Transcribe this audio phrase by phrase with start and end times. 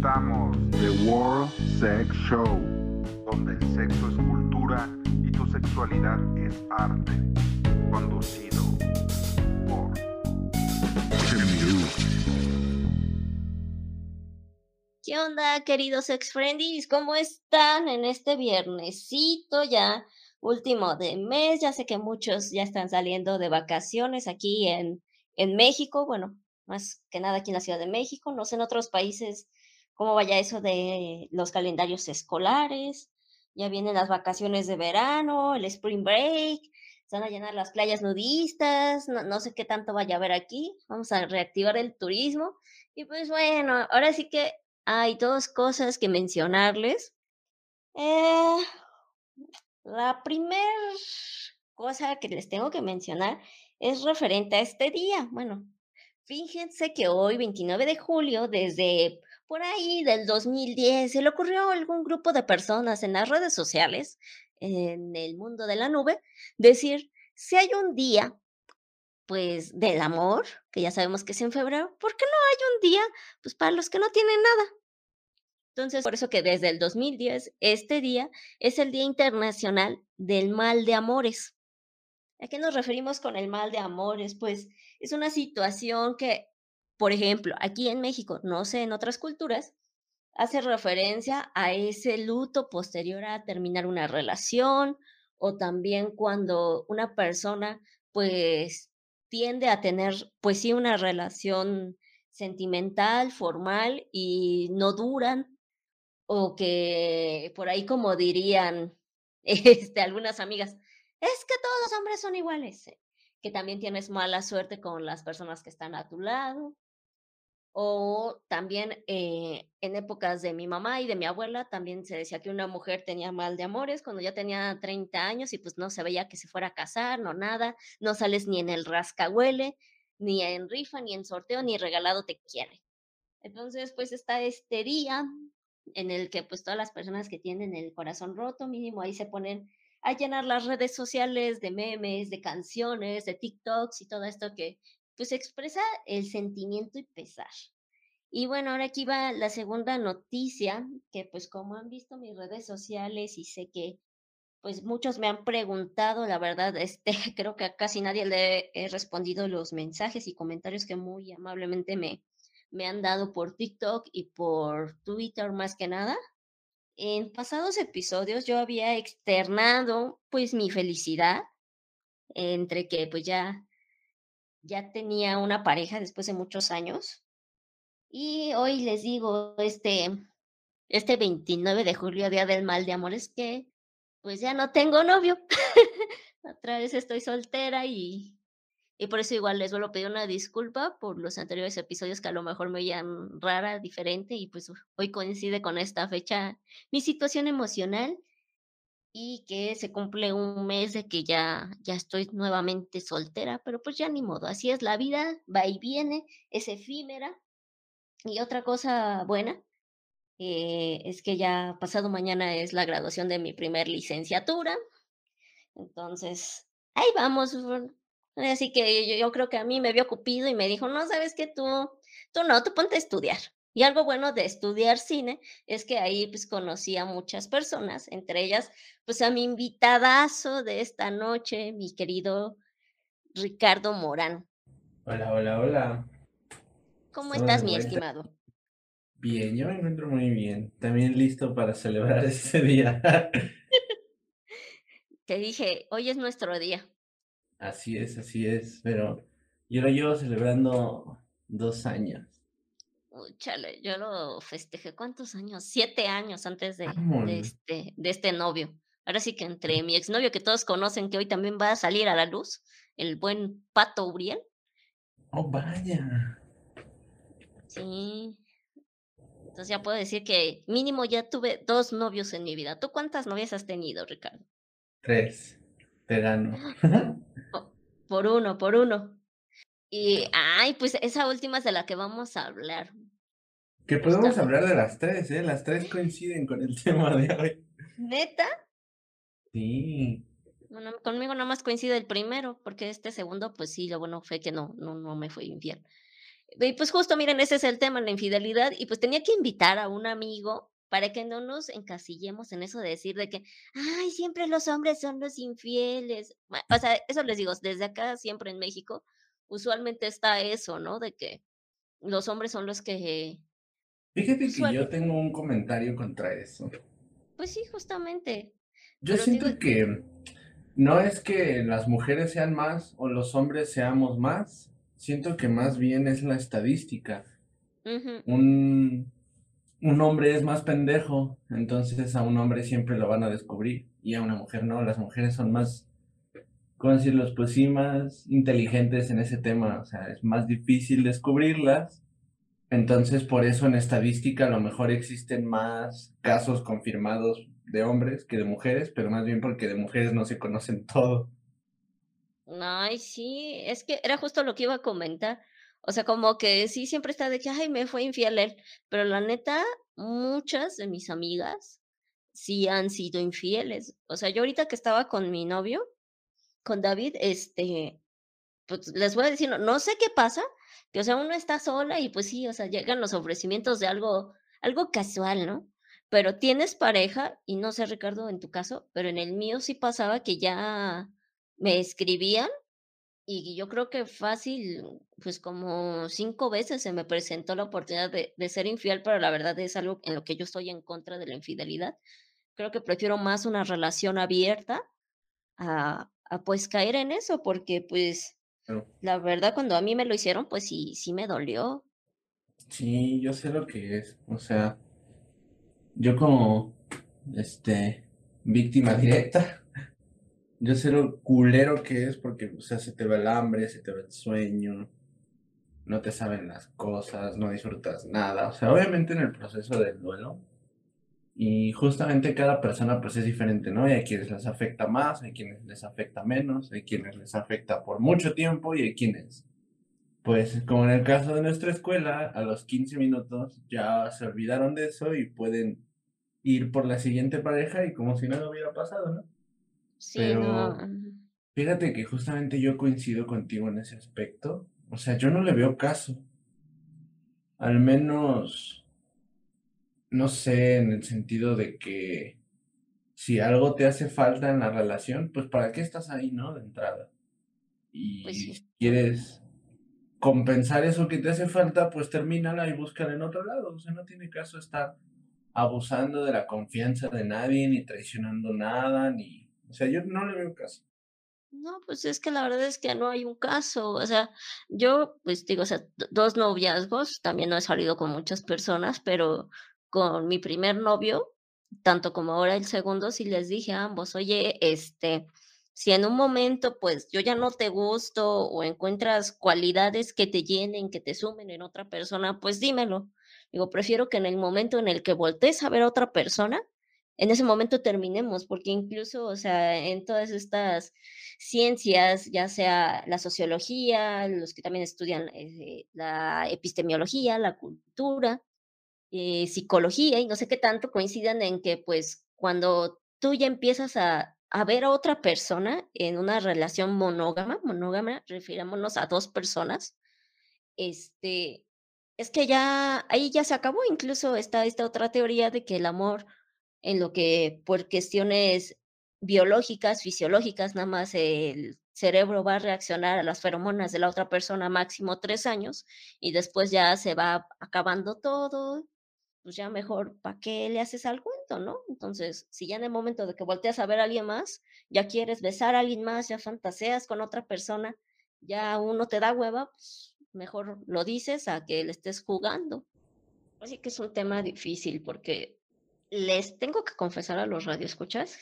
[0.00, 2.46] presentamos The World Sex Show,
[3.30, 4.88] donde el sexo es cultura
[5.22, 7.12] y tu sexualidad es arte.
[7.90, 8.62] Conducido
[9.68, 9.92] por.
[15.02, 16.88] ¿Qué onda, queridos ex friendies?
[16.88, 20.06] ¿Cómo están en este viernesito ya
[20.40, 21.60] último de mes?
[21.60, 25.02] Ya sé que muchos ya están saliendo de vacaciones aquí en,
[25.36, 26.06] en México.
[26.06, 28.32] Bueno, más que nada aquí en la Ciudad de México.
[28.32, 29.46] No sé en otros países
[30.00, 33.10] cómo vaya eso de los calendarios escolares.
[33.54, 36.62] Ya vienen las vacaciones de verano, el spring break.
[37.04, 39.08] Se van a llenar las playas nudistas.
[39.08, 40.74] No, sé qué tanto vaya a haber aquí.
[40.88, 42.56] Vamos a reactivar el turismo.
[42.94, 44.54] Y pues bueno, ahora sí que
[44.86, 47.12] hay dos cosas que mencionarles.
[47.94, 48.56] Eh,
[49.84, 50.64] la primera
[51.74, 53.38] cosa que les tengo que mencionar
[53.78, 55.28] es referente a este día.
[55.30, 55.62] Bueno,
[56.24, 59.20] fíjense que hoy, 29 de julio, desde
[59.50, 63.52] por ahí del 2010, se le ocurrió a algún grupo de personas en las redes
[63.52, 64.20] sociales,
[64.60, 66.22] en el mundo de la nube,
[66.56, 68.38] decir, si hay un día,
[69.26, 72.90] pues, del amor, que ya sabemos que es en febrero, ¿por qué no hay un
[72.90, 73.02] día,
[73.42, 74.70] pues, para los que no tienen nada?
[75.70, 80.84] Entonces, por eso que desde el 2010, este día es el Día Internacional del Mal
[80.84, 81.56] de Amores.
[82.38, 84.36] ¿A qué nos referimos con el mal de amores?
[84.36, 84.68] Pues
[85.00, 86.46] es una situación que,
[87.00, 89.72] por ejemplo, aquí en México, no sé, en otras culturas,
[90.34, 94.98] hace referencia a ese luto posterior a terminar una relación
[95.38, 97.80] o también cuando una persona
[98.12, 98.90] pues
[99.30, 101.96] tiende a tener pues sí una relación
[102.32, 105.56] sentimental, formal y no duran
[106.26, 108.94] o que por ahí como dirían
[109.42, 110.76] este, algunas amigas,
[111.18, 113.00] es que todos los hombres son iguales, eh,
[113.42, 116.76] que también tienes mala suerte con las personas que están a tu lado.
[117.72, 122.42] O también eh, en épocas de mi mamá y de mi abuela también se decía
[122.42, 125.88] que una mujer tenía mal de amores cuando ya tenía 30 años y pues no
[125.88, 129.76] se veía que se fuera a casar, no nada, no sales ni en el rascahuele,
[130.18, 132.82] ni en rifa, ni en sorteo, ni regalado te quiere.
[133.42, 135.24] Entonces, pues está este día
[135.94, 139.26] en el que pues todas las personas que tienen el corazón roto, mínimo ahí se
[139.26, 139.70] ponen
[140.02, 144.78] a llenar las redes sociales de memes, de canciones, de TikToks y todo esto que
[145.20, 147.50] pues expresa el sentimiento y pesar.
[148.30, 152.64] Y bueno, ahora aquí va la segunda noticia, que pues como han visto mis redes
[152.64, 153.98] sociales y sé que
[154.62, 158.88] pues muchos me han preguntado, la verdad, este, creo que a casi nadie le he
[158.88, 162.22] respondido los mensajes y comentarios que muy amablemente me,
[162.70, 166.16] me han dado por TikTok y por Twitter más que nada.
[166.96, 171.42] En pasados episodios yo había externado pues mi felicidad
[172.34, 173.66] entre que pues ya
[174.62, 177.22] ya tenía una pareja después de muchos años.
[178.10, 180.10] Y hoy les digo, este,
[180.88, 183.66] este 29 de julio, Día del Mal de Amores, que
[184.20, 185.38] pues ya no tengo novio.
[186.42, 188.38] Otra vez estoy soltera y,
[188.98, 192.28] y por eso igual les vuelvo a pedir una disculpa por los anteriores episodios que
[192.28, 196.58] a lo mejor me oían rara, diferente y pues hoy coincide con esta fecha
[196.90, 198.18] mi situación emocional
[199.12, 203.96] y que se cumple un mes de que ya, ya estoy nuevamente soltera, pero pues
[203.98, 207.38] ya ni modo, así es la vida, va y viene, es efímera.
[208.24, 209.60] Y otra cosa buena
[210.38, 214.76] eh, es que ya pasado mañana es la graduación de mi primer licenciatura,
[215.74, 217.56] entonces ahí vamos.
[218.36, 221.06] Así que yo, yo creo que a mí me vio Cupido y me dijo, no,
[221.06, 221.64] sabes que tú,
[222.32, 223.38] tú no, tú ponte a estudiar.
[223.72, 228.42] Y algo bueno de estudiar cine es que ahí pues conocí a muchas personas, entre
[228.44, 228.70] ellas
[229.04, 232.56] pues a mi invitadazo de esta noche, mi querido
[233.34, 234.46] Ricardo Morán.
[235.04, 236.08] Hola, hola, hola.
[237.12, 238.34] ¿Cómo Estamos estás, mi estimado?
[239.14, 240.72] Bien, yo me encuentro muy bien.
[240.78, 243.02] También listo para celebrar este día.
[245.26, 246.88] Te dije, hoy es nuestro día.
[247.58, 248.80] Así es, así es.
[248.82, 249.26] Pero
[249.68, 252.39] yo lo llevo celebrando dos años.
[253.38, 255.64] Chale, yo lo festejé, ¿cuántos años?
[255.64, 256.86] Siete años antes de,
[257.26, 258.74] de, este, de este novio.
[259.04, 262.08] Ahora sí que entre mi exnovio, que todos conocen, que hoy también va a salir
[262.08, 262.62] a la luz,
[262.96, 264.40] el buen Pato Uriel,
[265.32, 266.38] Oh, vaya.
[267.68, 268.36] sí.
[269.42, 272.80] Entonces ya puedo decir que mínimo ya tuve dos novios en mi vida.
[272.80, 274.44] ¿Tú cuántas novias has tenido, Ricardo?
[275.02, 275.58] Tres.
[276.06, 276.56] Te gano.
[278.08, 279.16] Por uno, por uno.
[279.90, 282.92] Y, ay, pues esa última es de la que vamos a hablar.
[283.86, 284.56] Que podemos Justamente.
[284.56, 285.42] hablar de las tres, ¿eh?
[285.42, 287.66] Las tres coinciden con el tema de hoy.
[287.98, 288.46] ¿Neta?
[289.52, 290.24] Sí.
[290.68, 294.38] Bueno, conmigo nada más coincide el primero, porque este segundo, pues sí, lo bueno fue
[294.38, 295.82] que no, no, no me fue infiel.
[296.60, 299.78] Y pues justo, miren, ese es el tema, la infidelidad, y pues tenía que invitar
[299.78, 303.42] a un amigo para que no nos encasillemos en eso de decir de que,
[303.74, 306.36] ay, siempre los hombres son los infieles.
[306.48, 309.04] O sea, eso les digo, desde acá, siempre en México,
[309.50, 310.98] usualmente está eso, ¿no?
[310.98, 311.42] De que
[312.00, 313.38] los hombres son los que...
[314.14, 316.70] Fíjate que yo tengo un comentario contra eso.
[317.36, 318.54] Pues sí, justamente.
[319.02, 320.02] Yo siento que
[320.74, 325.76] no es que las mujeres sean más o los hombres seamos más, siento que más
[325.76, 327.24] bien es la estadística.
[328.26, 329.12] Un
[329.82, 334.14] un hombre es más pendejo, entonces a un hombre siempre lo van a descubrir y
[334.14, 335.88] a una mujer no, las mujeres son más,
[336.80, 337.26] ¿cómo decirlo?
[337.36, 342.02] Pues sí, más inteligentes en ese tema, o sea, es más difícil descubrirlas,
[342.70, 348.38] entonces por eso en estadística a lo mejor existen más casos confirmados de hombres que
[348.38, 351.28] de mujeres, pero más bien porque de mujeres no se conocen todo.
[352.46, 355.38] Ay, sí, es que era justo lo que iba a comentar.
[355.82, 358.56] O sea, como que sí siempre está de que, ay, me fue infiel él,
[358.88, 359.62] pero la neta,
[359.96, 361.82] muchas de mis amigas
[362.32, 363.94] sí han sido infieles.
[364.06, 365.86] O sea, yo ahorita que estaba con mi novio,
[366.62, 368.00] con David, este,
[368.66, 370.42] pues les voy a decir, no, sé qué pasa,
[370.92, 373.86] que o sea, uno está sola y pues sí, o sea, llegan los ofrecimientos de
[373.86, 375.68] algo, algo casual, ¿no?
[376.08, 379.74] Pero tienes pareja, y no sé, Ricardo, en tu caso, pero en el mío sí
[379.74, 381.08] pasaba que ya
[381.56, 382.48] me escribían
[383.32, 384.82] y yo creo que fácil,
[385.22, 389.56] pues como cinco veces se me presentó la oportunidad de, ser infiel, pero la verdad
[389.60, 391.96] es algo en lo que yo estoy en contra de la infidelidad.
[392.56, 394.82] Creo que prefiero más una relación abierta
[395.58, 398.36] a, pues caer en eso, porque pues
[399.00, 401.84] la verdad cuando a mí me lo hicieron, pues sí, sí me dolió.
[402.68, 404.78] Sí, yo sé lo que es, o sea,
[405.96, 406.72] yo como,
[407.34, 408.04] este,
[408.44, 409.62] víctima directa,
[410.60, 413.80] yo sé lo culero que es porque, o sea, se te va el hambre, se
[413.80, 414.88] te va el sueño,
[415.90, 418.48] no te saben las cosas, no disfrutas nada.
[418.48, 420.38] O sea, obviamente en el proceso del duelo.
[421.34, 423.88] Y justamente cada persona pues es diferente, ¿no?
[423.88, 427.82] Y hay quienes les afecta más, hay quienes les afecta menos, hay quienes les afecta
[427.82, 429.46] por mucho tiempo y hay quienes,
[430.22, 434.74] pues como en el caso de nuestra escuela, a los 15 minutos ya se olvidaron
[434.74, 435.78] de eso y pueden
[436.42, 439.24] ir por la siguiente pareja y como si nada hubiera pasado, ¿no?
[440.14, 440.76] Pero
[441.54, 444.66] fíjate que justamente yo coincido contigo en ese aspecto.
[444.90, 446.18] O sea, yo no le veo caso.
[447.58, 448.79] Al menos,
[450.10, 452.38] no sé, en el sentido de que
[453.14, 456.54] si algo te hace falta en la relación, pues ¿para qué estás ahí, no?
[456.54, 457.10] De entrada.
[457.92, 459.42] Y pues si quieres
[460.18, 463.74] compensar eso que te hace falta, pues termínala y búscala en otro lado.
[463.74, 464.96] O sea, no tiene caso estar
[465.52, 470.34] abusando de la confianza de nadie, ni traicionando nada, ni o sea, yo no le
[470.34, 470.82] veo caso.
[471.52, 473.90] No, pues es que la verdad es que no hay un caso.
[473.90, 474.30] O sea,
[474.68, 479.48] yo, pues digo, o sea, dos noviazgos, también no he salido con muchas personas, pero
[479.90, 481.32] con mi primer novio,
[481.82, 485.26] tanto como ahora el segundo, sí les dije a ambos, oye, este,
[485.72, 490.42] si en un momento, pues yo ya no te gusto o encuentras cualidades que te
[490.42, 493.08] llenen, que te sumen en otra persona, pues dímelo.
[493.52, 496.60] Digo, prefiero que en el momento en el que voltees a ver a otra persona,
[497.16, 500.94] en ese momento terminemos, porque incluso, o sea, en todas estas
[501.38, 508.42] ciencias, ya sea la sociología, los que también estudian eh, la epistemiología, la cultura,
[509.10, 513.96] eh, psicología y no sé qué tanto coincidan en que pues cuando tú ya empiezas
[513.96, 519.96] a, a ver a otra persona en una relación monógama, monógama, refirámonos a dos personas,
[520.76, 521.64] este,
[522.16, 525.86] es que ya ahí ya se acabó, incluso está esta otra teoría de que el
[525.86, 526.26] amor
[526.82, 528.76] en lo que por cuestiones
[529.20, 534.28] biológicas, fisiológicas, nada más el cerebro va a reaccionar a las feromonas de la otra
[534.28, 535.86] persona máximo tres años
[536.18, 538.86] y después ya se va acabando todo,
[539.42, 541.78] pues ya mejor, ¿para qué le haces al cuento, no?
[541.88, 545.08] Entonces, si ya en el momento de que volteas a ver a alguien más, ya
[545.08, 547.96] quieres besar a alguien más, ya fantaseas con otra persona,
[548.40, 552.84] ya uno te da hueva, pues mejor lo dices a que le estés jugando.
[553.60, 555.56] Así que es un tema difícil porque
[556.10, 558.38] les tengo que confesar a los radioescuchas,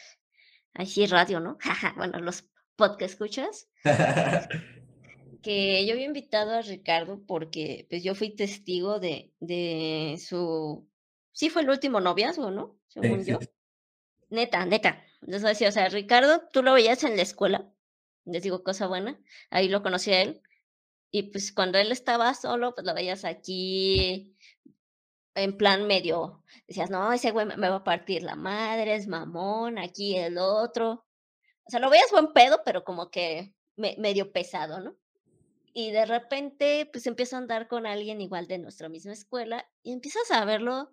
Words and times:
ahí 0.74 0.86
sí 0.86 1.06
radio, 1.06 1.40
¿no? 1.40 1.58
bueno, 1.96 2.20
los 2.20 2.44
podcast 2.76 3.14
escuchas, 3.14 3.68
que 5.42 5.86
yo 5.86 5.92
había 5.92 6.06
invitado 6.06 6.52
a 6.52 6.62
Ricardo 6.62 7.20
porque 7.26 7.86
pues 7.90 8.02
yo 8.02 8.14
fui 8.14 8.30
testigo 8.30 9.00
de, 9.00 9.32
de 9.40 10.18
su, 10.24 10.87
sí 11.38 11.50
fue 11.50 11.62
el 11.62 11.70
último 11.70 12.00
noviazgo, 12.00 12.50
¿no? 12.50 12.76
Según 12.88 13.24
yo. 13.24 13.38
Neta, 14.28 14.66
neta. 14.66 15.04
Les 15.20 15.40
voy 15.40 15.50
a 15.50 15.52
decir, 15.52 15.68
o 15.68 15.72
sea, 15.72 15.88
Ricardo, 15.88 16.42
tú 16.52 16.64
lo 16.64 16.72
veías 16.72 17.04
en 17.04 17.14
la 17.14 17.22
escuela, 17.22 17.72
les 18.24 18.42
digo 18.42 18.64
cosa 18.64 18.88
buena, 18.88 19.20
ahí 19.48 19.68
lo 19.68 19.84
conocí 19.84 20.12
a 20.12 20.22
él, 20.22 20.42
y 21.12 21.30
pues 21.30 21.52
cuando 21.52 21.78
él 21.78 21.92
estaba 21.92 22.34
solo, 22.34 22.74
pues 22.74 22.84
lo 22.84 22.92
veías 22.92 23.24
aquí 23.24 24.36
en 25.36 25.56
plan 25.56 25.86
medio, 25.86 26.42
decías, 26.66 26.90
no, 26.90 27.12
ese 27.12 27.30
güey 27.30 27.46
me 27.46 27.68
va 27.70 27.76
a 27.76 27.84
partir 27.84 28.24
la 28.24 28.34
madre, 28.34 28.96
es 28.96 29.06
mamón, 29.06 29.78
aquí 29.78 30.16
el 30.16 30.38
otro. 30.38 31.06
O 31.62 31.70
sea, 31.70 31.78
lo 31.78 31.88
veías 31.88 32.10
buen 32.10 32.32
pedo, 32.32 32.62
pero 32.64 32.82
como 32.82 33.12
que 33.12 33.54
medio 33.76 34.32
pesado, 34.32 34.80
¿no? 34.80 34.96
y 35.72 35.92
de 35.92 36.06
repente, 36.06 36.88
pues 36.92 37.06
empieza 37.06 37.36
a 37.36 37.38
andar 37.38 37.68
con 37.68 37.86
alguien 37.86 38.20
igual 38.20 38.48
de 38.48 38.58
nuestra 38.58 38.88
misma 38.88 39.12
escuela 39.12 39.70
y 39.84 39.92
empiezas 39.92 40.28
a 40.32 40.44
verlo 40.44 40.90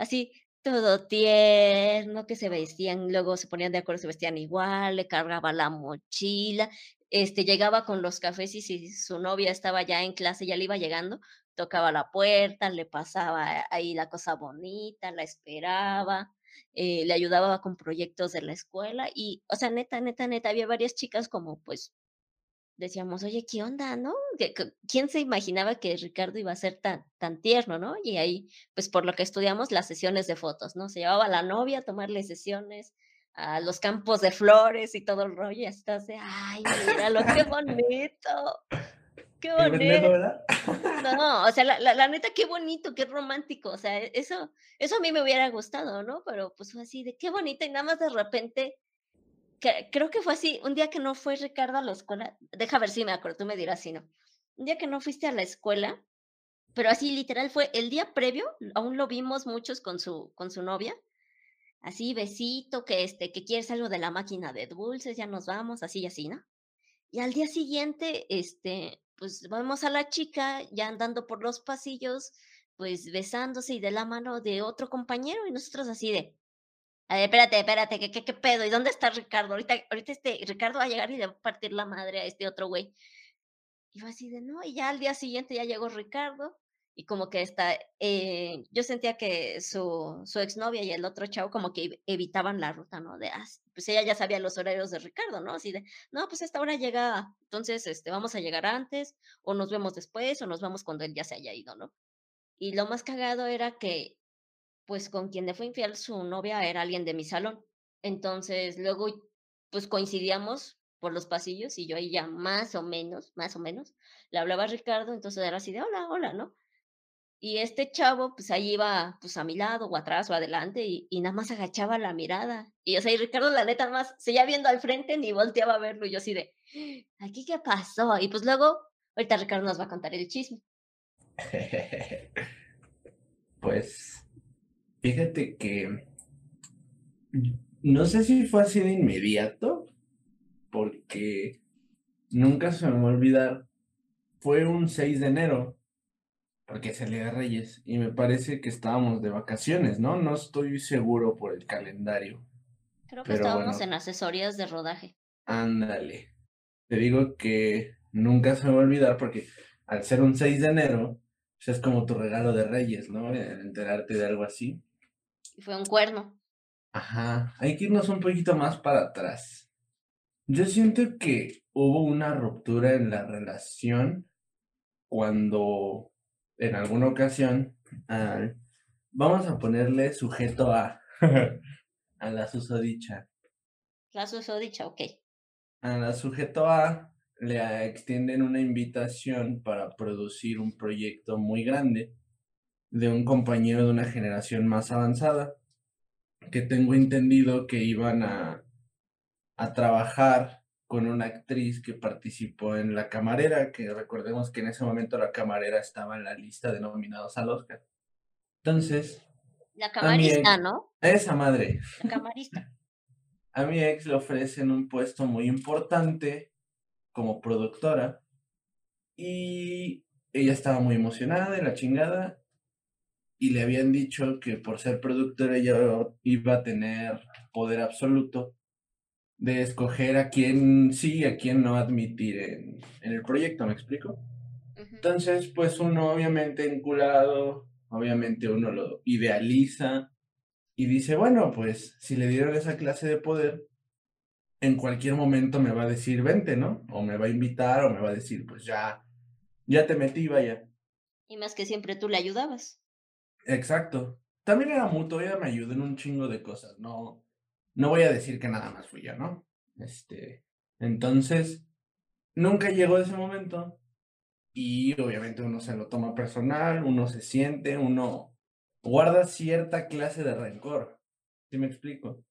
así, 0.00 0.32
todo 0.62 1.06
tierno, 1.06 2.26
que 2.26 2.36
se 2.36 2.48
vestían, 2.48 3.10
luego 3.12 3.36
se 3.36 3.48
ponían 3.48 3.72
de 3.72 3.78
acuerdo, 3.78 4.02
se 4.02 4.06
vestían 4.08 4.38
igual, 4.38 4.96
le 4.96 5.08
cargaba 5.08 5.52
la 5.52 5.70
mochila, 5.70 6.70
este, 7.10 7.44
llegaba 7.44 7.84
con 7.84 8.02
los 8.02 8.20
cafés 8.20 8.54
y 8.54 8.62
si 8.62 8.88
su 8.92 9.18
novia 9.18 9.50
estaba 9.50 9.82
ya 9.82 10.02
en 10.02 10.12
clase, 10.12 10.46
ya 10.46 10.56
le 10.56 10.64
iba 10.64 10.76
llegando, 10.76 11.20
tocaba 11.54 11.92
la 11.92 12.10
puerta, 12.10 12.70
le 12.70 12.86
pasaba 12.86 13.64
ahí 13.70 13.94
la 13.94 14.08
cosa 14.08 14.34
bonita, 14.34 15.10
la 15.12 15.22
esperaba, 15.22 16.30
eh, 16.74 17.04
le 17.06 17.12
ayudaba 17.14 17.60
con 17.60 17.76
proyectos 17.76 18.32
de 18.32 18.42
la 18.42 18.52
escuela 18.52 19.08
y, 19.14 19.42
o 19.48 19.56
sea, 19.56 19.70
neta, 19.70 20.00
neta, 20.00 20.26
neta, 20.26 20.50
había 20.50 20.66
varias 20.66 20.94
chicas 20.94 21.28
como 21.28 21.60
pues 21.62 21.92
decíamos, 22.80 23.22
oye, 23.22 23.46
¿qué 23.48 23.62
onda, 23.62 23.94
no? 23.96 24.14
¿Quién 24.88 25.08
se 25.08 25.20
imaginaba 25.20 25.76
que 25.76 25.96
Ricardo 25.96 26.38
iba 26.38 26.50
a 26.50 26.56
ser 26.56 26.80
tan, 26.82 27.04
tan 27.18 27.40
tierno, 27.40 27.78
no? 27.78 27.94
Y 28.02 28.16
ahí, 28.16 28.48
pues 28.74 28.88
por 28.88 29.04
lo 29.04 29.12
que 29.12 29.22
estudiamos, 29.22 29.70
las 29.70 29.86
sesiones 29.86 30.26
de 30.26 30.34
fotos, 30.34 30.74
¿no? 30.74 30.88
Se 30.88 31.00
llevaba 31.00 31.26
a 31.26 31.28
la 31.28 31.42
novia 31.42 31.78
a 31.78 31.82
tomarle 31.82 32.22
sesiones 32.22 32.94
a 33.34 33.60
los 33.60 33.78
campos 33.78 34.20
de 34.20 34.32
flores 34.32 34.94
y 34.94 35.02
todo 35.02 35.22
el 35.22 35.36
rollo, 35.36 35.60
y 35.60 35.66
hasta 35.66 35.98
de, 36.00 36.18
ay, 36.20 36.64
míralo, 36.88 37.20
qué 37.34 37.44
bonito. 37.44 38.30
Qué 39.40 39.52
bonito. 39.52 40.42
No, 41.02 41.44
o 41.44 41.52
sea, 41.52 41.64
la, 41.64 41.78
la, 41.78 42.08
neta, 42.08 42.28
qué 42.34 42.44
bonito, 42.44 42.94
qué 42.94 43.04
romántico. 43.06 43.70
O 43.70 43.78
sea, 43.78 43.98
eso, 43.98 44.50
eso 44.78 44.96
a 44.96 45.00
mí 45.00 45.12
me 45.12 45.22
hubiera 45.22 45.48
gustado, 45.48 46.02
¿no? 46.02 46.22
Pero 46.26 46.54
pues 46.56 46.72
fue 46.72 46.82
así 46.82 47.04
de 47.04 47.16
qué 47.16 47.30
bonito, 47.30 47.64
y 47.64 47.70
nada 47.70 47.84
más 47.84 47.98
de 47.98 48.10
repente 48.10 48.78
creo 49.60 50.10
que 50.10 50.22
fue 50.22 50.32
así, 50.32 50.60
un 50.64 50.74
día 50.74 50.90
que 50.90 50.98
no 50.98 51.14
fue 51.14 51.36
Ricardo 51.36 51.78
a 51.78 51.82
la 51.82 51.92
escuela, 51.92 52.36
deja 52.52 52.78
ver 52.78 52.90
si 52.90 53.04
me 53.04 53.12
acuerdo, 53.12 53.38
tú 53.38 53.46
me 53.46 53.56
dirás 53.56 53.80
si 53.80 53.92
no. 53.92 54.08
Un 54.56 54.64
día 54.66 54.78
que 54.78 54.86
no 54.86 55.00
fuiste 55.00 55.26
a 55.26 55.32
la 55.32 55.42
escuela, 55.42 56.02
pero 56.74 56.90
así 56.90 57.12
literal 57.12 57.50
fue 57.50 57.70
el 57.74 57.90
día 57.90 58.14
previo, 58.14 58.44
aún 58.74 58.96
lo 58.96 59.06
vimos 59.06 59.46
muchos 59.46 59.80
con 59.80 59.98
su, 59.98 60.32
con 60.34 60.50
su 60.50 60.62
novia, 60.62 60.94
así 61.82 62.14
besito, 62.14 62.84
que 62.84 63.04
este, 63.04 63.32
que 63.32 63.44
quieres 63.44 63.70
algo 63.70 63.88
de 63.88 63.98
la 63.98 64.10
máquina 64.10 64.52
de 64.52 64.66
dulces, 64.66 65.16
ya 65.16 65.26
nos 65.26 65.46
vamos, 65.46 65.82
así 65.82 66.00
y 66.00 66.06
así, 66.06 66.28
¿no? 66.28 66.42
Y 67.10 67.20
al 67.20 67.32
día 67.32 67.46
siguiente, 67.46 68.26
este, 68.28 69.02
pues 69.16 69.48
vamos 69.48 69.84
a 69.84 69.90
la 69.90 70.08
chica 70.08 70.62
ya 70.70 70.88
andando 70.88 71.26
por 71.26 71.42
los 71.42 71.60
pasillos, 71.60 72.32
pues 72.76 73.10
besándose 73.12 73.74
y 73.74 73.80
de 73.80 73.90
la 73.90 74.04
mano 74.04 74.40
de 74.40 74.62
otro 74.62 74.88
compañero 74.88 75.46
y 75.46 75.52
nosotros 75.52 75.88
así 75.88 76.12
de, 76.12 76.34
a 77.10 77.14
ver, 77.16 77.24
espérate, 77.24 77.58
espérate, 77.58 77.98
¿qué, 77.98 78.12
qué, 78.12 78.24
qué 78.24 78.32
pedo? 78.34 78.64
¿Y 78.64 78.70
dónde 78.70 78.90
está 78.90 79.10
Ricardo? 79.10 79.54
Ahorita, 79.54 79.74
ahorita 79.90 80.12
este 80.12 80.38
Ricardo 80.46 80.78
va 80.78 80.84
a 80.84 80.88
llegar 80.88 81.10
y 81.10 81.16
le 81.16 81.26
va 81.26 81.32
a 81.32 81.40
partir 81.40 81.72
la 81.72 81.84
madre 81.84 82.20
a 82.20 82.24
este 82.24 82.46
otro 82.46 82.68
güey. 82.68 82.94
Y 83.92 83.98
fue 83.98 84.10
así 84.10 84.30
de, 84.30 84.40
no, 84.40 84.62
y 84.62 84.74
ya 84.74 84.90
al 84.90 85.00
día 85.00 85.12
siguiente 85.14 85.56
ya 85.56 85.64
llegó 85.64 85.88
Ricardo 85.88 86.56
y 86.94 87.06
como 87.06 87.28
que 87.28 87.42
está, 87.42 87.76
eh, 87.98 88.62
yo 88.70 88.84
sentía 88.84 89.16
que 89.16 89.60
su, 89.60 90.22
su 90.24 90.38
exnovia 90.38 90.84
y 90.84 90.92
el 90.92 91.04
otro 91.04 91.26
chavo 91.26 91.50
como 91.50 91.72
que 91.72 92.00
evitaban 92.06 92.60
la 92.60 92.72
ruta, 92.72 93.00
¿no? 93.00 93.18
De, 93.18 93.26
ah, 93.30 93.44
pues 93.74 93.88
ella 93.88 94.02
ya 94.02 94.14
sabía 94.14 94.38
los 94.38 94.56
horarios 94.56 94.92
de 94.92 95.00
Ricardo, 95.00 95.40
¿no? 95.40 95.54
Así 95.54 95.72
de, 95.72 95.82
no, 96.12 96.28
pues 96.28 96.42
esta 96.42 96.60
hora 96.60 96.76
llega, 96.76 97.34
entonces, 97.40 97.88
este, 97.88 98.12
vamos 98.12 98.36
a 98.36 98.40
llegar 98.40 98.66
antes, 98.66 99.16
o 99.42 99.54
nos 99.54 99.68
vemos 99.72 99.94
después, 99.94 100.40
o 100.42 100.46
nos 100.46 100.60
vamos 100.60 100.84
cuando 100.84 101.04
él 101.04 101.12
ya 101.12 101.24
se 101.24 101.34
haya 101.34 101.52
ido, 101.54 101.74
¿no? 101.74 101.92
Y 102.60 102.74
lo 102.74 102.86
más 102.86 103.02
cagado 103.02 103.46
era 103.46 103.72
que 103.78 104.16
pues 104.90 105.08
con 105.08 105.28
quien 105.28 105.46
le 105.46 105.54
fue 105.54 105.66
infiel 105.66 105.94
su 105.94 106.24
novia 106.24 106.68
era 106.68 106.80
alguien 106.80 107.04
de 107.04 107.14
mi 107.14 107.22
salón. 107.22 107.64
Entonces 108.02 108.76
luego 108.76 109.06
pues 109.70 109.86
coincidíamos 109.86 110.80
por 110.98 111.12
los 111.12 111.26
pasillos 111.26 111.78
y 111.78 111.86
yo 111.86 111.94
ahí 111.94 112.10
ya 112.10 112.26
más 112.26 112.74
o 112.74 112.82
menos, 112.82 113.30
más 113.36 113.54
o 113.54 113.60
menos, 113.60 113.94
le 114.32 114.40
hablaba 114.40 114.64
a 114.64 114.66
Ricardo, 114.66 115.12
entonces 115.12 115.44
era 115.44 115.58
así 115.58 115.70
de 115.70 115.80
hola, 115.80 116.08
hola, 116.08 116.32
¿no? 116.32 116.56
Y 117.38 117.58
este 117.58 117.92
chavo, 117.92 118.34
pues 118.34 118.50
ahí 118.50 118.72
iba, 118.72 119.16
pues 119.20 119.36
a 119.36 119.44
mi 119.44 119.54
lado 119.54 119.86
o 119.86 119.96
atrás 119.96 120.28
o 120.28 120.34
adelante 120.34 120.84
y, 120.84 121.20
nada 121.20 121.36
más 121.36 121.52
agachaba 121.52 121.96
la 121.96 122.12
mirada. 122.12 122.74
Y 122.82 122.96
o 122.96 123.00
sea, 123.00 123.12
y 123.12 123.16
Ricardo 123.16 123.48
la 123.50 123.64
neta 123.64 123.88
más 123.90 124.12
seguía 124.18 124.44
viendo 124.44 124.68
al 124.68 124.80
frente 124.80 125.16
ni 125.18 125.30
volteaba 125.30 125.74
a 125.74 125.78
verlo 125.78 126.04
y 126.04 126.10
yo 126.10 126.18
así 126.18 126.34
de, 126.34 126.52
¿aquí 127.20 127.44
qué 127.44 127.60
pasó? 127.60 128.18
Y 128.18 128.26
pues 128.26 128.44
luego, 128.44 128.76
ahorita 129.14 129.36
Ricardo 129.36 129.66
nos 129.66 129.78
va 129.78 129.84
a 129.84 129.88
contar 129.88 130.16
el 130.16 130.26
chisme. 130.26 130.60
pues 133.60 134.24
Fíjate 135.00 135.56
que 135.56 136.04
no 137.82 138.04
sé 138.04 138.24
si 138.24 138.46
fue 138.46 138.62
así 138.62 138.80
de 138.80 138.92
inmediato, 138.92 139.86
porque 140.70 141.60
nunca 142.30 142.72
se 142.72 142.86
me 142.86 142.92
va 142.92 143.10
a 143.10 143.14
olvidar. 143.14 143.66
Fue 144.40 144.66
un 144.66 144.88
6 144.88 145.20
de 145.20 145.26
enero, 145.26 145.78
porque 146.66 146.90
el 146.90 147.10
Día 147.10 147.24
de 147.26 147.30
Reyes, 147.30 147.82
y 147.84 147.98
me 147.98 148.12
parece 148.12 148.60
que 148.60 148.68
estábamos 148.68 149.22
de 149.22 149.30
vacaciones, 149.30 149.98
¿no? 149.98 150.20
No 150.20 150.34
estoy 150.34 150.78
seguro 150.78 151.36
por 151.36 151.54
el 151.54 151.66
calendario. 151.66 152.44
Creo 153.06 153.24
que 153.24 153.34
estábamos 153.34 153.80
en 153.80 153.94
asesorías 153.94 154.56
de 154.56 154.66
rodaje. 154.66 155.16
Ándale. 155.46 156.28
Te 156.88 156.96
digo 156.96 157.36
que 157.36 157.96
nunca 158.12 158.54
se 158.56 158.66
me 158.66 158.74
va 158.74 158.80
a 158.80 158.84
olvidar 158.84 159.16
porque 159.16 159.46
al 159.86 160.04
ser 160.04 160.22
un 160.22 160.36
6 160.36 160.60
de 160.60 160.68
enero, 160.68 161.20
pues, 161.56 161.76
es 161.76 161.82
como 161.82 162.04
tu 162.04 162.14
regalo 162.14 162.52
de 162.52 162.64
Reyes, 162.64 163.08
¿no? 163.08 163.34
Enterarte 163.34 164.14
de 164.14 164.26
algo 164.26 164.44
así 164.44 164.82
fue 165.60 165.76
un 165.76 165.86
cuerno. 165.86 166.38
Ajá, 166.92 167.54
hay 167.58 167.76
que 167.76 167.84
irnos 167.84 168.08
un 168.08 168.20
poquito 168.20 168.56
más 168.56 168.78
para 168.78 169.02
atrás. 169.02 169.70
Yo 170.46 170.66
siento 170.66 171.02
que 171.18 171.62
hubo 171.72 172.02
una 172.02 172.34
ruptura 172.34 172.94
en 172.94 173.10
la 173.10 173.24
relación 173.24 174.28
cuando 175.08 176.10
en 176.58 176.74
alguna 176.74 177.08
ocasión 177.08 177.76
vamos 179.12 179.46
a 179.46 179.58
ponerle 179.58 180.12
sujeto 180.12 180.72
a 180.72 181.00
a 182.20 182.30
la 182.30 182.46
susodicha. 182.46 183.28
La 184.12 184.26
susodicha, 184.26 184.86
ok. 184.86 185.00
A 185.82 185.98
la 185.98 186.12
sujeto 186.12 186.68
A 186.68 187.12
le 187.40 187.86
extienden 187.86 188.42
una 188.42 188.60
invitación 188.60 189.62
para 189.62 189.96
producir 189.96 190.60
un 190.60 190.76
proyecto 190.76 191.38
muy 191.38 191.64
grande 191.64 192.12
de 192.90 193.08
un 193.08 193.24
compañero 193.24 193.84
de 193.84 193.90
una 193.90 194.04
generación 194.04 194.66
más 194.66 194.90
avanzada, 194.90 195.54
que 196.50 196.62
tengo 196.62 196.94
entendido 196.94 197.66
que 197.66 197.78
iban 197.84 198.22
a, 198.22 198.64
a 199.56 199.72
trabajar 199.72 200.60
con 200.86 201.06
una 201.06 201.26
actriz 201.26 201.80
que 201.80 201.94
participó 201.94 202.76
en 202.76 202.96
La 202.96 203.08
Camarera, 203.08 203.70
que 203.70 203.94
recordemos 203.94 204.50
que 204.50 204.58
en 204.58 204.68
ese 204.68 204.84
momento 204.84 205.18
La 205.18 205.30
Camarera 205.30 205.78
estaba 205.78 206.16
en 206.16 206.24
la 206.24 206.34
lista 206.34 206.72
de 206.72 206.80
nominados 206.80 207.38
al 207.38 207.48
Oscar. 207.50 207.84
Entonces... 208.64 209.24
La 209.74 209.92
camarista, 209.92 210.58
¿no? 210.58 210.92
Esa 211.00 211.36
madre. 211.36 211.78
La 212.02 212.10
camarista. 212.10 212.72
A 213.52 213.66
mi 213.66 213.82
ex 213.82 214.06
le 214.06 214.14
ofrecen 214.14 214.70
un 214.70 214.88
puesto 214.88 215.26
muy 215.26 215.46
importante 215.46 216.52
como 217.12 217.40
productora 217.40 218.20
y 219.16 220.04
ella 220.32 220.52
estaba 220.52 220.80
muy 220.80 220.96
emocionada 220.96 221.50
de 221.50 221.62
la 221.62 221.74
chingada 221.74 222.39
y 223.42 223.50
le 223.50 223.62
habían 223.62 223.90
dicho 223.90 224.38
que 224.38 224.58
por 224.58 224.78
ser 224.78 225.00
productora 225.00 225.56
ella 225.56 225.74
iba 226.22 226.54
a 226.54 226.62
tener 226.62 227.22
poder 227.52 227.80
absoluto 227.80 228.54
de 229.38 229.62
escoger 229.62 230.18
a 230.18 230.28
quién 230.28 230.92
sí 230.92 231.20
y 231.20 231.24
a 231.24 231.38
quién 231.38 231.62
no 231.62 231.76
admitir 231.76 232.38
en, 232.38 232.78
el 233.00 233.22
proyecto, 233.22 233.66
¿me 233.66 233.72
explico? 233.72 234.18
Entonces, 234.76 235.48
pues 235.48 235.80
uno 235.80 236.12
obviamente 236.12 236.70
enculado, 236.70 237.66
obviamente 237.88 238.46
uno 238.46 238.70
lo 238.70 239.00
idealiza 239.06 240.12
y 240.76 240.84
dice, 240.84 241.16
bueno, 241.16 241.50
pues 241.50 241.96
si 241.98 242.16
le 242.16 242.28
dieron 242.28 242.54
esa 242.54 242.76
clase 242.76 243.08
de 243.08 243.16
poder, 243.16 243.66
en 244.60 244.76
cualquier 244.76 245.14
momento 245.14 245.60
me 245.60 245.72
va 245.72 245.84
a 245.84 245.88
decir, 245.88 246.22
vente, 246.22 246.58
¿no? 246.58 246.84
O 246.92 247.02
me 247.02 247.16
va 247.16 247.24
a 247.24 247.30
invitar 247.30 247.84
o 247.84 247.90
me 247.90 248.00
va 248.00 248.10
a 248.10 248.14
decir, 248.14 248.44
pues 248.46 248.66
ya, 248.66 249.02
ya 249.64 249.86
te 249.86 249.96
metí, 249.96 250.28
vaya. 250.28 250.68
Y 251.26 251.38
más 251.38 251.54
que 251.54 251.64
siempre 251.64 251.96
tú 251.96 252.10
le 252.10 252.18
ayudabas. 252.18 252.79
Exacto. 253.46 254.20
También 254.44 254.72
era 254.72 254.86
mutuo, 254.86 255.20
ella 255.20 255.36
me 255.36 255.46
ayudó 255.48 255.72
en 255.72 255.82
un 255.82 255.96
chingo 255.96 256.28
de 256.28 256.42
cosas. 256.42 256.78
No, 256.78 257.24
no 257.74 257.88
voy 257.88 258.02
a 258.02 258.12
decir 258.12 258.38
que 258.38 258.48
nada 258.48 258.70
más 258.70 258.86
fui 258.88 259.02
yo, 259.02 259.16
¿no? 259.16 259.46
Este, 259.78 260.44
entonces, 260.78 261.64
nunca 262.34 262.70
llegó 262.70 262.98
ese 262.98 263.16
momento 263.16 263.78
y 264.52 265.00
obviamente 265.00 265.42
uno 265.42 265.60
se 265.60 265.76
lo 265.76 265.88
toma 265.88 266.14
personal, 266.14 266.84
uno 266.84 267.06
se 267.06 267.22
siente, 267.22 267.78
uno 267.78 268.36
guarda 268.82 269.24
cierta 269.24 269.86
clase 269.88 270.24
de 270.24 270.34
rencor. 270.34 270.98
¿Sí 271.50 271.58
me 271.58 271.66
explico? 271.66 272.24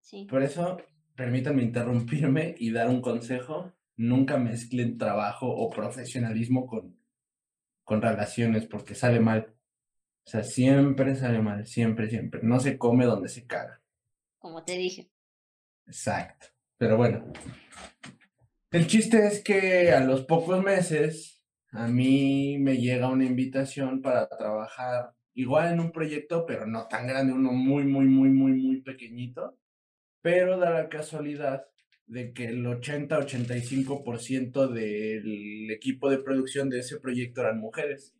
Sí. 0.00 0.26
Por 0.28 0.42
eso, 0.42 0.78
permítanme 1.14 1.62
interrumpirme 1.62 2.54
y 2.58 2.72
dar 2.72 2.88
un 2.88 3.00
consejo. 3.00 3.72
Nunca 3.96 4.38
mezclen 4.38 4.98
trabajo 4.98 5.46
o 5.48 5.70
profesionalismo 5.70 6.66
con, 6.66 6.98
con 7.84 8.02
relaciones 8.02 8.66
porque 8.66 8.94
sale 8.94 9.20
mal. 9.20 9.54
O 10.24 10.30
sea, 10.30 10.44
siempre 10.44 11.16
sale 11.16 11.40
mal, 11.40 11.66
siempre, 11.66 12.08
siempre. 12.08 12.40
No 12.42 12.60
se 12.60 12.78
come 12.78 13.04
donde 13.04 13.28
se 13.28 13.46
caga. 13.46 13.82
Como 14.38 14.64
te 14.64 14.76
dije. 14.76 15.10
Exacto. 15.86 16.46
Pero 16.78 16.96
bueno, 16.96 17.32
El 18.72 18.86
chiste 18.86 19.26
es 19.26 19.44
que 19.44 19.92
a 19.92 20.00
los 20.00 20.24
pocos 20.24 20.64
meses 20.64 21.42
a 21.72 21.88
mí 21.88 22.56
me 22.58 22.78
llega 22.78 23.08
una 23.08 23.26
invitación 23.26 24.00
para 24.00 24.30
trabajar 24.30 25.12
igual 25.34 25.74
en 25.74 25.80
un 25.80 25.92
proyecto, 25.92 26.46
pero 26.46 26.66
no 26.66 26.88
tan 26.88 27.06
grande, 27.06 27.34
uno 27.34 27.52
muy, 27.52 27.84
muy, 27.84 28.06
muy, 28.06 28.30
muy, 28.30 28.52
muy 28.52 28.80
pequeñito, 28.80 29.58
pero 30.22 30.58
da 30.58 30.70
la 30.70 30.88
casualidad 30.88 31.66
de 32.06 32.32
que 32.32 32.46
el 32.46 32.64
80-85% 32.64 34.68
del 34.68 35.70
equipo 35.70 36.08
de 36.08 36.18
producción 36.18 36.70
de 36.70 36.78
ese 36.80 36.98
proyecto 36.98 37.42
eran 37.42 37.60
mujeres. 37.60 38.14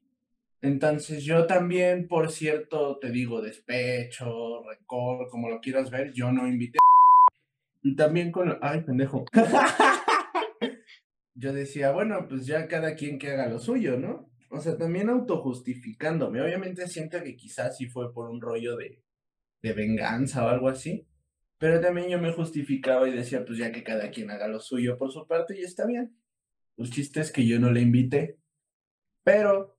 Entonces 0.63 1.25
yo 1.25 1.47
también, 1.47 2.07
por 2.07 2.31
cierto, 2.31 2.99
te 3.01 3.11
digo, 3.11 3.43
despecho, 3.43 4.63
record, 4.63 5.29
como 5.29 5.51
lo 5.51 5.61
quieras 5.61 5.91
ver, 5.91 6.13
yo 6.13 6.31
no 6.31 6.47
invité. 6.47 6.79
Y 7.83 7.97
también 7.97 8.31
con... 8.31 8.59
Ay, 8.63 8.83
pendejo. 8.83 9.25
yo 11.35 11.53
decía, 11.53 11.91
bueno, 11.91 12.29
pues 12.29 12.47
ya 12.47 12.69
cada 12.69 12.95
quien 12.95 13.19
que 13.19 13.33
haga 13.33 13.49
lo 13.49 13.59
suyo, 13.59 13.99
¿no? 13.99 14.31
O 14.51 14.61
sea, 14.61 14.79
también 14.79 15.09
autojustificándome. 15.09 16.41
Obviamente 16.41 16.87
siento 16.87 17.21
que 17.21 17.35
quizás 17.35 17.77
sí 17.77 17.87
fue 17.87 18.15
por 18.15 18.31
un 18.31 18.41
rollo 18.41 18.77
de, 18.77 19.03
de 19.63 19.73
venganza 19.73 20.47
o 20.47 20.49
algo 20.49 20.69
así. 20.69 21.09
Pero 21.59 21.81
también 21.81 22.09
yo 22.09 22.21
me 22.21 22.33
justificaba 22.33 23.09
y 23.09 23.13
decía, 23.13 23.45
pues 23.45 23.59
ya 23.59 23.73
que 23.73 23.83
cada 23.83 24.11
quien 24.11 24.31
haga 24.31 24.47
lo 24.47 24.61
suyo 24.61 24.97
por 24.97 25.11
su 25.11 25.27
parte 25.27 25.59
y 25.59 25.63
está 25.63 25.87
bien. 25.87 26.17
Los 26.77 26.91
chistes 26.91 27.33
que 27.33 27.47
yo 27.47 27.59
no 27.59 27.73
le 27.73 27.81
invité. 27.81 28.37
Pero 29.25 29.72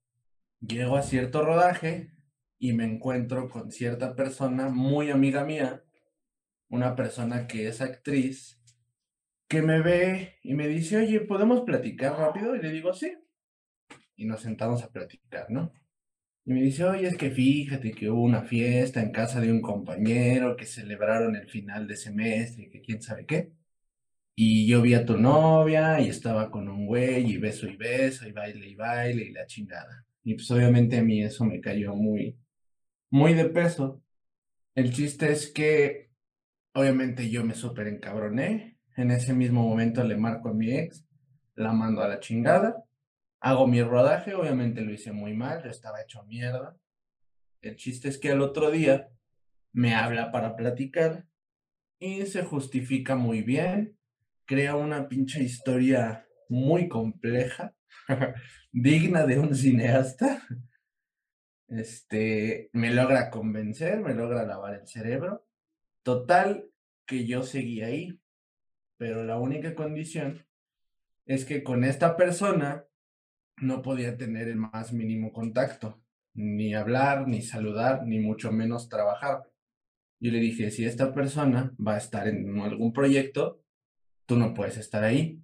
llego 0.66 0.96
a 0.98 1.02
cierto 1.02 1.44
rodaje 1.44 2.12
y 2.60 2.74
me 2.74 2.86
encuentro 2.86 3.50
con 3.50 3.72
cierta 3.72 4.16
persona 4.16 4.70
muy 4.70 5.12
amiga 5.12 5.44
mía, 5.44 5.84
una 6.70 6.96
persona 6.96 7.48
que 7.48 7.68
es 7.68 7.82
actriz 7.82 8.60
que 9.48 9.62
me 9.62 9.82
ve 9.82 10.40
y 10.42 10.54
me 10.56 10.68
dice, 10.68 10.98
oye, 10.98 11.20
¿podemos 11.22 11.62
platicar 11.62 12.18
rápido? 12.18 12.56
Y 12.56 12.62
le 12.62 12.72
digo, 12.72 12.94
sí. 12.94 13.14
Y 14.16 14.26
nos 14.26 14.42
sentamos 14.42 14.84
a 14.84 14.92
platicar, 14.92 15.48
¿no? 15.50 15.72
Y 16.46 16.54
me 16.54 16.62
dice, 16.62 16.84
oye, 16.86 17.08
es 17.08 17.18
que 17.18 17.32
fíjate 17.32 17.92
que 17.92 18.10
hubo 18.10 18.24
una 18.24 18.44
fiesta 18.44 19.02
en 19.02 19.12
casa 19.12 19.40
de 19.42 19.52
un 19.52 19.62
compañero 19.62 20.56
que 20.56 20.66
celebraron 20.66 21.36
el 21.36 21.50
final 21.50 21.88
de 21.88 21.96
semestre 21.96 22.64
y 22.66 22.70
que 22.70 22.82
quién 22.82 23.02
sabe 23.02 23.26
qué. 23.26 23.54
Y 24.36 24.68
yo 24.68 24.82
vi 24.82 24.96
a 24.96 25.06
tu 25.06 25.18
novia 25.18 26.00
y 26.02 26.10
estaba 26.10 26.50
con 26.50 26.68
un 26.68 26.88
güey 26.88 27.32
y 27.32 27.38
beso 27.38 27.68
y 27.68 27.78
beso 27.78 28.28
y 28.28 28.32
baile 28.32 28.68
y 28.68 28.76
baile 28.76 29.24
y 29.24 29.32
la 29.32 29.46
chingada. 29.46 30.06
Y 30.24 30.36
pues 30.36 30.50
obviamente 30.52 30.98
a 30.98 31.04
mí 31.04 31.22
eso 31.22 31.46
me 31.46 31.60
cayó 31.60 31.96
muy, 31.96 32.38
muy 33.10 33.34
de 33.34 33.46
peso. 33.46 34.02
El 34.76 34.94
chiste 34.94 35.32
es 35.32 35.52
que 35.52 36.10
obviamente 36.74 37.30
yo 37.30 37.44
me 37.44 37.54
súper 37.54 37.88
encabroné 37.88 38.74
en 38.96 39.12
ese 39.12 39.34
mismo 39.34 39.68
momento 39.68 40.04
le 40.04 40.18
marco 40.18 40.50
a 40.50 40.54
mi 40.54 40.72
ex, 40.72 41.06
la 41.56 41.74
mando 41.74 42.02
a 42.02 42.08
la 42.08 42.20
chingada, 42.20 42.84
hago 43.40 43.68
mi 43.68 43.82
rodaje, 43.82 44.36
obviamente 44.36 44.82
lo 44.82 44.94
hice 44.94 45.12
muy 45.12 45.34
mal, 45.34 45.64
yo 45.64 45.70
estaba 45.70 46.02
hecho 46.02 46.24
mierda. 46.24 46.78
El 47.62 47.76
chiste 47.76 48.08
es 48.08 48.18
que 48.18 48.32
al 48.32 48.42
otro 48.42 48.72
día 48.72 49.10
me 49.72 49.96
habla 49.96 50.32
para 50.32 50.56
platicar 50.56 51.26
y 52.00 52.26
se 52.26 52.44
justifica 52.44 53.16
muy 53.16 53.42
bien, 53.42 53.98
crea 54.46 54.76
una 54.76 55.08
pinche 55.08 55.42
historia 55.42 56.28
muy 56.50 56.88
compleja, 56.88 57.74
digna 58.72 59.26
de 59.26 59.40
un 59.40 59.56
cineasta. 59.56 60.42
Este, 61.68 62.70
me 62.74 62.94
logra 62.94 63.30
convencer, 63.30 64.00
me 64.00 64.14
logra 64.14 64.46
lavar 64.46 64.76
el 64.76 64.88
cerebro. 64.88 65.46
Total, 66.04 66.66
que 67.06 67.26
yo 67.26 67.44
seguí 67.44 67.82
ahí 67.82 68.20
pero 69.04 69.26
la 69.26 69.38
única 69.38 69.76
condición 69.76 70.46
es 71.26 71.44
que 71.44 71.62
con 71.62 71.84
esta 71.84 72.16
persona 72.16 72.86
no 73.58 73.82
podía 73.82 74.16
tener 74.16 74.48
el 74.48 74.56
más 74.56 74.94
mínimo 74.94 75.34
contacto, 75.34 76.02
ni 76.34 76.74
hablar, 76.74 77.28
ni 77.28 77.42
saludar, 77.42 78.06
ni 78.06 78.20
mucho 78.20 78.54
menos 78.54 78.88
trabajar. 78.88 79.44
Yo 80.22 80.32
le 80.32 80.40
dije, 80.40 80.72
si 80.72 80.86
esta 80.86 81.14
persona 81.14 81.76
va 81.86 81.96
a 81.96 81.98
estar 81.98 82.30
en 82.30 82.58
algún 82.62 82.94
proyecto, 82.94 83.62
tú 84.26 84.38
no 84.38 84.54
puedes 84.54 84.78
estar 84.78 85.04
ahí. 85.04 85.44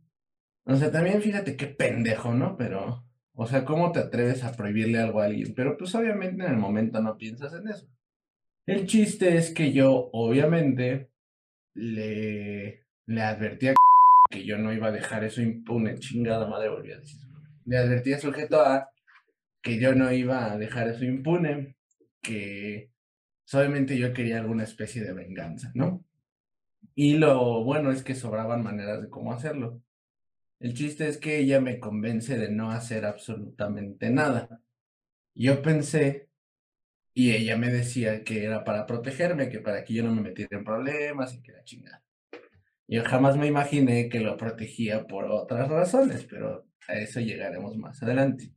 O 0.65 0.75
sea, 0.75 0.91
también 0.91 1.21
fíjate 1.21 1.55
qué 1.55 1.67
pendejo, 1.67 2.33
¿no? 2.33 2.55
Pero, 2.57 3.05
o 3.33 3.47
sea, 3.47 3.65
¿cómo 3.65 3.91
te 3.91 3.99
atreves 3.99 4.43
a 4.43 4.53
prohibirle 4.53 4.99
algo 4.99 5.21
a 5.21 5.25
alguien? 5.25 5.53
Pero 5.55 5.77
pues 5.77 5.93
obviamente 5.95 6.43
en 6.43 6.51
el 6.51 6.57
momento 6.57 7.01
no 7.01 7.17
piensas 7.17 7.53
en 7.53 7.67
eso. 7.69 7.87
El 8.65 8.85
chiste 8.85 9.35
es 9.37 9.51
que 9.51 9.73
yo, 9.73 10.09
obviamente, 10.13 11.11
le 11.73 12.85
le 13.09 13.23
advertí 13.23 13.67
a 13.67 13.73
que 14.31 14.45
yo 14.45 14.57
no 14.57 14.71
iba 14.71 14.87
a 14.87 14.91
dejar 14.91 15.23
eso 15.23 15.41
impune, 15.41 15.97
chingada 15.97 16.47
madre, 16.47 16.69
volví 16.69 16.91
a 16.91 16.99
decir. 16.99 17.19
Le 17.65 17.77
advertí 17.77 18.13
al 18.13 18.19
sujeto 18.19 18.61
A 18.61 18.89
que 19.61 19.79
yo 19.79 19.93
no 19.93 20.11
iba 20.11 20.51
a 20.51 20.57
dejar 20.57 20.87
eso 20.87 21.03
impune, 21.03 21.75
que 22.21 22.91
solamente 23.43 23.97
yo 23.97 24.13
quería 24.13 24.39
alguna 24.39 24.63
especie 24.63 25.03
de 25.03 25.13
venganza, 25.13 25.71
¿no? 25.73 26.05
Y 26.95 27.17
lo 27.17 27.63
bueno 27.63 27.91
es 27.91 28.03
que 28.03 28.15
sobraban 28.15 28.63
maneras 28.63 29.01
de 29.01 29.09
cómo 29.09 29.33
hacerlo. 29.33 29.81
El 30.59 30.73
chiste 30.73 31.07
es 31.07 31.17
que 31.17 31.39
ella 31.39 31.61
me 31.61 31.79
convence 31.79 32.37
de 32.37 32.49
no 32.49 32.71
hacer 32.71 33.05
absolutamente 33.05 34.09
nada. 34.09 34.61
Yo 35.33 35.61
pensé, 35.61 36.29
y 37.13 37.31
ella 37.31 37.57
me 37.57 37.71
decía 37.71 38.23
que 38.23 38.43
era 38.43 38.63
para 38.63 38.85
protegerme, 38.85 39.49
que 39.49 39.59
para 39.59 39.83
que 39.83 39.93
yo 39.93 40.03
no 40.03 40.13
me 40.13 40.21
metiera 40.21 40.57
en 40.57 40.65
problemas 40.65 41.33
y 41.33 41.41
que 41.41 41.51
era 41.51 41.63
chingada. 41.63 42.03
Yo 42.87 43.03
jamás 43.03 43.37
me 43.37 43.47
imaginé 43.47 44.09
que 44.09 44.19
lo 44.19 44.35
protegía 44.35 45.05
por 45.07 45.25
otras 45.25 45.69
razones, 45.69 46.25
pero 46.25 46.67
a 46.87 46.93
eso 46.95 47.19
llegaremos 47.19 47.77
más 47.77 48.01
adelante. 48.03 48.51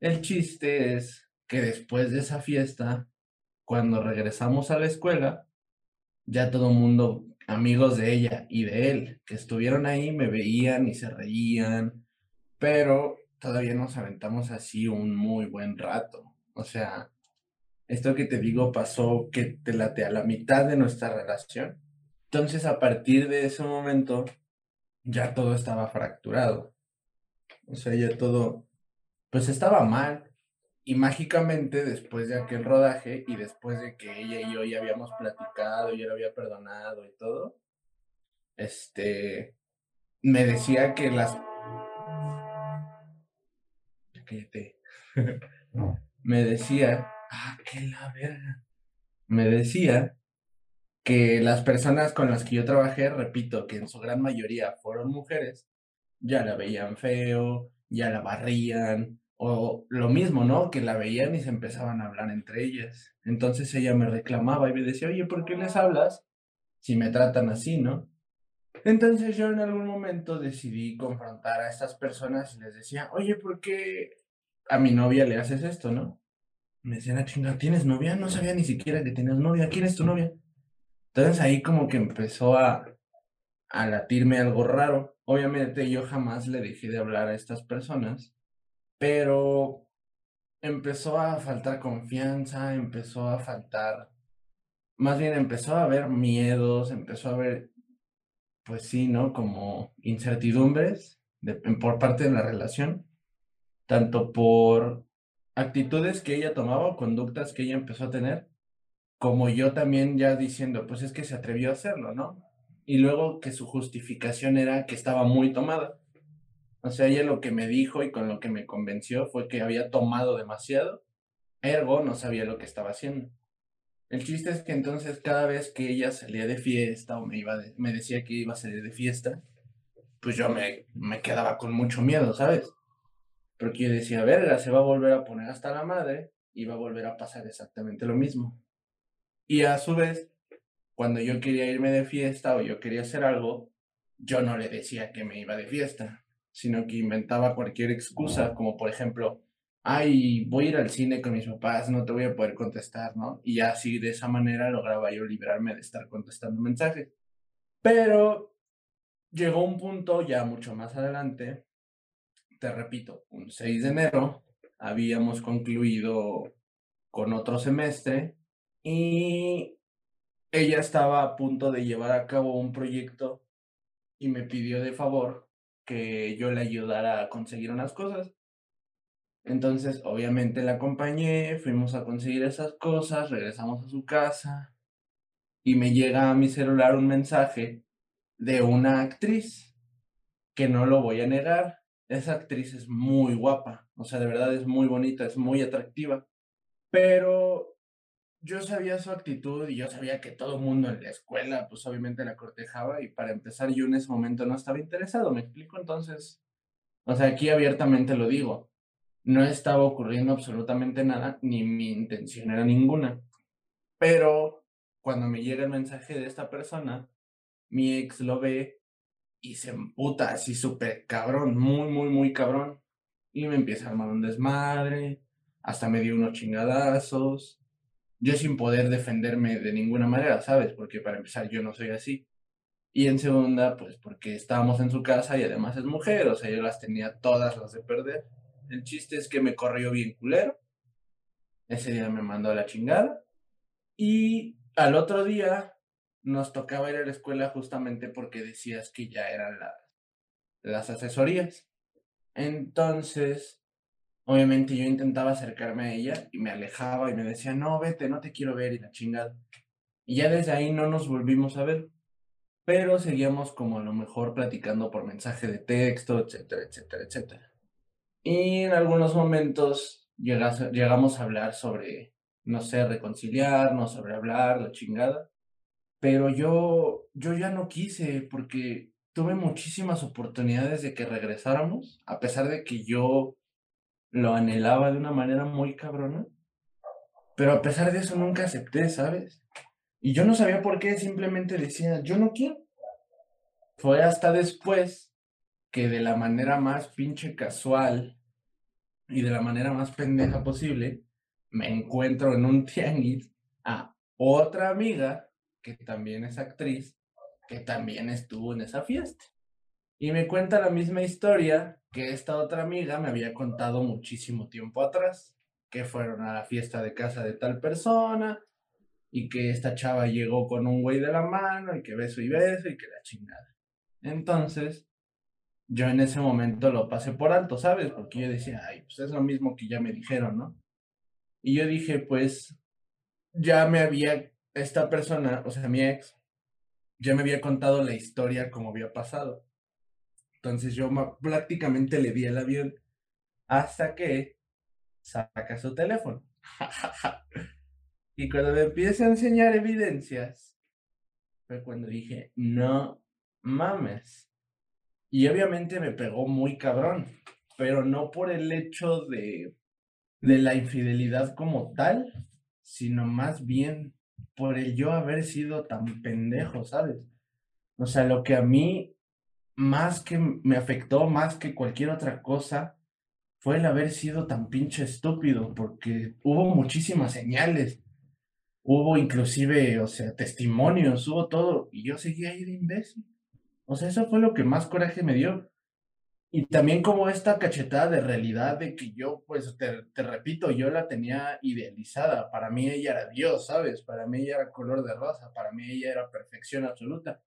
El 0.00 0.20
chiste 0.20 0.94
es 0.94 1.28
que 1.46 1.60
después 1.60 2.12
de 2.12 2.20
esa 2.20 2.40
fiesta, 2.40 3.08
cuando 3.64 4.02
regresamos 4.02 4.70
a 4.70 4.78
la 4.78 4.86
escuela, 4.86 5.46
ya 6.26 6.50
todo 6.50 6.70
el 6.70 6.76
mundo, 6.76 7.24
amigos 7.46 7.96
de 7.96 8.12
ella 8.12 8.46
y 8.48 8.64
de 8.64 8.90
él, 8.90 9.20
que 9.24 9.34
estuvieron 9.34 9.86
ahí, 9.86 10.12
me 10.12 10.28
veían 10.28 10.88
y 10.88 10.94
se 10.94 11.10
reían, 11.10 12.04
pero 12.58 13.16
todavía 13.38 13.74
nos 13.74 13.96
aventamos 13.96 14.50
así 14.50 14.88
un 14.88 15.14
muy 15.14 15.46
buen 15.46 15.78
rato. 15.78 16.34
O 16.54 16.64
sea, 16.64 17.10
esto 17.88 18.14
que 18.14 18.24
te 18.24 18.38
digo 18.38 18.72
pasó 18.72 19.28
que 19.30 19.58
te 19.62 19.72
late 19.72 20.04
a 20.04 20.10
la 20.10 20.24
mitad 20.24 20.66
de 20.66 20.76
nuestra 20.76 21.14
relación 21.14 21.80
entonces, 22.26 22.66
a 22.66 22.78
partir 22.78 23.28
de 23.28 23.46
ese 23.46 23.62
momento, 23.62 24.24
ya 25.04 25.32
todo 25.32 25.54
estaba 25.54 25.88
fracturado. 25.88 26.74
O 27.66 27.76
sea, 27.76 27.94
ya 27.94 28.16
todo, 28.18 28.66
pues 29.30 29.48
estaba 29.48 29.84
mal. 29.84 30.30
Y 30.88 30.94
mágicamente, 30.94 31.84
después 31.84 32.28
de 32.28 32.40
aquel 32.40 32.62
rodaje 32.62 33.24
y 33.26 33.34
después 33.34 33.80
de 33.80 33.96
que 33.96 34.20
ella 34.20 34.40
y 34.40 34.54
yo 34.54 34.62
ya 34.62 34.78
habíamos 34.78 35.10
platicado, 35.18 35.92
yo 35.92 36.06
la 36.06 36.12
había 36.12 36.32
perdonado 36.32 37.04
y 37.04 37.12
todo, 37.16 37.58
este, 38.56 39.56
me 40.22 40.44
decía 40.44 40.94
que 40.94 41.10
las... 41.10 41.36
Cállate. 44.26 44.78
me 46.22 46.44
decía, 46.44 47.10
ah, 47.32 47.58
qué 47.68 47.80
la 47.80 48.12
verga. 48.12 48.62
Me 49.26 49.44
decía 49.46 50.16
que 51.02 51.40
las 51.40 51.62
personas 51.62 52.12
con 52.12 52.30
las 52.30 52.44
que 52.44 52.54
yo 52.54 52.64
trabajé, 52.64 53.10
repito, 53.10 53.66
que 53.66 53.78
en 53.78 53.88
su 53.88 53.98
gran 53.98 54.22
mayoría 54.22 54.76
fueron 54.80 55.08
mujeres, 55.08 55.66
ya 56.20 56.44
la 56.44 56.54
veían 56.54 56.96
feo, 56.96 57.72
ya 57.88 58.08
la 58.10 58.20
barrían, 58.20 59.20
o 59.36 59.86
lo 59.88 60.08
mismo, 60.08 60.44
¿no? 60.44 60.70
Que 60.70 60.80
la 60.80 60.96
veían 60.96 61.34
y 61.34 61.40
se 61.40 61.50
empezaban 61.50 62.00
a 62.00 62.06
hablar 62.06 62.30
entre 62.30 62.64
ellas. 62.64 63.14
Entonces 63.24 63.74
ella 63.74 63.94
me 63.94 64.08
reclamaba 64.08 64.70
y 64.70 64.72
me 64.72 64.82
decía, 64.82 65.08
oye, 65.08 65.26
¿por 65.26 65.44
qué 65.44 65.56
les 65.56 65.76
hablas 65.76 66.24
si 66.78 66.96
me 66.96 67.10
tratan 67.10 67.50
así, 67.50 67.78
¿no? 67.78 68.08
Entonces 68.84 69.36
yo 69.36 69.50
en 69.50 69.58
algún 69.58 69.86
momento 69.86 70.38
decidí 70.38 70.96
confrontar 70.96 71.60
a 71.60 71.70
estas 71.70 71.96
personas 71.96 72.54
y 72.54 72.60
les 72.60 72.74
decía, 72.74 73.10
oye, 73.12 73.34
¿por 73.34 73.60
qué 73.60 74.10
a 74.68 74.78
mi 74.78 74.92
novia 74.92 75.24
le 75.24 75.36
haces 75.36 75.62
esto, 75.62 75.90
no? 75.90 76.20
Me 76.82 76.96
decían, 76.96 77.18
ah, 77.18 77.24
chinga, 77.24 77.58
¿tienes 77.58 77.84
novia? 77.84 78.14
No 78.14 78.30
sabía 78.30 78.54
ni 78.54 78.62
siquiera 78.62 79.02
que 79.02 79.10
tenías 79.10 79.38
novia. 79.38 79.68
¿Quién 79.68 79.84
es 79.84 79.96
tu 79.96 80.04
novia? 80.04 80.32
Entonces 81.12 81.42
ahí 81.42 81.62
como 81.62 81.88
que 81.88 81.96
empezó 81.96 82.56
a, 82.56 82.86
a 83.70 83.86
latirme 83.88 84.38
algo 84.38 84.62
raro. 84.62 85.16
Obviamente 85.24 85.90
yo 85.90 86.06
jamás 86.06 86.46
le 86.46 86.60
dejé 86.60 86.88
de 86.88 86.98
hablar 86.98 87.26
a 87.26 87.34
estas 87.34 87.64
personas, 87.64 88.35
pero 88.98 89.86
empezó 90.62 91.18
a 91.18 91.36
faltar 91.36 91.80
confianza, 91.80 92.74
empezó 92.74 93.28
a 93.28 93.38
faltar, 93.38 94.10
más 94.96 95.18
bien 95.18 95.34
empezó 95.34 95.76
a 95.76 95.84
haber 95.84 96.08
miedos, 96.08 96.90
empezó 96.90 97.30
a 97.30 97.34
haber, 97.34 97.70
pues 98.64 98.88
sí, 98.88 99.08
¿no? 99.08 99.32
Como 99.32 99.94
incertidumbres 100.02 101.20
por 101.80 101.98
parte 101.98 102.24
de 102.24 102.30
la 102.30 102.42
relación, 102.42 103.06
tanto 103.86 104.32
por 104.32 105.06
actitudes 105.54 106.20
que 106.22 106.34
ella 106.34 106.54
tomaba 106.54 106.86
o 106.86 106.96
conductas 106.96 107.52
que 107.52 107.62
ella 107.62 107.74
empezó 107.74 108.04
a 108.04 108.10
tener, 108.10 108.48
como 109.18 109.48
yo 109.48 109.72
también 109.72 110.18
ya 110.18 110.36
diciendo, 110.36 110.86
pues 110.86 111.02
es 111.02 111.12
que 111.12 111.24
se 111.24 111.34
atrevió 111.34 111.70
a 111.70 111.74
hacerlo, 111.74 112.14
¿no? 112.14 112.46
y 112.86 112.98
luego 112.98 113.40
que 113.40 113.50
su 113.52 113.66
justificación 113.66 114.56
era 114.56 114.86
que 114.86 114.94
estaba 114.94 115.24
muy 115.24 115.52
tomada. 115.52 115.98
O 116.86 116.90
sea, 116.92 117.08
ella 117.08 117.24
lo 117.24 117.40
que 117.40 117.50
me 117.50 117.66
dijo 117.66 118.04
y 118.04 118.12
con 118.12 118.28
lo 118.28 118.38
que 118.38 118.48
me 118.48 118.64
convenció 118.64 119.26
fue 119.26 119.48
que 119.48 119.60
había 119.60 119.90
tomado 119.90 120.36
demasiado, 120.36 121.02
ergo 121.60 122.04
no 122.04 122.14
sabía 122.14 122.44
lo 122.44 122.58
que 122.58 122.64
estaba 122.64 122.90
haciendo. 122.90 123.28
El 124.08 124.24
chiste 124.24 124.50
es 124.50 124.62
que 124.62 124.70
entonces 124.70 125.20
cada 125.20 125.46
vez 125.46 125.72
que 125.72 125.90
ella 125.90 126.12
salía 126.12 126.46
de 126.46 126.58
fiesta 126.58 127.18
o 127.18 127.26
me, 127.26 127.38
iba 127.38 127.60
me 127.76 127.92
decía 127.92 128.22
que 128.22 128.34
iba 128.34 128.52
a 128.52 128.56
salir 128.56 128.84
de 128.84 128.92
fiesta, 128.92 129.42
pues 130.20 130.36
yo 130.36 130.48
me, 130.48 130.86
me 130.94 131.20
quedaba 131.22 131.58
con 131.58 131.72
mucho 131.72 132.02
miedo, 132.02 132.32
¿sabes? 132.32 132.72
Porque 133.58 133.84
yo 133.84 133.90
decía, 133.90 134.22
verga, 134.22 134.60
se 134.60 134.70
va 134.70 134.78
a 134.78 134.82
volver 134.82 135.12
a 135.12 135.24
poner 135.24 135.50
hasta 135.50 135.72
la 135.72 135.82
madre 135.82 136.30
y 136.54 136.66
va 136.66 136.74
a 136.74 136.78
volver 136.78 137.06
a 137.06 137.16
pasar 137.16 137.48
exactamente 137.48 138.06
lo 138.06 138.14
mismo. 138.14 138.62
Y 139.48 139.62
a 139.62 139.76
su 139.78 139.96
vez, 139.96 140.30
cuando 140.94 141.20
yo 141.20 141.40
quería 141.40 141.66
irme 141.66 141.90
de 141.90 142.04
fiesta 142.04 142.54
o 142.54 142.60
yo 142.60 142.78
quería 142.78 143.00
hacer 143.00 143.24
algo, 143.24 143.72
yo 144.18 144.40
no 144.42 144.56
le 144.56 144.68
decía 144.68 145.10
que 145.10 145.24
me 145.24 145.40
iba 145.40 145.56
de 145.56 145.66
fiesta, 145.66 146.22
sino 146.56 146.86
que 146.86 146.96
inventaba 146.96 147.54
cualquier 147.54 147.90
excusa, 147.90 148.54
como 148.54 148.78
por 148.78 148.88
ejemplo, 148.88 149.42
ay, 149.82 150.46
voy 150.46 150.64
a 150.64 150.68
ir 150.70 150.76
al 150.78 150.88
cine 150.88 151.20
con 151.20 151.34
mis 151.34 151.44
papás, 151.44 151.90
no 151.90 152.02
te 152.06 152.12
voy 152.12 152.24
a 152.24 152.34
poder 152.34 152.54
contestar, 152.54 153.14
¿no? 153.14 153.42
Y 153.44 153.60
así 153.60 153.98
de 153.98 154.08
esa 154.08 154.26
manera 154.26 154.70
lograba 154.70 155.12
yo 155.12 155.26
librarme 155.26 155.74
de 155.74 155.82
estar 155.82 156.08
contestando 156.08 156.62
mensajes. 156.62 157.10
Pero 157.82 158.54
llegó 159.30 159.64
un 159.64 159.76
punto 159.76 160.22
ya 160.22 160.44
mucho 160.44 160.74
más 160.74 160.96
adelante, 160.96 161.66
te 162.58 162.72
repito, 162.72 163.26
un 163.28 163.50
6 163.50 163.82
de 163.82 163.88
enero, 163.90 164.42
habíamos 164.78 165.42
concluido 165.42 166.54
con 167.10 167.34
otro 167.34 167.58
semestre 167.58 168.34
y 168.82 169.76
ella 170.50 170.78
estaba 170.80 171.22
a 171.22 171.36
punto 171.36 171.70
de 171.70 171.84
llevar 171.84 172.12
a 172.12 172.26
cabo 172.26 172.58
un 172.58 172.72
proyecto 172.72 173.42
y 174.18 174.28
me 174.28 174.44
pidió 174.44 174.82
de 174.82 174.94
favor 174.94 175.45
que 175.86 176.36
yo 176.36 176.50
le 176.50 176.60
ayudara 176.60 177.22
a 177.22 177.28
conseguir 177.28 177.70
unas 177.70 177.92
cosas. 177.92 178.34
Entonces, 179.44 180.02
obviamente 180.04 180.62
la 180.62 180.72
acompañé, 180.72 181.58
fuimos 181.58 181.94
a 181.94 182.04
conseguir 182.04 182.42
esas 182.42 182.74
cosas, 182.74 183.30
regresamos 183.30 183.86
a 183.86 183.88
su 183.88 184.04
casa 184.04 184.74
y 185.62 185.76
me 185.76 185.92
llega 185.92 186.30
a 186.30 186.34
mi 186.34 186.48
celular 186.48 186.96
un 186.96 187.06
mensaje 187.06 187.84
de 188.38 188.62
una 188.62 189.02
actriz 189.02 189.76
que 190.54 190.68
no 190.68 190.84
lo 190.84 191.00
voy 191.02 191.20
a 191.20 191.28
negar. 191.28 191.78
Esa 192.08 192.32
actriz 192.32 192.74
es 192.74 192.88
muy 192.88 193.34
guapa, 193.34 193.88
o 193.96 194.04
sea, 194.04 194.18
de 194.18 194.26
verdad 194.26 194.52
es 194.54 194.66
muy 194.66 194.86
bonita, 194.86 195.26
es 195.26 195.36
muy 195.36 195.62
atractiva, 195.62 196.26
pero 196.90 197.75
yo 198.46 198.62
sabía 198.62 198.98
su 199.00 199.10
actitud 199.10 199.68
y 199.68 199.74
yo 199.74 199.88
sabía 199.88 200.20
que 200.20 200.30
todo 200.30 200.54
el 200.54 200.62
mundo 200.62 200.88
en 200.88 201.02
la 201.02 201.10
escuela, 201.10 201.68
pues 201.68 201.84
obviamente 201.86 202.24
la 202.24 202.36
cortejaba 202.36 203.02
y 203.02 203.08
para 203.08 203.32
empezar 203.32 203.70
yo 203.70 203.86
en 203.86 203.94
ese 203.94 204.08
momento 204.08 204.46
no 204.46 204.54
estaba 204.54 204.78
interesado, 204.78 205.32
¿me 205.32 205.40
explico? 205.40 205.78
Entonces, 205.80 206.40
o 207.04 207.16
sea, 207.16 207.26
aquí 207.26 207.48
abiertamente 207.48 208.16
lo 208.16 208.28
digo, 208.28 208.70
no 209.24 209.42
estaba 209.42 209.82
ocurriendo 209.82 210.32
absolutamente 210.32 211.02
nada, 211.02 211.38
ni 211.42 211.64
mi 211.64 211.90
intención 211.90 212.50
era 212.52 212.64
ninguna. 212.64 213.20
Pero 213.98 214.64
cuando 215.00 215.26
me 215.26 215.42
llega 215.42 215.64
el 215.64 215.70
mensaje 215.70 216.14
de 216.14 216.26
esta 216.26 216.48
persona, 216.48 217.08
mi 217.68 217.96
ex 217.96 218.20
lo 218.20 218.38
ve 218.38 218.80
y 219.40 219.56
se 219.56 219.70
emputa 219.70 220.30
así 220.30 220.54
súper 220.54 221.04
cabrón, 221.06 221.58
muy, 221.58 221.90
muy, 221.90 222.10
muy 222.10 222.32
cabrón. 222.32 222.80
Y 223.32 223.48
me 223.48 223.56
empieza 223.56 223.86
a 223.86 223.90
armar 223.90 224.08
un 224.08 224.22
desmadre, 224.22 225.20
hasta 225.62 225.88
me 225.88 226.00
dio 226.00 226.14
unos 226.14 226.32
chingadazos. 226.38 227.60
Yo 228.18 228.34
sin 228.34 228.56
poder 228.56 228.88
defenderme 228.88 229.58
de 229.58 229.72
ninguna 229.72 230.06
manera, 230.06 230.40
¿sabes? 230.40 230.72
Porque 230.72 231.00
para 231.00 231.18
empezar 231.18 231.48
yo 231.48 231.62
no 231.62 231.74
soy 231.74 231.90
así. 231.90 232.26
Y 232.92 233.08
en 233.08 233.18
segunda, 233.18 233.76
pues 233.76 233.96
porque 233.96 234.34
estábamos 234.34 234.80
en 234.80 234.90
su 234.90 235.02
casa 235.02 235.36
y 235.36 235.42
además 235.42 235.76
es 235.76 235.84
mujer, 235.84 236.28
o 236.28 236.34
sea, 236.34 236.50
yo 236.50 236.62
las 236.62 236.80
tenía 236.80 237.18
todas 237.20 237.56
las 237.58 237.72
de 237.72 237.82
perder. 237.82 238.24
El 238.70 238.84
chiste 238.84 239.16
es 239.16 239.28
que 239.28 239.40
me 239.40 239.54
corrió 239.54 239.90
bien 239.90 240.14
culero. 240.14 240.58
Ese 241.68 241.92
día 241.92 242.08
me 242.08 242.22
mandó 242.22 242.50
a 242.50 242.54
la 242.54 242.64
chingada. 242.64 243.22
Y 243.96 244.58
al 244.76 244.94
otro 244.94 245.24
día 245.24 245.74
nos 246.22 246.52
tocaba 246.52 246.90
ir 246.90 246.96
a 246.96 247.04
la 247.04 247.12
escuela 247.12 247.50
justamente 247.50 248.08
porque 248.08 248.42
decías 248.42 248.90
que 248.90 249.08
ya 249.08 249.28
eran 249.28 249.58
las 250.62 250.90
asesorías. 250.90 251.68
Entonces, 252.34 253.62
obviamente 254.26 254.76
yo 254.76 254.84
intentaba 254.84 255.32
acercarme 255.32 255.84
a 255.84 255.94
ella 255.94 256.28
y 256.32 256.38
me 256.38 256.50
alejaba 256.50 257.10
y 257.10 257.14
me 257.14 257.24
decía, 257.24 257.54
no, 257.54 257.78
vete, 257.80 258.08
no 258.08 258.20
te 258.20 258.32
quiero 258.32 258.54
ver 258.54 258.74
y 258.74 258.78
la 258.80 258.90
chingada. 258.90 259.34
Y 260.04 260.16
ya 260.16 260.28
desde 260.28 260.52
ahí 260.52 260.72
no 260.72 260.88
nos 260.88 261.08
volvimos 261.08 261.56
a 261.56 261.64
ver. 261.64 261.88
Pero 262.64 262.98
seguíamos 262.98 263.52
como 263.52 263.78
a 263.78 263.82
lo 263.84 263.92
mejor 263.92 264.34
platicando 264.34 264.90
por 264.90 265.04
mensaje 265.04 265.46
de 265.46 265.58
texto, 265.58 266.18
etcétera, 266.18 266.62
etcétera, 266.68 267.04
etcétera. 267.04 267.52
Y 268.24 268.64
en 268.64 268.72
algunos 268.72 269.14
momentos 269.14 270.10
llegamos 270.18 271.20
a 271.20 271.22
hablar 271.22 271.54
sobre, 271.54 272.12
no 272.44 272.60
sé, 272.60 272.84
reconciliarnos, 272.84 273.92
sobre 273.92 274.16
hablar, 274.16 274.60
la 274.60 274.72
chingada. 274.72 275.30
Pero 276.00 276.28
yo, 276.30 277.06
yo 277.14 277.34
ya 277.34 277.50
no 277.50 277.68
quise 277.68 278.22
porque 278.22 278.90
tuve 279.12 279.36
muchísimas 279.36 280.02
oportunidades 280.02 280.82
de 280.82 280.94
que 280.94 281.06
regresáramos, 281.06 282.02
a 282.06 282.18
pesar 282.18 282.48
de 282.48 282.64
que 282.64 282.84
yo 282.84 283.35
lo 284.16 284.34
anhelaba 284.34 284.90
de 284.90 284.96
una 284.96 285.12
manera 285.12 285.44
muy 285.44 285.76
cabrona. 285.76 286.26
Pero 287.36 287.52
a 287.52 287.60
pesar 287.60 287.92
de 287.92 287.98
eso 287.98 288.16
nunca 288.16 288.44
acepté, 288.44 288.88
¿sabes? 288.88 289.42
Y 290.00 290.14
yo 290.14 290.24
no 290.24 290.34
sabía 290.34 290.62
por 290.62 290.78
qué, 290.78 290.96
simplemente 290.96 291.58
decía, 291.58 292.00
yo 292.00 292.16
no 292.16 292.32
quiero. 292.32 292.64
Fue 293.76 294.02
hasta 294.02 294.32
después 294.32 295.12
que 295.70 295.88
de 295.88 296.00
la 296.00 296.16
manera 296.16 296.58
más 296.58 296.88
pinche 296.88 297.34
casual 297.34 298.18
y 299.06 299.20
de 299.20 299.30
la 299.30 299.42
manera 299.42 299.74
más 299.74 299.90
pendeja 299.90 300.42
posible, 300.42 301.02
me 301.50 301.68
encuentro 301.68 302.32
en 302.32 302.46
un 302.46 302.64
tianguis 302.64 303.30
a 303.64 303.94
otra 304.16 304.70
amiga 304.70 305.28
que 305.60 305.74
también 305.74 306.24
es 306.24 306.38
actriz, 306.38 306.96
que 307.48 307.60
también 307.60 308.08
estuvo 308.08 308.54
en 308.54 308.62
esa 308.62 308.82
fiesta. 308.82 309.26
Y 309.98 310.10
me 310.12 310.26
cuenta 310.26 310.58
la 310.58 310.70
misma 310.70 311.02
historia 311.02 311.78
que 311.96 312.10
esta 312.10 312.36
otra 312.36 312.62
amiga 312.62 313.00
me 313.00 313.08
había 313.08 313.32
contado 313.32 313.82
muchísimo 313.82 314.50
tiempo 314.50 314.82
atrás, 314.82 315.34
que 315.70 315.82
fueron 315.82 316.20
a 316.20 316.34
la 316.34 316.44
fiesta 316.44 316.82
de 316.82 316.92
casa 316.92 317.24
de 317.24 317.32
tal 317.32 317.58
persona 317.58 318.38
y 319.10 319.30
que 319.30 319.48
esta 319.48 319.74
chava 319.74 320.06
llegó 320.06 320.46
con 320.46 320.66
un 320.66 320.82
güey 320.82 321.00
de 321.00 321.10
la 321.10 321.22
mano 321.22 321.74
y 321.74 321.82
que 321.82 321.94
beso 321.94 322.20
y 322.20 322.28
beso 322.28 322.68
y 322.68 322.76
que 322.76 322.86
la 322.86 323.00
chingada. 323.02 323.56
Entonces, 324.02 324.86
yo 325.68 325.88
en 325.88 326.00
ese 326.00 326.20
momento 326.20 326.70
lo 326.70 326.86
pasé 326.86 327.12
por 327.12 327.32
alto, 327.32 327.56
¿sabes? 327.56 327.90
Porque 327.92 328.20
yo 328.20 328.28
decía, 328.28 328.60
ay, 328.68 328.82
pues 328.82 328.98
es 328.98 329.10
lo 329.10 329.22
mismo 329.22 329.56
que 329.56 329.66
ya 329.66 329.80
me 329.80 329.92
dijeron, 329.92 330.36
¿no? 330.36 330.54
Y 331.40 331.56
yo 331.56 331.66
dije, 331.66 331.98
pues, 331.98 332.58
ya 333.32 333.66
me 333.68 333.78
había, 333.78 334.30
esta 334.52 334.90
persona, 334.90 335.42
o 335.46 335.50
sea, 335.50 335.66
mi 335.70 335.80
ex, 335.82 336.14
ya 336.98 337.14
me 337.14 337.22
había 337.22 337.40
contado 337.40 337.82
la 337.82 337.94
historia 337.94 338.50
como 338.50 338.68
había 338.68 338.92
pasado. 338.92 339.45
Entonces 340.46 340.76
yo 340.76 340.88
prácticamente 341.20 342.00
le 342.00 342.12
di 342.12 342.24
el 342.24 342.38
avión 342.38 342.72
hasta 343.48 343.96
que 343.96 344.36
saca 345.00 345.58
su 345.58 345.74
teléfono. 345.74 346.22
y 348.16 348.28
cuando 348.28 348.52
me 348.52 348.62
empieza 348.62 349.06
a 349.06 349.08
enseñar 349.08 349.56
evidencias, 349.56 350.56
fue 351.48 351.64
cuando 351.64 351.88
dije, 351.88 352.30
no 352.36 353.02
mames 353.42 354.30
y 355.10 355.26
obviamente 355.26 355.80
me 355.80 355.90
pegó 355.90 356.28
muy 356.28 356.58
cabrón, 356.58 357.06
pero 357.58 357.84
no 357.84 358.12
por 358.12 358.30
el 358.30 358.52
hecho 358.52 359.06
de, 359.06 359.52
de 360.20 360.38
la 360.38 360.54
infidelidad 360.54 361.34
como 361.34 361.72
tal, 361.74 362.28
sino 362.62 363.04
más 363.04 363.44
bien 363.44 363.94
por 364.36 364.58
el 364.58 364.76
yo 364.76 364.92
haber 364.92 365.24
sido 365.24 365.66
tan 365.66 366.02
pendejo, 366.02 366.64
¿sabes? 366.64 367.08
O 367.78 367.86
sea, 367.86 368.04
lo 368.04 368.22
que 368.22 368.36
a 368.36 368.42
mí 368.42 368.95
más 369.56 370.00
que 370.00 370.18
me 370.18 370.56
afectó, 370.56 371.08
más 371.08 371.36
que 371.36 371.54
cualquier 371.54 371.90
otra 371.90 372.22
cosa, 372.22 372.76
fue 373.38 373.56
el 373.56 373.66
haber 373.66 373.90
sido 373.90 374.26
tan 374.26 374.48
pinche 374.48 374.84
estúpido, 374.84 375.54
porque 375.54 376.14
hubo 376.22 376.54
muchísimas 376.54 377.12
señales, 377.12 377.82
hubo 378.62 378.96
inclusive, 378.96 379.80
o 379.80 379.86
sea, 379.86 380.14
testimonios, 380.14 381.08
hubo 381.08 381.28
todo, 381.28 381.68
y 381.72 381.84
yo 381.84 381.96
seguía 381.96 382.30
ahí 382.30 382.44
de 382.44 382.52
imbécil. 382.52 383.04
O 383.64 383.76
sea, 383.76 383.88
eso 383.88 384.06
fue 384.06 384.20
lo 384.20 384.34
que 384.34 384.44
más 384.44 384.66
coraje 384.66 385.02
me 385.02 385.14
dio. 385.14 385.50
Y 386.30 386.46
también 386.46 386.82
como 386.82 387.08
esta 387.08 387.38
cachetada 387.38 387.88
de 387.88 388.00
realidad 388.00 388.58
de 388.58 388.76
que 388.76 388.92
yo, 388.92 389.24
pues, 389.26 389.56
te, 389.56 389.84
te, 389.94 390.02
repito, 390.02 390.50
yo 390.50 390.70
la 390.70 390.88
tenía 390.88 391.38
idealizada. 391.40 392.30
Para 392.30 392.50
mí 392.50 392.68
ella 392.68 392.92
era 392.92 393.08
Dios, 393.08 393.46
¿sabes? 393.46 393.82
Para 393.82 394.06
mí 394.06 394.22
ella 394.22 394.36
era 394.36 394.50
color 394.50 394.84
de 394.84 394.94
rosa, 394.94 395.32
para 395.32 395.52
mí 395.52 395.70
ella 395.70 395.92
era 395.92 396.10
perfección 396.10 396.64
absoluta. 396.64 397.22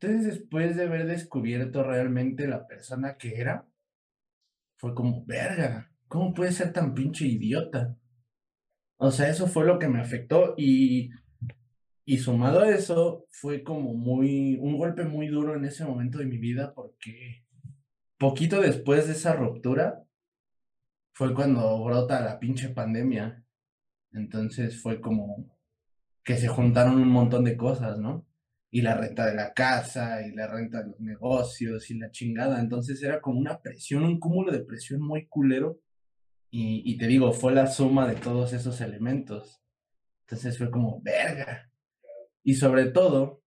Entonces, 0.00 0.24
después 0.26 0.76
de 0.76 0.84
haber 0.84 1.06
descubierto 1.06 1.82
realmente 1.82 2.46
la 2.48 2.66
persona 2.66 3.16
que 3.16 3.36
era, 3.40 3.66
fue 4.78 4.94
como, 4.94 5.24
verga, 5.26 5.90
¿cómo 6.08 6.32
puede 6.34 6.52
ser 6.52 6.72
tan 6.72 6.94
pinche 6.94 7.26
idiota? 7.26 7.96
O 8.98 9.10
sea, 9.10 9.28
eso 9.28 9.46
fue 9.46 9.64
lo 9.66 9.78
que 9.78 9.88
me 9.88 10.00
afectó 10.00 10.54
y 10.56 11.10
Y 12.08 12.18
sumado 12.18 12.60
a 12.60 12.70
eso, 12.70 13.26
fue 13.30 13.62
como 13.64 13.92
muy, 13.94 14.56
un 14.60 14.76
golpe 14.78 15.04
muy 15.04 15.26
duro 15.28 15.56
en 15.56 15.64
ese 15.64 15.84
momento 15.84 16.18
de 16.18 16.26
mi 16.26 16.38
vida 16.38 16.72
porque 16.74 17.44
poquito 18.18 18.60
después 18.60 19.06
de 19.06 19.12
esa 19.14 19.34
ruptura 19.34 20.04
fue 21.14 21.34
cuando 21.34 21.82
brota 21.84 22.20
la 22.20 22.38
pinche 22.38 22.68
pandemia. 22.68 23.44
Entonces 24.12 24.80
fue 24.80 25.00
como 25.00 25.58
que 26.24 26.36
se 26.36 26.48
juntaron 26.48 26.96
un 27.00 27.08
montón 27.08 27.44
de 27.44 27.56
cosas, 27.56 27.98
¿no? 27.98 28.24
Y 28.70 28.82
la 28.82 28.94
renta 28.94 29.26
de 29.26 29.34
la 29.34 29.52
casa, 29.52 30.26
y 30.26 30.32
la 30.32 30.46
renta 30.46 30.82
de 30.82 30.90
los 30.90 31.00
negocios, 31.00 31.90
y 31.90 31.98
la 31.98 32.10
chingada. 32.10 32.60
Entonces 32.60 33.02
era 33.02 33.20
como 33.20 33.38
una 33.38 33.60
presión, 33.60 34.04
un 34.04 34.20
cúmulo 34.20 34.52
de 34.52 34.64
presión 34.64 35.00
muy 35.00 35.26
culero. 35.26 35.80
Y, 36.50 36.96
te 36.96 37.06
digo, 37.06 37.32
fue 37.32 37.52
la 37.52 37.66
suma 37.66 38.08
de 38.08 38.14
todos 38.14 38.54
esos 38.54 38.80
elementos. 38.80 39.62
Entonces 40.22 40.56
fue 40.56 40.70
como, 40.70 41.02
verga. 41.02 41.70
Y 42.42 42.54
sobre 42.54 42.86
todo, 42.86 43.42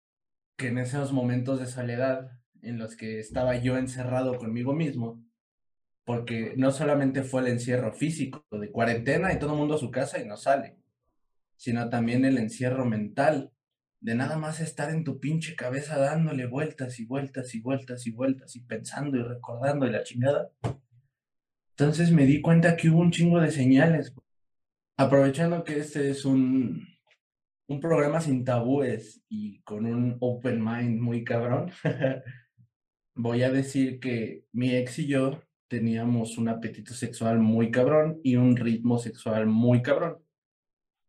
que 0.56 0.68
en 0.68 0.78
esos 0.78 1.12
momentos 1.12 1.60
de 1.60 1.66
soledad 1.66 2.30
en 2.62 2.78
los 2.78 2.96
que 2.96 3.18
estaba 3.20 3.56
yo 3.56 3.78
encerrado 3.78 4.36
conmigo 4.36 4.74
mismo, 4.74 5.24
porque 6.04 6.54
no 6.56 6.70
solamente 6.72 7.22
fue 7.22 7.42
el 7.42 7.48
encierro 7.48 7.92
físico 7.92 8.44
de 8.50 8.70
cuarentena 8.70 9.32
y 9.32 9.38
todo 9.38 9.52
el 9.52 9.58
mundo 9.58 9.74
a 9.74 9.78
su 9.78 9.90
casa 9.90 10.18
y 10.18 10.26
no 10.26 10.36
sale, 10.36 10.78
sino 11.56 11.88
también 11.88 12.24
el 12.24 12.38
encierro 12.38 12.84
mental 12.84 13.52
de 14.00 14.14
nada 14.14 14.38
más 14.38 14.60
estar 14.60 14.90
en 14.90 15.04
tu 15.04 15.18
pinche 15.18 15.56
cabeza 15.56 15.98
dándole 15.98 16.46
vueltas 16.46 17.00
y 17.00 17.04
vueltas 17.06 17.54
y 17.54 17.60
vueltas 17.60 18.06
y 18.06 18.10
vueltas 18.12 18.56
y 18.56 18.60
pensando 18.60 19.16
y 19.16 19.22
recordando 19.22 19.86
y 19.86 19.90
la 19.90 20.04
chingada. 20.04 20.50
Entonces 21.70 22.10
me 22.10 22.26
di 22.26 22.40
cuenta 22.40 22.76
que 22.76 22.90
hubo 22.90 23.00
un 23.00 23.10
chingo 23.10 23.40
de 23.40 23.50
señales. 23.50 24.14
Aprovechando 24.96 25.62
que 25.64 25.78
este 25.78 26.10
es 26.10 26.24
un, 26.24 26.86
un 27.68 27.80
programa 27.80 28.20
sin 28.20 28.44
tabúes 28.44 29.22
y 29.28 29.60
con 29.62 29.86
un 29.86 30.16
open 30.20 30.64
mind 30.64 31.00
muy 31.00 31.22
cabrón, 31.22 31.70
voy 33.14 33.42
a 33.42 33.50
decir 33.50 34.00
que 34.00 34.44
mi 34.52 34.74
ex 34.74 34.98
y 35.00 35.06
yo 35.06 35.42
teníamos 35.68 36.38
un 36.38 36.48
apetito 36.48 36.94
sexual 36.94 37.38
muy 37.38 37.70
cabrón 37.70 38.20
y 38.24 38.36
un 38.36 38.56
ritmo 38.56 38.98
sexual 38.98 39.46
muy 39.46 39.82
cabrón. 39.82 40.18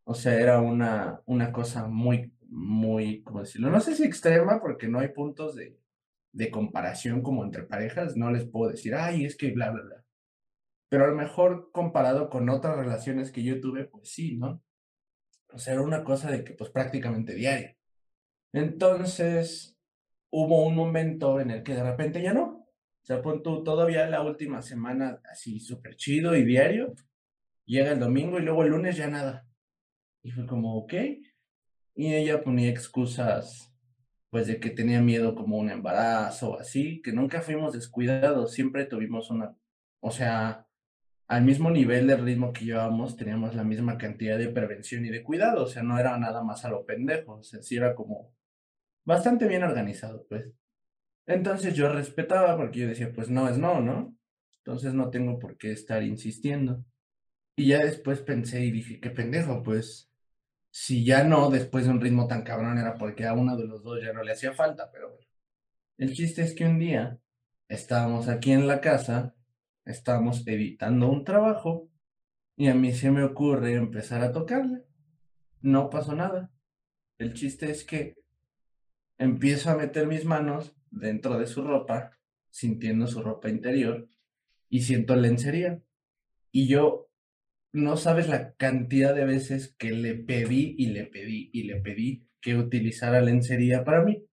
O 0.04 0.13
sea, 0.13 0.39
era 0.39 0.60
una, 0.60 1.21
una 1.25 1.52
cosa 1.52 1.88
muy, 1.88 2.34
muy, 2.50 3.24
¿cómo 3.24 3.42
decirlo? 3.42 3.70
No 3.70 3.80
sé 3.80 3.96
si 3.96 4.04
extrema, 4.04 4.60
porque 4.62 4.88
no 4.88 5.00
hay 5.00 5.10
puntos 5.10 5.56
de, 5.56 5.80
de 6.32 6.52
comparación 6.52 7.22
como 7.22 7.44
entre 7.44 7.64
parejas. 7.64 8.18
No 8.18 8.32
les 8.32 8.46
puedo 8.46 8.72
decir, 8.72 8.96
ay, 8.96 9.26
es 9.26 9.38
que 9.38 9.52
bla, 9.52 9.72
bla, 9.72 9.84
bla. 9.84 10.06
Pero 10.90 11.06
a 11.06 11.08
lo 11.08 11.16
mejor 11.16 11.72
comparado 11.72 12.30
con 12.30 12.50
otras 12.50 12.78
relaciones 12.78 13.32
que 13.32 13.44
yo 13.44 13.62
tuve, 13.62 13.86
pues 13.86 14.10
sí, 14.10 14.38
¿no? 14.38 14.64
O 15.54 15.60
sea, 15.60 15.74
era 15.74 15.84
una 15.84 16.04
cosa 16.04 16.32
de 16.32 16.44
que 16.44 16.54
pues 16.54 16.70
prácticamente 16.72 17.36
diaria. 17.36 17.76
Entonces, 18.54 19.78
hubo 20.32 20.66
un 20.66 20.76
momento 20.76 21.40
en 21.40 21.52
el 21.52 21.64
que 21.64 21.76
de 21.76 21.84
repente 21.84 22.22
ya 22.22 22.34
no. 22.34 22.68
O 23.02 23.06
sea, 23.06 23.22
pon 23.22 23.42
tú 23.44 23.64
todavía 23.64 24.08
la 24.10 24.22
última 24.22 24.62
semana 24.62 25.22
así 25.32 25.60
súper 25.60 25.96
chido 25.96 26.36
y 26.36 26.44
diario. 26.44 26.94
Llega 27.66 27.92
el 27.92 28.00
domingo 28.00 28.40
y 28.40 28.44
luego 28.44 28.64
el 28.64 28.70
lunes 28.70 28.98
ya 28.98 29.08
nada. 29.08 29.48
Y 30.24 30.32
fue 30.32 30.46
como, 30.46 30.76
ok. 30.78 30.94
Y 31.95 32.13
ella 32.15 32.43
ponía 32.43 32.69
excusas, 32.69 33.73
pues 34.30 34.47
de 34.47 34.60
que 34.60 34.69
tenía 34.69 35.02
miedo 35.02 35.36
como 35.36 35.58
un 35.58 35.69
embarazo 35.69 36.60
así, 36.60 37.02
que 37.02 37.12
nunca 37.13 37.41
fuimos 37.41 37.73
descuidados, 37.73 38.54
siempre 38.54 38.86
tuvimos 38.86 39.30
una, 39.32 39.56
o 39.99 40.12
sea, 40.12 40.67
al 41.28 41.43
mismo 41.43 41.69
nivel 41.71 42.08
de 42.08 42.17
ritmo 42.17 42.54
que 42.54 42.65
llevábamos, 42.65 43.15
teníamos 43.15 43.56
la 43.56 43.63
misma 43.63 43.97
cantidad 43.97 44.38
de 44.38 44.49
prevención 44.49 45.06
y 45.06 45.10
de 45.10 45.23
cuidado, 45.23 45.63
o 45.63 45.67
sea, 45.67 45.84
no 45.84 45.99
era 45.99 46.17
nada 46.17 46.43
más 46.43 46.65
a 46.65 46.69
lo 46.69 46.86
pendejo, 46.86 47.36
o 47.38 47.43
sea, 47.43 47.62
sí 47.62 47.78
era 47.78 47.95
como 47.95 48.34
bastante 49.06 49.47
bien 49.47 49.63
organizado, 49.63 50.25
pues. 50.28 50.52
Entonces 51.28 51.75
yo 51.75 51.91
respetaba 51.93 52.58
porque 52.58 52.80
yo 52.80 52.88
decía, 52.88 53.12
pues 53.13 53.30
no 53.30 53.47
es 53.49 53.58
no, 53.58 53.82
¿no? 53.82 54.15
Entonces 54.58 54.93
no 54.93 55.10
tengo 55.12 55.39
por 55.39 55.58
qué 55.58 55.71
estar 55.71 56.04
insistiendo. 56.04 56.84
Y 57.56 57.67
ya 57.67 57.80
después 57.80 58.21
pensé 58.21 58.63
y 58.65 58.71
dije, 58.71 58.99
qué 58.99 59.12
pendejo, 59.12 59.62
pues 59.62 60.09
si 60.71 61.03
ya 61.03 61.23
no, 61.23 61.49
después 61.49 61.86
de 61.86 61.91
un 61.91 62.01
ritmo 62.01 62.27
tan 62.27 62.43
cabrón 62.43 62.77
era 62.77 62.95
porque 62.95 63.25
a 63.25 63.34
uno 63.34 63.58
de 63.58 63.65
los 63.65 63.84
dos 63.84 63.99
ya 64.01 64.13
no 64.13 64.23
le 64.23 64.34
hacía 64.34 64.53
falta, 64.53 64.89
pero 64.91 65.10
bueno. 65.10 65.27
El 65.97 66.13
chiste 66.13 66.43
es 66.43 66.53
que 66.53 66.65
un 66.65 66.79
día 66.79 67.19
estábamos 67.67 68.29
aquí 68.29 68.51
en 68.51 68.67
la 68.67 68.79
casa, 68.82 69.36
estábamos 69.86 70.45
editando 70.47 71.10
un 71.10 71.23
trabajo 71.25 71.89
y 72.55 72.67
a 72.67 72.75
mí 72.75 72.93
se 72.93 73.12
me 73.12 73.23
ocurre 73.23 73.73
empezar 73.73 74.21
a 74.21 74.32
tocarle. 74.32 74.86
No 75.62 75.89
pasó 75.89 76.15
nada. 76.15 76.51
El 77.17 77.34
chiste 77.34 77.69
es 77.69 77.84
que 77.84 78.15
empiezo 79.17 79.69
a 79.69 79.75
meter 79.75 80.08
mis 80.08 80.23
manos 80.23 80.73
dentro 80.89 81.38
de 81.38 81.47
su 81.47 81.63
ropa, 81.63 82.17
sintiendo 82.49 83.08
su 83.08 83.21
ropa 83.21 83.49
interior 83.49 84.08
y 84.69 84.84
siento 84.84 85.15
lencería. 85.15 85.82
Y 86.51 86.67
yo 86.67 87.09
no 87.71 87.97
sabes 87.97 88.27
la 88.27 88.53
cantidad 88.53 89.13
de 89.13 89.25
veces 89.25 89.75
que 89.77 89.91
le 89.91 90.15
pedí 90.15 90.75
y 90.77 90.88
le 90.88 91.05
pedí 91.05 91.49
y 91.53 91.63
le 91.63 91.82
pedí 91.82 92.27
que 92.41 92.55
utilizara 92.55 93.21
lencería 93.21 93.84
para 93.84 94.03
mí, 94.03 94.25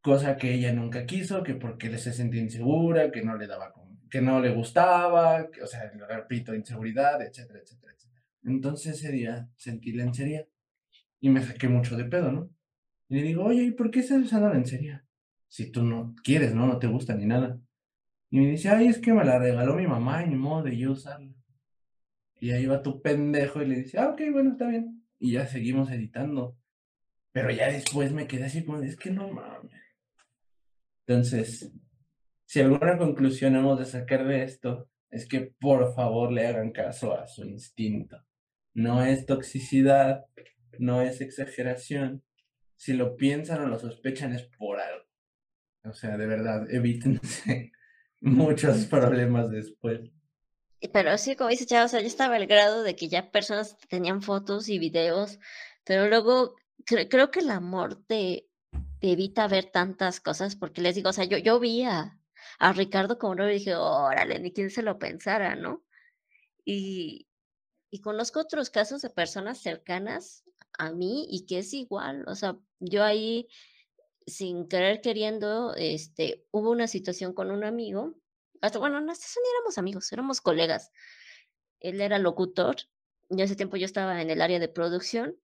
cosa 0.00 0.36
que 0.36 0.54
ella 0.54 0.72
nunca 0.72 1.04
quiso, 1.06 1.42
que 1.42 1.54
porque 1.54 1.96
se 1.98 2.12
sentía 2.12 2.40
insegura, 2.40 3.10
que 3.10 3.22
no 3.22 3.36
le 3.36 3.46
daba, 3.46 3.72
que 4.10 4.20
no 4.20 4.40
le 4.40 4.50
gustaba, 4.50 5.50
que, 5.50 5.62
o 5.62 5.66
sea, 5.66 5.90
repito, 6.08 6.54
inseguridad, 6.54 7.20
etcétera, 7.22 7.60
etcétera, 7.60 7.92
etcétera. 7.92 8.22
Entonces 8.44 8.96
ese 8.96 9.12
día 9.12 9.48
sentí 9.56 9.92
lencería 9.92 10.46
y 11.20 11.28
me 11.28 11.42
saqué 11.42 11.68
mucho 11.68 11.96
de 11.96 12.04
pedo, 12.04 12.32
¿no? 12.32 12.50
Y 13.08 13.16
le 13.16 13.22
digo, 13.22 13.44
oye, 13.44 13.62
¿y 13.64 13.70
por 13.72 13.90
qué 13.90 14.00
estás 14.00 14.22
usando 14.22 14.52
lencería? 14.52 15.04
Si 15.48 15.70
tú 15.70 15.82
no 15.82 16.14
quieres, 16.22 16.54
¿no? 16.54 16.66
No 16.66 16.78
te 16.78 16.86
gusta 16.86 17.14
ni 17.14 17.26
nada. 17.26 17.60
Y 18.30 18.38
me 18.38 18.50
dice, 18.52 18.68
ay, 18.68 18.86
es 18.86 18.98
que 18.98 19.12
me 19.12 19.24
la 19.24 19.38
regaló 19.38 19.74
mi 19.74 19.86
mamá 19.86 20.24
y 20.24 20.28
ni 20.28 20.36
modo 20.36 20.62
de 20.62 20.78
yo 20.78 20.92
usarla. 20.92 21.34
Y 22.40 22.52
ahí 22.52 22.66
va 22.66 22.82
tu 22.82 23.02
pendejo 23.02 23.62
y 23.62 23.66
le 23.66 23.76
dice, 23.76 23.98
ah, 23.98 24.08
ok, 24.08 24.22
bueno, 24.32 24.52
está 24.52 24.66
bien. 24.66 25.04
Y 25.18 25.32
ya 25.32 25.46
seguimos 25.46 25.90
editando. 25.90 26.56
Pero 27.32 27.50
ya 27.50 27.70
después 27.70 28.12
me 28.12 28.26
quedé 28.26 28.44
así 28.44 28.64
como, 28.64 28.80
es 28.80 28.96
que 28.96 29.10
no 29.10 29.28
mames. 29.28 29.72
Entonces, 31.06 31.70
si 32.46 32.60
alguna 32.60 32.96
conclusión 32.96 33.54
hemos 33.56 33.78
de 33.78 33.84
sacar 33.84 34.26
de 34.26 34.42
esto, 34.42 34.88
es 35.10 35.28
que 35.28 35.52
por 35.60 35.94
favor 35.94 36.32
le 36.32 36.46
hagan 36.46 36.72
caso 36.72 37.16
a 37.16 37.26
su 37.26 37.44
instinto. 37.44 38.24
No 38.74 39.04
es 39.04 39.26
toxicidad, 39.26 40.24
no 40.78 41.02
es 41.02 41.20
exageración. 41.20 42.22
Si 42.76 42.94
lo 42.94 43.16
piensan 43.16 43.62
o 43.62 43.66
lo 43.66 43.78
sospechan 43.78 44.32
es 44.32 44.44
por 44.58 44.80
algo. 44.80 45.04
O 45.84 45.92
sea, 45.92 46.16
de 46.16 46.26
verdad, 46.26 46.70
evítense 46.70 47.72
muchos 48.20 48.86
problemas 48.86 49.50
después. 49.50 50.10
Pero 50.92 51.18
sí, 51.18 51.36
como 51.36 51.50
dice 51.50 51.66
Chava, 51.66 51.84
o 51.84 51.88
sea, 51.88 52.00
ya 52.00 52.06
estaba 52.06 52.36
el 52.36 52.46
grado 52.46 52.82
de 52.82 52.96
que 52.96 53.08
ya 53.08 53.30
personas 53.30 53.76
tenían 53.88 54.22
fotos 54.22 54.68
y 54.68 54.78
videos, 54.78 55.38
pero 55.84 56.08
luego 56.08 56.56
creo 56.86 57.30
que 57.30 57.40
el 57.40 57.50
amor 57.50 58.02
te, 58.06 58.48
evita 59.00 59.48
ver 59.48 59.66
tantas 59.70 60.20
cosas, 60.20 60.56
porque 60.56 60.82
les 60.82 60.94
digo, 60.94 61.10
o 61.10 61.12
sea, 61.12 61.24
yo, 61.24 61.38
yo 61.38 61.58
vi 61.60 61.84
a, 61.84 62.18
a 62.58 62.72
Ricardo 62.72 63.18
como 63.18 63.34
no 63.34 63.48
y 63.48 63.54
dije, 63.54 63.74
órale, 63.74 64.38
ni 64.38 64.52
quién 64.52 64.70
se 64.70 64.82
lo 64.82 64.98
pensara, 64.98 65.56
¿no? 65.56 65.82
Y, 66.64 67.28
y 67.90 68.00
conozco 68.00 68.40
otros 68.40 68.70
casos 68.70 69.02
de 69.02 69.10
personas 69.10 69.58
cercanas 69.60 70.44
a 70.78 70.92
mí 70.92 71.26
y 71.30 71.46
que 71.46 71.58
es 71.60 71.72
igual, 71.74 72.24
o 72.28 72.34
sea, 72.34 72.58
yo 72.78 73.04
ahí, 73.04 73.48
sin 74.26 74.68
querer 74.68 75.00
queriendo, 75.00 75.74
este, 75.74 76.46
hubo 76.50 76.70
una 76.70 76.86
situación 76.86 77.32
con 77.34 77.50
un 77.50 77.64
amigo 77.64 78.14
bueno, 78.78 79.00
no 79.00 79.14
sé 79.14 79.22
si 79.22 79.38
éramos 79.56 79.78
amigos, 79.78 80.12
éramos 80.12 80.40
colegas. 80.40 80.90
Él 81.80 82.00
era 82.00 82.18
locutor 82.18 82.76
y 83.30 83.42
hace 83.42 83.56
tiempo 83.56 83.76
yo 83.76 83.86
estaba 83.86 84.20
en 84.20 84.30
el 84.30 84.42
área 84.42 84.58
de 84.58 84.68
producción 84.68 85.36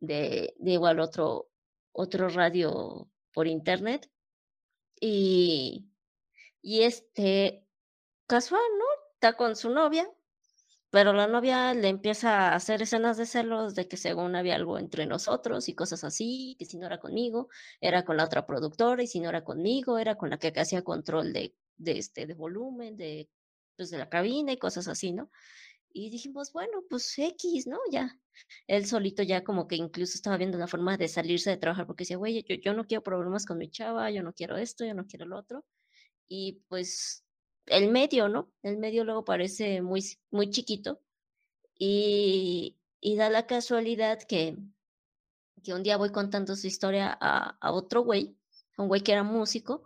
de, 0.00 0.54
de 0.58 0.70
igual 0.70 1.00
otro, 1.00 1.50
otro 1.92 2.28
radio 2.28 3.10
por 3.32 3.46
internet. 3.46 4.10
Y, 5.00 5.90
y 6.62 6.82
este, 6.82 7.66
casual, 8.26 8.62
¿no? 8.78 8.84
Está 9.14 9.36
con 9.36 9.56
su 9.56 9.70
novia, 9.70 10.08
pero 10.90 11.12
la 11.12 11.26
novia 11.26 11.74
le 11.74 11.88
empieza 11.88 12.50
a 12.50 12.54
hacer 12.54 12.82
escenas 12.82 13.16
de 13.16 13.26
celos 13.26 13.74
de 13.74 13.88
que 13.88 13.96
según 13.96 14.36
había 14.36 14.54
algo 14.56 14.78
entre 14.78 15.06
nosotros 15.06 15.68
y 15.68 15.74
cosas 15.74 16.04
así, 16.04 16.56
que 16.58 16.64
si 16.64 16.78
no 16.78 16.86
era 16.86 17.00
conmigo, 17.00 17.48
era 17.80 18.04
con 18.04 18.16
la 18.16 18.24
otra 18.24 18.46
productora 18.46 19.02
y 19.02 19.06
si 19.06 19.20
no 19.20 19.28
era 19.28 19.44
conmigo, 19.44 19.98
era 19.98 20.16
con 20.16 20.30
la 20.30 20.38
que 20.38 20.52
hacía 20.58 20.82
control 20.82 21.32
de 21.32 21.54
de, 21.76 21.98
este, 21.98 22.26
de 22.26 22.34
volumen, 22.34 22.96
de, 22.96 23.28
pues, 23.76 23.90
de 23.90 23.98
la 23.98 24.08
cabina 24.08 24.52
y 24.52 24.58
cosas 24.58 24.88
así, 24.88 25.12
¿no? 25.12 25.30
Y 25.92 26.10
dijimos, 26.10 26.52
bueno, 26.52 26.84
pues 26.90 27.18
X, 27.18 27.66
¿no? 27.66 27.78
Ya. 27.90 28.18
Él 28.66 28.86
solito 28.86 29.22
ya 29.22 29.44
como 29.44 29.66
que 29.66 29.76
incluso 29.76 30.14
estaba 30.16 30.36
viendo 30.36 30.58
la 30.58 30.66
forma 30.68 30.96
de 30.98 31.08
salirse 31.08 31.50
de 31.50 31.56
trabajar 31.56 31.86
porque 31.86 32.02
decía, 32.02 32.18
güey, 32.18 32.44
yo, 32.46 32.56
yo 32.56 32.74
no 32.74 32.84
quiero 32.84 33.02
problemas 33.02 33.46
con 33.46 33.58
mi 33.58 33.70
chava, 33.70 34.10
yo 34.10 34.22
no 34.22 34.34
quiero 34.34 34.56
esto, 34.58 34.84
yo 34.84 34.94
no 34.94 35.06
quiero 35.06 35.26
lo 35.26 35.38
otro. 35.38 35.64
Y 36.28 36.64
pues 36.68 37.24
el 37.66 37.90
medio, 37.90 38.28
¿no? 38.28 38.52
El 38.62 38.78
medio 38.78 39.04
luego 39.04 39.24
parece 39.24 39.82
muy, 39.82 40.02
muy 40.30 40.50
chiquito 40.50 41.00
y, 41.78 42.78
y 43.00 43.16
da 43.16 43.30
la 43.30 43.46
casualidad 43.46 44.20
que, 44.22 44.56
que 45.64 45.74
un 45.74 45.82
día 45.82 45.96
voy 45.96 46.10
contando 46.10 46.56
su 46.56 46.66
historia 46.66 47.16
a, 47.20 47.56
a 47.60 47.72
otro 47.72 48.02
güey, 48.02 48.36
un 48.78 48.88
güey 48.88 49.02
que 49.02 49.12
era 49.12 49.22
músico, 49.22 49.85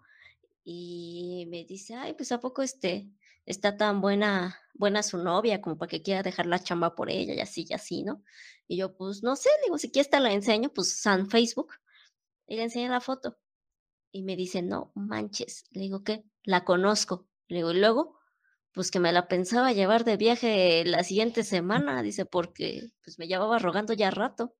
y 0.64 1.46
me 1.48 1.64
dice, 1.64 1.94
ay, 1.94 2.14
pues 2.14 2.32
a 2.32 2.40
poco 2.40 2.62
este, 2.62 3.10
está 3.46 3.76
tan 3.76 4.00
buena, 4.00 4.58
buena 4.74 5.02
su 5.02 5.18
novia 5.18 5.60
como 5.60 5.78
para 5.78 5.90
que 5.90 6.02
quiera 6.02 6.22
dejar 6.22 6.46
la 6.46 6.62
chamba 6.62 6.94
por 6.94 7.10
ella 7.10 7.34
y 7.34 7.40
así 7.40 7.66
y 7.68 7.74
así, 7.74 8.02
¿no? 8.02 8.22
Y 8.66 8.76
yo, 8.76 8.96
pues 8.96 9.22
no 9.22 9.36
sé, 9.36 9.48
le 9.60 9.64
digo, 9.66 9.78
si 9.78 9.90
quieres 9.90 10.10
te 10.10 10.20
la 10.20 10.32
enseño, 10.32 10.70
pues 10.72 11.00
San 11.00 11.28
Facebook, 11.28 11.74
y 12.46 12.56
le 12.56 12.64
enseñé 12.64 12.88
la 12.88 13.00
foto. 13.00 13.38
Y 14.12 14.22
me 14.22 14.36
dice, 14.36 14.62
no 14.62 14.92
manches, 14.94 15.64
le 15.70 15.82
digo, 15.82 16.02
¿qué? 16.02 16.24
La 16.42 16.64
conozco. 16.64 17.28
Le 17.48 17.58
digo, 17.58 17.72
y 17.72 17.78
luego, 17.78 18.18
pues 18.72 18.90
que 18.90 19.00
me 19.00 19.12
la 19.12 19.28
pensaba 19.28 19.72
llevar 19.72 20.04
de 20.04 20.16
viaje 20.16 20.84
la 20.84 21.04
siguiente 21.04 21.44
semana, 21.44 22.02
dice, 22.02 22.26
porque 22.26 22.90
pues 23.02 23.18
me 23.18 23.28
llevaba 23.28 23.58
rogando 23.58 23.92
ya 23.92 24.10
rato. 24.10 24.54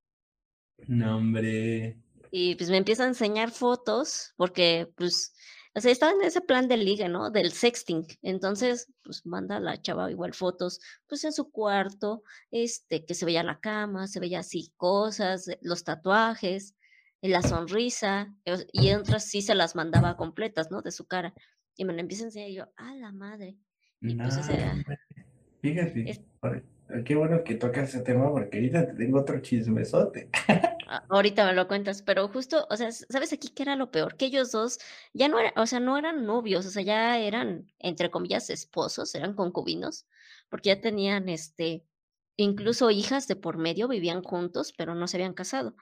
No, 0.87 1.17
hombre. 1.17 2.01
Y 2.31 2.55
pues 2.55 2.71
me 2.71 2.77
empieza 2.77 3.05
a 3.05 3.09
enseñar 3.09 3.51
fotos, 3.51 4.35
porque 4.37 4.89
pues 4.97 5.35
o 5.74 5.80
sea, 5.80 5.92
estaba 5.92 6.12
en 6.12 6.22
ese 6.22 6.40
plan 6.40 6.66
de 6.68 6.76
liga, 6.76 7.09
¿no? 7.09 7.30
Del 7.30 7.52
sexting. 7.52 8.06
Entonces, 8.22 8.92
pues 9.04 9.24
manda 9.24 9.56
a 9.56 9.61
la 9.61 9.80
chava 9.80 10.11
igual 10.11 10.35
fotos, 10.35 10.80
pues 11.06 11.24
en 11.24 11.33
su 11.33 11.50
cuarto, 11.50 12.22
este, 12.50 13.04
que 13.04 13.14
se 13.14 13.24
veía 13.24 13.42
la 13.42 13.61
cama, 13.61 14.06
se 14.06 14.20
veía 14.20 14.40
así 14.40 14.72
cosas, 14.76 15.46
eh, 15.48 15.59
los 15.62 15.85
tatuajes, 15.85 16.74
la 17.22 17.42
sonrisa, 17.42 18.35
y 18.72 18.92
otras 18.92 19.26
sí 19.26 19.42
se 19.42 19.54
las 19.54 19.76
mandaba 19.76 20.16
completas, 20.16 20.70
¿no? 20.70 20.80
De 20.83 20.90
su 20.90 21.06
cara. 21.06 21.35
Y 21.76 21.85
me 21.85 21.92
lo 21.92 22.00
empieza 22.00 22.24
a 22.24 22.26
enseñar 22.26 22.48
y 22.50 22.54
yo, 22.54 22.64
¡ah, 22.76 22.94
la 22.96 23.12
madre! 23.12 23.56
Y 24.00 24.14
pues 24.16 24.35
No, 24.35 24.40
ese 24.40 24.54
era. 24.54 24.74
Fíjate, 25.61 26.11
es- 26.11 26.20
qué 27.04 27.14
bueno 27.14 27.44
que 27.44 27.54
tocas 27.56 27.90
ese 27.90 28.00
tema 28.00 28.30
porque 28.30 28.56
ahorita 28.56 28.87
te 28.87 28.94
tengo 28.94 29.20
otro 29.20 29.38
chismesote. 29.40 30.30
ahorita 31.09 31.46
me 31.46 31.55
lo 31.55 31.68
cuentas, 31.68 32.03
pero 32.03 32.29
justo, 32.29 32.66
o 32.70 32.76
sea, 32.76 32.90
¿sabes 32.92 33.33
aquí 33.33 33.48
qué 33.50 33.62
era 33.64 33.76
lo 33.76 33.90
peor? 33.90 34.16
Que 34.16 34.26
ellos 34.26 34.50
dos 34.53 34.79
ya 35.12 35.29
no 35.29 35.38
eran, 35.38 35.53
o 35.57 35.66
sea, 35.66 35.81
no 35.81 35.96
eran 35.98 36.26
novios, 36.26 36.66
o 36.66 36.70
sea, 36.70 36.83
ya 36.83 37.18
eran, 37.18 37.72
entre 37.79 38.11
comillas, 38.11 38.50
esposos, 38.50 39.14
eran 39.14 39.35
concubinos, 39.35 40.07
porque 40.48 40.70
ya 40.70 40.81
tenían, 40.81 41.29
este, 41.29 41.85
incluso 42.37 42.90
hijas 42.90 43.29
de 43.29 43.37
por 43.37 43.59
medio, 43.59 43.88
vivían 43.88 44.22
juntos, 44.22 44.72
pero 44.76 44.94
no 44.94 45.07
se 45.09 45.16
habían 45.18 45.35
casado. 45.35 45.76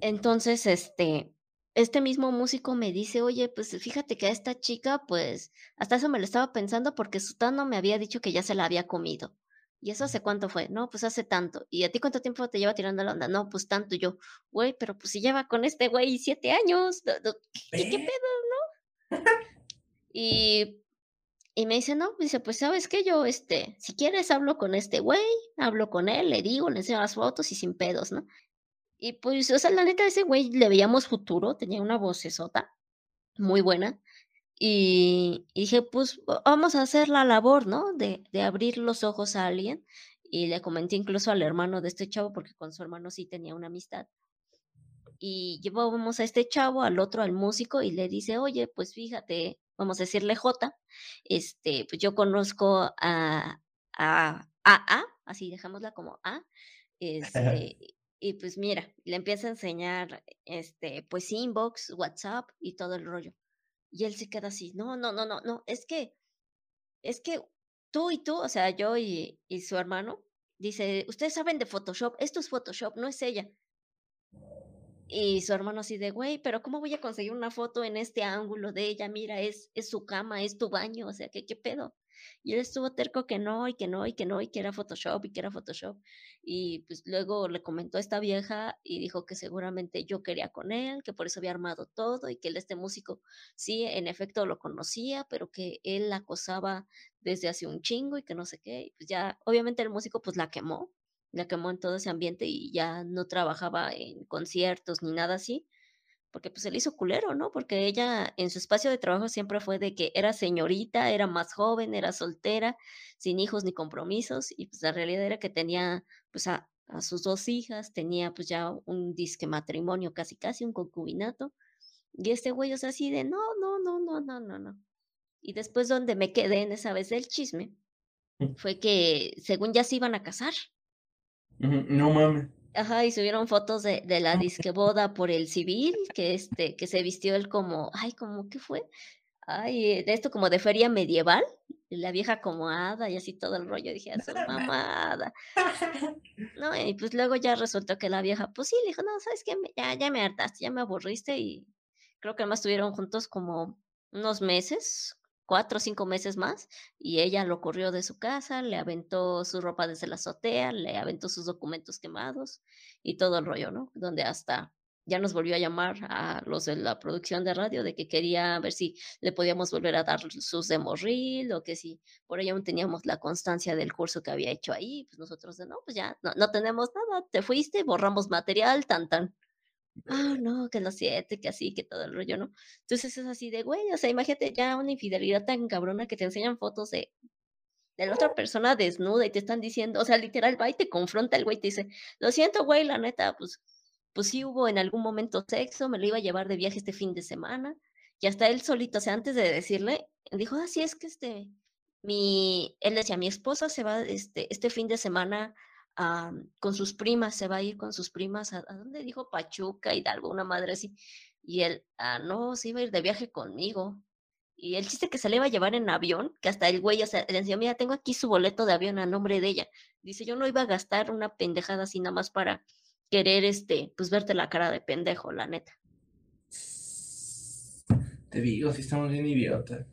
Entonces, 0.00 0.66
este, 0.66 1.34
este 1.74 2.00
mismo 2.00 2.32
músico 2.32 2.74
me 2.76 2.92
dice, 2.92 3.22
oye, 3.22 3.48
pues 3.48 3.70
fíjate 3.82 4.16
que 4.18 4.26
a 4.26 4.30
esta 4.30 4.60
chica, 4.60 5.04
pues, 5.08 5.52
hasta 5.76 5.96
eso 5.96 6.08
me 6.08 6.18
lo 6.20 6.24
estaba 6.24 6.52
pensando 6.52 6.94
porque 6.94 7.20
Sutano 7.20 7.66
me 7.66 7.76
había 7.76 7.98
dicho 7.98 8.20
que 8.20 8.32
ya 8.32 8.42
se 8.44 8.54
la 8.54 8.64
había 8.66 8.86
comido. 8.86 9.34
¿Y 9.84 9.90
eso 9.90 10.04
hace 10.04 10.20
cuánto 10.22 10.48
fue? 10.48 10.70
No, 10.70 10.88
pues 10.88 11.04
hace 11.04 11.24
tanto. 11.24 11.66
¿Y 11.68 11.84
a 11.84 11.92
ti 11.92 12.00
cuánto 12.00 12.22
tiempo 12.22 12.48
te 12.48 12.58
lleva 12.58 12.74
tirando 12.74 13.04
la 13.04 13.12
onda? 13.12 13.28
No, 13.28 13.50
pues 13.50 13.68
tanto 13.68 13.94
Y 13.94 13.98
yo. 13.98 14.16
Güey, 14.50 14.74
pero 14.80 14.96
pues 14.96 15.10
si 15.12 15.20
lleva 15.20 15.46
con 15.46 15.62
este 15.66 15.88
güey 15.88 16.16
siete 16.18 16.52
años. 16.52 17.02
no- 17.04 17.12
no, 17.22 17.34
¿Qué, 17.70 17.90
qué 17.90 17.98
Ve, 17.98 18.08
pedo? 19.10 19.20
Y, 20.10 20.80
y 21.54 21.66
me 21.66 21.74
dice, 21.74 21.96
no, 21.96 22.12
dice, 22.18 22.40
pues 22.40 22.60
sabes 22.60 22.88
qué, 22.88 23.04
yo, 23.04 23.26
este, 23.26 23.76
si 23.78 23.94
quieres 23.94 24.30
hablo 24.30 24.56
con 24.56 24.74
este 24.74 25.00
güey, 25.00 25.20
hablo 25.58 25.90
con 25.90 26.08
él, 26.08 26.30
le 26.30 26.40
digo, 26.40 26.70
le 26.70 26.78
enseño 26.78 27.00
las 27.00 27.14
fotos 27.14 27.52
y 27.52 27.54
sin 27.54 27.74
pedos, 27.74 28.10
¿no? 28.10 28.26
Y 28.96 29.12
pues, 29.14 29.50
o 29.50 29.58
sea, 29.58 29.70
la 29.70 29.84
neta, 29.84 30.06
ese 30.06 30.22
güey 30.22 30.50
le 30.50 30.70
veíamos 30.70 31.08
futuro, 31.08 31.56
tenía 31.56 31.82
una 31.82 31.98
vocesota 31.98 32.74
muy 33.36 33.60
buena. 33.60 34.00
Y, 34.58 35.46
y 35.54 35.62
dije, 35.62 35.82
pues 35.82 36.20
va- 36.28 36.42
vamos 36.44 36.74
a 36.74 36.82
hacer 36.82 37.08
la 37.08 37.24
labor, 37.24 37.66
¿no? 37.66 37.92
De, 37.94 38.24
de 38.32 38.42
abrir 38.42 38.78
los 38.78 39.04
ojos 39.04 39.36
a 39.36 39.46
alguien. 39.46 39.84
Y 40.22 40.46
le 40.48 40.60
comenté 40.60 40.96
incluso 40.96 41.30
al 41.30 41.42
hermano 41.42 41.80
de 41.80 41.88
este 41.88 42.08
chavo, 42.08 42.32
porque 42.32 42.54
con 42.54 42.72
su 42.72 42.82
hermano 42.82 43.10
sí 43.10 43.26
tenía 43.26 43.54
una 43.54 43.68
amistad. 43.68 44.06
Y 45.18 45.60
llevábamos 45.62 46.20
a 46.20 46.24
este 46.24 46.48
chavo, 46.48 46.82
al 46.82 46.98
otro, 46.98 47.22
al 47.22 47.32
músico, 47.32 47.82
y 47.82 47.92
le 47.92 48.08
dice, 48.08 48.38
oye, 48.38 48.66
pues 48.68 48.92
fíjate, 48.94 49.58
vamos 49.78 49.98
a 50.00 50.02
decirle 50.04 50.34
J, 50.36 50.76
este, 51.24 51.86
pues 51.88 52.00
yo 52.00 52.14
conozco 52.14 52.90
a, 53.00 53.60
a, 53.96 54.48
a, 54.64 54.98
A, 54.98 55.04
así 55.24 55.50
dejámosla 55.50 55.92
como 55.92 56.18
A, 56.24 56.42
este, 57.00 57.78
y 58.20 58.34
pues 58.34 58.58
mira, 58.58 58.92
le 59.04 59.16
empieza 59.16 59.46
a 59.46 59.50
enseñar, 59.50 60.22
este, 60.44 61.02
pues 61.08 61.30
inbox, 61.32 61.90
WhatsApp 61.96 62.48
y 62.60 62.74
todo 62.76 62.94
el 62.96 63.04
rollo. 63.04 63.32
Y 63.96 64.06
él 64.06 64.16
se 64.16 64.28
queda 64.28 64.48
así, 64.48 64.72
no, 64.74 64.96
no, 64.96 65.12
no, 65.12 65.24
no, 65.24 65.40
no, 65.42 65.62
es 65.68 65.86
que, 65.86 66.16
es 67.04 67.20
que 67.20 67.40
tú 67.92 68.10
y 68.10 68.18
tú, 68.24 68.34
o 68.34 68.48
sea, 68.48 68.70
yo 68.70 68.96
y, 68.96 69.38
y 69.46 69.60
su 69.60 69.76
hermano, 69.76 70.24
dice, 70.58 71.06
ustedes 71.08 71.34
saben 71.34 71.60
de 71.60 71.66
Photoshop, 71.66 72.16
esto 72.18 72.40
es 72.40 72.48
Photoshop, 72.48 72.96
no 72.96 73.06
es 73.06 73.22
ella. 73.22 73.48
Y 75.06 75.42
su 75.42 75.52
hermano 75.52 75.82
así 75.82 75.96
de, 75.96 76.10
güey, 76.10 76.38
pero 76.42 76.60
¿cómo 76.60 76.80
voy 76.80 76.92
a 76.92 77.00
conseguir 77.00 77.30
una 77.30 77.52
foto 77.52 77.84
en 77.84 77.96
este 77.96 78.24
ángulo 78.24 78.72
de 78.72 78.84
ella? 78.88 79.08
Mira, 79.08 79.40
es, 79.40 79.70
es 79.74 79.90
su 79.90 80.04
cama, 80.04 80.42
es 80.42 80.58
tu 80.58 80.70
baño, 80.70 81.06
o 81.06 81.12
sea, 81.12 81.28
¿qué, 81.28 81.46
qué 81.46 81.54
pedo? 81.54 81.94
Y 82.42 82.54
él 82.54 82.60
estuvo 82.60 82.92
terco 82.94 83.26
que 83.26 83.38
no, 83.38 83.68
y 83.68 83.74
que 83.74 83.88
no, 83.88 84.06
y 84.06 84.14
que 84.14 84.26
no, 84.26 84.40
y 84.40 84.48
que 84.48 84.60
era 84.60 84.72
Photoshop, 84.72 85.24
y 85.24 85.32
que 85.32 85.40
era 85.40 85.50
Photoshop. 85.50 85.96
Y 86.42 86.80
pues 86.86 87.02
luego 87.06 87.48
le 87.48 87.62
comentó 87.62 87.98
a 87.98 88.00
esta 88.00 88.20
vieja 88.20 88.78
y 88.82 88.98
dijo 89.00 89.26
que 89.26 89.34
seguramente 89.34 90.04
yo 90.04 90.22
quería 90.22 90.48
con 90.50 90.72
él, 90.72 91.02
que 91.02 91.12
por 91.12 91.26
eso 91.26 91.40
había 91.40 91.50
armado 91.50 91.86
todo, 91.86 92.28
y 92.28 92.36
que 92.36 92.48
él, 92.48 92.56
este 92.56 92.76
músico, 92.76 93.20
sí, 93.56 93.84
en 93.84 94.06
efecto 94.08 94.46
lo 94.46 94.58
conocía, 94.58 95.26
pero 95.28 95.50
que 95.50 95.80
él 95.84 96.10
la 96.10 96.16
acosaba 96.16 96.86
desde 97.20 97.48
hace 97.48 97.66
un 97.66 97.80
chingo 97.82 98.18
y 98.18 98.22
que 98.22 98.34
no 98.34 98.44
sé 98.46 98.58
qué. 98.58 98.82
Y 98.86 98.90
pues 98.98 99.08
ya, 99.08 99.38
obviamente 99.44 99.82
el 99.82 99.90
músico 99.90 100.20
pues 100.22 100.36
la 100.36 100.50
quemó 100.50 100.90
la 101.34 101.48
quemó 101.48 101.70
en 101.70 101.78
todo 101.80 101.96
ese 101.96 102.10
ambiente 102.10 102.46
y 102.46 102.70
ya 102.72 103.04
no 103.04 103.26
trabajaba 103.26 103.92
en 103.92 104.24
conciertos 104.24 105.02
ni 105.02 105.10
nada 105.12 105.34
así, 105.34 105.66
porque 106.34 106.50
pues 106.50 106.62
se 106.62 106.72
le 106.72 106.78
hizo 106.78 106.96
culero, 106.96 107.32
¿no? 107.36 107.52
Porque 107.52 107.86
ella 107.86 108.34
en 108.36 108.50
su 108.50 108.58
espacio 108.58 108.90
de 108.90 108.98
trabajo 108.98 109.28
siempre 109.28 109.60
fue 109.60 109.78
de 109.78 109.94
que 109.94 110.10
era 110.16 110.32
señorita, 110.32 111.12
era 111.12 111.28
más 111.28 111.54
joven, 111.54 111.94
era 111.94 112.10
soltera, 112.10 112.76
sin 113.18 113.38
hijos 113.38 113.62
ni 113.62 113.72
compromisos, 113.72 114.48
y 114.50 114.66
pues 114.66 114.82
la 114.82 114.90
realidad 114.90 115.22
era 115.22 115.38
que 115.38 115.48
tenía 115.48 116.04
pues 116.32 116.48
a, 116.48 116.68
a 116.88 117.02
sus 117.02 117.22
dos 117.22 117.48
hijas, 117.48 117.92
tenía 117.92 118.34
pues 118.34 118.48
ya 118.48 118.72
un 118.84 119.14
disque 119.14 119.46
matrimonio 119.46 120.12
casi 120.12 120.34
casi, 120.34 120.64
un 120.64 120.72
concubinato, 120.72 121.52
y 122.12 122.32
este 122.32 122.50
güey, 122.50 122.72
o 122.72 122.78
sea, 122.78 122.88
así 122.88 123.12
de 123.12 123.22
no, 123.22 123.38
no, 123.60 123.78
no, 123.78 124.00
no, 124.00 124.20
no, 124.20 124.40
no, 124.40 124.58
no. 124.58 124.76
Y 125.40 125.52
después 125.52 125.86
donde 125.86 126.16
me 126.16 126.32
quedé 126.32 126.62
en 126.62 126.72
esa 126.72 126.92
vez 126.92 127.10
del 127.10 127.28
chisme, 127.28 127.70
fue 128.56 128.80
que 128.80 129.36
según 129.40 129.72
ya 129.72 129.84
se 129.84 129.94
iban 129.94 130.16
a 130.16 130.24
casar. 130.24 130.52
No 131.60 132.10
mames. 132.10 132.48
Ajá, 132.74 133.04
y 133.04 133.12
subieron 133.12 133.46
fotos 133.48 133.82
de, 133.82 134.02
de 134.04 134.20
la 134.20 134.36
disque 134.36 134.70
boda 134.72 135.14
por 135.14 135.30
el 135.30 135.48
civil, 135.48 135.94
que 136.14 136.34
este, 136.34 136.76
que 136.76 136.86
se 136.86 137.02
vistió 137.02 137.34
él 137.36 137.48
como, 137.48 137.90
ay, 137.94 138.12
como, 138.12 138.48
¿qué 138.48 138.58
fue? 138.58 138.88
Ay, 139.46 139.92
eh, 139.92 140.04
de 140.04 140.12
esto 140.12 140.30
como 140.30 140.50
de 140.50 140.58
feria 140.58 140.88
medieval, 140.88 141.44
la 141.88 142.10
vieja 142.12 142.40
como 142.40 142.68
hada 142.68 143.08
y 143.10 143.16
así 143.16 143.34
todo 143.34 143.56
el 143.56 143.68
rollo, 143.68 143.92
dije, 143.92 144.12
a 144.12 144.20
su 144.20 144.32
mamada. 144.34 145.32
No, 146.56 146.74
y 146.76 146.94
pues 146.94 147.14
luego 147.14 147.36
ya 147.36 147.54
resultó 147.54 147.98
que 147.98 148.08
la 148.08 148.22
vieja, 148.22 148.50
pues 148.52 148.68
sí, 148.68 148.76
le 148.82 148.88
dijo, 148.88 149.02
no, 149.02 149.20
¿sabes 149.20 149.44
qué? 149.44 149.54
Ya, 149.76 149.94
ya 149.94 150.10
me 150.10 150.22
hartaste, 150.22 150.64
ya 150.64 150.70
me 150.70 150.80
aburriste 150.80 151.36
y 151.38 151.66
creo 152.20 152.34
que 152.34 152.42
además 152.42 152.60
estuvieron 152.60 152.92
juntos 152.92 153.28
como 153.28 153.78
unos 154.10 154.40
meses, 154.40 155.16
cuatro 155.46 155.78
o 155.78 155.80
cinco 155.80 156.06
meses 156.06 156.36
más, 156.36 156.68
y 156.98 157.20
ella 157.20 157.44
lo 157.44 157.60
corrió 157.60 157.92
de 157.92 158.02
su 158.02 158.18
casa, 158.18 158.62
le 158.62 158.76
aventó 158.76 159.44
su 159.44 159.60
ropa 159.60 159.86
desde 159.86 160.06
la 160.06 160.16
azotea, 160.16 160.72
le 160.72 160.96
aventó 160.96 161.28
sus 161.28 161.46
documentos 161.46 161.98
quemados 161.98 162.62
y 163.02 163.16
todo 163.16 163.38
el 163.38 163.46
rollo, 163.46 163.70
¿no? 163.70 163.90
Donde 163.94 164.22
hasta 164.22 164.72
ya 165.06 165.18
nos 165.18 165.32
volvió 165.32 165.54
a 165.54 165.58
llamar 165.58 165.96
a 166.08 166.42
los 166.46 166.64
de 166.64 166.76
la 166.76 166.98
producción 166.98 167.44
de 167.44 167.54
radio 167.54 167.82
de 167.82 167.94
que 167.94 168.08
quería 168.08 168.58
ver 168.58 168.72
si 168.72 168.96
le 169.20 169.32
podíamos 169.32 169.70
volver 169.70 169.96
a 169.96 170.04
dar 170.04 170.20
sus 170.32 170.68
demos 170.68 171.02
o 171.52 171.62
que 171.62 171.76
si 171.76 172.00
por 172.26 172.38
ahí 172.38 172.48
aún 172.48 172.64
teníamos 172.64 173.04
la 173.04 173.18
constancia 173.18 173.76
del 173.76 173.92
curso 173.92 174.22
que 174.22 174.30
había 174.30 174.50
hecho 174.50 174.72
ahí, 174.72 175.04
pues 175.10 175.18
nosotros 175.18 175.56
de 175.56 175.66
no, 175.66 175.76
pues 175.84 175.94
ya 175.94 176.16
no, 176.22 176.32
no 176.36 176.50
tenemos 176.50 176.88
nada, 176.94 177.24
te 177.30 177.42
fuiste, 177.42 177.82
borramos 177.82 178.30
material, 178.30 178.86
tan 178.86 179.08
tan. 179.08 179.34
Ah, 180.08 180.36
no, 180.40 180.68
que 180.70 180.80
lo 180.80 180.90
siete, 180.90 181.40
que 181.40 181.48
así, 181.48 181.72
que 181.72 181.84
todo 181.84 182.04
el 182.04 182.14
rollo, 182.14 182.36
¿no? 182.36 182.52
Entonces 182.80 183.16
es 183.16 183.26
así 183.26 183.50
de, 183.50 183.62
güey, 183.62 183.92
o 183.92 183.96
sea, 183.96 184.10
imagínate 184.10 184.52
ya 184.52 184.76
una 184.76 184.92
infidelidad 184.92 185.44
tan 185.44 185.68
cabrona 185.68 186.06
que 186.06 186.16
te 186.16 186.24
enseñan 186.24 186.58
fotos 186.58 186.90
de, 186.90 187.12
de 187.96 188.06
la 188.06 188.14
otra 188.14 188.34
persona 188.34 188.76
desnuda 188.76 189.26
y 189.26 189.30
te 189.30 189.38
están 189.38 189.60
diciendo, 189.60 190.00
o 190.00 190.04
sea, 190.04 190.18
literal, 190.18 190.60
va 190.60 190.68
y 190.68 190.74
te 190.74 190.88
confronta 190.88 191.36
el 191.36 191.44
güey, 191.44 191.60
te 191.60 191.68
dice, 191.68 191.88
lo 192.18 192.32
siento, 192.32 192.64
güey, 192.64 192.84
la 192.84 192.98
neta, 192.98 193.36
pues, 193.36 193.60
pues 194.12 194.28
sí 194.28 194.44
hubo 194.44 194.68
en 194.68 194.78
algún 194.78 195.02
momento 195.02 195.44
sexo, 195.48 195.88
me 195.88 195.98
lo 195.98 196.06
iba 196.06 196.16
a 196.16 196.20
llevar 196.20 196.48
de 196.48 196.56
viaje 196.56 196.78
este 196.78 196.92
fin 196.92 197.14
de 197.14 197.22
semana, 197.22 197.76
y 198.20 198.26
hasta 198.26 198.48
él 198.48 198.62
solito, 198.62 198.98
o 198.98 199.00
sea, 199.00 199.14
antes 199.14 199.34
de 199.34 199.52
decirle, 199.52 200.06
dijo, 200.32 200.56
así 200.56 200.80
es 200.80 200.96
que 200.96 201.06
este, 201.06 201.48
mi, 202.02 202.76
él 202.80 202.94
decía, 202.94 203.16
mi 203.16 203.28
esposa 203.28 203.68
se 203.68 203.84
va 203.84 204.02
este, 204.02 204.52
este 204.52 204.70
fin 204.70 204.88
de 204.88 204.96
semana 204.96 205.54
a- 205.96 206.32
con 206.58 206.74
sus 206.74 206.92
primas, 206.94 207.34
se 207.34 207.48
va 207.48 207.56
a 207.56 207.62
ir 207.62 207.76
con 207.76 207.92
sus 207.92 208.10
primas, 208.10 208.52
¿a, 208.52 208.64
a 208.68 208.74
dónde 208.74 209.02
dijo? 209.02 209.30
Pachuca, 209.30 209.94
Hidalgo, 209.94 210.30
una 210.30 210.44
madre 210.44 210.72
así, 210.72 210.94
y 211.42 211.62
él, 211.62 211.84
ah, 211.98 212.18
no, 212.18 212.56
se 212.56 212.70
iba 212.70 212.80
a 212.80 212.84
ir 212.84 212.90
de 212.90 213.02
viaje 213.02 213.30
conmigo, 213.30 214.00
y 214.56 214.76
el 214.76 214.86
chiste 214.86 215.10
que 215.10 215.18
se 215.18 215.28
le 215.28 215.36
iba 215.36 215.44
a 215.46 215.48
llevar 215.48 215.74
en 215.74 215.90
avión, 215.90 216.32
que 216.40 216.48
hasta 216.48 216.68
el 216.68 216.80
güey, 216.80 217.02
o 217.02 217.06
sea, 217.06 217.26
le 217.28 217.40
decía, 217.40 217.56
mira, 217.56 217.74
tengo 217.74 217.92
aquí 217.92 218.14
su 218.14 218.28
boleto 218.28 218.64
de 218.66 218.72
avión 218.72 218.98
a 218.98 219.04
nombre 219.06 219.40
de 219.40 219.48
ella. 219.48 219.68
Dice, 220.00 220.24
yo 220.24 220.36
no 220.36 220.46
iba 220.46 220.60
a 220.62 220.66
gastar 220.66 221.10
una 221.10 221.36
pendejada 221.36 221.82
así 221.82 221.98
nada 221.98 222.14
más 222.14 222.30
para 222.30 222.64
querer, 223.10 223.44
este, 223.44 223.92
pues 223.96 224.10
verte 224.10 224.32
la 224.32 224.48
cara 224.48 224.70
de 224.70 224.80
pendejo, 224.80 225.32
la 225.32 225.46
neta. 225.46 225.72
Te 228.30 228.40
digo, 228.40 228.72
si 228.72 228.80
estamos 228.80 229.10
bien 229.10 229.26
idiotas. 229.26 229.86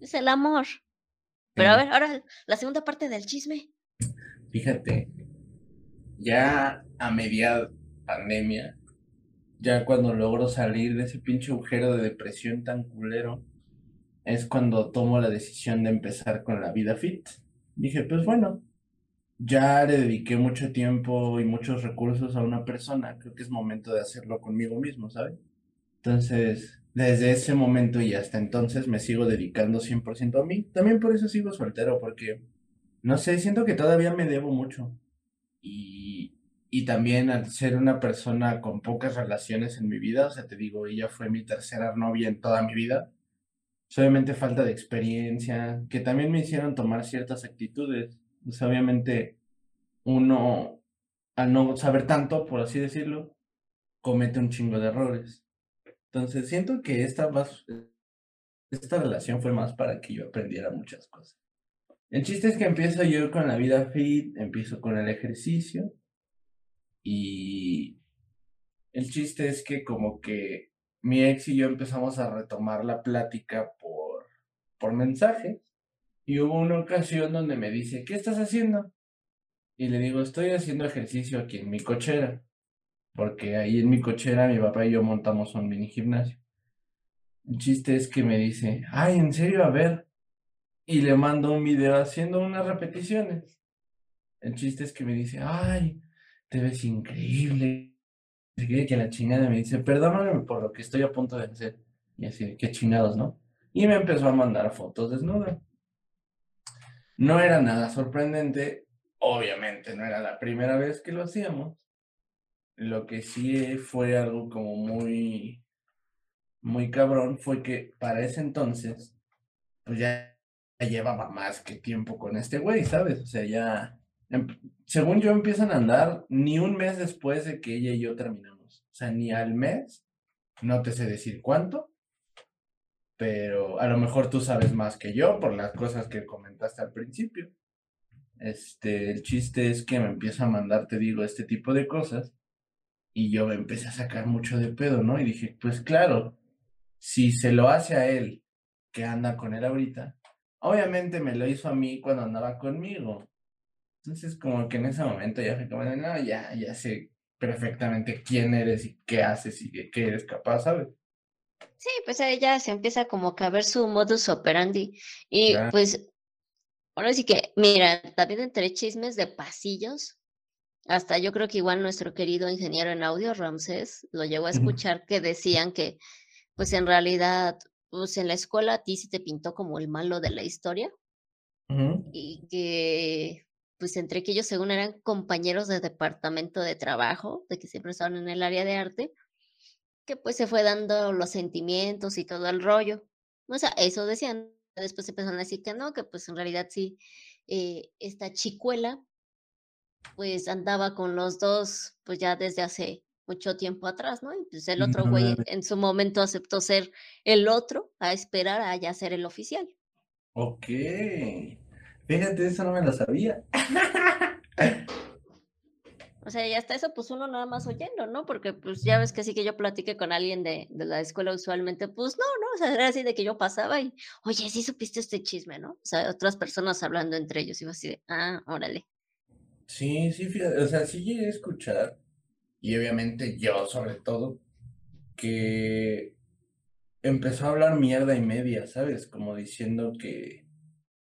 es 0.00 0.14
el 0.14 0.28
amor. 0.28 0.66
Pero 1.54 1.70
a 1.70 1.76
ver, 1.76 1.88
ahora 1.92 2.22
la 2.46 2.56
segunda 2.56 2.84
parte 2.84 3.08
del 3.08 3.26
chisme. 3.26 3.70
Fíjate, 4.54 5.08
ya 6.16 6.84
a 7.00 7.10
media 7.10 7.68
pandemia, 8.06 8.78
ya 9.58 9.84
cuando 9.84 10.14
logro 10.14 10.46
salir 10.46 10.94
de 10.94 11.02
ese 11.02 11.18
pinche 11.18 11.50
agujero 11.50 11.96
de 11.96 12.04
depresión 12.04 12.62
tan 12.62 12.84
culero, 12.84 13.42
es 14.24 14.46
cuando 14.46 14.92
tomo 14.92 15.18
la 15.20 15.28
decisión 15.28 15.82
de 15.82 15.90
empezar 15.90 16.44
con 16.44 16.60
la 16.60 16.70
vida 16.70 16.94
fit. 16.94 17.28
Dije, 17.74 18.04
pues 18.04 18.24
bueno, 18.24 18.62
ya 19.38 19.84
le 19.86 19.98
dediqué 19.98 20.36
mucho 20.36 20.70
tiempo 20.70 21.40
y 21.40 21.44
muchos 21.44 21.82
recursos 21.82 22.36
a 22.36 22.40
una 22.40 22.64
persona, 22.64 23.18
creo 23.18 23.34
que 23.34 23.42
es 23.42 23.50
momento 23.50 23.92
de 23.92 24.02
hacerlo 24.02 24.40
conmigo 24.40 24.78
mismo, 24.78 25.10
¿sabes? 25.10 25.34
Entonces, 25.96 26.80
desde 26.94 27.32
ese 27.32 27.56
momento 27.56 28.00
y 28.00 28.14
hasta 28.14 28.38
entonces 28.38 28.86
me 28.86 29.00
sigo 29.00 29.26
dedicando 29.26 29.80
100% 29.80 30.40
a 30.40 30.46
mí. 30.46 30.62
También 30.72 31.00
por 31.00 31.12
eso 31.12 31.26
sigo 31.26 31.50
soltero, 31.50 31.98
porque, 32.00 32.40
no 33.04 33.18
sé, 33.18 33.38
siento 33.38 33.64
que 33.64 33.74
todavía 33.74 34.14
me 34.14 34.26
debo 34.26 34.52
mucho. 34.52 34.92
Y, 35.62 36.34
y 36.70 36.84
también 36.86 37.30
al 37.30 37.50
ser 37.50 37.76
una 37.76 38.00
persona 38.00 38.60
con 38.60 38.80
pocas 38.82 39.16
relaciones 39.16 39.78
en 39.78 39.88
mi 39.88 39.98
vida, 39.98 40.26
o 40.28 40.30
sea, 40.30 40.46
te 40.48 40.56
digo, 40.56 40.86
ella 40.86 41.08
fue 41.08 41.30
mi 41.30 41.44
tercera 41.44 41.94
novia 41.96 42.28
en 42.28 42.40
toda 42.40 42.62
mi 42.62 42.74
vida, 42.74 43.12
obviamente 43.96 44.34
falta 44.34 44.64
de 44.64 44.72
experiencia, 44.72 45.82
que 45.88 46.00
también 46.00 46.30
me 46.32 46.40
hicieron 46.40 46.74
tomar 46.74 47.04
ciertas 47.04 47.44
actitudes. 47.44 48.18
Obviamente 48.60 49.38
uno, 50.04 50.80
al 51.36 51.52
no 51.52 51.76
saber 51.76 52.06
tanto, 52.06 52.46
por 52.46 52.60
así 52.60 52.80
decirlo, 52.80 53.36
comete 54.00 54.38
un 54.38 54.50
chingo 54.50 54.78
de 54.80 54.88
errores. 54.88 55.44
Entonces, 56.12 56.48
siento 56.48 56.82
que 56.82 57.04
esta, 57.04 57.30
más, 57.30 57.64
esta 58.70 59.00
relación 59.00 59.42
fue 59.42 59.52
más 59.52 59.74
para 59.74 60.00
que 60.00 60.14
yo 60.14 60.28
aprendiera 60.28 60.70
muchas 60.70 61.06
cosas. 61.08 61.43
El 62.14 62.22
chiste 62.22 62.46
es 62.46 62.56
que 62.56 62.66
empiezo 62.66 63.02
yo 63.02 63.28
con 63.32 63.48
la 63.48 63.56
vida 63.56 63.86
fit, 63.86 64.36
empiezo 64.36 64.80
con 64.80 64.96
el 64.96 65.08
ejercicio 65.08 65.92
y 67.02 67.98
el 68.92 69.10
chiste 69.10 69.48
es 69.48 69.64
que 69.64 69.82
como 69.82 70.20
que 70.20 70.70
mi 71.02 71.24
ex 71.24 71.48
y 71.48 71.56
yo 71.56 71.66
empezamos 71.66 72.20
a 72.20 72.32
retomar 72.32 72.84
la 72.84 73.02
plática 73.02 73.72
por, 73.80 74.28
por 74.78 74.92
mensajes 74.92 75.60
y 76.24 76.38
hubo 76.38 76.54
una 76.56 76.78
ocasión 76.78 77.32
donde 77.32 77.56
me 77.56 77.72
dice, 77.72 78.04
¿qué 78.04 78.14
estás 78.14 78.38
haciendo? 78.38 78.92
Y 79.76 79.88
le 79.88 79.98
digo, 79.98 80.22
estoy 80.22 80.50
haciendo 80.50 80.84
ejercicio 80.84 81.40
aquí 81.40 81.58
en 81.58 81.70
mi 81.70 81.80
cochera, 81.80 82.44
porque 83.16 83.56
ahí 83.56 83.80
en 83.80 83.90
mi 83.90 84.00
cochera 84.00 84.46
mi 84.46 84.60
papá 84.60 84.86
y 84.86 84.92
yo 84.92 85.02
montamos 85.02 85.56
un 85.56 85.68
mini 85.68 85.88
gimnasio. 85.88 86.38
El 87.44 87.58
chiste 87.58 87.96
es 87.96 88.06
que 88.06 88.22
me 88.22 88.38
dice, 88.38 88.82
ay, 88.92 89.18
¿en 89.18 89.32
serio? 89.32 89.64
A 89.64 89.70
ver. 89.70 90.13
Y 90.86 91.00
le 91.00 91.16
mando 91.16 91.52
un 91.52 91.64
video 91.64 91.96
haciendo 91.96 92.40
unas 92.40 92.66
repeticiones. 92.66 93.58
El 94.40 94.54
chiste 94.54 94.84
es 94.84 94.92
que 94.92 95.04
me 95.04 95.14
dice, 95.14 95.40
ay, 95.40 96.02
te 96.48 96.60
ves 96.60 96.84
increíble. 96.84 97.94
Que 98.56 98.96
la 98.96 99.10
chingada 99.10 99.48
me 99.48 99.56
dice, 99.56 99.78
perdóname 99.78 100.40
por 100.40 100.62
lo 100.62 100.72
que 100.72 100.82
estoy 100.82 101.02
a 101.02 101.10
punto 101.10 101.36
de 101.36 101.44
hacer. 101.44 101.78
Y 102.18 102.26
así, 102.26 102.56
qué 102.56 102.70
chingados, 102.70 103.16
¿no? 103.16 103.40
Y 103.72 103.86
me 103.86 103.94
empezó 103.94 104.28
a 104.28 104.32
mandar 104.32 104.72
fotos 104.72 105.10
desnuda. 105.10 105.58
No 107.16 107.40
era 107.40 107.60
nada 107.60 107.90
sorprendente, 107.90 108.86
obviamente 109.18 109.96
no 109.96 110.04
era 110.04 110.20
la 110.20 110.38
primera 110.38 110.76
vez 110.76 111.00
que 111.00 111.12
lo 111.12 111.22
hacíamos. 111.22 111.76
Lo 112.76 113.06
que 113.06 113.22
sí 113.22 113.78
fue 113.78 114.16
algo 114.16 114.48
como 114.48 114.76
muy, 114.76 115.64
muy 116.60 116.90
cabrón 116.90 117.38
fue 117.38 117.62
que 117.62 117.94
para 117.98 118.20
ese 118.20 118.40
entonces, 118.40 119.16
pues 119.84 119.98
ya 119.98 120.33
llevaba 120.78 121.30
más 121.30 121.60
que 121.60 121.76
tiempo 121.76 122.18
con 122.18 122.36
este 122.36 122.58
güey, 122.58 122.84
¿sabes? 122.84 123.20
O 123.20 123.26
sea, 123.26 123.44
ya, 123.44 123.98
em, 124.30 124.46
según 124.84 125.20
yo 125.20 125.30
empiezan 125.30 125.70
a 125.70 125.76
andar 125.76 126.26
ni 126.28 126.58
un 126.58 126.76
mes 126.76 126.98
después 126.98 127.44
de 127.44 127.60
que 127.60 127.76
ella 127.76 127.92
y 127.92 128.00
yo 128.00 128.16
terminamos. 128.16 128.84
O 128.92 128.94
sea, 128.94 129.10
ni 129.10 129.32
al 129.32 129.54
mes, 129.54 130.04
no 130.62 130.82
te 130.82 130.92
sé 130.92 131.06
decir 131.06 131.40
cuánto, 131.42 131.92
pero 133.16 133.80
a 133.80 133.86
lo 133.86 133.96
mejor 133.98 134.30
tú 134.30 134.40
sabes 134.40 134.72
más 134.72 134.96
que 134.96 135.14
yo 135.14 135.40
por 135.40 135.54
las 135.54 135.72
cosas 135.72 136.08
que 136.08 136.26
comentaste 136.26 136.82
al 136.82 136.92
principio. 136.92 137.50
Este, 138.38 139.10
el 139.10 139.22
chiste 139.22 139.70
es 139.70 139.84
que 139.84 140.00
me 140.00 140.06
empieza 140.06 140.44
a 140.44 140.50
mandar, 140.50 140.88
te 140.88 140.98
digo, 140.98 141.22
este 141.22 141.44
tipo 141.44 141.72
de 141.72 141.86
cosas 141.86 142.34
y 143.14 143.30
yo 143.30 143.46
me 143.46 143.54
empecé 143.54 143.88
a 143.88 143.92
sacar 143.92 144.26
mucho 144.26 144.58
de 144.58 144.68
pedo, 144.68 145.02
¿no? 145.02 145.20
Y 145.20 145.24
dije, 145.24 145.56
pues 145.60 145.80
claro, 145.80 146.36
si 146.98 147.30
se 147.32 147.52
lo 147.52 147.68
hace 147.68 147.94
a 147.94 148.08
él, 148.08 148.42
que 148.92 149.04
anda 149.04 149.36
con 149.36 149.54
él 149.54 149.64
ahorita, 149.64 150.16
obviamente 150.64 151.20
me 151.20 151.34
lo 151.34 151.46
hizo 151.46 151.68
a 151.68 151.74
mí 151.74 152.00
cuando 152.00 152.22
andaba 152.22 152.58
conmigo. 152.58 153.24
Entonces, 154.02 154.36
como 154.36 154.68
que 154.68 154.78
en 154.78 154.86
ese 154.86 155.04
momento 155.04 155.40
ya 155.42 155.56
fue 155.56 155.68
como, 155.68 155.84
no, 155.84 156.18
ya, 156.18 156.54
ya 156.54 156.74
sé 156.74 157.10
perfectamente 157.38 158.22
quién 158.22 158.54
eres 158.54 158.84
y 158.84 158.98
qué 159.04 159.22
haces 159.22 159.60
y 159.60 159.70
de 159.70 159.90
qué 159.90 160.06
eres 160.06 160.24
capaz, 160.24 160.60
¿sabes? 160.60 160.88
Sí, 161.76 161.90
pues 162.06 162.18
ella 162.20 162.58
se 162.60 162.70
empieza 162.70 163.04
como 163.04 163.34
que 163.34 163.44
a 163.44 163.50
ver 163.50 163.64
su 163.64 163.86
modus 163.86 164.28
operandi. 164.30 164.98
Y 165.28 165.54
pues, 165.70 166.08
ahora 166.96 167.12
sí 167.12 167.24
que, 167.24 167.52
mira, 167.56 168.00
también 168.14 168.40
entre 168.40 168.72
chismes 168.72 169.16
de 169.16 169.26
pasillos, 169.26 170.18
hasta 170.86 171.18
yo 171.18 171.32
creo 171.32 171.48
que 171.48 171.58
igual 171.58 171.82
nuestro 171.82 172.14
querido 172.14 172.48
ingeniero 172.48 172.90
en 172.90 173.02
audio, 173.02 173.34
Ramsés, 173.34 174.06
lo 174.12 174.24
llegó 174.24 174.46
a 174.46 174.50
escuchar 174.50 175.04
que 175.04 175.20
decían 175.20 175.72
que, 175.72 175.98
pues 176.56 176.72
en 176.72 176.86
realidad, 176.86 177.58
pues 177.90 178.16
en 178.16 178.28
la 178.28 178.34
escuela 178.34 178.74
a 178.74 178.82
ti 178.82 178.96
sí 178.96 179.08
te 179.08 179.20
pintó 179.20 179.54
como 179.54 179.78
el 179.78 179.88
malo 179.88 180.20
de 180.20 180.30
la 180.30 180.42
historia. 180.42 180.92
Y 182.12 182.46
que, 182.50 183.46
pues 183.78 183.96
entre 183.96 184.22
que 184.22 184.32
ellos 184.32 184.46
según 184.46 184.70
eran 184.70 185.00
compañeros 185.00 185.66
de 185.66 185.80
departamento 185.80 186.60
de 186.60 186.74
trabajo, 186.74 187.46
de 187.48 187.58
que 187.58 187.66
siempre 187.66 187.92
estaban 187.92 188.16
en 188.16 188.28
el 188.28 188.42
área 188.42 188.64
de 188.64 188.76
arte, 188.76 189.12
que 190.04 190.16
pues 190.16 190.36
se 190.36 190.46
fue 190.46 190.62
dando 190.62 191.12
los 191.12 191.30
sentimientos 191.30 192.18
y 192.18 192.24
todo 192.24 192.46
el 192.48 192.62
rollo. 192.62 193.04
O 193.48 193.58
sea, 193.58 193.70
eso 193.70 194.06
decían. 194.06 194.50
Después 194.76 195.08
empezaron 195.08 195.36
a 195.36 195.44
decir 195.44 195.62
que 195.62 195.72
no, 195.72 195.92
que 195.92 196.02
pues 196.02 196.28
en 196.28 196.34
realidad 196.34 196.66
sí, 196.68 196.98
eh, 197.46 197.92
esta 198.00 198.32
chicuela 198.32 199.00
pues 200.16 200.48
andaba 200.48 200.94
con 200.94 201.16
los 201.16 201.38
dos 201.38 201.96
pues 202.04 202.18
ya 202.18 202.36
desde 202.36 202.62
hace 202.62 203.04
mucho 203.26 203.56
tiempo 203.56 203.86
atrás, 203.86 204.22
¿no? 204.22 204.32
Y 204.32 204.44
pues 204.50 204.68
el 204.68 204.82
otro 204.82 205.08
güey 205.08 205.36
en 205.46 205.62
su 205.62 205.76
momento 205.76 206.20
aceptó 206.20 206.60
ser 206.60 206.90
el 207.24 207.48
otro 207.48 207.92
a 207.98 208.12
esperar 208.12 208.60
a 208.60 208.76
ya 208.76 208.92
ser 208.94 209.12
el 209.12 209.24
oficial. 209.24 209.68
Ok. 210.34 210.66
Fíjate, 212.06 212.46
eso 212.46 212.64
no 212.64 212.72
me 212.72 212.82
lo 212.82 212.92
sabía. 212.92 213.44
O 216.26 216.30
sea, 216.30 216.48
y 216.48 216.54
hasta 216.54 216.74
eso, 216.74 216.92
pues 216.94 217.10
uno 217.10 217.26
nada 217.26 217.44
más 217.44 217.66
oyendo, 217.66 218.06
¿no? 218.06 218.24
Porque 218.24 218.54
pues 218.54 218.82
ya 218.82 218.98
ves 218.98 219.12
que 219.12 219.22
sí 219.22 219.34
que 219.34 219.44
yo 219.44 219.56
platiqué 219.56 219.96
con 219.96 220.10
alguien 220.10 220.42
de, 220.42 220.66
de, 220.70 220.84
la 220.86 221.00
escuela 221.00 221.34
usualmente, 221.34 221.86
pues 221.86 222.16
no, 222.16 222.24
¿no? 222.40 222.46
O 222.54 222.56
sea, 222.56 222.74
era 222.74 222.88
así 222.88 223.02
de 223.02 223.14
que 223.14 223.24
yo 223.24 223.36
pasaba 223.36 223.80
y, 223.80 223.92
oye, 224.24 224.48
sí 224.48 224.62
supiste 224.62 225.00
este 225.00 225.22
chisme, 225.22 225.58
¿no? 225.58 225.72
O 225.72 225.84
sea, 225.84 226.08
otras 226.10 226.36
personas 226.36 226.82
hablando 226.82 227.16
entre 227.16 227.40
ellos, 227.40 227.60
y 227.60 227.66
así 227.66 227.88
de, 227.88 228.02
ah, 228.08 228.42
órale. 228.46 228.86
Sí, 229.66 230.12
sí, 230.12 230.26
fíjate, 230.26 230.62
o 230.62 230.66
sea, 230.66 230.86
sí 230.86 231.04
llegué 231.04 231.26
a 231.26 231.30
escuchar, 231.30 231.98
y 232.64 232.78
obviamente 232.78 233.36
yo 233.36 233.66
sobre 233.66 233.96
todo, 233.96 234.40
que 235.16 236.14
empezó 237.02 237.44
a 237.44 237.50
hablar 237.50 237.78
mierda 237.78 238.16
y 238.16 238.22
media, 238.22 238.66
¿sabes? 238.66 239.06
Como 239.06 239.36
diciendo 239.36 239.92
que 239.98 240.44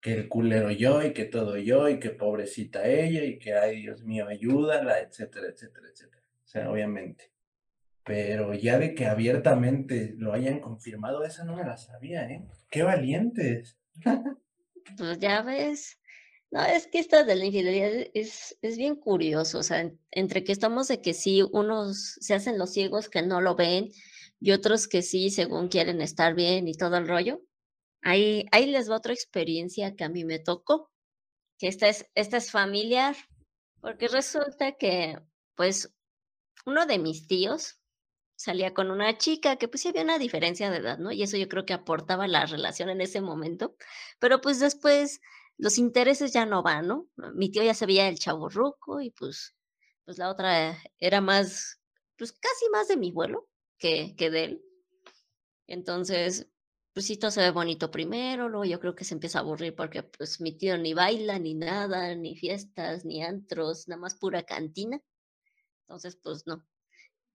que 0.01 0.13
el 0.13 0.29
culero 0.29 0.71
yo 0.71 1.03
y 1.03 1.15
que 1.15 1.25
todo 1.25 1.57
yo 1.57 1.89
y 1.89 1.99
que 1.99 2.11
pobrecita 2.11 2.87
ella 2.87 3.25
y 3.25 3.39
que 3.39 3.55
ay 3.55 3.83
Dios 3.83 4.03
mío 4.03 4.27
ayúdala, 4.29 4.99
etcétera, 5.01 5.47
etcétera, 5.49 5.89
etcétera. 5.91 6.23
O 6.45 6.47
sea, 6.47 6.71
obviamente. 6.71 7.33
Pero 8.05 8.53
ya 8.53 8.79
de 8.79 8.95
que 8.95 9.07
abiertamente 9.07 10.15
lo 10.19 10.35
hayan 10.35 10.61
confirmado, 10.61 11.25
esa 11.25 11.45
no 11.45 11.57
me 11.57 11.65
la 11.65 11.77
sabía, 11.77 12.29
¿eh? 12.29 12.45
Qué 12.69 12.83
valientes. 12.83 13.79
pues 14.99 15.19
ya 15.21 15.41
ves. 15.41 15.99
No, 16.55 16.65
es 16.65 16.87
que 16.87 17.01
esta 17.01 17.25
de 17.25 17.35
la 17.35 17.47
infidelidad 17.47 18.07
es, 18.15 18.57
es 18.63 18.77
bien 18.77 18.95
curioso, 18.95 19.59
o 19.59 19.63
sea, 19.65 19.91
entre 20.13 20.45
que 20.45 20.53
estamos 20.53 20.87
de 20.87 21.01
que 21.01 21.13
sí, 21.13 21.43
unos 21.43 22.17
se 22.21 22.33
hacen 22.33 22.59
los 22.59 22.73
ciegos 22.73 23.09
que 23.09 23.23
no 23.23 23.41
lo 23.41 23.57
ven 23.57 23.91
y 24.39 24.53
otros 24.53 24.87
que 24.87 25.03
sí, 25.03 25.31
según 25.31 25.67
quieren 25.67 26.01
estar 26.01 26.35
bien 26.37 26.69
y 26.69 26.75
todo 26.75 26.97
el 26.97 27.09
rollo, 27.09 27.43
Ahí, 28.05 28.47
ahí 28.53 28.67
les 28.67 28.89
va 28.89 28.99
otra 28.99 29.15
experiencia 29.15 29.97
que 29.97 30.05
a 30.05 30.11
mí 30.11 30.25
me 30.25 30.39
tocó, 30.39 30.93
que 31.59 31.69
esta 31.69 31.89
es, 31.89 32.07
esta 32.15 32.37
es 32.37 32.51
familiar, 32.53 33.17
porque 33.81 34.09
resulta 34.09 34.73
que, 34.73 35.19
pues, 35.57 35.93
uno 36.67 36.87
de 36.87 36.99
mis 36.99 37.27
tíos 37.27 37.81
salía 38.37 38.75
con 38.75 38.91
una 38.91 39.17
chica 39.17 39.57
que 39.57 39.69
pues 39.69 39.83
sí 39.83 39.89
había 39.89 40.03
una 40.03 40.19
diferencia 40.19 40.71
de 40.71 40.79
edad, 40.79 40.99
¿no? 40.99 41.13
Y 41.13 41.23
eso 41.23 41.37
yo 41.39 41.49
creo 41.49 41.65
que 41.65 41.73
aportaba 41.73 42.29
la 42.29 42.47
relación 42.47 42.91
en 42.91 43.01
ese 43.01 43.23
momento, 43.23 43.75
pero 44.19 44.41
pues 44.41 44.61
después 44.61 45.21
los 45.59 45.79
intereses 45.79 46.33
ya 46.33 46.47
no 46.47 46.63
van, 46.63 46.89
¿no? 46.89 47.09
Mi 47.35 47.51
tío 47.51 47.63
ya 47.63 47.75
se 47.75 47.87
veía 47.87 48.09
el 48.09 48.19
chavo 48.19 48.49
ruco 48.49 49.01
y 49.01 49.11
pues 49.11 49.55
pues 50.05 50.19
la 50.19 50.31
otra 50.31 50.77
era 50.99 51.21
más, 51.21 51.81
pues 52.19 52.33
casi 52.33 52.69
más 52.71 52.89
de 52.89 52.97
mi 52.97 53.11
vuelo 53.11 53.49
que, 53.79 54.15
que 54.17 54.31
de 54.31 54.45
él. 54.45 54.63
Entonces, 55.67 56.49
pues 56.93 57.07
sí, 57.07 57.17
todo 57.17 57.31
se 57.31 57.41
ve 57.41 57.51
bonito 57.51 57.91
primero, 57.91 58.49
luego 58.49 58.65
yo 58.65 58.81
creo 58.81 58.95
que 58.95 59.05
se 59.05 59.15
empieza 59.15 59.39
a 59.39 59.43
aburrir 59.43 59.75
porque 59.75 60.03
pues 60.03 60.41
mi 60.41 60.57
tío 60.57 60.79
ni 60.79 60.95
baila, 60.95 61.39
ni 61.39 61.55
nada, 61.55 62.15
ni 62.15 62.37
fiestas, 62.37 63.05
ni 63.05 63.23
antros, 63.23 63.89
nada 63.89 64.01
más 64.01 64.15
pura 64.17 64.43
cantina. 64.45 65.01
Entonces, 65.83 66.17
pues 66.23 66.47
no. 66.47 66.67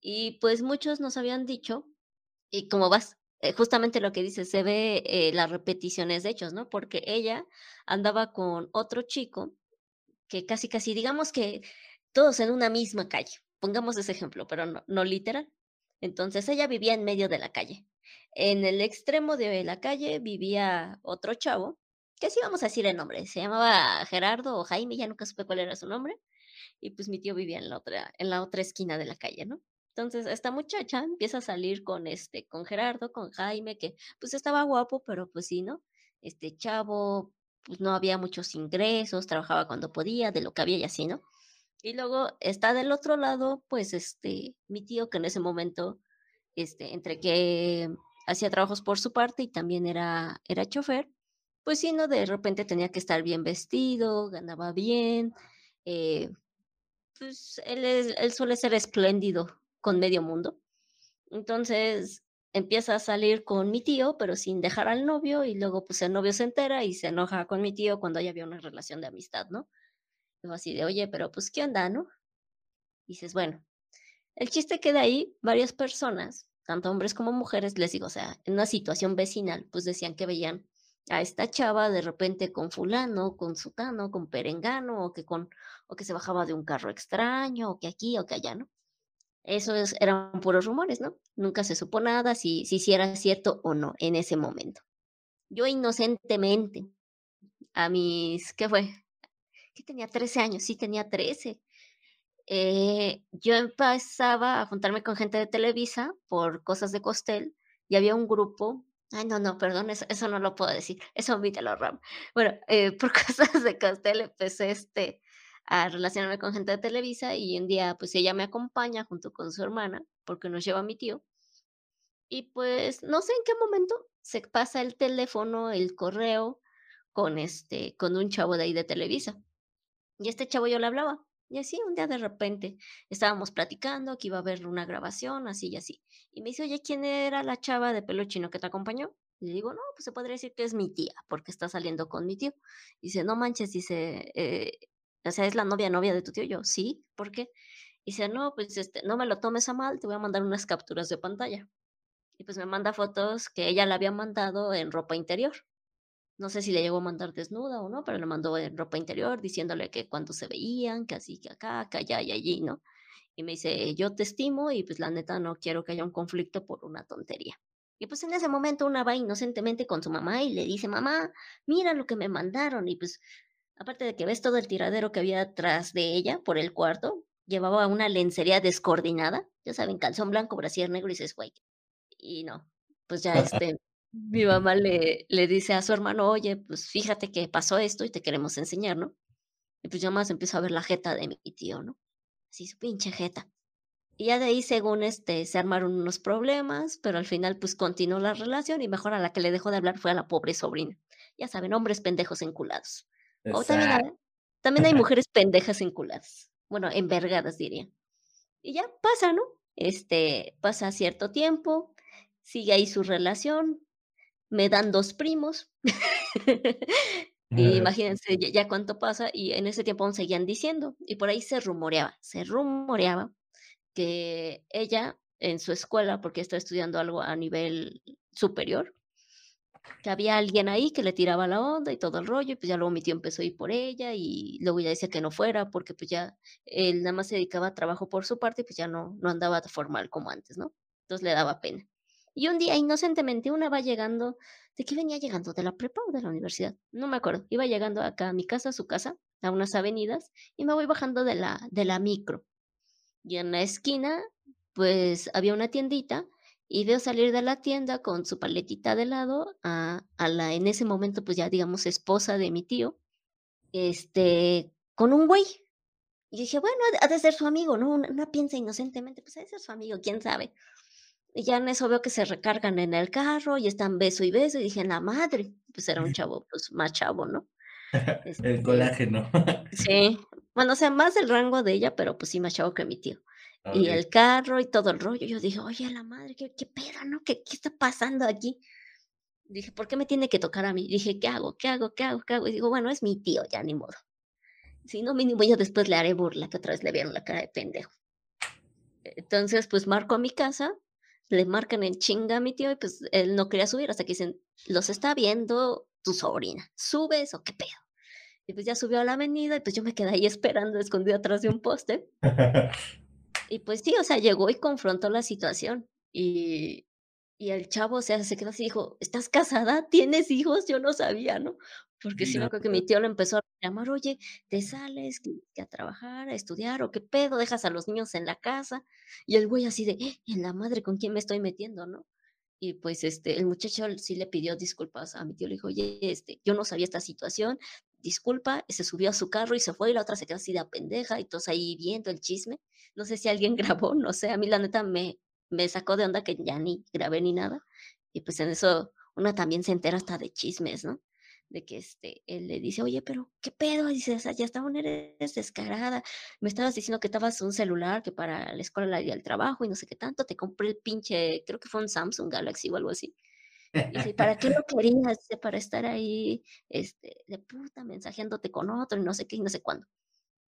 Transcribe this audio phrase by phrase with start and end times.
[0.02, 1.88] Y pues muchos nos habían dicho,
[2.52, 6.54] y como vas, eh, justamente lo que dice, se ve eh, las repeticiones de hechos,
[6.54, 6.70] ¿no?
[6.70, 7.46] Porque ella
[7.86, 9.54] andaba con otro chico
[10.28, 11.62] que casi, casi, digamos que
[12.14, 13.40] todos en una misma calle.
[13.60, 15.50] Pongamos ese ejemplo, pero no, no literal.
[16.02, 17.86] Entonces ella vivía en medio de la calle.
[18.34, 21.80] En el extremo de la calle vivía otro chavo,
[22.20, 25.46] que sí vamos a decir el nombre, se llamaba Gerardo o Jaime, ya nunca supe
[25.46, 26.20] cuál era su nombre,
[26.82, 29.46] y pues mi tío vivía en la otra, en la otra esquina de la calle,
[29.46, 29.62] ¿no?
[30.00, 34.64] Entonces, esta muchacha empieza a salir con este, con Gerardo, con Jaime, que pues estaba
[34.64, 35.82] guapo, pero pues sí, ¿no?
[36.22, 37.34] Este chavo,
[37.64, 41.22] pues no había muchos ingresos, trabajaba cuando podía, de lo que había y así, ¿no?
[41.84, 46.00] Y luego está del otro lado, pues este, mi tío, que en ese momento,
[46.56, 47.90] este, entre que
[48.26, 51.10] hacía trabajos por su parte y también era, era chofer,
[51.66, 52.08] pues sí, ¿no?
[52.08, 55.34] De repente tenía que estar bien vestido, ganaba bien,
[55.84, 56.30] eh,
[57.18, 60.60] pues él, él suele ser espléndido con medio mundo.
[61.32, 62.24] Entonces
[62.54, 66.14] empieza a salir con mi tío, pero sin dejar al novio, y luego pues el
[66.14, 69.08] novio se entera y se enoja con mi tío cuando ya había una relación de
[69.08, 69.70] amistad, ¿no?
[70.42, 72.08] Digo así de, oye, pero pues, ¿qué onda, no?
[73.10, 73.66] dices, bueno,
[74.36, 78.54] el chiste queda ahí, varias personas, tanto hombres como mujeres, les digo, o sea, en
[78.54, 80.68] una situación vecinal, pues decían que veían
[81.10, 85.50] a esta chava de repente con fulano, con sutano, con perengano, o que con,
[85.88, 88.70] o que se bajaba de un carro extraño, o que aquí, o que allá, ¿no?
[89.44, 91.18] Eso eran puros rumores, ¿no?
[91.36, 94.82] Nunca se supo nada si, si, era cierto o no en ese momento.
[95.50, 96.88] Yo inocentemente,
[97.74, 98.90] a mis, ¿qué fue?
[99.74, 101.60] Que tenía 13 años, sí tenía 13.
[102.48, 107.56] Eh, yo empezaba a juntarme con gente de Televisa por cosas de Costel
[107.88, 111.36] y había un grupo, ay no, no, perdón, eso, eso no lo puedo decir, eso
[111.36, 112.00] omítelo, Ram.
[112.34, 115.22] Bueno, eh, por cosas de Costel empecé este,
[115.70, 119.52] a relacionarme con gente de Televisa y un día pues ella me acompaña junto con
[119.52, 121.24] su hermana porque nos lleva a mi tío.
[122.28, 126.60] Y pues no sé en qué momento se pasa el teléfono, el correo
[127.14, 129.40] con este con un chavo de ahí de Televisa.
[130.18, 131.24] Y este chavo yo le hablaba.
[131.50, 132.78] Y así un día de repente
[133.10, 136.02] estábamos platicando que iba a haber una grabación, así y así.
[136.32, 139.16] Y me dice, oye, ¿quién era la chava de pelo chino que te acompañó?
[139.40, 142.10] Y le digo, no, pues se podría decir que es mi tía, porque está saliendo
[142.10, 142.54] con mi tío.
[143.02, 144.80] dice, no manches, dice, eh,
[145.26, 146.44] o sea, es la novia novia de tu tío.
[146.44, 147.50] Yo, sí, ¿por qué?
[148.06, 150.44] Y dice, no, pues este, no me lo tomes a mal, te voy a mandar
[150.44, 151.68] unas capturas de pantalla.
[152.38, 155.54] Y pues me manda fotos que ella le había mandado en ropa interior.
[156.38, 158.98] No sé si le llegó a mandar desnuda o no, pero le mandó en ropa
[158.98, 162.82] interior diciéndole que cuando se veían, que así, que acá, que allá y allí, ¿no?
[163.36, 166.12] Y me dice, yo te estimo y pues la neta no quiero que haya un
[166.12, 167.60] conflicto por una tontería.
[168.00, 171.32] Y pues en ese momento una va inocentemente con su mamá y le dice, mamá,
[171.66, 172.88] mira lo que me mandaron.
[172.88, 173.20] Y pues
[173.80, 177.24] Aparte de que ves todo el tiradero que había atrás de ella por el cuarto,
[177.48, 181.54] llevaba una lencería descoordinada, ya saben, calzón blanco, brasier negro y dices, güey.
[182.18, 182.70] Y no,
[183.08, 183.80] pues ya este,
[184.12, 188.10] mi mamá le, le dice a su hermano, oye, pues fíjate que pasó esto y
[188.10, 189.16] te queremos enseñar, ¿no?
[189.82, 191.98] Y pues yo más empiezo a ver la jeta de mi tío, ¿no?
[192.52, 193.48] Así su pinche jeta.
[194.18, 198.20] Y ya de ahí, según este, se armaron unos problemas, pero al final pues continuó
[198.20, 200.54] la relación y mejor a la que le dejó de hablar fue a la pobre
[200.54, 201.00] sobrina.
[201.38, 203.08] Ya saben, hombres pendejos enculados.
[203.54, 204.12] O también hay,
[204.62, 206.52] también hay mujeres pendejas enculadas.
[206.70, 207.88] Bueno, envergadas diría.
[208.62, 209.42] Y ya pasa, ¿no?
[209.76, 211.94] Este, pasa cierto tiempo,
[212.42, 213.80] sigue ahí su relación,
[214.50, 215.72] me dan dos primos.
[217.50, 221.30] y imagínense ya, ya, cuánto pasa, y en ese tiempo aún seguían diciendo, y por
[221.30, 223.32] ahí se rumoreaba, se rumoreaba
[223.94, 228.94] que ella en su escuela, porque está estudiando algo a nivel superior,
[230.04, 232.70] que había alguien ahí que le tiraba la onda y todo el rollo, y pues
[232.70, 235.32] ya luego mi tío empezó a ir por ella y luego ya decía que no
[235.32, 238.66] fuera porque pues ya él nada más se dedicaba a trabajo por su parte y
[238.66, 240.74] pues ya no, no andaba formal como antes, ¿no?
[241.04, 241.86] Entonces le daba pena.
[242.34, 244.38] Y un día inocentemente una va llegando,
[244.78, 245.54] ¿de qué venía llegando?
[245.54, 246.76] ¿De la prepa o de la universidad?
[246.92, 247.46] No me acuerdo.
[247.50, 250.86] Iba llegando acá a mi casa, a su casa, a unas avenidas, y me voy
[250.86, 252.46] bajando de la, de la micro.
[253.24, 254.22] Y en la esquina,
[254.74, 256.26] pues había una tiendita
[256.72, 260.68] y veo salir de la tienda con su paletita de lado a, a, la, en
[260.68, 263.00] ese momento, pues ya digamos, esposa de mi tío,
[263.74, 265.44] este, con un güey.
[266.30, 267.90] Y dije, bueno, ha de ser su amigo, ¿no?
[267.90, 270.54] Una, piensa inocentemente, pues ha de ser su amigo, quién sabe.
[271.34, 274.30] Y ya en eso veo que se recargan en el carro y están beso y
[274.30, 274.60] beso.
[274.60, 277.48] Y dije, la madre, pues era un chavo, pues más chavo, ¿no?
[277.94, 279.28] el este, colágeno.
[279.72, 280.20] sí,
[280.54, 282.98] Bueno, o sea, más el rango de ella, pero pues sí más chavo que mi
[282.98, 283.20] tío.
[283.74, 285.28] Y el carro y todo el rollo.
[285.28, 287.24] Yo dije, oye, la madre, ¿qué, qué pedo, no?
[287.24, 288.58] ¿Qué, ¿Qué está pasando aquí?
[289.46, 290.88] Dije, ¿por qué me tiene que tocar a mí?
[290.88, 291.58] Dije, ¿qué hago?
[291.58, 291.94] ¿Qué hago?
[291.94, 292.22] ¿Qué hago?
[292.22, 292.48] ¿Qué hago?
[292.48, 293.96] Y digo, bueno, es mi tío, ya ni modo.
[294.86, 297.42] Si no, mínimo yo después le haré burla, que otra vez le vieron la cara
[297.42, 297.92] de pendejo.
[299.04, 300.74] Entonces, pues marco a mi casa,
[301.30, 304.14] le marcan en chinga a mi tío y pues él no quería subir hasta que
[304.14, 307.70] dicen, los está viendo tu sobrina, ¿subes o qué pedo?
[308.48, 311.18] Y pues ya subió a la avenida y pues yo me quedé ahí esperando, escondido
[311.18, 312.10] atrás de un poste.
[313.50, 315.88] Y pues sí, o sea, llegó y confrontó la situación.
[316.14, 316.86] Y,
[317.40, 319.88] y el chavo, o sea, se quedó así, dijo, ¿estás casada?
[319.90, 320.66] ¿Tienes hijos?
[320.68, 321.58] Yo no sabía, ¿no?
[322.02, 324.20] Porque sí me No, acuerdo que mi tío le empezó a llamar, oye,
[324.50, 325.22] te sales
[325.60, 328.86] a trabajar, a estudiar, o qué pedo, dejas a los niños en la casa.
[329.26, 332.06] Y el güey así de, "Eh, en la madre, ¿con quién me estoy metiendo, no?
[332.62, 336.00] Y pues este, el muchacho sí le pidió disculpas a mi tío, le dijo, oye,
[336.02, 337.58] este, yo no sabía esta situación,
[338.02, 340.54] disculpa, se subió a su carro y se fue, y la otra se quedó así
[340.54, 342.60] de pendeja, y todos ahí viendo el chisme.
[342.96, 345.20] No sé si alguien grabó, no sé, a mí la neta me,
[345.50, 347.66] me sacó de onda que ya ni grabé ni nada.
[348.14, 351.02] Y pues en eso una también se entera hasta de chismes, ¿no?
[351.50, 353.88] De que este, él le dice, oye, pero ¿qué pedo?
[353.88, 356.04] Dice, o sea, ya estaban, eres descarada.
[356.42, 359.70] Me estabas diciendo que estabas un celular que para la escuela y el trabajo y
[359.70, 360.26] no sé qué tanto.
[360.26, 363.16] Te compré el pinche, creo que fue un Samsung Galaxy o algo así.
[363.74, 365.20] Y ¿para qué lo querías?
[365.42, 369.50] Para estar ahí, este, de puta, mensajeándote con otro y no sé qué y no
[369.50, 369.88] sé cuándo.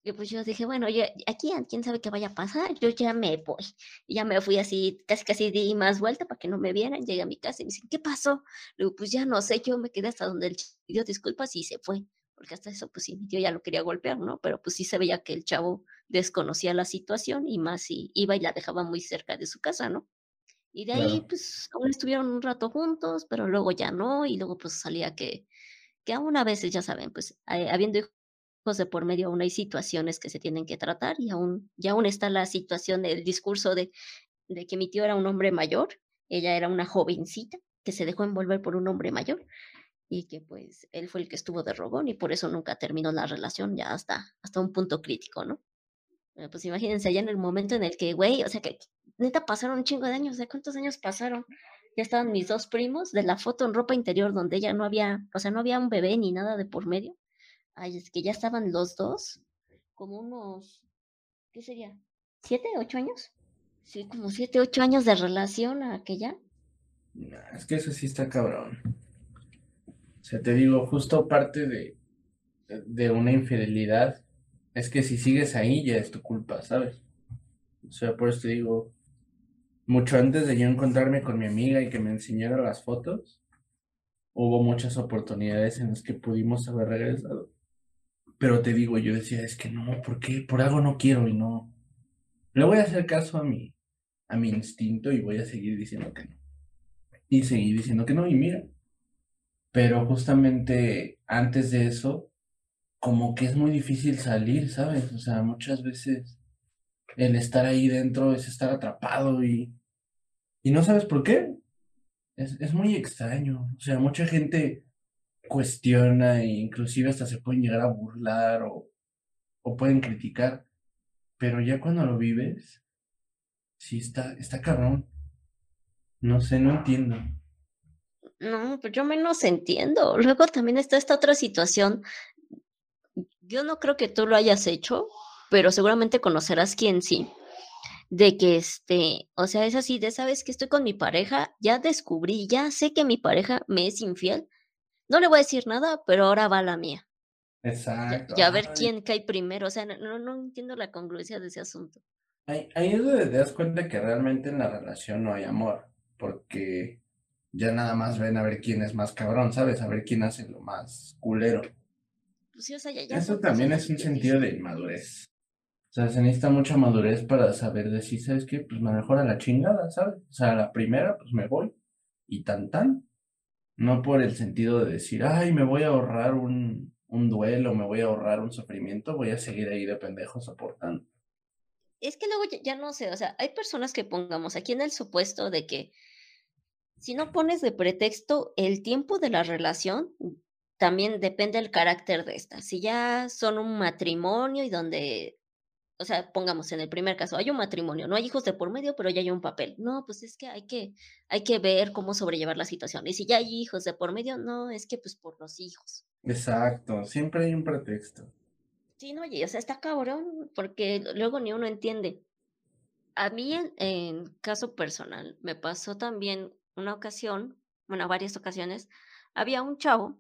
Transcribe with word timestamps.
Y 0.02 0.12
pues 0.12 0.30
yo 0.30 0.42
dije, 0.44 0.64
bueno, 0.64 0.88
ya, 0.88 1.10
aquí 1.26 1.52
quién 1.68 1.84
sabe 1.84 2.00
qué 2.00 2.08
vaya 2.10 2.28
a 2.28 2.34
pasar, 2.34 2.74
yo 2.80 2.88
ya 2.88 3.12
me 3.12 3.36
voy. 3.38 3.62
Y 4.06 4.14
ya 4.16 4.24
me 4.24 4.40
fui 4.40 4.58
así, 4.58 5.04
casi 5.06 5.24
casi 5.24 5.50
di 5.50 5.74
más 5.74 6.00
vuelta 6.00 6.24
para 6.26 6.38
que 6.38 6.48
no 6.48 6.58
me 6.58 6.72
vieran. 6.72 7.04
Llegué 7.04 7.22
a 7.22 7.26
mi 7.26 7.36
casa 7.36 7.62
y 7.62 7.66
me 7.66 7.68
dicen, 7.70 7.88
¿qué 7.90 7.98
pasó? 7.98 8.42
Le 8.76 8.86
digo, 8.86 8.96
pues 8.96 9.10
ya 9.12 9.26
no 9.26 9.42
sé, 9.42 9.60
yo 9.60 9.76
me 9.78 9.90
quedé 9.90 10.08
hasta 10.08 10.26
donde 10.26 10.48
él 10.48 10.56
pidió 10.86 11.04
disculpas 11.04 11.54
y 11.56 11.64
se 11.64 11.78
fue. 11.80 12.06
Porque 12.34 12.54
hasta 12.54 12.70
eso, 12.70 12.88
pues 12.88 13.04
sí, 13.04 13.16
mi 13.16 13.28
tío 13.28 13.40
ya 13.40 13.50
lo 13.50 13.62
quería 13.62 13.82
golpear, 13.82 14.18
¿no? 14.18 14.40
Pero 14.40 14.62
pues 14.62 14.76
sí 14.76 14.84
se 14.84 14.96
veía 14.98 15.22
que 15.22 15.34
el 15.34 15.44
chavo 15.44 15.84
desconocía 16.08 16.72
la 16.72 16.86
situación 16.86 17.46
y 17.46 17.58
más 17.58 17.82
si 17.82 18.10
iba 18.14 18.34
y 18.36 18.40
la 18.40 18.52
dejaba 18.52 18.84
muy 18.84 19.00
cerca 19.02 19.36
de 19.36 19.46
su 19.46 19.60
casa, 19.60 19.90
¿no? 19.90 20.08
Y 20.72 20.84
de 20.84 20.92
ahí, 20.94 21.22
Claro. 21.22 21.28
pues, 21.28 21.68
aún 21.74 21.90
estuvieron 21.90 22.28
un 22.28 22.42
rato 22.42 22.70
juntos, 22.70 23.26
pero 23.28 23.48
luego 23.48 23.72
ya 23.72 23.90
no, 23.92 24.26
y 24.26 24.36
luego 24.38 24.56
pues 24.58 24.74
salía 24.80 25.14
que, 25.16 25.46
que 26.04 26.14
aún 26.14 26.36
a 26.36 26.44
veces, 26.44 26.72
ya 26.72 26.82
saben, 26.82 27.12
pues, 27.12 27.38
habiendo 27.46 27.98
hijos 28.00 28.76
de 28.78 28.86
por 28.86 29.04
medio, 29.06 29.28
aún 29.28 29.42
hay 29.42 29.50
situaciones 29.50 30.20
que 30.20 30.30
se 30.30 30.40
tienen 30.40 30.66
que 30.66 30.78
tratar 30.78 31.16
y 31.20 31.30
aún, 31.30 31.70
y 31.76 31.88
aún 31.88 32.06
está 32.06 32.30
la 32.30 32.46
situación 32.46 33.02
del 33.02 33.24
discurso 33.24 33.74
de, 33.74 33.92
de 34.48 34.66
que 34.66 34.76
mi 34.76 34.90
tío 34.90 35.04
era 35.04 35.16
un 35.16 35.26
hombre 35.26 35.52
mayor, 35.52 35.88
ella 36.30 36.56
era 36.56 36.68
una 36.68 36.86
jovencita 36.86 37.58
que 37.84 37.92
se 37.92 38.06
dejó 38.06 38.24
envolver 38.24 38.62
por 38.62 38.76
un 38.76 38.88
hombre 38.88 39.12
mayor 39.12 39.46
y 40.08 40.26
que 40.28 40.40
pues 40.42 40.88
él 40.92 41.08
fue 41.08 41.22
el 41.22 41.28
que 41.28 41.36
estuvo 41.36 41.62
de 41.62 41.72
rogón 41.74 42.08
y 42.08 42.14
por 42.14 42.32
eso 42.32 42.48
nunca 42.48 42.76
terminó 42.76 43.12
la 43.12 43.26
relación 43.26 43.76
ya 43.76 43.92
hasta, 43.92 44.36
hasta 44.42 44.60
un 44.60 44.72
punto 44.72 45.02
crítico, 45.02 45.44
¿no? 45.44 45.62
Eh, 46.36 46.48
Pues 46.50 46.64
imagínense 46.64 47.12
ya 47.12 47.20
en 47.20 47.28
el 47.28 47.36
momento 47.36 47.74
en 47.74 47.84
el 47.84 47.96
que, 47.96 48.12
güey, 48.12 48.42
o 48.42 48.48
sea, 48.48 48.60
que 48.60 48.78
neta 49.18 49.44
pasaron 49.44 49.78
un 49.78 49.84
chingo 49.84 50.06
de 50.06 50.14
años, 50.14 50.36
¿de 50.36 50.48
cuántos 50.48 50.76
años 50.76 50.98
pasaron? 50.98 51.44
Ya 51.96 52.02
estaban 52.02 52.32
mis 52.32 52.48
dos 52.48 52.66
primos 52.66 53.12
de 53.12 53.22
la 53.22 53.36
foto 53.36 53.66
en 53.66 53.74
ropa 53.74 53.94
interior 53.94 54.32
donde 54.32 54.56
ella 54.56 54.72
no 54.72 54.84
había, 54.84 55.26
o 55.34 55.38
sea, 55.38 55.50
no 55.50 55.60
había 55.60 55.78
un 55.78 55.88
bebé 55.88 56.16
ni 56.16 56.32
nada 56.32 56.56
de 56.56 56.64
por 56.64 56.86
medio. 56.86 57.16
Ay, 57.74 57.96
es 57.96 58.10
que 58.10 58.22
ya 58.22 58.30
estaban 58.30 58.72
los 58.72 58.96
dos, 58.96 59.40
como 59.94 60.18
unos, 60.20 60.82
¿qué 61.52 61.62
sería? 61.62 61.96
¿Siete, 62.42 62.68
ocho 62.78 62.98
años? 62.98 63.32
Sí, 63.84 64.06
como 64.06 64.30
siete, 64.30 64.60
ocho 64.60 64.82
años 64.82 65.04
de 65.04 65.14
relación 65.14 65.82
a 65.82 65.94
aquella. 65.94 66.36
Es 67.54 67.66
que 67.66 67.74
eso 67.74 67.92
sí 67.92 68.06
está 68.06 68.28
cabrón. 68.28 68.78
O 70.20 70.24
sea, 70.24 70.40
te 70.40 70.54
digo, 70.54 70.86
justo 70.86 71.26
parte 71.26 71.66
de, 71.66 71.96
de 72.68 73.10
una 73.10 73.32
infidelidad 73.32 74.22
es 74.74 74.90
que 74.90 75.02
si 75.02 75.18
sigues 75.18 75.56
ahí 75.56 75.84
ya 75.84 75.96
es 75.96 76.10
tu 76.10 76.22
culpa, 76.22 76.62
¿sabes? 76.62 77.00
O 77.88 77.92
sea, 77.92 78.16
por 78.16 78.28
eso 78.28 78.42
te 78.42 78.48
digo, 78.48 78.92
mucho 79.86 80.18
antes 80.18 80.46
de 80.46 80.56
yo 80.56 80.68
encontrarme 80.68 81.22
con 81.22 81.38
mi 81.38 81.46
amiga 81.46 81.80
y 81.82 81.90
que 81.90 81.98
me 81.98 82.10
enseñara 82.10 82.56
las 82.56 82.84
fotos, 82.84 83.40
hubo 84.32 84.62
muchas 84.62 84.96
oportunidades 84.96 85.80
en 85.80 85.90
las 85.90 86.02
que 86.02 86.14
pudimos 86.14 86.68
haber 86.68 86.88
regresado. 86.88 87.50
Pero 88.38 88.62
te 88.62 88.72
digo, 88.72 88.98
yo 88.98 89.14
decía, 89.14 89.42
es 89.42 89.56
que 89.56 89.70
no, 89.70 90.00
¿por 90.02 90.18
qué? 90.20 90.42
Por 90.48 90.62
algo 90.62 90.80
no 90.80 90.96
quiero 90.96 91.28
y 91.28 91.34
no. 91.34 91.72
Le 92.54 92.64
voy 92.64 92.78
a 92.78 92.82
hacer 92.82 93.04
caso 93.06 93.38
a 93.38 93.44
mi, 93.44 93.74
a 94.28 94.36
mi 94.36 94.50
instinto 94.50 95.12
y 95.12 95.20
voy 95.20 95.38
a 95.38 95.44
seguir 95.44 95.76
diciendo 95.76 96.14
que 96.14 96.24
no. 96.24 96.36
Y 97.28 97.42
seguir 97.42 97.76
diciendo 97.76 98.06
que 98.06 98.14
no, 98.14 98.26
y 98.26 98.34
mira. 98.34 98.64
Pero 99.72 100.06
justamente 100.06 101.18
antes 101.26 101.70
de 101.70 101.86
eso, 101.86 102.29
como 103.00 103.34
que 103.34 103.46
es 103.46 103.56
muy 103.56 103.70
difícil 103.70 104.18
salir, 104.18 104.70
¿sabes? 104.70 105.10
O 105.12 105.18
sea, 105.18 105.42
muchas 105.42 105.82
veces 105.82 106.38
el 107.16 107.34
estar 107.34 107.64
ahí 107.64 107.88
dentro 107.88 108.32
es 108.34 108.46
estar 108.46 108.70
atrapado 108.70 109.42
y, 109.42 109.74
y 110.62 110.70
no 110.70 110.84
sabes 110.84 111.06
por 111.06 111.22
qué. 111.22 111.54
Es, 112.36 112.60
es 112.60 112.74
muy 112.74 112.94
extraño. 112.94 113.70
O 113.76 113.80
sea, 113.80 113.98
mucha 113.98 114.26
gente 114.26 114.84
cuestiona 115.48 116.42
e 116.42 116.46
inclusive 116.46 117.10
hasta 117.10 117.26
se 117.26 117.40
pueden 117.40 117.62
llegar 117.62 117.80
a 117.80 117.90
burlar 117.90 118.62
o, 118.62 118.88
o 119.62 119.76
pueden 119.76 120.00
criticar. 120.00 120.66
Pero 121.38 121.60
ya 121.62 121.80
cuando 121.80 122.04
lo 122.04 122.18
vives, 122.18 122.82
sí 123.78 123.96
está, 123.98 124.34
está 124.34 124.60
cabrón. 124.60 125.08
No 126.20 126.42
sé, 126.42 126.60
no 126.60 126.70
entiendo. 126.76 127.16
No, 128.38 128.78
pues 128.78 128.92
yo 128.92 129.04
menos 129.04 129.42
entiendo. 129.42 130.18
Luego 130.18 130.46
también 130.46 130.76
está 130.76 130.98
esta 130.98 131.14
otra 131.14 131.34
situación. 131.34 132.02
Yo 133.50 133.64
no 133.64 133.80
creo 133.80 133.96
que 133.96 134.06
tú 134.06 134.28
lo 134.28 134.36
hayas 134.36 134.68
hecho, 134.68 135.08
pero 135.50 135.72
seguramente 135.72 136.20
conocerás 136.20 136.76
quién 136.76 137.02
sí. 137.02 137.28
De 138.08 138.36
que 138.36 138.56
este, 138.56 139.28
o 139.34 139.48
sea, 139.48 139.66
es 139.66 139.74
así, 139.74 139.98
de 139.98 140.12
sabes 140.12 140.44
que 140.44 140.52
estoy 140.52 140.68
con 140.68 140.84
mi 140.84 140.94
pareja, 140.94 141.56
ya 141.58 141.80
descubrí, 141.80 142.46
ya 142.46 142.70
sé 142.70 142.92
que 142.92 143.04
mi 143.04 143.16
pareja 143.16 143.62
me 143.66 143.88
es 143.88 144.02
infiel. 144.02 144.48
No 145.08 145.18
le 145.18 145.26
voy 145.26 145.38
a 145.38 145.42
decir 145.42 145.66
nada, 145.66 146.00
pero 146.06 146.26
ahora 146.26 146.46
va 146.46 146.62
la 146.62 146.76
mía. 146.76 147.08
Exacto. 147.64 148.34
ya 148.36 148.46
a 148.46 148.50
ver 148.52 148.70
quién 148.72 149.02
cae 149.02 149.22
primero. 149.22 149.66
O 149.66 149.70
sea, 149.70 149.84
no, 149.84 149.98
no, 149.98 150.20
no 150.20 150.36
entiendo 150.36 150.76
la 150.76 150.92
congruencia 150.92 151.40
de 151.40 151.48
ese 151.48 151.60
asunto. 151.60 152.00
Ahí, 152.46 152.68
ahí 152.76 152.92
es 152.92 153.04
donde 153.04 153.26
te 153.26 153.36
das 153.36 153.50
cuenta 153.50 153.88
que 153.88 153.98
realmente 153.98 154.50
en 154.50 154.60
la 154.60 154.68
relación 154.68 155.24
no 155.24 155.34
hay 155.34 155.42
amor, 155.42 155.88
porque 156.16 157.00
ya 157.50 157.72
nada 157.72 157.96
más 157.96 158.20
ven 158.20 158.36
a 158.36 158.44
ver 158.44 158.60
quién 158.60 158.82
es 158.82 158.94
más 158.94 159.12
cabrón, 159.12 159.52
¿sabes? 159.52 159.82
A 159.82 159.88
ver 159.88 160.04
quién 160.04 160.22
hace 160.22 160.48
lo 160.48 160.60
más 160.60 161.16
culero. 161.18 161.62
Pues 162.60 162.66
sí, 162.66 162.74
o 162.74 162.78
sea, 162.78 162.92
ya, 162.92 163.04
ya 163.04 163.16
Eso 163.16 163.40
también 163.40 163.72
es 163.72 163.88
un 163.88 163.98
sentido 163.98 164.38
de 164.38 164.50
inmadurez. 164.50 165.30
O 165.88 165.92
sea, 165.94 166.10
se 166.10 166.20
necesita 166.20 166.50
mucha 166.50 166.76
madurez 166.76 167.24
para 167.24 167.54
saber 167.54 167.88
decir, 167.88 168.20
¿sabes 168.20 168.44
qué? 168.44 168.60
Pues 168.60 168.82
me 168.82 168.92
mejor 168.92 169.16
a 169.16 169.24
la 169.24 169.38
chingada, 169.38 169.90
¿sabes? 169.90 170.16
O 170.28 170.32
sea, 170.34 170.52
a 170.52 170.56
la 170.56 170.70
primera, 170.70 171.16
pues 171.16 171.32
me 171.32 171.48
voy 171.48 171.72
y 172.26 172.44
tan 172.44 172.68
tan. 172.68 173.08
No 173.76 174.02
por 174.02 174.20
el 174.20 174.36
sentido 174.36 174.84
de 174.84 174.92
decir, 174.92 175.24
ay, 175.24 175.54
me 175.54 175.64
voy 175.64 175.84
a 175.84 175.86
ahorrar 175.86 176.34
un, 176.34 176.94
un 177.06 177.30
duelo, 177.30 177.74
me 177.74 177.86
voy 177.86 178.02
a 178.02 178.04
ahorrar 178.04 178.40
un 178.40 178.52
sufrimiento, 178.52 179.16
voy 179.16 179.30
a 179.30 179.38
seguir 179.38 179.70
ahí 179.70 179.86
de 179.86 179.96
pendejo 179.96 180.42
soportando. 180.42 181.02
Es 181.98 182.18
que 182.18 182.26
luego 182.26 182.44
ya, 182.44 182.58
ya 182.62 182.76
no 182.76 182.92
sé, 182.92 183.10
o 183.10 183.16
sea, 183.16 183.36
hay 183.38 183.54
personas 183.54 183.94
que 183.94 184.04
pongamos 184.04 184.54
aquí 184.54 184.72
en 184.72 184.82
el 184.82 184.90
supuesto 184.90 185.48
de 185.48 185.66
que 185.66 185.92
si 186.98 187.14
no 187.14 187.32
pones 187.32 187.62
de 187.62 187.72
pretexto 187.72 188.52
el 188.58 188.82
tiempo 188.82 189.18
de 189.18 189.30
la 189.30 189.44
relación, 189.44 190.14
también 190.80 191.20
depende 191.20 191.58
el 191.58 191.70
carácter 191.70 192.24
de 192.24 192.36
esta. 192.36 192.62
Si 192.62 192.80
ya 192.80 193.28
son 193.28 193.58
un 193.58 193.78
matrimonio 193.78 194.64
y 194.64 194.70
donde, 194.70 195.38
o 195.98 196.06
sea, 196.06 196.32
pongamos 196.32 196.72
en 196.72 196.80
el 196.80 196.88
primer 196.88 197.18
caso, 197.18 197.36
hay 197.36 197.50
un 197.50 197.58
matrimonio, 197.58 198.08
no 198.08 198.16
hay 198.16 198.24
hijos 198.24 198.44
de 198.44 198.54
por 198.54 198.70
medio, 198.70 198.96
pero 198.96 199.10
ya 199.10 199.20
hay 199.20 199.30
un 199.30 199.42
papel. 199.42 199.74
No, 199.76 200.06
pues 200.06 200.22
es 200.22 200.38
que 200.38 200.46
hay 200.46 200.62
que, 200.62 200.94
hay 201.28 201.44
que 201.44 201.58
ver 201.58 201.92
cómo 201.92 202.14
sobrellevar 202.14 202.56
la 202.56 202.64
situación. 202.64 203.06
Y 203.06 203.12
si 203.12 203.26
ya 203.26 203.36
hay 203.36 203.60
hijos 203.60 203.84
de 203.84 203.92
por 203.92 204.12
medio, 204.12 204.38
no, 204.38 204.70
es 204.70 204.86
que 204.86 204.96
pues 204.96 205.16
por 205.16 205.38
los 205.38 205.60
hijos. 205.60 206.06
Exacto, 206.24 207.04
siempre 207.04 207.44
hay 207.44 207.52
un 207.52 207.62
pretexto. 207.62 208.32
Sí, 208.96 209.12
no, 209.12 209.20
oye, 209.20 209.44
o 209.44 209.48
sea, 209.48 209.60
está 209.60 209.80
cabrón, 209.80 210.50
porque 210.54 211.04
luego 211.14 211.40
ni 211.40 211.52
uno 211.52 211.66
entiende. 211.66 212.22
A 213.16 213.28
mí, 213.28 213.52
en, 213.52 213.74
en 213.76 214.34
caso 214.40 214.74
personal, 214.74 215.36
me 215.42 215.54
pasó 215.54 215.98
también 215.98 216.54
una 216.74 216.94
ocasión, 216.94 217.58
bueno, 217.86 218.08
varias 218.08 218.34
ocasiones, 218.38 218.88
había 219.34 219.60
un 219.60 219.76
chavo 219.76 220.18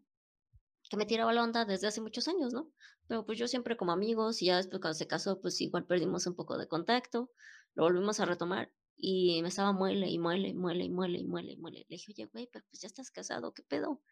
que 0.90 0.96
me 0.98 1.06
tiraba 1.06 1.32
la 1.32 1.42
onda 1.42 1.64
desde 1.64 1.86
hace 1.86 2.02
muchos 2.02 2.28
años, 2.28 2.52
¿no? 2.52 2.70
Pero 3.06 3.24
pues 3.24 3.38
yo 3.38 3.48
siempre 3.48 3.76
como 3.76 3.92
amigos 3.92 4.42
y 4.42 4.46
ya 4.46 4.56
después 4.56 4.80
cuando 4.82 4.98
se 4.98 5.06
casó, 5.06 5.40
pues 5.40 5.60
igual 5.60 5.86
perdimos 5.86 6.26
un 6.26 6.34
poco 6.34 6.58
de 6.58 6.68
contacto, 6.68 7.30
lo 7.74 7.84
volvimos 7.84 8.20
a 8.20 8.26
retomar 8.26 8.72
y 8.96 9.40
me 9.42 9.48
estaba 9.48 9.72
muele 9.72 10.10
y 10.10 10.18
muele 10.18 10.48
y 10.48 10.54
muele 10.54 10.84
y 10.84 10.90
muele 10.90 11.18
y 11.20 11.24
muele 11.24 11.52
y 11.52 11.56
muele. 11.56 11.78
Le 11.88 11.96
dije, 11.96 12.12
oye, 12.12 12.26
güey, 12.26 12.48
pero 12.52 12.64
pues 12.68 12.82
ya 12.82 12.88
estás 12.88 13.10
casado, 13.10 13.54
¿qué 13.54 13.62
pedo? 13.62 14.02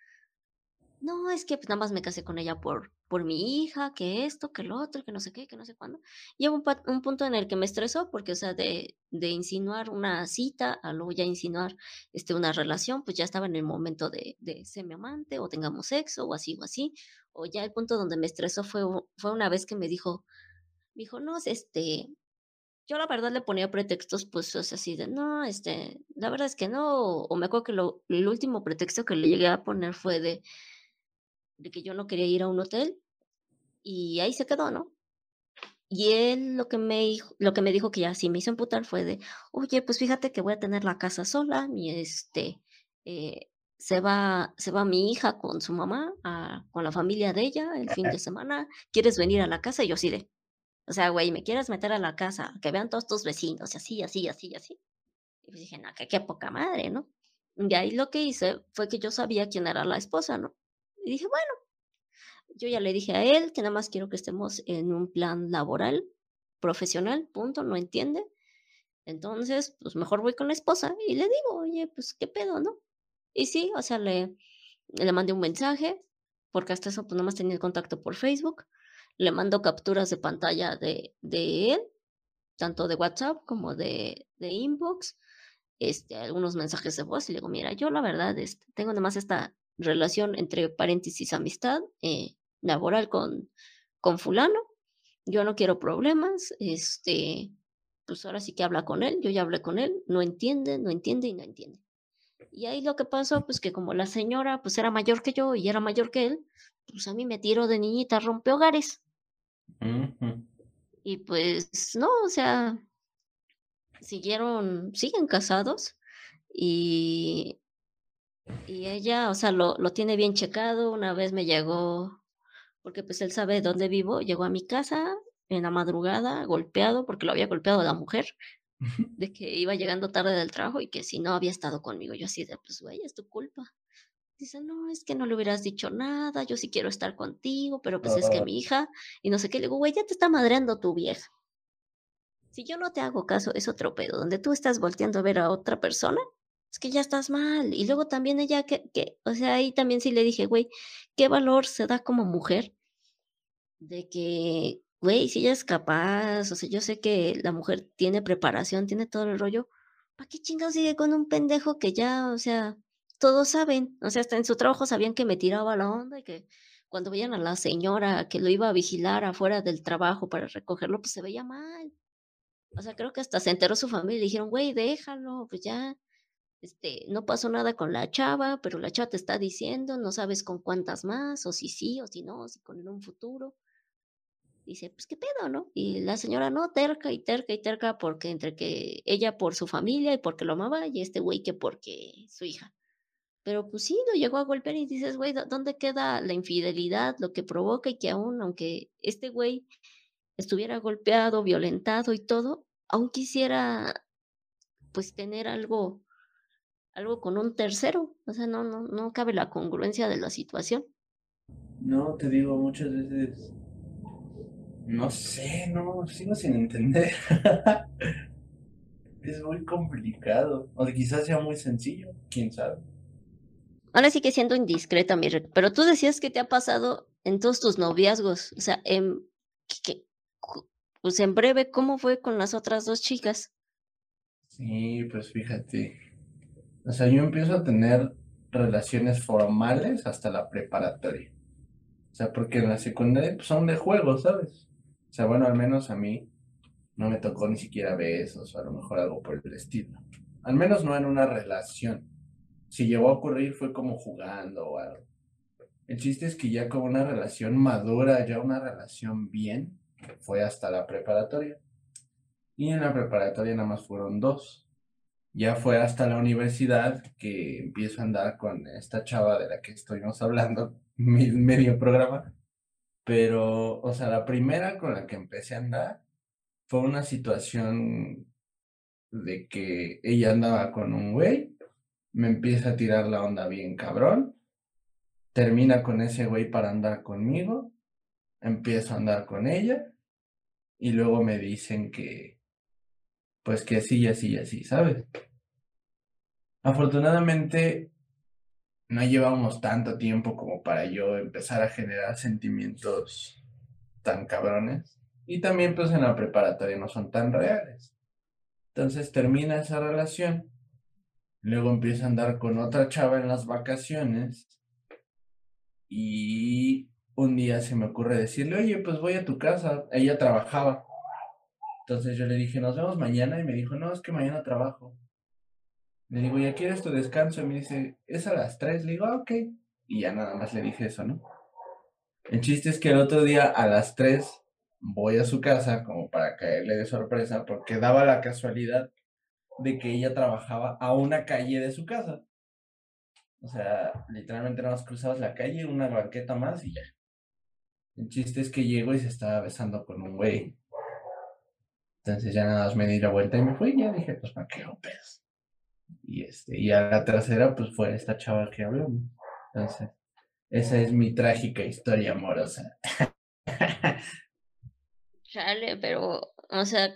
No, 1.00 1.30
es 1.30 1.44
que 1.44 1.56
pues, 1.56 1.68
nada 1.68 1.78
más 1.78 1.92
me 1.92 2.02
casé 2.02 2.24
con 2.24 2.38
ella 2.38 2.60
por, 2.60 2.90
por 3.06 3.24
mi 3.24 3.62
hija, 3.62 3.94
que 3.94 4.24
esto, 4.26 4.52
que 4.52 4.64
lo 4.64 4.80
otro, 4.80 5.04
que 5.04 5.12
no 5.12 5.20
sé 5.20 5.32
qué, 5.32 5.46
que 5.46 5.56
no 5.56 5.64
sé 5.64 5.76
cuándo. 5.76 6.00
Hubo 6.38 6.62
un, 6.86 7.02
punto 7.02 7.24
en 7.24 7.34
el 7.34 7.46
que 7.46 7.56
me 7.56 7.66
estresó, 7.66 8.10
porque, 8.10 8.32
o 8.32 8.34
sea, 8.34 8.54
de, 8.54 8.96
de 9.10 9.28
insinuar 9.28 9.90
una 9.90 10.26
cita 10.26 10.72
a 10.82 10.92
luego 10.92 11.12
ya 11.12 11.24
insinuar 11.24 11.76
este, 12.12 12.34
una 12.34 12.52
relación, 12.52 13.04
pues 13.04 13.16
ya 13.16 13.24
estaba 13.24 13.46
en 13.46 13.56
el 13.56 13.62
momento 13.62 14.10
de, 14.10 14.36
de 14.40 14.64
ser 14.64 14.86
mi 14.86 14.94
amante, 14.94 15.38
o 15.38 15.48
tengamos 15.48 15.86
sexo, 15.86 16.26
o 16.26 16.34
así, 16.34 16.56
o 16.60 16.64
así. 16.64 16.94
O 17.32 17.46
ya 17.46 17.64
el 17.64 17.72
punto 17.72 17.96
donde 17.96 18.16
me 18.16 18.26
estresó 18.26 18.64
fue, 18.64 18.82
fue 19.16 19.32
una 19.32 19.48
vez 19.48 19.66
que 19.66 19.76
me 19.76 19.88
dijo, 19.88 20.24
me 20.94 21.02
dijo, 21.02 21.20
no, 21.20 21.36
este, 21.44 22.10
yo 22.88 22.96
la 22.98 23.06
verdad 23.06 23.30
le 23.30 23.42
ponía 23.42 23.70
pretextos, 23.70 24.26
pues, 24.26 24.56
o 24.56 24.62
sea, 24.62 24.76
así 24.76 24.96
de, 24.96 25.06
no, 25.06 25.44
este, 25.44 26.00
la 26.16 26.30
verdad 26.30 26.46
es 26.46 26.56
que 26.56 26.68
no, 26.68 27.22
o 27.22 27.36
me 27.36 27.46
acuerdo 27.46 27.64
que 27.64 27.72
lo, 27.72 28.02
el 28.08 28.26
último 28.26 28.64
pretexto 28.64 29.04
que 29.04 29.14
le 29.14 29.28
llegué 29.28 29.46
a 29.46 29.62
poner 29.62 29.94
fue 29.94 30.20
de 30.20 30.42
de 31.58 31.70
que 31.70 31.82
yo 31.82 31.94
no 31.94 32.06
quería 32.06 32.26
ir 32.26 32.42
a 32.42 32.48
un 32.48 32.60
hotel 32.60 33.00
y 33.82 34.20
ahí 34.20 34.32
se 34.32 34.46
quedó, 34.46 34.70
¿no? 34.70 34.92
Y 35.88 36.12
él 36.12 36.56
lo 36.56 36.68
que 36.68 36.78
me 36.78 37.00
dijo, 37.00 37.34
lo 37.38 37.54
que 37.54 37.62
me 37.62 37.72
dijo 37.72 37.90
que 37.90 38.02
ya 38.02 38.14
sí 38.14 38.28
me 38.30 38.38
hizo 38.38 38.50
emputar 38.50 38.84
fue 38.84 39.04
de, 39.04 39.20
oye, 39.52 39.80
pues 39.82 39.98
fíjate 39.98 40.32
que 40.32 40.42
voy 40.42 40.52
a 40.54 40.60
tener 40.60 40.84
la 40.84 40.98
casa 40.98 41.24
sola, 41.24 41.66
mi 41.66 41.90
este, 41.90 42.60
eh, 43.06 43.50
se 43.78 44.00
va, 44.00 44.54
se 44.58 44.70
va 44.70 44.84
mi 44.84 45.10
hija 45.12 45.38
con 45.38 45.60
su 45.62 45.72
mamá, 45.72 46.12
a- 46.24 46.66
con 46.72 46.84
la 46.84 46.92
familia 46.92 47.32
de 47.32 47.42
ella 47.42 47.70
el 47.76 47.90
fin 47.90 48.10
de 48.10 48.18
semana, 48.18 48.68
¿quieres 48.92 49.16
venir 49.18 49.40
a 49.40 49.46
la 49.46 49.60
casa? 49.62 49.82
Y 49.84 49.88
yo 49.88 49.94
así 49.94 50.10
de, 50.10 50.28
o 50.86 50.92
sea, 50.92 51.10
güey, 51.10 51.32
¿me 51.32 51.44
quieres 51.44 51.70
meter 51.70 51.92
a 51.92 51.98
la 52.00 52.16
casa? 52.16 52.54
Que 52.62 52.72
vean 52.72 52.90
todos 52.90 53.06
tus 53.06 53.24
vecinos, 53.24 53.74
y 53.74 53.78
así, 53.78 54.02
así, 54.02 54.28
así, 54.28 54.54
así. 54.56 54.80
Y 55.44 55.48
pues 55.50 55.60
dije, 55.60 55.78
no, 55.78 55.94
que 55.94 56.08
qué 56.08 56.20
poca 56.20 56.50
madre, 56.50 56.90
¿no? 56.90 57.08
Y 57.56 57.74
ahí 57.74 57.92
lo 57.92 58.10
que 58.10 58.22
hice 58.22 58.62
fue 58.74 58.88
que 58.88 58.98
yo 59.00 59.10
sabía 59.12 59.48
quién 59.50 59.66
era 59.68 59.84
la 59.86 59.98
esposa, 59.98 60.38
¿no? 60.38 60.54
Y 61.08 61.12
dije, 61.12 61.26
bueno, 61.26 61.54
yo 62.56 62.68
ya 62.68 62.80
le 62.80 62.92
dije 62.92 63.12
a 63.12 63.24
él 63.24 63.54
que 63.54 63.62
nada 63.62 63.72
más 63.72 63.88
quiero 63.88 64.10
que 64.10 64.16
estemos 64.16 64.62
en 64.66 64.92
un 64.92 65.10
plan 65.10 65.50
laboral, 65.50 66.04
profesional, 66.60 67.26
punto, 67.32 67.62
no 67.62 67.76
entiende. 67.76 68.26
Entonces, 69.06 69.74
pues 69.80 69.96
mejor 69.96 70.20
voy 70.20 70.34
con 70.34 70.48
la 70.48 70.52
esposa 70.52 70.94
y 71.06 71.14
le 71.14 71.24
digo, 71.24 71.60
oye, 71.60 71.86
pues 71.86 72.12
qué 72.12 72.26
pedo, 72.26 72.60
¿no? 72.60 72.76
Y 73.32 73.46
sí, 73.46 73.72
o 73.74 73.80
sea, 73.80 73.98
le, 73.98 74.36
le 74.88 75.12
mandé 75.12 75.32
un 75.32 75.40
mensaje, 75.40 76.04
porque 76.50 76.74
hasta 76.74 76.90
eso 76.90 77.04
pues 77.04 77.14
nada 77.14 77.24
más 77.24 77.36
tenía 77.36 77.54
el 77.54 77.58
contacto 77.58 78.02
por 78.02 78.14
Facebook. 78.14 78.66
Le 79.16 79.30
mando 79.30 79.62
capturas 79.62 80.10
de 80.10 80.18
pantalla 80.18 80.76
de, 80.76 81.14
de 81.22 81.72
él, 81.72 81.80
tanto 82.58 82.86
de 82.86 82.96
WhatsApp 82.96 83.46
como 83.46 83.74
de, 83.74 84.28
de 84.36 84.48
inbox, 84.48 85.16
este, 85.78 86.16
algunos 86.16 86.54
mensajes 86.54 86.96
de 86.96 87.04
voz 87.04 87.30
y 87.30 87.32
le 87.32 87.38
digo, 87.38 87.48
mira, 87.48 87.72
yo 87.72 87.88
la 87.88 88.02
verdad 88.02 88.36
este, 88.38 88.66
tengo 88.74 88.90
además 88.90 89.16
esta 89.16 89.54
relación 89.78 90.34
entre 90.34 90.68
paréntesis 90.68 91.32
amistad 91.32 91.80
eh, 92.02 92.34
laboral 92.60 93.08
con, 93.08 93.48
con 94.00 94.18
fulano, 94.18 94.60
yo 95.24 95.44
no 95.44 95.54
quiero 95.54 95.78
problemas, 95.78 96.54
este, 96.58 97.50
pues 98.06 98.24
ahora 98.24 98.40
sí 98.40 98.52
que 98.54 98.64
habla 98.64 98.84
con 98.84 99.02
él, 99.02 99.20
yo 99.22 99.30
ya 99.30 99.42
hablé 99.42 99.62
con 99.62 99.78
él, 99.78 100.02
no 100.06 100.22
entiende, 100.22 100.78
no 100.78 100.90
entiende 100.90 101.28
y 101.28 101.34
no 101.34 101.42
entiende. 101.42 101.80
Y 102.50 102.66
ahí 102.66 102.80
lo 102.80 102.96
que 102.96 103.04
pasó, 103.04 103.44
pues 103.44 103.60
que 103.60 103.72
como 103.72 103.94
la 103.94 104.06
señora 104.06 104.62
pues 104.62 104.78
era 104.78 104.90
mayor 104.90 105.22
que 105.22 105.32
yo 105.32 105.54
y 105.54 105.68
era 105.68 105.80
mayor 105.80 106.10
que 106.10 106.26
él, 106.26 106.46
pues 106.88 107.06
a 107.06 107.14
mí 107.14 107.26
me 107.26 107.38
tiró 107.38 107.66
de 107.66 107.78
niñita, 107.78 108.18
rompe 108.18 108.52
hogares. 108.52 109.00
Y 111.04 111.18
pues 111.18 111.94
no, 111.94 112.08
o 112.24 112.28
sea, 112.28 112.78
siguieron, 114.00 114.94
siguen 114.94 115.26
casados 115.26 115.96
y, 116.52 117.58
y 118.66 118.86
ella, 118.86 119.30
o 119.30 119.34
sea, 119.34 119.52
lo, 119.52 119.76
lo 119.78 119.92
tiene 119.92 120.16
bien 120.16 120.34
checado. 120.34 120.92
Una 120.92 121.14
vez 121.14 121.32
me 121.32 121.44
llegó, 121.44 122.22
porque 122.82 123.02
pues 123.02 123.20
él 123.20 123.32
sabe 123.32 123.60
dónde 123.60 123.88
vivo, 123.88 124.20
llegó 124.20 124.44
a 124.44 124.50
mi 124.50 124.66
casa 124.66 125.16
en 125.48 125.62
la 125.62 125.70
madrugada, 125.70 126.44
golpeado, 126.44 127.06
porque 127.06 127.26
lo 127.26 127.32
había 127.32 127.46
golpeado 127.46 127.82
la 127.82 127.94
mujer, 127.94 128.26
de 128.78 129.32
que 129.32 129.54
iba 129.56 129.74
llegando 129.74 130.10
tarde 130.12 130.32
del 130.34 130.50
trabajo 130.50 130.80
y 130.80 130.88
que 130.88 131.02
si 131.02 131.20
no 131.20 131.32
había 131.32 131.50
estado 131.50 131.82
conmigo. 131.82 132.14
Yo 132.14 132.26
así 132.26 132.44
de, 132.44 132.56
pues 132.66 132.80
güey, 132.80 133.00
es 133.04 133.14
tu 133.14 133.26
culpa. 133.28 133.62
Dice, 134.38 134.60
no, 134.60 134.88
es 134.90 135.02
que 135.04 135.16
no 135.16 135.26
le 135.26 135.34
hubieras 135.34 135.62
dicho 135.64 135.90
nada, 135.90 136.44
yo 136.44 136.56
sí 136.56 136.70
quiero 136.70 136.88
estar 136.88 137.16
contigo, 137.16 137.82
pero 137.82 138.00
pues 138.00 138.16
es 138.16 138.30
que 138.30 138.38
Ah. 138.38 138.44
mi 138.44 138.58
hija, 138.58 138.88
y 139.20 139.30
no 139.30 139.38
sé 139.38 139.48
qué, 139.48 139.58
le 139.58 139.62
digo, 139.66 139.78
güey, 139.78 139.92
ya 139.92 140.04
te 140.06 140.12
está 140.14 140.28
madreando 140.28 140.78
tu 140.78 140.94
vieja. 140.94 141.26
Si 142.50 142.64
yo 142.64 142.76
no 142.78 142.92
te 142.92 143.00
hago 143.00 143.26
caso, 143.26 143.52
es 143.54 143.66
otro 143.68 143.94
pedo. 143.94 144.18
Donde 144.18 144.38
tú 144.38 144.52
estás 144.52 144.78
volteando 144.78 145.18
a 145.18 145.22
ver 145.22 145.38
a 145.38 145.50
otra 145.50 145.80
persona, 145.80 146.20
es 146.70 146.78
que 146.78 146.90
ya 146.90 147.00
estás 147.00 147.30
mal. 147.30 147.74
Y 147.74 147.86
luego 147.86 148.08
también 148.08 148.40
ella, 148.40 148.64
que, 148.64 148.90
que, 148.92 149.18
o 149.24 149.34
sea, 149.34 149.54
ahí 149.54 149.72
también 149.72 150.00
sí 150.00 150.10
le 150.10 150.24
dije, 150.24 150.46
güey, 150.46 150.68
¿qué 151.16 151.28
valor 151.28 151.66
se 151.66 151.86
da 151.86 152.00
como 152.00 152.24
mujer 152.24 152.74
de 153.80 154.08
que, 154.08 154.82
güey, 155.00 155.28
si 155.28 155.40
ella 155.40 155.52
es 155.52 155.64
capaz, 155.64 156.50
o 156.52 156.56
sea, 156.56 156.68
yo 156.68 156.80
sé 156.80 157.00
que 157.00 157.40
la 157.42 157.52
mujer 157.52 157.88
tiene 157.96 158.22
preparación, 158.22 158.86
tiene 158.86 159.06
todo 159.06 159.24
el 159.24 159.38
rollo, 159.38 159.68
¿para 160.16 160.28
qué 160.28 160.38
chingados 160.40 160.74
sigue 160.74 160.96
con 160.96 161.12
un 161.14 161.28
pendejo 161.28 161.78
que 161.78 161.92
ya, 161.92 162.30
o 162.32 162.38
sea, 162.38 162.76
todos 163.18 163.48
saben, 163.48 163.98
o 164.02 164.10
sea, 164.10 164.22
hasta 164.22 164.36
en 164.36 164.44
su 164.44 164.56
trabajo 164.56 164.86
sabían 164.86 165.14
que 165.14 165.24
me 165.24 165.36
tiraba 165.36 165.76
la 165.76 165.90
onda 165.90 166.18
y 166.18 166.22
que 166.24 166.46
cuando 166.88 167.10
veían 167.10 167.34
a 167.34 167.38
la 167.38 167.56
señora 167.56 168.28
que 168.28 168.40
lo 168.40 168.48
iba 168.48 168.68
a 168.68 168.72
vigilar 168.72 169.24
afuera 169.24 169.62
del 169.62 169.82
trabajo 169.82 170.28
para 170.28 170.46
recogerlo, 170.48 171.00
pues 171.00 171.12
se 171.12 171.22
veía 171.22 171.44
mal. 171.44 171.92
O 172.76 172.82
sea, 172.82 172.94
creo 172.96 173.12
que 173.12 173.20
hasta 173.20 173.40
se 173.40 173.50
enteró 173.50 173.76
su 173.76 173.88
familia 173.88 174.18
y 174.18 174.24
dijeron, 174.24 174.50
güey, 174.50 174.72
déjalo, 174.72 175.46
pues 175.50 175.62
ya, 175.62 175.96
este, 176.62 177.04
no 177.08 177.24
pasó 177.26 177.48
nada 177.48 177.74
con 177.74 177.92
la 177.92 178.10
chava, 178.10 178.60
pero 178.62 178.78
la 178.78 178.90
chava 178.90 179.10
te 179.10 179.16
está 179.16 179.38
diciendo, 179.38 179.96
no 179.98 180.12
sabes 180.12 180.42
con 180.42 180.58
cuántas 180.60 181.04
más, 181.04 181.46
o 181.46 181.52
si 181.52 181.68
sí, 181.68 182.00
o 182.00 182.06
si 182.06 182.22
no, 182.22 182.48
si 182.48 182.60
con 182.60 182.86
un 182.88 183.02
futuro. 183.02 183.56
Dice, 184.64 184.90
pues 184.90 185.06
qué 185.06 185.16
pedo, 185.16 185.48
¿no? 185.48 185.70
Y 185.72 186.00
la 186.00 186.16
señora 186.18 186.50
no, 186.50 186.70
terca 186.72 187.10
y 187.10 187.20
terca 187.20 187.54
y 187.54 187.62
terca, 187.62 187.96
porque 187.96 188.28
entre 188.30 188.54
que 188.54 189.02
ella 189.06 189.38
por 189.38 189.54
su 189.54 189.66
familia 189.66 190.12
y 190.12 190.18
porque 190.18 190.44
lo 190.44 190.52
amaba, 190.52 190.86
y 190.86 191.00
este 191.00 191.20
güey 191.20 191.42
que 191.42 191.54
porque 191.54 192.12
su 192.28 192.44
hija. 192.44 192.74
Pero 193.44 193.70
pues 193.70 193.84
sí, 193.84 193.98
lo 194.12 194.18
llegó 194.18 194.38
a 194.38 194.44
golpear 194.44 194.76
y 194.76 194.86
dices, 194.86 195.16
güey, 195.16 195.32
¿dó- 195.32 195.46
¿dónde 195.46 195.78
queda 195.78 196.20
la 196.20 196.34
infidelidad, 196.34 197.16
lo 197.20 197.32
que 197.32 197.42
provoca 197.42 197.90
y 197.90 197.98
que 197.98 198.10
aún, 198.10 198.42
aunque 198.42 198.90
este 199.02 199.30
güey 199.30 199.66
estuviera 200.36 200.78
golpeado, 200.78 201.42
violentado 201.42 202.12
y 202.14 202.20
todo, 202.20 202.66
aún 202.88 203.10
quisiera 203.10 204.04
pues 204.92 205.14
tener 205.14 205.48
algo, 205.48 206.02
algo 206.98 207.20
con 207.20 207.38
un 207.38 207.54
tercero. 207.54 208.14
O 208.26 208.32
sea, 208.32 208.46
no, 208.46 208.64
no, 208.64 208.82
no 208.82 209.12
cabe 209.12 209.32
la 209.32 209.48
congruencia 209.50 210.08
de 210.08 210.16
la 210.18 210.30
situación. 210.30 210.84
No, 211.80 212.14
te 212.14 212.28
digo, 212.28 212.56
muchas 212.56 212.92
veces. 212.92 213.52
No 214.86 215.10
sé, 215.10 215.68
no, 215.72 216.06
sigo 216.06 216.34
sin 216.34 216.54
entender. 216.54 217.12
Es 219.22 219.42
muy 219.42 219.62
complicado. 219.64 220.70
O 220.74 220.86
quizás 220.86 221.26
sea 221.26 221.38
muy 221.40 221.56
sencillo, 221.56 222.12
quién 222.30 222.50
sabe. 222.50 222.78
Ahora 223.92 224.10
sí 224.10 224.20
que 224.22 224.32
siendo 224.32 224.54
indiscreta, 224.54 225.16
mi 225.16 225.28
Rick, 225.28 225.50
pero 225.52 225.72
tú 225.72 225.82
decías 225.82 226.20
que 226.20 226.30
te 226.30 226.38
ha 226.40 226.48
pasado 226.48 227.08
en 227.24 227.38
todos 227.40 227.60
tus 227.60 227.78
noviazgos, 227.78 228.52
o 228.56 228.60
sea, 228.60 228.80
en, 228.84 229.20
que- 229.66 229.80
que- 229.94 230.04
pues 231.02 231.20
en 231.20 231.34
breve, 231.34 231.70
¿cómo 231.70 231.98
fue 231.98 232.20
con 232.20 232.38
las 232.38 232.54
otras 232.54 232.86
dos 232.86 233.02
chicas? 233.02 233.52
Sí, 234.46 235.04
pues 235.10 235.30
fíjate. 235.32 236.07
O 236.88 236.92
sea, 236.92 237.06
yo 237.06 237.22
empiezo 237.22 237.54
a 237.54 237.64
tener 237.64 238.14
relaciones 238.50 239.22
formales 239.22 240.06
hasta 240.06 240.30
la 240.30 240.48
preparatoria. 240.48 241.30
O 242.10 242.14
sea, 242.14 242.32
porque 242.32 242.60
en 242.60 242.70
la 242.70 242.78
secundaria 242.78 243.34
pues, 243.34 243.46
son 243.46 243.66
de 243.66 243.76
juego, 243.76 244.16
¿sabes? 244.16 244.70
O 245.10 245.12
sea, 245.12 245.26
bueno, 245.26 245.46
al 245.46 245.54
menos 245.54 245.90
a 245.90 245.96
mí 245.96 246.30
no 246.96 247.10
me 247.10 247.18
tocó 247.18 247.46
ni 247.46 247.58
siquiera 247.58 247.94
besos 247.94 248.54
o 248.54 248.58
a 248.58 248.64
lo 248.64 248.72
mejor 248.72 249.00
algo 249.00 249.22
por 249.22 249.38
el 249.44 249.52
estilo. 249.52 249.98
Al 250.44 250.54
menos 250.54 250.82
no 250.82 250.96
en 250.96 251.04
una 251.04 251.26
relación. 251.26 252.08
Si 252.68 252.86
llegó 252.86 253.10
a 253.10 253.18
ocurrir 253.18 253.52
fue 253.52 253.70
como 253.70 253.98
jugando 253.98 254.66
o 254.66 254.78
algo. 254.78 255.04
El 255.86 255.98
chiste 255.98 256.24
es 256.24 256.36
que 256.36 256.48
ya 256.48 256.70
como 256.70 256.86
una 256.86 257.04
relación 257.04 257.54
madura, 257.54 258.26
ya 258.26 258.40
una 258.40 258.60
relación 258.60 259.30
bien, 259.30 259.78
fue 260.20 260.42
hasta 260.42 260.70
la 260.70 260.86
preparatoria. 260.86 261.58
Y 262.56 262.70
en 262.70 262.80
la 262.80 262.94
preparatoria 262.94 263.54
nada 263.54 263.68
más 263.68 263.86
fueron 263.86 264.20
dos. 264.20 264.67
Ya 265.38 265.54
fue 265.54 265.80
hasta 265.80 266.08
la 266.08 266.16
universidad 266.18 267.00
que 267.16 267.60
empiezo 267.60 268.00
a 268.00 268.04
andar 268.04 268.36
con 268.36 268.66
esta 268.66 269.04
chava 269.04 269.38
de 269.38 269.48
la 269.48 269.62
que 269.62 269.70
estuvimos 269.70 270.20
hablando, 270.20 270.80
medio 270.96 271.78
programa. 271.78 272.34
Pero, 273.04 273.80
o 273.80 273.94
sea, 273.94 274.08
la 274.08 274.24
primera 274.24 274.78
con 274.78 274.94
la 274.94 275.06
que 275.06 275.14
empecé 275.14 275.54
a 275.54 275.58
andar 275.58 276.02
fue 276.66 276.80
una 276.80 277.04
situación 277.04 278.26
de 279.12 279.46
que 279.46 280.00
ella 280.02 280.32
andaba 280.32 280.72
con 280.72 280.92
un 280.92 281.12
güey, 281.12 281.56
me 282.14 282.26
empieza 282.28 282.70
a 282.70 282.76
tirar 282.76 283.06
la 283.06 283.22
onda 283.22 283.46
bien 283.46 283.76
cabrón, 283.76 284.34
termina 285.32 285.84
con 285.84 286.00
ese 286.00 286.26
güey 286.26 286.50
para 286.50 286.70
andar 286.70 287.04
conmigo, 287.04 287.70
empiezo 288.40 288.94
a 288.94 288.96
andar 288.96 289.24
con 289.24 289.46
ella 289.46 289.86
y 290.78 290.90
luego 290.92 291.22
me 291.22 291.38
dicen 291.38 291.92
que, 291.92 292.40
pues 293.44 293.64
que 293.64 293.76
así 293.76 294.00
y 294.00 294.08
así 294.08 294.32
y 294.32 294.38
así, 294.38 294.64
¿sabes? 294.64 295.04
Afortunadamente 296.62 297.90
no 298.88 299.04
llevamos 299.04 299.60
tanto 299.60 299.98
tiempo 299.98 300.36
como 300.36 300.62
para 300.62 300.86
yo 300.86 301.18
empezar 301.18 301.62
a 301.62 301.68
generar 301.68 302.16
sentimientos 302.16 303.44
tan 304.02 304.26
cabrones. 304.26 304.98
Y 305.26 305.40
también 305.40 305.74
pues 305.74 305.90
en 305.90 306.02
la 306.02 306.16
preparatoria 306.16 306.78
no 306.78 306.88
son 306.88 307.10
tan 307.10 307.32
reales. 307.32 307.94
Entonces 308.74 309.12
termina 309.12 309.56
esa 309.56 309.80
relación. 309.80 310.50
Luego 311.42 311.70
empieza 311.70 312.04
a 312.04 312.08
andar 312.08 312.38
con 312.38 312.58
otra 312.58 312.88
chava 312.88 313.20
en 313.20 313.28
las 313.28 313.44
vacaciones. 313.44 314.48
Y 315.88 316.90
un 317.14 317.36
día 317.36 317.60
se 317.60 317.76
me 317.76 317.86
ocurre 317.86 318.16
decirle, 318.16 318.56
oye, 318.56 318.78
pues 318.78 319.00
voy 319.00 319.14
a 319.14 319.24
tu 319.24 319.38
casa. 319.38 319.84
Ella 319.92 320.16
trabajaba. 320.18 320.86
Entonces 321.86 322.16
yo 322.16 322.26
le 322.26 322.36
dije, 322.36 322.60
nos 322.60 322.76
vemos 322.76 322.96
mañana. 322.96 323.40
Y 323.40 323.44
me 323.44 323.52
dijo, 323.52 323.76
no, 323.76 323.92
es 323.92 324.00
que 324.00 324.12
mañana 324.12 324.42
trabajo. 324.42 324.96
Le 326.08 326.20
digo, 326.22 326.38
¿ya 326.38 326.54
quieres 326.54 326.82
tu 326.82 326.90
descanso? 326.90 327.42
Y 327.42 327.44
me 327.44 327.54
dice, 327.56 327.98
es 328.06 328.26
a 328.26 328.34
las 328.34 328.58
tres. 328.58 328.84
Le 328.84 328.92
digo, 328.92 329.04
ah, 329.04 329.16
ok. 329.16 329.30
Y 329.86 330.00
ya 330.00 330.12
nada 330.12 330.34
más 330.34 330.54
le 330.54 330.62
dije 330.62 330.86
eso, 330.86 331.04
¿no? 331.04 331.20
El 332.24 332.40
chiste 332.40 332.68
es 332.68 332.78
que 332.78 332.90
el 332.90 332.98
otro 332.98 333.24
día 333.24 333.44
a 333.44 333.66
las 333.66 333.94
tres 333.94 334.42
voy 334.80 335.18
a 335.18 335.24
su 335.24 335.40
casa 335.40 335.82
como 335.84 336.10
para 336.10 336.36
caerle 336.36 336.76
de 336.76 336.86
sorpresa 336.86 337.44
porque 337.44 337.78
daba 337.78 338.04
la 338.04 338.20
casualidad 338.20 338.90
de 339.58 339.78
que 339.78 339.90
ella 339.90 340.14
trabajaba 340.14 340.76
a 340.80 340.92
una 340.92 341.24
calle 341.24 341.58
de 341.58 341.72
su 341.72 341.84
casa. 341.84 342.22
O 343.40 343.48
sea, 343.48 343.92
literalmente 344.08 344.62
nada 344.62 344.74
más 344.74 344.84
cruzabas 344.84 345.20
la 345.20 345.34
calle, 345.34 345.64
una 345.64 345.88
banqueta 345.88 346.34
más 346.34 346.64
y 346.64 346.74
ya. 346.74 346.82
El 347.96 348.08
chiste 348.08 348.40
es 348.40 348.50
que 348.50 348.64
llego 348.64 348.94
y 348.94 348.98
se 348.98 349.08
estaba 349.08 349.40
besando 349.40 349.84
con 349.84 350.02
un 350.02 350.16
güey. 350.16 350.56
Entonces 352.04 352.32
ya 352.32 352.44
nada 352.44 352.64
más 352.64 352.76
me 352.76 352.86
di 352.86 353.00
la 353.00 353.10
vuelta 353.10 353.36
y 353.36 353.42
me 353.42 353.54
fui 353.54 353.70
y 353.70 353.80
ya 353.80 353.92
dije, 353.92 354.14
pues 354.14 354.32
para 354.32 354.46
qué 354.46 354.62
rompes. 354.62 355.22
Y 356.10 356.24
este, 356.24 356.58
y 356.58 356.70
a 356.72 356.88
la 356.88 357.04
tercera, 357.04 357.54
pues 357.54 357.76
fue 357.76 357.94
esta 357.94 358.16
chava 358.16 358.50
que 358.50 358.64
hablamos. 358.64 359.02
Entonces, 359.52 359.90
esa 360.48 360.80
es 360.80 360.90
mi 360.90 361.14
trágica 361.14 361.62
historia 361.62 362.12
amorosa. 362.12 362.78
Chale, 365.24 365.76
pero, 365.76 366.32
o 366.48 366.64
sea, 366.64 366.94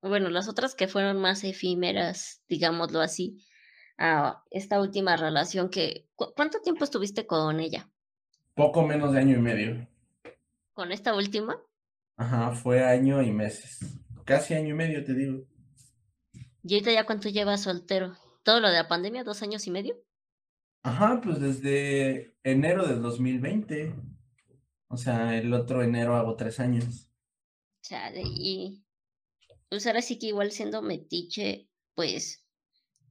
bueno, 0.00 0.30
las 0.30 0.48
otras 0.48 0.76
que 0.76 0.86
fueron 0.86 1.20
más 1.20 1.42
efímeras, 1.42 2.44
digámoslo 2.48 3.00
así, 3.00 3.44
a 3.98 4.44
esta 4.52 4.80
última 4.80 5.16
relación 5.16 5.68
que, 5.68 6.08
¿cuánto 6.14 6.60
tiempo 6.60 6.84
estuviste 6.84 7.26
con 7.26 7.58
ella? 7.58 7.90
Poco 8.54 8.86
menos 8.86 9.12
de 9.12 9.18
año 9.18 9.38
y 9.38 9.40
medio. 9.40 9.88
¿Con 10.72 10.92
esta 10.92 11.16
última? 11.16 11.60
Ajá, 12.16 12.52
fue 12.52 12.84
año 12.84 13.22
y 13.22 13.32
meses. 13.32 13.80
Casi 14.24 14.54
año 14.54 14.68
y 14.68 14.74
medio, 14.74 15.04
te 15.04 15.14
digo. 15.14 15.44
¿Y 16.62 16.74
ahorita 16.74 16.92
ya 16.92 17.04
cuánto 17.04 17.28
llevas 17.28 17.62
soltero? 17.62 18.16
¿Todo 18.42 18.60
lo 18.60 18.68
de 18.68 18.74
la 18.74 18.88
pandemia, 18.88 19.24
dos 19.24 19.42
años 19.42 19.66
y 19.66 19.70
medio? 19.70 19.96
Ajá, 20.82 21.20
pues 21.22 21.40
desde 21.40 22.36
enero 22.42 22.86
del 22.86 23.02
2020. 23.02 23.94
O 24.88 24.96
sea, 24.96 25.36
el 25.38 25.52
otro 25.54 25.82
enero 25.82 26.16
hago 26.16 26.36
tres 26.36 26.60
años. 26.60 27.08
Chale, 27.82 28.22
y 28.24 28.84
pues 29.68 29.86
ahora 29.86 30.02
sí 30.02 30.18
que 30.18 30.26
igual 30.26 30.52
siendo 30.52 30.82
metiche, 30.82 31.68
pues 31.94 32.44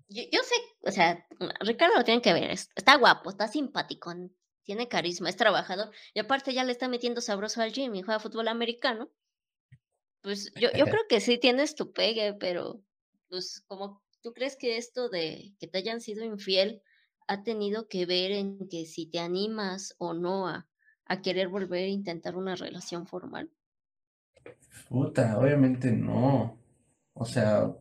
yo, 0.08 0.24
yo 0.32 0.40
sé, 0.44 0.56
o 0.82 0.92
sea, 0.92 1.26
Ricardo 1.62 1.96
lo 1.98 2.04
tienen 2.04 2.22
que 2.22 2.34
ver, 2.34 2.52
está 2.52 2.98
guapo, 2.98 3.30
está 3.30 3.48
simpático, 3.48 4.14
tiene 4.64 4.88
carisma, 4.88 5.30
es 5.30 5.38
trabajador, 5.38 5.92
y 6.14 6.20
aparte 6.20 6.54
ya 6.54 6.64
le 6.64 6.72
está 6.72 6.88
metiendo 6.88 7.22
sabroso 7.22 7.62
al 7.62 7.72
gym 7.72 7.96
y 7.96 8.04
juega 8.04 8.20
fútbol 8.20 8.48
americano. 8.48 9.10
Pues 10.22 10.54
yo, 10.54 10.70
yo 10.74 10.86
creo 11.00 11.08
que 11.10 11.20
sí 11.20 11.38
tienes 11.38 11.76
tu 11.76 11.94
pegue, 11.94 12.34
pero 12.34 12.84
pues 13.30 13.64
como 13.68 14.04
tú 14.22 14.34
crees 14.34 14.56
que 14.56 14.78
esto 14.78 15.10
de 15.10 15.54
que 15.60 15.68
te 15.68 15.78
hayan 15.78 16.02
sido 16.02 16.24
infiel 16.24 16.82
ha 17.28 17.44
tenido 17.44 17.88
que 17.88 18.06
ver 18.06 18.32
en 18.32 18.68
que 18.70 18.86
si 18.86 19.06
te 19.06 19.20
animas 19.20 19.96
o 19.98 20.14
no 20.14 20.48
a, 20.48 20.68
a 21.06 21.22
querer 21.22 21.48
volver 21.48 21.86
a 21.86 21.88
intentar 21.88 22.36
una 22.36 22.56
relación 22.56 23.08
formal. 23.08 23.50
Puta, 24.90 25.38
obviamente 25.38 25.92
no. 25.92 26.58
O 27.14 27.26
sea, 27.26 27.74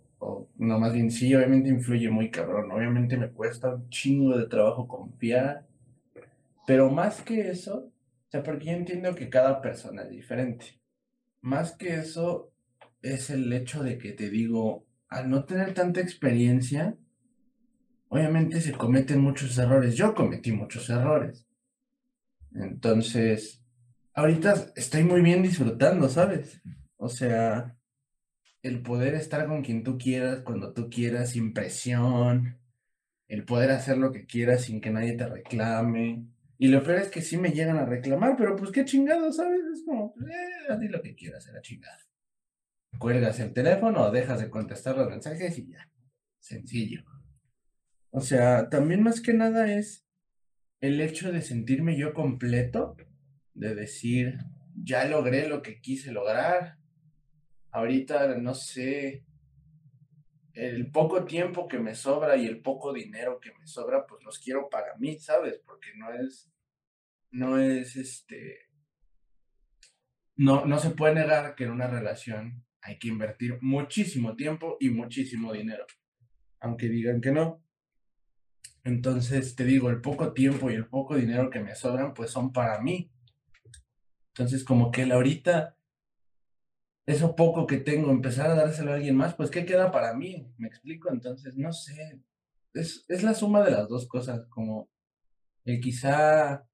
no, 0.57 0.78
más 0.78 0.93
bien 0.93 1.11
sí, 1.11 1.34
obviamente 1.34 1.68
influye 1.68 2.11
muy 2.11 2.30
cabrón. 2.30 2.70
Obviamente 2.70 3.16
me 3.16 3.30
cuesta 3.30 3.74
un 3.74 3.88
chingo 3.88 4.36
de 4.36 4.47
trabajo 4.47 4.86
confiar. 4.86 5.66
Pero 6.66 6.91
más 6.91 7.22
que 7.22 7.51
eso, 7.51 7.91
o 8.28 8.30
sea, 8.30 8.43
porque 8.43 8.66
yo 8.66 8.72
entiendo 8.72 9.14
que 9.14 9.28
cada 9.30 9.61
persona 9.61 10.03
es 10.03 10.11
diferente. 10.11 10.80
Más 11.41 11.72
que 11.72 11.95
eso, 11.95 12.53
es 13.03 13.30
el 13.30 13.53
hecho 13.53 13.82
de 13.82 13.99
que 13.99 14.12
te 14.12 14.30
digo, 14.30 14.84
al 15.11 15.29
no 15.29 15.45
tener 15.45 15.75
tanta 15.75 16.01
experiencia, 16.01 16.97
obviamente 18.09 18.61
se 18.61 18.73
cometen 18.73 19.21
muchos 19.21 19.59
errores. 19.59 19.97
Yo 19.97 20.15
cometí 20.15 20.53
muchos 20.53 20.89
errores. 20.89 21.47
Entonces, 22.55 23.63
ahorita 24.15 24.73
estoy 24.77 25.05
muy 25.05 25.21
bien 25.21 25.43
disfrutando, 25.43 26.09
¿sabes? 26.09 26.63
O 26.97 27.09
sea, 27.09 27.77
el 28.63 28.83
poder 28.83 29.15
estar 29.15 29.47
con 29.47 29.63
quien 29.63 29.83
tú 29.83 29.99
quieras, 29.99 30.43
cuando 30.43 30.73
tú 30.73 30.89
quieras, 30.89 31.31
sin 31.31 31.53
presión, 31.53 32.59
el 33.27 33.45
poder 33.45 33.71
hacer 33.73 33.99
lo 33.99 34.13
que 34.13 34.27
quieras 34.27 34.63
sin 34.63 34.81
que 34.81 34.91
nadie 34.91 35.15
te 35.15 35.27
reclame. 35.27 36.27
Y 36.59 36.69
lo 36.69 36.83
peor 36.83 36.99
es 36.99 37.09
que 37.09 37.23
sí 37.23 37.37
me 37.37 37.53
llegan 37.53 37.79
a 37.79 37.87
reclamar, 37.87 38.37
pero 38.37 38.55
pues 38.55 38.71
qué 38.71 38.85
chingado, 38.85 39.33
¿sabes? 39.33 39.61
Es 39.73 39.83
como, 39.85 40.13
pues, 40.13 40.27
eh, 40.31 40.79
di 40.79 40.89
lo 40.89 41.01
que 41.01 41.15
quieras, 41.15 41.49
la 41.53 41.63
chingada. 41.63 42.10
Cuelgas 42.99 43.41
el 43.41 43.53
teléfono 43.53 44.11
dejas 44.11 44.41
de 44.41 44.51
contestar 44.51 44.97
los 44.97 45.09
mensajes 45.09 45.59
y 45.59 45.72
ya. 45.72 45.91
Sencillo. 46.38 47.05
O 48.11 48.20
sea, 48.20 48.68
también 48.68 49.03
más 49.03 49.20
que 49.20 49.32
nada 49.32 49.72
es 49.72 50.07
el 50.80 51.01
hecho 51.01 51.32
de 51.32 51.43
sentirme 51.43 51.97
yo 51.97 52.12
completo, 52.12 52.97
de 53.55 53.74
decir, 53.74 54.38
ya 54.74 55.05
logré 55.05 55.49
lo 55.49 55.62
que 55.62 55.80
quise 55.80 56.11
lograr, 56.11 56.78
ahorita, 57.70 58.36
no 58.38 58.55
sé, 58.55 59.24
el 60.55 60.91
poco 60.91 61.24
tiempo 61.24 61.68
que 61.68 61.78
me 61.78 61.95
sobra 61.95 62.36
y 62.36 62.47
el 62.47 62.61
poco 62.61 62.93
dinero 62.93 63.41
que 63.41 63.53
me 63.53 63.66
sobra, 63.66 64.07
pues 64.07 64.22
los 64.24 64.38
quiero 64.38 64.68
para 64.68 64.97
mí, 64.97 65.18
¿sabes? 65.18 65.61
Porque 65.64 65.91
no 65.97 66.12
es, 66.12 66.51
no 67.30 67.59
es 67.59 67.97
este, 67.97 68.70
no, 70.36 70.64
no 70.64 70.78
se 70.78 70.91
puede 70.91 71.14
negar 71.14 71.55
que 71.55 71.64
en 71.64 71.70
una 71.70 71.86
relación 71.86 72.64
hay 72.83 72.99
que 72.99 73.09
invertir 73.09 73.59
muchísimo 73.61 74.37
tiempo 74.37 74.76
y 74.81 74.91
muchísimo 74.91 75.53
dinero, 75.53 75.87
aunque 76.61 76.89
digan 76.89 77.20
que 77.20 77.33
no. 77.33 77.62
Entonces, 78.85 79.55
te 79.57 79.64
digo, 79.64 79.91
el 79.91 80.01
poco 80.01 80.33
tiempo 80.33 80.70
y 80.70 80.74
el 80.74 80.87
poco 80.87 81.16
dinero 81.16 81.51
que 81.51 81.61
me 81.61 81.74
sobran, 81.74 82.14
pues 82.14 82.31
son 82.31 82.53
para 82.53 82.81
mí. 82.81 83.11
Entonces, 84.28 84.64
como 84.64 84.91
que 84.91 85.03
ahorita 85.03 85.76
eso 87.07 87.35
poco 87.35 87.66
que 87.66 87.78
tengo, 87.78 88.11
empezar 88.11 88.51
a 88.51 88.55
dárselo 88.55 88.93
a 88.93 88.95
alguien 88.95 89.16
más, 89.16 89.35
pues 89.35 89.51
¿qué 89.51 89.66
queda 89.66 89.91
para 89.91 90.14
mí? 90.14 90.53
¿Me 90.59 90.68
explico? 90.68 91.11
Entonces, 91.12 91.57
no 91.57 91.72
sé, 91.72 92.20
es, 92.72 93.05
es 93.09 93.22
la 93.22 93.35
suma 93.35 93.62
de 93.62 93.72
las 93.72 93.89
dos 93.89 94.07
cosas, 94.07 94.47
como 94.49 94.89
el 95.64 95.81
quizá 95.81 96.66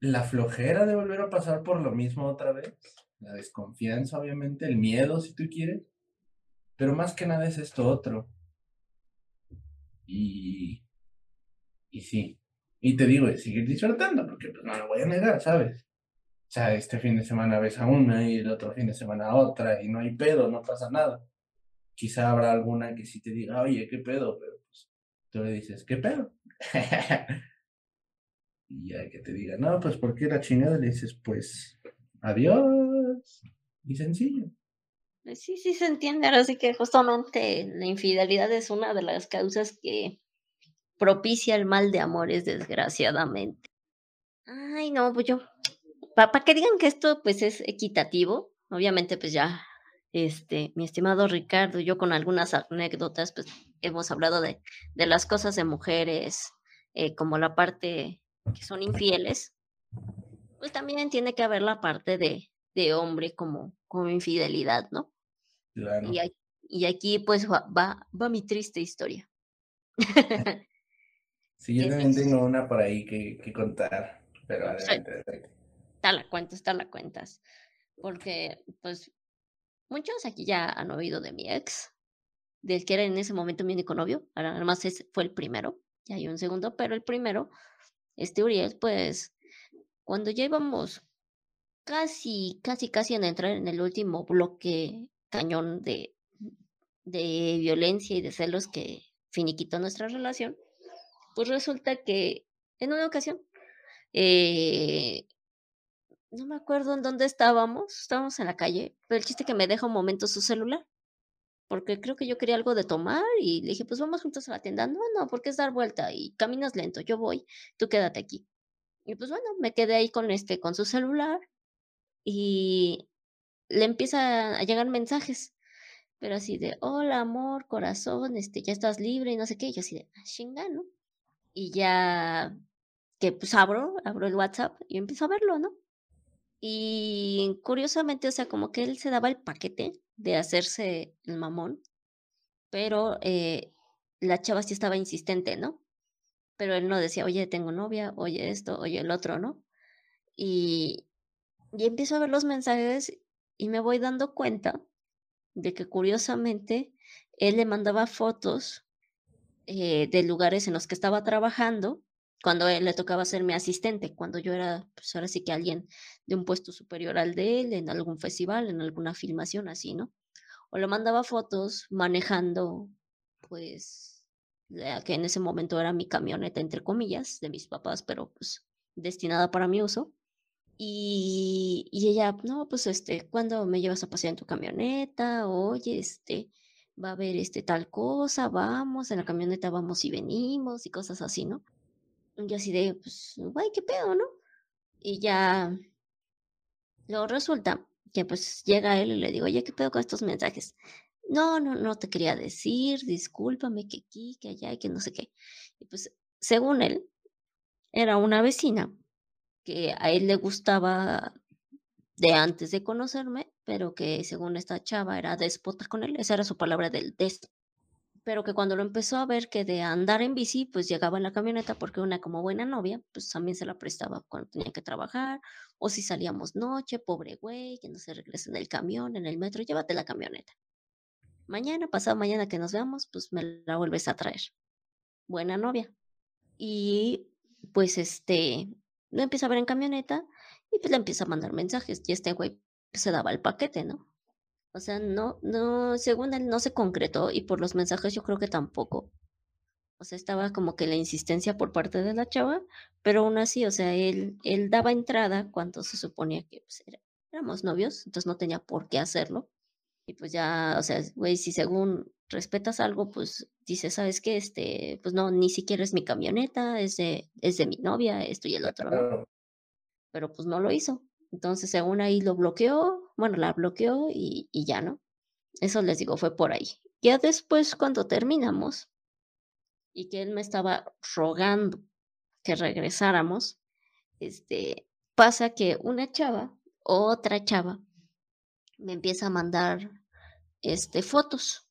la 0.00 0.22
flojera 0.24 0.84
de 0.84 0.94
volver 0.94 1.20
a 1.20 1.30
pasar 1.30 1.62
por 1.62 1.80
lo 1.80 1.92
mismo 1.92 2.26
otra 2.26 2.52
vez, 2.52 2.74
la 3.20 3.32
desconfianza, 3.32 4.18
obviamente, 4.18 4.66
el 4.66 4.76
miedo, 4.76 5.20
si 5.20 5.34
tú 5.34 5.44
quieres, 5.50 5.82
pero 6.76 6.94
más 6.94 7.14
que 7.14 7.26
nada 7.26 7.46
es 7.46 7.58
esto 7.58 7.88
otro. 7.88 8.28
Y, 10.06 10.84
y 11.90 12.00
sí, 12.00 12.38
y 12.80 12.96
te 12.96 13.06
digo, 13.06 13.34
seguir 13.36 13.66
disfrutando, 13.66 14.26
porque 14.26 14.50
pues 14.50 14.64
no 14.64 14.76
lo 14.78 14.88
voy 14.88 15.02
a 15.02 15.06
negar, 15.06 15.40
¿sabes? 15.40 15.86
O 16.48 16.50
sea, 16.50 16.74
este 16.74 16.98
fin 17.00 17.16
de 17.16 17.24
semana 17.24 17.58
ves 17.58 17.78
a 17.78 17.86
una 17.86 18.28
y 18.28 18.36
el 18.36 18.50
otro 18.50 18.72
fin 18.72 18.86
de 18.86 18.94
semana 18.94 19.26
a 19.26 19.34
otra 19.34 19.82
y 19.82 19.88
no 19.88 19.98
hay 19.98 20.14
pedo, 20.14 20.48
no 20.48 20.62
pasa 20.62 20.90
nada. 20.90 21.24
Quizá 21.94 22.30
habrá 22.30 22.52
alguna 22.52 22.94
que 22.94 23.04
sí 23.04 23.20
te 23.20 23.30
diga, 23.30 23.62
oye, 23.62 23.88
¿qué 23.88 23.98
pedo? 23.98 24.38
Pero 24.38 24.52
pues 24.64 24.88
tú 25.30 25.42
le 25.42 25.52
dices, 25.52 25.84
¿qué 25.84 25.96
pedo? 25.96 26.32
y 28.68 28.92
hay 28.94 29.10
que 29.10 29.18
te 29.18 29.32
diga, 29.32 29.56
no, 29.58 29.80
pues 29.80 29.96
¿por 29.96 30.14
qué 30.14 30.26
la 30.26 30.40
chingada? 30.40 30.78
Le 30.78 30.86
dices, 30.88 31.18
pues, 31.24 31.80
adiós. 32.20 32.85
Y 33.84 33.94
sencillo. 33.94 34.46
Sí, 35.34 35.56
sí 35.56 35.74
se 35.74 35.86
entiende. 35.86 36.26
Ahora 36.26 36.44
sí 36.44 36.56
que 36.56 36.74
justamente 36.74 37.66
la 37.74 37.86
infidelidad 37.86 38.50
es 38.52 38.70
una 38.70 38.94
de 38.94 39.02
las 39.02 39.26
causas 39.26 39.78
que 39.82 40.20
propicia 40.98 41.56
el 41.56 41.66
mal 41.66 41.90
de 41.90 42.00
amores, 42.00 42.44
desgraciadamente. 42.44 43.70
Ay, 44.46 44.90
no, 44.90 45.12
pues 45.12 45.26
yo 45.26 45.40
para 46.16 46.44
que 46.44 46.54
digan 46.54 46.78
que 46.78 46.86
esto 46.86 47.20
pues 47.22 47.42
es 47.42 47.60
equitativo, 47.66 48.50
obviamente 48.70 49.18
pues 49.18 49.34
ya, 49.34 49.62
este, 50.12 50.72
mi 50.74 50.84
estimado 50.84 51.28
Ricardo, 51.28 51.78
yo 51.78 51.98
con 51.98 52.12
algunas 52.12 52.54
anécdotas 52.54 53.32
pues 53.32 53.46
hemos 53.82 54.10
hablado 54.10 54.40
de, 54.40 54.62
de 54.94 55.06
las 55.06 55.26
cosas 55.26 55.56
de 55.56 55.64
mujeres, 55.64 56.52
eh, 56.94 57.14
como 57.14 57.36
la 57.36 57.54
parte 57.54 58.22
que 58.54 58.64
son 58.64 58.82
infieles, 58.82 59.52
pues 60.58 60.72
también 60.72 61.10
tiene 61.10 61.34
que 61.34 61.42
haber 61.42 61.60
la 61.60 61.82
parte 61.82 62.16
de, 62.16 62.48
de 62.76 62.92
hombre 62.92 63.34
como, 63.34 63.72
como 63.88 64.10
infidelidad, 64.10 64.90
¿no? 64.90 65.10
Claro. 65.74 66.12
Y, 66.12 66.20
y 66.68 66.84
aquí 66.84 67.18
pues 67.18 67.50
va, 67.50 67.66
va, 67.76 68.28
mi 68.28 68.46
triste 68.46 68.80
historia. 68.80 69.28
Sí, 71.58 71.74
yo 71.74 71.88
también 71.88 72.14
tengo 72.14 72.44
una 72.44 72.68
por 72.68 72.78
ahí 72.80 73.06
que, 73.06 73.38
que 73.38 73.50
contar, 73.50 74.20
pero 74.46 74.66
Sí. 74.78 74.90
adelante, 74.90 75.10
adelante. 75.10 75.50
Te 76.02 76.12
la 76.12 76.28
cuentas, 76.28 76.62
te 76.62 76.74
la 76.74 76.90
cuentas. 76.90 77.40
Porque, 77.96 78.62
pues, 78.82 79.10
muchos 79.88 80.26
aquí 80.26 80.44
ya 80.44 80.68
han 80.68 80.90
oído 80.90 81.22
de 81.22 81.32
mi 81.32 81.50
ex, 81.50 81.94
del 82.60 82.84
que 82.84 82.92
era 82.92 83.04
en 83.04 83.16
ese 83.16 83.32
momento 83.32 83.64
mi 83.64 83.72
único 83.72 83.94
novio. 83.94 84.28
Ahora, 84.34 84.54
Además, 84.54 84.84
ese 84.84 85.08
fue 85.14 85.22
el 85.24 85.30
primero. 85.30 85.80
Ya 86.04 86.16
hay 86.16 86.28
un 86.28 86.36
segundo, 86.36 86.76
pero 86.76 86.94
el 86.94 87.02
primero, 87.02 87.48
este 88.16 88.44
Uriel, 88.44 88.76
pues, 88.78 89.34
cuando 90.04 90.30
ya 90.30 90.44
íbamos 90.44 91.02
casi, 91.86 92.60
casi, 92.62 92.90
casi 92.90 93.14
en 93.14 93.24
entrar 93.24 93.52
en 93.52 93.68
el 93.68 93.80
último 93.80 94.24
bloque 94.24 95.08
cañón 95.30 95.82
de, 95.84 96.14
de 97.04 97.58
violencia 97.60 98.16
y 98.16 98.22
de 98.22 98.32
celos 98.32 98.66
que 98.66 99.04
finiquitó 99.30 99.78
nuestra 99.78 100.08
relación, 100.08 100.56
pues 101.34 101.48
resulta 101.48 101.96
que 101.96 102.44
en 102.80 102.92
una 102.92 103.06
ocasión, 103.06 103.40
eh, 104.12 105.26
no 106.32 106.46
me 106.46 106.56
acuerdo 106.56 106.92
en 106.92 107.02
dónde 107.02 107.24
estábamos, 107.24 108.00
estábamos 108.00 108.38
en 108.40 108.46
la 108.46 108.56
calle, 108.56 108.96
pero 109.06 109.18
el 109.18 109.24
chiste 109.24 109.44
que 109.44 109.54
me 109.54 109.68
deja 109.68 109.86
un 109.86 109.92
momento 109.92 110.26
su 110.26 110.40
celular, 110.40 110.84
porque 111.68 112.00
creo 112.00 112.16
que 112.16 112.26
yo 112.26 112.36
quería 112.36 112.56
algo 112.56 112.74
de 112.74 112.84
tomar 112.84 113.22
y 113.40 113.62
le 113.62 113.70
dije, 113.70 113.84
pues 113.84 114.00
vamos 114.00 114.22
juntos 114.22 114.48
a 114.48 114.52
la 114.52 114.60
tienda. 114.60 114.86
No, 114.86 115.00
no, 115.16 115.26
porque 115.28 115.50
es 115.50 115.56
dar 115.56 115.72
vuelta 115.72 116.12
y 116.12 116.32
caminas 116.32 116.74
lento, 116.74 117.00
yo 117.00 117.16
voy, 117.16 117.46
tú 117.76 117.88
quédate 117.88 118.20
aquí. 118.20 118.46
Y 119.04 119.14
pues 119.14 119.30
bueno, 119.30 119.44
me 119.60 119.72
quedé 119.72 119.94
ahí 119.94 120.10
con 120.10 120.30
este, 120.32 120.58
con 120.58 120.74
su 120.74 120.84
celular 120.84 121.40
y 122.26 123.08
le 123.70 123.86
empieza 123.86 124.58
a 124.58 124.64
llegar 124.64 124.88
mensajes, 124.88 125.54
pero 126.18 126.36
así 126.36 126.58
de, 126.58 126.78
hola 126.80 127.20
amor, 127.20 127.66
corazón, 127.68 128.36
este, 128.36 128.62
ya 128.62 128.72
estás 128.72 129.00
libre 129.00 129.32
y 129.32 129.36
no 129.38 129.46
sé 129.46 129.58
qué, 129.58 129.72
yo 129.72 129.80
así 129.80 129.96
de, 129.96 130.08
"Ah, 130.16 130.22
chinga, 130.24 130.68
¿no? 130.70 130.84
Y 131.54 131.72
ya 131.72 132.56
que 133.20 133.32
pues 133.32 133.54
abro, 133.54 133.96
abro 134.04 134.26
el 134.28 134.36
WhatsApp 134.36 134.80
y 134.88 134.98
empiezo 134.98 135.26
a 135.26 135.28
verlo, 135.28 135.58
¿no? 135.58 135.72
Y 136.60 137.60
curiosamente, 137.62 138.28
o 138.28 138.32
sea, 138.32 138.46
como 138.48 138.72
que 138.72 138.84
él 138.84 138.98
se 138.98 139.10
daba 139.10 139.28
el 139.28 139.36
paquete 139.38 139.92
de 140.16 140.36
hacerse 140.36 141.14
el 141.26 141.36
mamón, 141.38 141.82
pero 142.70 143.18
eh, 143.22 143.72
la 144.20 144.40
chava 144.42 144.62
sí 144.62 144.74
estaba 144.74 144.96
insistente, 144.96 145.56
¿no? 145.56 145.82
Pero 146.56 146.74
él 146.74 146.88
no 146.88 146.98
decía, 146.98 147.24
oye, 147.24 147.46
tengo 147.46 147.72
novia, 147.72 148.14
oye 148.16 148.50
esto, 148.50 148.78
oye 148.80 149.00
el 149.00 149.10
otro, 149.10 149.38
¿no? 149.38 149.62
Y, 150.36 151.06
y 151.72 151.86
empiezo 151.86 152.16
a 152.16 152.20
ver 152.20 152.30
los 152.30 152.44
mensajes 152.44 153.12
y 153.56 153.68
me 153.68 153.80
voy 153.80 153.98
dando 153.98 154.34
cuenta 154.34 154.80
de 155.54 155.74
que 155.74 155.86
curiosamente 155.86 156.92
él 157.38 157.56
le 157.56 157.66
mandaba 157.66 158.06
fotos 158.06 158.84
eh, 159.66 160.08
de 160.08 160.22
lugares 160.22 160.66
en 160.68 160.74
los 160.74 160.86
que 160.86 160.94
estaba 160.94 161.24
trabajando 161.24 162.02
cuando 162.42 162.68
él 162.68 162.84
le 162.84 162.94
tocaba 162.94 163.24
ser 163.24 163.42
mi 163.42 163.54
asistente, 163.54 164.14
cuando 164.14 164.38
yo 164.38 164.52
era, 164.52 164.86
pues 164.94 165.14
ahora 165.16 165.26
sí 165.26 165.42
que 165.42 165.52
alguien 165.52 165.88
de 166.26 166.36
un 166.36 166.44
puesto 166.44 166.70
superior 166.70 167.18
al 167.18 167.34
de 167.34 167.60
él, 167.60 167.72
en 167.72 167.90
algún 167.90 168.18
festival, 168.20 168.68
en 168.68 168.80
alguna 168.80 169.14
filmación 169.14 169.68
así, 169.68 169.94
¿no? 169.94 170.12
O 170.70 170.78
le 170.78 170.86
mandaba 170.86 171.24
fotos 171.24 171.86
manejando, 171.90 172.88
pues, 173.40 174.24
la 174.68 175.02
que 175.02 175.14
en 175.14 175.24
ese 175.24 175.40
momento 175.40 175.80
era 175.80 175.92
mi 175.92 176.06
camioneta, 176.06 176.60
entre 176.60 176.84
comillas, 176.84 177.40
de 177.40 177.50
mis 177.50 177.66
papás, 177.66 178.02
pero 178.02 178.30
pues 178.32 178.64
destinada 178.94 179.50
para 179.50 179.68
mi 179.68 179.82
uso. 179.82 180.12
Y, 180.78 181.88
y 181.90 182.08
ella, 182.10 182.36
no, 182.44 182.68
pues, 182.68 182.86
este, 182.86 183.28
¿cuándo 183.28 183.64
me 183.66 183.80
llevas 183.80 184.02
a 184.02 184.10
pasear 184.10 184.32
en 184.32 184.36
tu 184.36 184.46
camioneta? 184.46 185.48
Oye, 185.48 185.98
este, 185.98 186.50
va 187.02 187.10
a 187.10 187.12
haber 187.12 187.36
este 187.36 187.62
tal 187.62 187.88
cosa, 187.88 188.48
vamos, 188.48 189.10
en 189.10 189.18
la 189.18 189.24
camioneta 189.24 189.70
vamos 189.70 190.04
y 190.04 190.10
venimos 190.10 190.86
y 190.86 190.90
cosas 190.90 191.22
así, 191.22 191.44
¿no? 191.44 191.62
Y 192.36 192.52
así 192.54 192.72
de, 192.72 192.94
pues, 192.94 193.34
güey, 193.38 193.70
¿qué 193.72 193.82
pedo, 193.82 194.14
no? 194.14 194.24
Y 195.00 195.20
ya, 195.20 195.78
luego 197.08 197.26
resulta 197.26 197.86
que 198.12 198.24
pues 198.24 198.62
llega 198.64 199.00
él 199.00 199.12
y 199.12 199.16
le 199.16 199.32
digo, 199.32 199.46
oye, 199.46 199.64
¿qué 199.64 199.72
pedo 199.72 199.90
con 199.90 200.00
estos 200.00 200.22
mensajes? 200.22 200.74
No, 201.28 201.60
no, 201.60 201.74
no 201.74 201.96
te 201.96 202.08
quería 202.10 202.36
decir, 202.36 203.00
discúlpame, 203.04 203.88
que 203.88 204.04
aquí, 204.06 204.38
que 204.40 204.50
allá, 204.50 204.78
que 204.78 204.88
no 204.88 205.00
sé 205.00 205.12
qué. 205.12 205.30
Y 205.80 205.86
pues, 205.86 206.12
según 206.40 206.82
él, 206.82 207.08
era 207.92 208.16
una 208.18 208.42
vecina 208.42 208.92
que 209.66 209.94
a 209.98 210.10
él 210.12 210.28
le 210.28 210.36
gustaba 210.36 211.34
de 212.16 212.32
antes 212.32 212.70
de 212.70 212.84
conocerme, 212.84 213.52
pero 213.64 213.94
que 213.94 214.22
según 214.22 214.56
esta 214.56 214.82
chava 214.82 215.18
era 215.18 215.36
déspota 215.36 215.86
con 215.86 216.04
él, 216.04 216.14
esa 216.18 216.34
era 216.34 216.44
su 216.44 216.56
palabra 216.56 216.88
del 216.88 217.16
déspota. 217.16 217.52
Pero 218.22 218.44
que 218.44 218.54
cuando 218.54 218.76
lo 218.76 218.82
empezó 218.82 219.16
a 219.16 219.26
ver 219.26 219.48
que 219.48 219.64
de 219.64 219.82
andar 219.82 220.22
en 220.22 220.34
bici, 220.34 220.66
pues 220.66 220.88
llegaba 220.88 221.16
en 221.16 221.24
la 221.24 221.32
camioneta 221.32 221.74
porque 221.74 222.00
una 222.00 222.20
como 222.20 222.42
buena 222.42 222.64
novia, 222.64 223.00
pues 223.12 223.28
también 223.28 223.56
se 223.56 223.66
la 223.66 223.76
prestaba 223.76 224.24
cuando 224.28 224.48
tenía 224.48 224.72
que 224.72 224.82
trabajar, 224.82 225.40
o 225.78 225.88
si 225.88 226.00
salíamos 226.00 226.54
noche, 226.54 227.00
pobre 227.00 227.36
güey, 227.36 227.78
que 227.82 227.88
no 227.88 227.98
se 227.98 228.14
regresa 228.14 228.50
en 228.50 228.56
el 228.56 228.68
camión, 228.68 229.16
en 229.16 229.26
el 229.26 229.36
metro, 229.36 229.62
llévate 229.62 229.94
la 229.94 230.04
camioneta. 230.04 230.52
Mañana, 231.48 231.88
pasado 231.88 232.16
mañana 232.16 232.48
que 232.48 232.58
nos 232.58 232.72
veamos, 232.72 233.08
pues 233.12 233.32
me 233.32 233.62
la 233.66 233.76
vuelves 233.76 234.06
a 234.06 234.14
traer. 234.14 234.40
Buena 235.26 235.56
novia. 235.56 235.92
Y 236.56 237.28
pues 237.72 237.98
este, 237.98 238.68
lo 239.16 239.22
empieza 239.22 239.46
a 239.46 239.48
ver 239.48 239.58
en 239.58 239.64
camioneta 239.64 240.26
y 240.70 240.78
pues 240.78 240.90
le 240.90 240.96
empieza 240.96 241.24
a 241.24 241.28
mandar 241.28 241.52
mensajes. 241.52 242.02
Y 242.06 242.12
este 242.12 242.32
güey 242.34 242.60
se 242.92 243.10
daba 243.10 243.32
el 243.32 243.40
paquete, 243.40 243.84
¿no? 243.84 244.06
O 244.72 244.80
sea, 244.80 244.98
no, 244.98 245.38
no, 245.42 245.96
según 245.96 246.34
él 246.34 246.48
no 246.48 246.60
se 246.60 246.74
concretó 246.74 247.30
y 247.30 247.42
por 247.42 247.60
los 247.60 247.74
mensajes 247.74 248.12
yo 248.14 248.22
creo 248.22 248.38
que 248.38 248.48
tampoco. 248.48 249.10
O 249.98 250.04
sea, 250.04 250.16
estaba 250.16 250.52
como 250.52 250.76
que 250.76 250.86
la 250.86 250.96
insistencia 250.96 251.56
por 251.56 251.72
parte 251.72 252.02
de 252.02 252.12
la 252.12 252.28
chava, 252.28 252.60
pero 253.02 253.20
aún 253.20 253.38
así, 253.38 253.64
o 253.64 253.70
sea, 253.70 253.94
él, 253.94 254.36
él 254.44 254.68
daba 254.68 254.92
entrada 254.92 255.50
cuando 255.50 255.82
se 255.82 255.96
suponía 255.96 256.42
que 256.46 256.60
pues, 256.60 256.84
éramos 257.32 257.64
novios, 257.64 258.04
entonces 258.06 258.26
no 258.26 258.36
tenía 258.36 258.58
por 258.58 258.88
qué 258.90 258.98
hacerlo. 258.98 259.48
Y 260.06 260.12
pues 260.12 260.32
ya, 260.32 260.76
o 260.78 260.82
sea, 260.82 261.00
güey, 261.14 261.38
si 261.38 261.52
según 261.52 262.12
respetas 262.28 262.78
algo, 262.80 263.10
pues 263.10 263.48
dices, 263.66 263.94
¿sabes 263.94 264.20
qué? 264.20 264.36
Este, 264.36 265.00
pues 265.02 265.14
no, 265.14 265.30
ni 265.30 265.50
siquiera 265.50 265.82
es 265.84 265.92
mi 265.94 266.04
camioneta, 266.04 266.80
es 266.80 266.96
de, 266.96 267.30
es 267.42 267.56
de 267.58 267.66
mi 267.66 267.76
novia, 267.76 268.24
esto 268.24 268.48
y 268.48 268.54
el 268.56 268.64
otro, 268.64 268.90
¿no? 268.90 268.90
Claro. 268.90 269.28
pero 270.12 270.32
pues 270.32 270.46
no 270.46 270.60
lo 270.60 270.72
hizo. 270.72 271.02
Entonces, 271.32 271.70
según 271.70 272.00
ahí 272.00 272.20
lo 272.20 272.34
bloqueó, 272.34 273.12
bueno, 273.16 273.36
la 273.36 273.52
bloqueó 273.52 274.08
y, 274.10 274.48
y 274.52 274.64
ya, 274.64 274.80
¿no? 274.80 275.00
Eso 275.60 275.82
les 275.82 275.98
digo, 275.98 276.16
fue 276.16 276.36
por 276.36 276.52
ahí. 276.52 276.80
Ya 277.02 277.18
después, 277.18 277.76
cuando 277.76 278.06
terminamos 278.06 278.88
y 279.92 280.08
que 280.08 280.22
él 280.22 280.30
me 280.32 280.40
estaba 280.40 280.94
rogando 281.14 281.80
que 282.42 282.54
regresáramos, 282.54 283.58
este, 284.20 284.88
pasa 285.14 285.50
que 285.50 285.76
una 285.80 286.10
chava, 286.12 286.56
otra 286.82 287.44
chava, 287.44 287.80
me 288.78 288.92
empieza 288.92 289.26
a 289.26 289.30
mandar, 289.30 289.90
este, 290.62 291.02
fotos, 291.02 291.65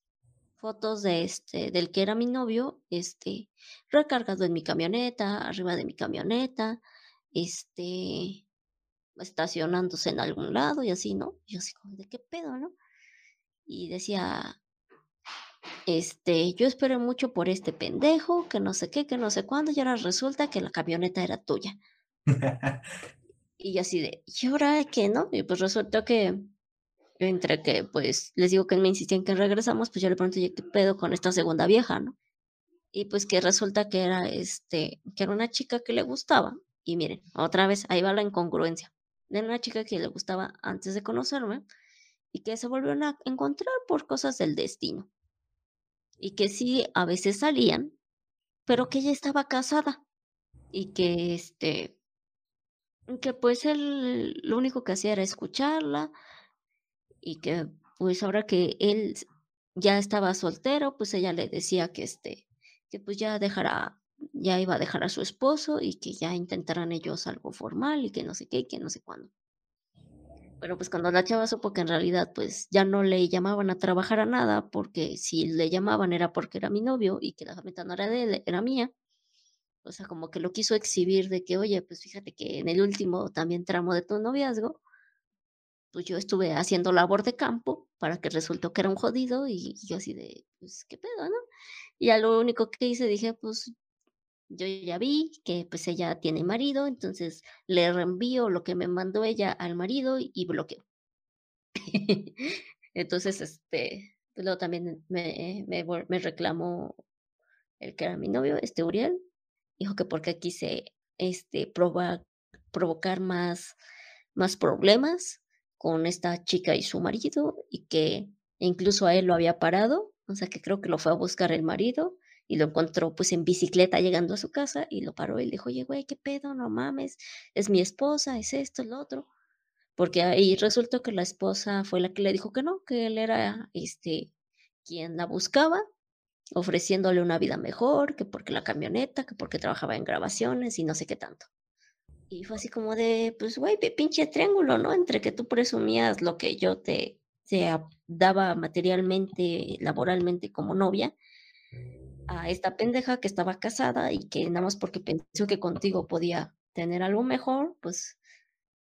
fotos 0.66 1.04
de 1.04 1.24
este, 1.24 1.70
del 1.70 1.92
que 1.92 2.02
era 2.02 2.16
mi 2.16 2.26
novio, 2.26 2.82
este, 2.90 3.52
recargado 3.92 4.46
en 4.46 4.52
mi 4.52 4.64
camioneta, 4.64 5.48
arriba 5.48 5.76
de 5.76 5.86
mi 5.86 5.94
camioneta, 5.94 6.82
este, 7.32 8.48
estacionándose 9.16 10.10
en 10.10 10.20
algún 10.20 10.56
lado 10.56 10.82
y 10.82 10.90
así, 10.90 11.14
¿no? 11.14 11.36
Yo 11.46 11.60
así 11.60 11.72
como, 11.74 11.96
¿de 11.96 12.10
qué 12.10 12.18
pedo, 12.18 12.58
no? 12.58 12.74
Y 13.64 13.90
decía, 13.90 14.60
este, 15.86 16.56
yo 16.56 16.66
esperé 16.66 16.98
mucho 16.98 17.32
por 17.32 17.48
este 17.48 17.72
pendejo, 17.72 18.50
que 18.50 18.60
no 18.60 18.74
sé 18.74 18.90
qué, 18.90 19.06
que 19.06 19.20
no 19.20 19.30
sé 19.30 19.46
cuándo, 19.46 19.72
y 19.72 19.78
ahora 19.78 19.98
resulta 19.98 20.50
que 20.50 20.62
la 20.62 20.72
camioneta 20.72 21.24
era 21.24 21.38
tuya. 21.38 21.78
Y 23.58 23.74
yo 23.74 23.82
así 23.82 24.00
de, 24.00 24.22
¿y 24.28 24.46
ahora 24.46 24.84
qué, 24.84 25.10
no? 25.10 25.28
Y 25.32 25.42
pues 25.42 25.60
resultó 25.60 26.06
que, 26.06 26.40
entre 27.20 27.62
que, 27.64 27.84
pues, 27.86 28.32
les 28.36 28.52
digo 28.52 28.68
que 28.68 28.78
me 28.78 28.88
insistía 28.90 29.18
en 29.18 29.24
que 29.26 29.36
regresamos, 29.36 29.90
pues 29.90 30.02
yo 30.04 30.10
le 30.10 30.16
pregunté, 30.16 30.40
"Oye, 30.40 30.54
¿qué 30.54 30.64
pedo 30.64 30.98
con 30.98 31.14
esta 31.14 31.32
segunda 31.32 31.68
vieja, 31.68 32.00
no? 32.00 32.18
Y 32.92 33.06
pues 33.06 33.26
que 33.28 33.42
resulta 33.42 33.90
que 33.90 34.02
era, 34.04 34.28
este, 34.30 35.02
que 35.16 35.24
era 35.24 35.34
una 35.34 35.50
chica 35.52 35.80
que 35.82 35.94
le 35.94 36.02
gustaba. 36.04 36.56
Y 36.84 36.98
miren, 36.98 37.22
otra 37.36 37.68
vez, 37.68 37.86
ahí 37.90 38.02
va 38.02 38.14
la 38.14 38.24
incongruencia. 38.24 38.94
Era 39.30 39.46
una 39.48 39.60
chica 39.60 39.84
que 39.86 40.00
le 40.00 40.08
gustaba 40.08 40.54
antes 40.64 40.94
de 40.96 41.04
conocerme 41.04 41.64
y 42.34 42.42
que 42.44 42.58
se 42.58 42.68
volvieron 42.68 43.04
a 43.04 43.20
encontrar 43.26 43.76
por 43.88 44.08
cosas 44.08 44.38
del 44.40 44.56
destino. 44.56 45.10
Y 46.18 46.32
que 46.36 46.50
sí, 46.50 46.86
a 46.94 47.06
veces 47.06 47.40
salían, 47.40 47.94
pero 48.66 48.90
que 48.90 49.00
ella 49.00 49.12
estaba 49.12 49.48
casada 49.48 50.06
y 50.72 50.94
que, 50.94 51.36
este, 51.36 51.98
Que 53.22 53.34
pues 53.34 53.66
él 53.66 54.40
lo 54.44 54.58
único 54.58 54.84
que 54.84 54.94
hacía 54.94 55.12
era 55.14 55.22
escucharla 55.24 56.12
y 57.26 57.38
que 57.38 57.68
pues 57.98 58.22
ahora 58.24 58.44
que 58.44 58.78
él 58.80 59.16
ya 59.74 59.98
estaba 59.98 60.34
soltero, 60.34 60.96
pues 60.96 61.14
ella 61.14 61.34
le 61.34 61.50
decía 61.50 61.92
que 61.92 62.04
este, 62.04 62.48
que 62.90 63.00
pues 63.00 63.18
ya 63.18 63.40
dejará, 63.40 64.00
ya 64.32 64.60
iba 64.60 64.76
a 64.76 64.80
dejar 64.80 65.04
a 65.04 65.10
su 65.10 65.22
esposo 65.22 65.80
y 65.82 65.96
que 65.96 66.14
ya 66.14 66.36
intentaran 66.36 66.92
ellos 66.92 67.26
algo 67.28 67.52
formal 67.52 68.06
y 68.06 68.12
que 68.12 68.24
no 68.24 68.36
sé 68.36 68.48
qué 68.48 68.60
y 68.60 68.68
que 68.68 68.80
no 68.80 68.90
sé 68.90 69.02
cuándo. 69.02 69.34
Pero 70.62 70.78
pues 70.78 70.90
cuando 70.90 71.12
la 71.12 71.24
chava 71.24 71.48
supo 71.48 71.74
que 71.74 71.82
en 71.82 71.88
realidad 71.88 72.32
pues 72.34 72.68
ya 72.70 72.86
no 72.86 73.02
le 73.02 73.28
llamaban 73.28 73.72
a 73.72 73.80
trabajar 73.80 74.20
a 74.20 74.26
nada, 74.26 74.70
porque 74.70 75.18
si 75.18 75.48
le 75.48 75.72
llamaban 75.72 76.14
era 76.14 76.32
porque 76.32 76.60
era 76.60 76.70
mi 76.70 76.82
novio 76.82 77.18
y 77.20 77.34
que 77.34 77.46
la 77.46 77.56
camioneta 77.56 77.84
no 77.84 77.94
era 77.94 78.08
de 78.08 78.24
él, 78.24 78.44
era 78.46 78.62
mía. 78.62 78.92
O 79.84 79.92
sea, 79.92 80.06
como 80.06 80.30
que 80.30 80.40
lo 80.40 80.52
quiso 80.52 80.76
exhibir 80.76 81.30
de 81.30 81.44
que, 81.44 81.58
oye, 81.58 81.82
pues 81.82 82.02
fíjate 82.02 82.34
que 82.34 82.60
en 82.60 82.70
el 82.70 82.82
último 82.82 83.30
también 83.32 83.66
tramo 83.66 83.94
de 83.94 84.02
tu 84.04 84.20
noviazgo, 84.20 84.82
pues 85.96 86.04
yo 86.04 86.18
estuve 86.18 86.52
haciendo 86.52 86.92
labor 86.92 87.24
de 87.24 87.38
campo 87.38 87.88
para 88.00 88.20
que 88.20 88.30
resultó 88.30 88.74
que 88.74 88.82
era 88.82 88.90
un 88.90 88.98
jodido 88.98 89.48
y 89.48 89.76
yo 89.88 89.96
así 89.96 90.14
de, 90.14 90.46
pues, 90.60 90.84
¿qué 90.84 90.98
pedo, 90.98 91.30
no? 91.30 91.38
Y 91.98 92.08
ya 92.08 92.18
lo 92.18 92.38
único 92.38 92.70
que 92.70 92.86
hice, 92.86 93.08
dije, 93.08 93.34
pues 93.34 93.72
yo 94.50 94.68
ya 94.68 94.98
vi 94.98 95.32
que 95.46 95.66
pues 95.70 95.88
ella 95.88 96.20
tiene 96.20 96.44
marido, 96.44 96.86
entonces 96.86 97.44
le 97.66 97.94
reenvío 97.94 98.50
lo 98.50 98.66
que 98.66 98.76
me 98.76 98.90
mandó 98.90 99.24
ella 99.24 99.54
al 99.54 99.78
marido 99.78 100.18
y 100.20 100.46
bloqueo. 100.46 100.86
Entonces, 102.94 103.40
este, 103.40 104.18
pues 104.34 104.44
luego 104.44 104.58
también 104.58 105.02
me, 105.08 105.64
me, 105.66 106.20
reclamó 106.20 106.98
el 107.80 107.96
que 107.96 108.04
era 108.04 108.18
mi 108.18 108.28
novio, 108.28 108.58
este 108.62 108.84
Uriel, 108.84 109.18
dijo 109.80 109.96
que 109.96 110.04
porque 110.04 110.40
quise 110.40 110.84
este, 111.18 111.68
provocar 111.68 113.22
más, 113.22 113.78
más 114.34 114.58
problemas 114.58 115.42
con 115.78 116.06
esta 116.06 116.44
chica 116.44 116.76
y 116.76 116.84
su 116.84 117.00
marido 117.00 117.66
y 117.70 117.86
que 117.86 118.30
incluso 118.60 119.06
a 119.06 119.16
él 119.16 119.26
lo 119.26 119.34
había 119.34 119.60
parado, 119.60 120.14
o 120.28 120.36
sea 120.36 120.48
que 120.48 120.62
creo 120.62 120.82
que 120.82 120.90
lo 120.90 120.98
fue 120.98 121.12
a 121.12 121.16
buscar 121.16 121.52
el 121.52 121.64
marido 121.64 122.18
y 122.48 122.58
lo 122.58 122.66
encontró 122.66 123.16
pues 123.16 123.32
en 123.32 123.44
bicicleta 123.44 124.00
llegando 124.00 124.34
a 124.34 124.38
su 124.38 124.52
casa 124.52 124.88
y 124.90 125.02
lo 125.02 125.14
paró 125.14 125.40
y 125.40 125.46
le 125.46 125.52
dijo, 125.52 125.70
oye, 125.70 125.84
güey, 125.84 126.06
¿qué 126.06 126.16
pedo? 126.16 126.54
No 126.54 126.70
mames, 126.70 127.18
es 127.54 127.70
mi 127.70 127.82
esposa, 127.82 128.38
es 128.38 128.54
esto, 128.54 128.82
es 128.82 128.88
lo 128.88 129.00
otro. 129.00 129.28
Porque 129.96 130.24
ahí 130.24 130.56
resultó 130.56 131.02
que 131.02 131.12
la 131.12 131.22
esposa 131.22 131.84
fue 131.86 132.02
la 132.02 132.14
que 132.14 132.22
le 132.22 132.34
dijo 132.34 132.52
que 132.54 132.64
no, 132.64 132.84
que 132.86 133.08
él 133.08 133.18
era 133.18 133.70
este 133.74 134.32
quien 134.86 135.18
la 135.18 135.26
buscaba, 135.26 135.82
ofreciéndole 136.54 137.22
una 137.22 137.40
vida 137.40 137.58
mejor, 137.58 138.16
que 138.16 138.26
porque 138.26 138.54
la 138.54 138.64
camioneta, 138.64 139.26
que 139.26 139.36
porque 139.36 139.60
trabajaba 139.60 139.96
en 139.96 140.04
grabaciones 140.04 140.78
y 140.80 140.84
no 140.84 140.94
sé 140.96 141.08
qué 141.08 141.16
tanto. 141.16 141.48
Y 142.30 142.44
fue 142.44 142.56
así 142.58 142.70
como 142.70 142.96
de, 142.96 143.36
pues, 143.38 143.58
güey, 143.58 143.78
pinche 143.96 144.28
triángulo, 144.28 144.78
¿no? 144.78 144.94
Entre 144.94 145.22
que 145.22 145.32
tú 145.32 145.48
presumías 145.48 146.22
lo 146.22 146.38
que 146.38 146.58
yo 146.58 146.80
te, 146.80 147.20
te 147.48 147.70
daba 148.08 148.56
materialmente, 148.56 149.78
laboralmente 149.80 150.52
como 150.52 150.74
novia, 150.74 151.16
a 152.28 152.50
esta 152.50 152.76
pendeja 152.78 153.18
que 153.18 153.28
estaba 153.28 153.60
casada 153.60 154.12
y 154.12 154.28
que 154.30 154.50
nada 154.50 154.64
más 154.64 154.76
porque 154.76 155.00
pensó 155.00 155.48
que 155.48 155.60
contigo 155.60 156.08
podía 156.08 156.56
tener 156.74 157.04
algo 157.04 157.24
mejor, 157.24 157.78
pues 157.82 158.18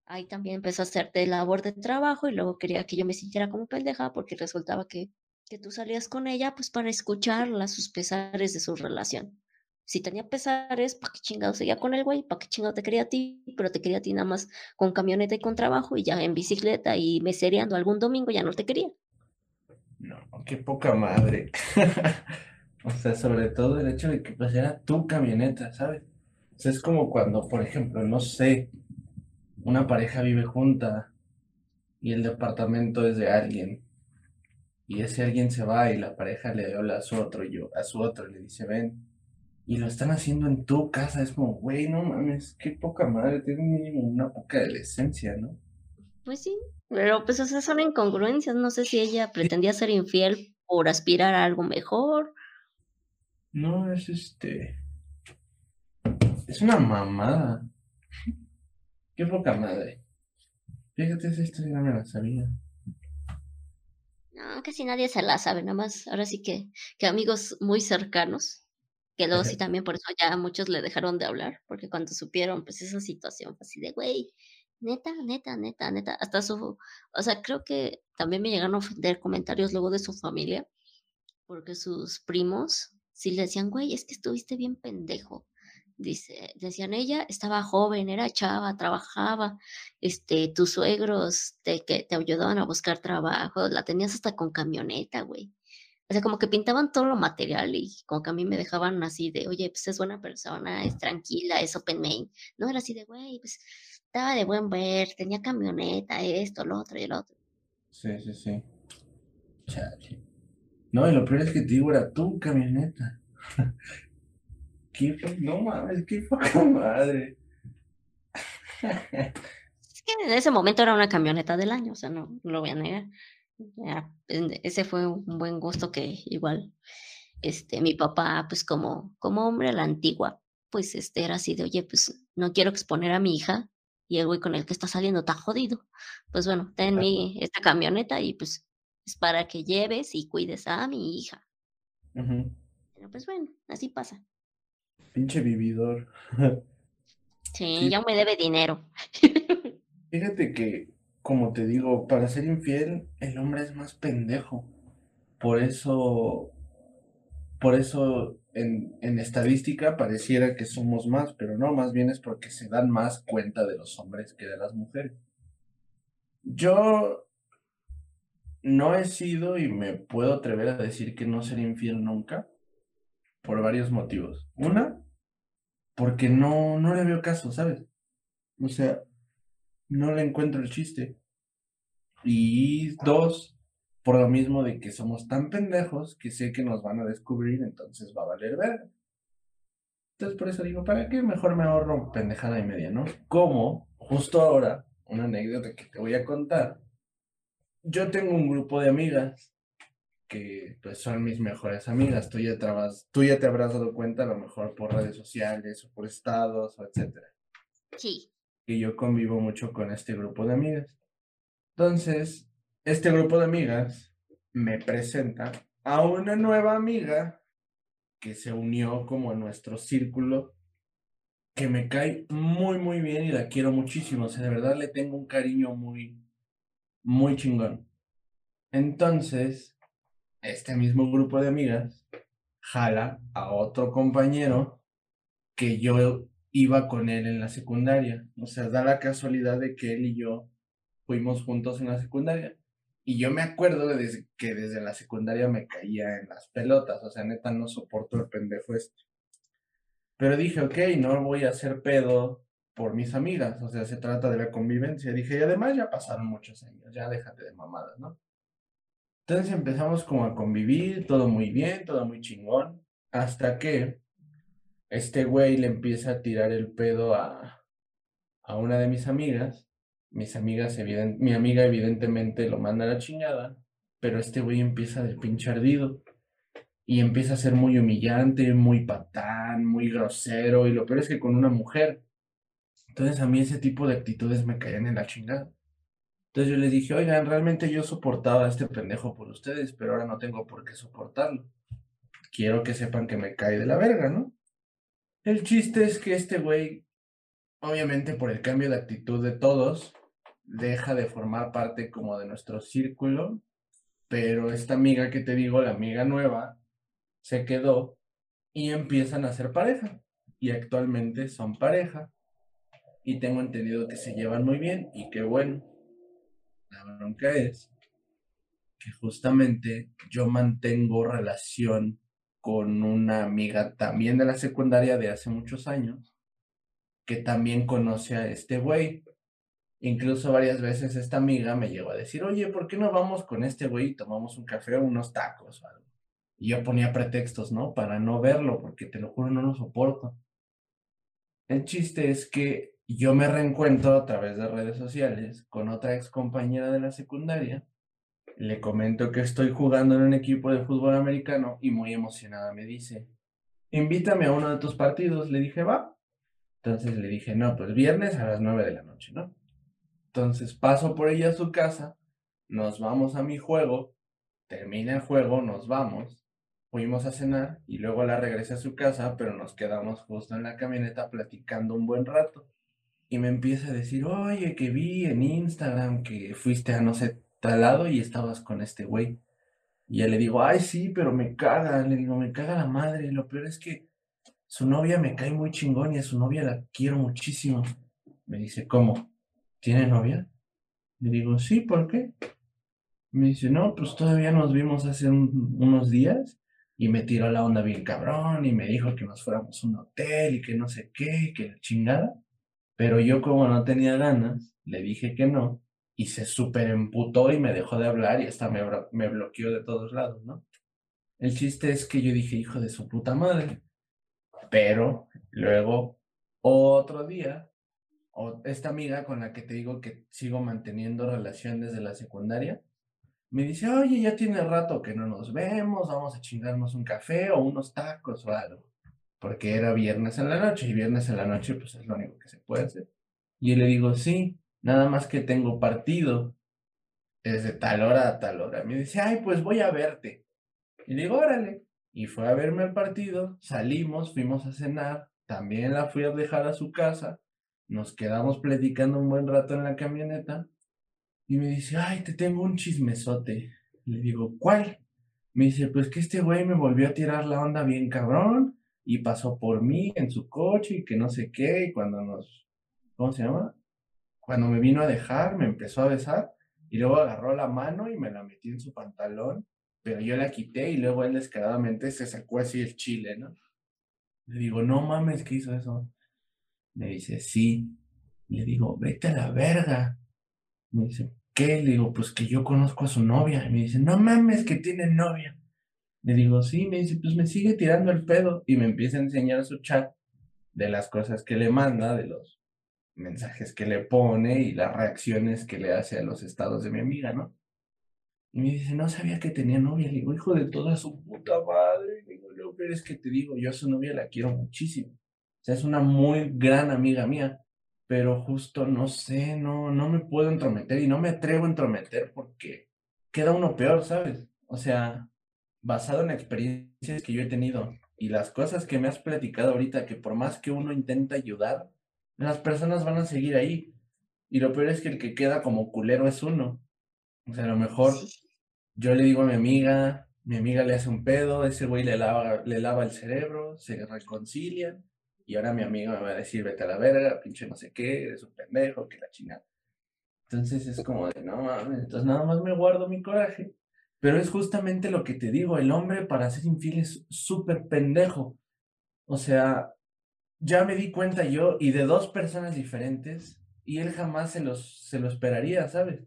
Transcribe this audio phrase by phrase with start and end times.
[0.05, 3.49] ahí también empezó a hacerte labor de trabajo y luego quería que yo me sintiera
[3.49, 5.09] como pendeja porque resultaba que,
[5.47, 9.39] que tú salías con ella pues para escuchar sus pesares de su relación.
[9.85, 12.23] Si tenía pesares, ¿para qué chingado seguía con el güey?
[12.23, 13.43] ¿Para qué chingado te quería a ti?
[13.55, 16.33] Pero te quería a ti nada más con camioneta y con trabajo y ya en
[16.33, 18.89] bicicleta y mesereando algún domingo ya no te quería.
[19.99, 21.51] No, qué poca madre.
[22.85, 26.03] O sea, sobre todo el hecho de que pues era tu camioneta, ¿sabes?
[26.55, 28.69] O sea, es como cuando, por ejemplo, no sé,
[29.63, 31.11] una pareja vive junta
[31.99, 33.81] y el departamento es de alguien.
[34.87, 37.83] Y ese alguien se va y la pareja le habla a su otro, yo, a
[37.83, 39.03] su otro, le dice, ven.
[39.67, 43.41] Y lo están haciendo en tu casa, es como, güey, no mames, qué poca madre,
[43.41, 45.57] tiene mínimo una poca de esencia, ¿no?
[46.23, 46.55] Pues sí,
[46.87, 51.43] pero pues esas son incongruencias, no sé si ella pretendía ser infiel por aspirar a
[51.43, 52.35] algo mejor
[53.55, 54.77] no, es este.
[56.45, 57.65] Es una mamada.
[59.15, 60.03] Qué poca madre.
[60.93, 62.49] Fíjate, esa historia no me la sabía.
[64.33, 66.05] No, casi nadie se la sabe, nada más.
[66.09, 68.64] Ahora sí que, que amigos muy cercanos,
[69.17, 72.63] que luego sí también por eso ya muchos le dejaron de hablar, porque cuando supieron
[72.63, 74.33] pues esa situación fue así de, güey,
[74.79, 76.77] neta, neta, neta, neta, hasta su,
[77.13, 80.67] o sea, creo que también me llegaron a ofender comentarios luego de su familia,
[81.47, 85.47] porque sus primos si le decían, güey, es que estuviste bien pendejo.
[85.97, 89.57] Dice, decían ella, estaba joven, era chava, trabajaba,
[90.01, 95.21] este, tus suegros te, que te ayudaban a buscar trabajo, la tenías hasta con camioneta,
[95.21, 95.53] güey.
[96.07, 99.01] O sea, como que pintaban todo lo material y como que a mí me dejaban
[99.03, 102.29] así de, oye, pues es buena persona, es tranquila, es open main.
[102.57, 103.59] No era así de, güey, pues
[104.05, 107.35] estaba de buen ver, tenía camioneta, esto, lo otro y el otro.
[107.89, 108.63] Sí, sí, sí.
[109.65, 110.21] Chale.
[110.91, 113.19] No, y lo peor es que te digo, era tu camioneta.
[114.93, 117.35] ¿Qué no mames, qué poca madre.
[118.81, 122.69] es que en ese momento era una camioneta del año, o sea, no, lo voy
[122.69, 123.05] a negar.
[124.27, 126.73] Ese fue un buen gusto que igual,
[127.41, 131.63] este, mi papá, pues como, como hombre a la antigua, pues este era así de,
[131.63, 133.69] oye, pues no quiero exponer a mi hija
[134.07, 135.85] y el güey con el que está saliendo está jodido.
[136.31, 138.65] Pues bueno, ten mi, esta camioneta y pues
[139.05, 141.45] es para que lleves y cuides a mi hija.
[142.13, 144.23] Pero pues bueno, así pasa.
[145.13, 146.11] Pinche vividor.
[147.53, 148.83] Sí, ya me debe dinero.
[150.11, 150.93] Fíjate que,
[151.25, 154.63] como te digo, para ser infiel, el hombre es más pendejo.
[155.39, 156.51] Por eso,
[157.59, 162.69] por eso en, estadística pareciera que somos más, pero no, más bien es porque se
[162.69, 165.13] dan más cuenta de los hombres que de las mujeres.
[166.43, 167.27] Yo
[168.61, 172.47] no he sido y me puedo atrever a decir que no seré infiel nunca
[173.41, 174.47] por varios motivos.
[174.57, 175.03] Una,
[175.95, 177.83] porque no, no le veo caso, ¿sabes?
[178.61, 179.01] O sea,
[179.89, 181.17] no le encuentro el chiste.
[182.23, 183.57] Y dos,
[184.03, 187.61] por lo mismo de que somos tan pendejos que sé que nos van a descubrir,
[187.63, 188.89] entonces va a valer ver.
[190.17, 193.05] Entonces por eso digo, ¿para qué mejor me ahorro pendejada y media, no?
[193.27, 196.79] Como justo ahora, una anécdota que te voy a contar.
[197.83, 199.53] Yo tengo un grupo de amigas
[200.27, 202.29] que pues son mis mejores amigas.
[202.29, 202.57] Tú ya,
[203.11, 206.79] tú ya te habrás dado cuenta a lo mejor por redes sociales o por estados
[206.79, 207.27] o etcétera.
[207.97, 208.31] Sí.
[208.65, 210.87] Y yo convivo mucho con este grupo de amigas.
[211.77, 212.49] Entonces,
[212.83, 214.15] este grupo de amigas
[214.53, 215.51] me presenta
[215.83, 217.41] a una nueva amiga
[218.19, 220.55] que se unió como a nuestro círculo,
[221.55, 224.25] que me cae muy, muy bien y la quiero muchísimo.
[224.25, 226.19] O sea, de verdad le tengo un cariño muy,
[227.03, 227.87] muy chingón.
[228.71, 229.77] Entonces,
[230.41, 232.07] este mismo grupo de amigas
[232.59, 234.81] jala a otro compañero
[235.55, 238.25] que yo iba con él en la secundaria.
[238.41, 240.49] O sea, da la casualidad de que él y yo
[241.05, 242.55] fuimos juntos en la secundaria.
[243.03, 247.11] Y yo me acuerdo de que desde la secundaria me caía en las pelotas, o
[247.11, 249.03] sea, neta no soporto el pendejo este.
[250.15, 254.29] Pero dije, ok, no voy a hacer pedo por mis amigas, o sea, se trata
[254.31, 255.11] de la convivencia.
[255.11, 258.17] Dije, y además ya pasaron muchos años, ya déjate de mamadas, ¿no?
[259.27, 264.04] Entonces empezamos como a convivir, todo muy bien, todo muy chingón, hasta que
[264.89, 267.63] este güey le empieza a tirar el pedo a,
[268.43, 269.65] a una de mis amigas
[270.15, 270.79] mis amigas,
[271.19, 273.57] mi amiga evidentemente lo manda a la chingada,
[273.99, 276.01] pero este güey empieza de pinche ardido
[276.85, 281.19] y empieza a ser muy humillante, muy patán, muy grosero y lo peor es que
[281.19, 282.01] con una mujer.
[282.87, 285.51] Entonces a mí ese tipo de actitudes me caían en la chingada.
[286.27, 290.05] Entonces yo les dije, oigan, realmente yo soportaba a este pendejo por ustedes, pero ahora
[290.05, 291.45] no tengo por qué soportarlo.
[292.31, 294.31] Quiero que sepan que me cae de la verga, ¿no?
[295.25, 296.85] El chiste es que este güey,
[297.59, 299.91] obviamente por el cambio de actitud de todos,
[300.43, 303.41] deja de formar parte como de nuestro círculo,
[304.07, 306.59] pero esta amiga que te digo, la amiga nueva,
[307.21, 307.97] se quedó
[308.53, 309.99] y empiezan a ser pareja.
[310.39, 312.11] Y actualmente son pareja.
[313.03, 315.65] Y tengo entendido que se llevan muy bien y qué bueno.
[316.69, 317.73] La bronca es
[318.77, 321.99] que justamente yo mantengo relación
[322.45, 326.13] con una amiga también de la secundaria de hace muchos años,
[327.03, 329.03] que también conoce a este güey.
[329.79, 333.43] Incluso varias veces esta amiga me llegó a decir, oye, ¿por qué no vamos con
[333.43, 335.63] este güey y tomamos un café o unos tacos?
[336.37, 337.73] Y yo ponía pretextos, ¿no?
[337.73, 340.15] Para no verlo, porque te lo juro, no lo soporto.
[341.47, 346.11] El chiste es que yo me reencuentro a través de redes sociales con otra ex
[346.11, 347.65] compañera de la secundaria.
[348.37, 352.65] Le comento que estoy jugando en un equipo de fútbol americano y muy emocionada me
[352.65, 353.07] dice,
[353.71, 355.31] invítame a uno de tus partidos.
[355.31, 355.95] Le dije, va.
[356.61, 359.33] Entonces le dije, no, pues viernes a las nueve de la noche, ¿no?
[360.07, 361.95] Entonces paso por ella a su casa,
[362.47, 363.93] nos vamos a mi juego,
[364.47, 366.25] termina el juego, nos vamos,
[366.71, 370.43] fuimos a cenar y luego la regresé a su casa, pero nos quedamos justo en
[370.43, 372.47] la camioneta platicando un buen rato.
[373.07, 377.24] Y me empieza a decir, oye, que vi en Instagram que fuiste a no sé
[377.45, 379.19] tal lado y estabas con este güey.
[379.87, 383.11] Y ya le digo, ay, sí, pero me caga, le digo, me caga la madre.
[383.11, 383.87] Lo peor es que
[384.47, 387.63] su novia me cae muy chingón y a su novia la quiero muchísimo.
[388.25, 389.11] Me dice, ¿cómo?
[389.59, 390.27] ¿tiene novia?
[390.99, 392.13] Le digo, sí, ¿por qué?
[393.11, 396.39] Me dice, no, pues todavía nos vimos hace unos días
[396.77, 399.75] y me tiró la onda bien cabrón y me dijo que nos fuéramos a un
[399.77, 402.13] hotel y que no sé qué, que la chingada.
[402.75, 405.64] Pero yo como no tenía ganas, le dije que no
[405.95, 408.61] y se súper emputó y me dejó de hablar y hasta me,
[408.91, 410.45] me bloqueó de todos lados, ¿no?
[411.17, 413.61] El chiste es que yo dije, hijo de su puta madre.
[414.51, 415.97] Pero luego,
[416.41, 417.49] otro día,
[418.43, 422.61] esta amiga con la que te digo que sigo manteniendo relación desde la secundaria,
[423.31, 427.31] me dice, oye, ya tiene rato que no nos vemos, vamos a chingarnos un café
[427.31, 428.63] o unos tacos o algo.
[429.19, 432.17] Porque era viernes en la noche y viernes en la noche pues es lo único
[432.19, 432.89] que se puede hacer.
[433.39, 436.35] Y yo le digo, sí, nada más que tengo partido
[437.23, 438.63] desde tal hora a tal hora.
[438.63, 440.25] Me dice, ay, pues voy a verte.
[440.87, 441.63] Y digo, órale.
[441.93, 446.45] Y fue a verme al partido, salimos, fuimos a cenar, también la fui a dejar
[446.45, 447.19] a su casa
[447.67, 450.47] nos quedamos platicando un buen rato en la camioneta
[451.27, 453.51] y me dice, ay, te tengo un chismesote.
[453.85, 454.79] Le digo, ¿cuál?
[455.33, 458.99] Me dice, pues que este güey me volvió a tirar la onda bien cabrón y
[458.99, 462.47] pasó por mí en su coche y que no sé qué y cuando nos,
[462.95, 463.55] ¿cómo se llama?
[464.25, 466.31] Cuando me vino a dejar, me empezó a besar
[466.69, 469.45] y luego agarró la mano y me la metí en su pantalón,
[469.83, 473.33] pero yo la quité y luego él descaradamente se sacó así el chile, ¿no?
[474.27, 475.87] Le digo, no mames, ¿qué hizo eso?
[476.73, 477.69] Me dice, sí.
[478.27, 479.99] Le digo, vete a la verga.
[480.71, 481.61] Me dice, ¿qué?
[481.61, 483.45] Le digo, pues que yo conozco a su novia.
[483.45, 485.37] Y me dice, no mames, que tiene novia.
[486.01, 486.65] Le digo, sí.
[486.65, 488.43] Me dice, pues me sigue tirando el pedo.
[488.47, 489.93] Y me empieza a enseñar su chat
[490.53, 492.41] de las cosas que le manda, de los
[492.95, 496.79] mensajes que le pone y las reacciones que le hace a los estados de mi
[496.79, 497.33] amiga, ¿no?
[498.31, 499.87] Y me dice, no sabía que tenía novia.
[499.87, 502.03] Le digo, hijo de toda su puta madre.
[502.05, 504.91] Le digo, no, pero es que te digo, yo a su novia la quiero muchísimo.
[504.91, 507.39] O sea, es una muy gran amiga mía.
[507.87, 512.11] Pero justo no sé, no, no me puedo entrometer y no me atrevo a entrometer
[512.13, 512.67] porque
[513.11, 514.27] queda uno peor, ¿sabes?
[514.47, 515.07] O sea,
[515.61, 519.85] basado en experiencias que yo he tenido y las cosas que me has platicado ahorita,
[519.85, 521.69] que por más que uno intenta ayudar,
[522.17, 523.73] las personas van a seguir ahí.
[524.29, 526.61] Y lo peor es que el que queda como culero es uno.
[527.27, 527.93] O sea, a lo mejor
[528.75, 531.97] yo le digo a mi amiga, mi amiga le hace un pedo, ese güey le
[531.97, 534.83] lava, le lava el cerebro, se reconcilian,
[535.25, 537.71] y ahora mi amiga me va a decir, vete a la verga, pinche no sé
[537.71, 539.43] qué, eres un pendejo, que la chingada.
[540.29, 543.53] Entonces es como de, no mames, entonces nada más me guardo mi coraje.
[543.99, 548.37] Pero es justamente lo que te digo, el hombre para ser infiel es súper pendejo.
[549.05, 549.74] O sea,
[550.45, 554.87] ya me di cuenta yo y de dos personas diferentes y él jamás se los
[554.87, 556.05] se lo esperaría, ¿sabes?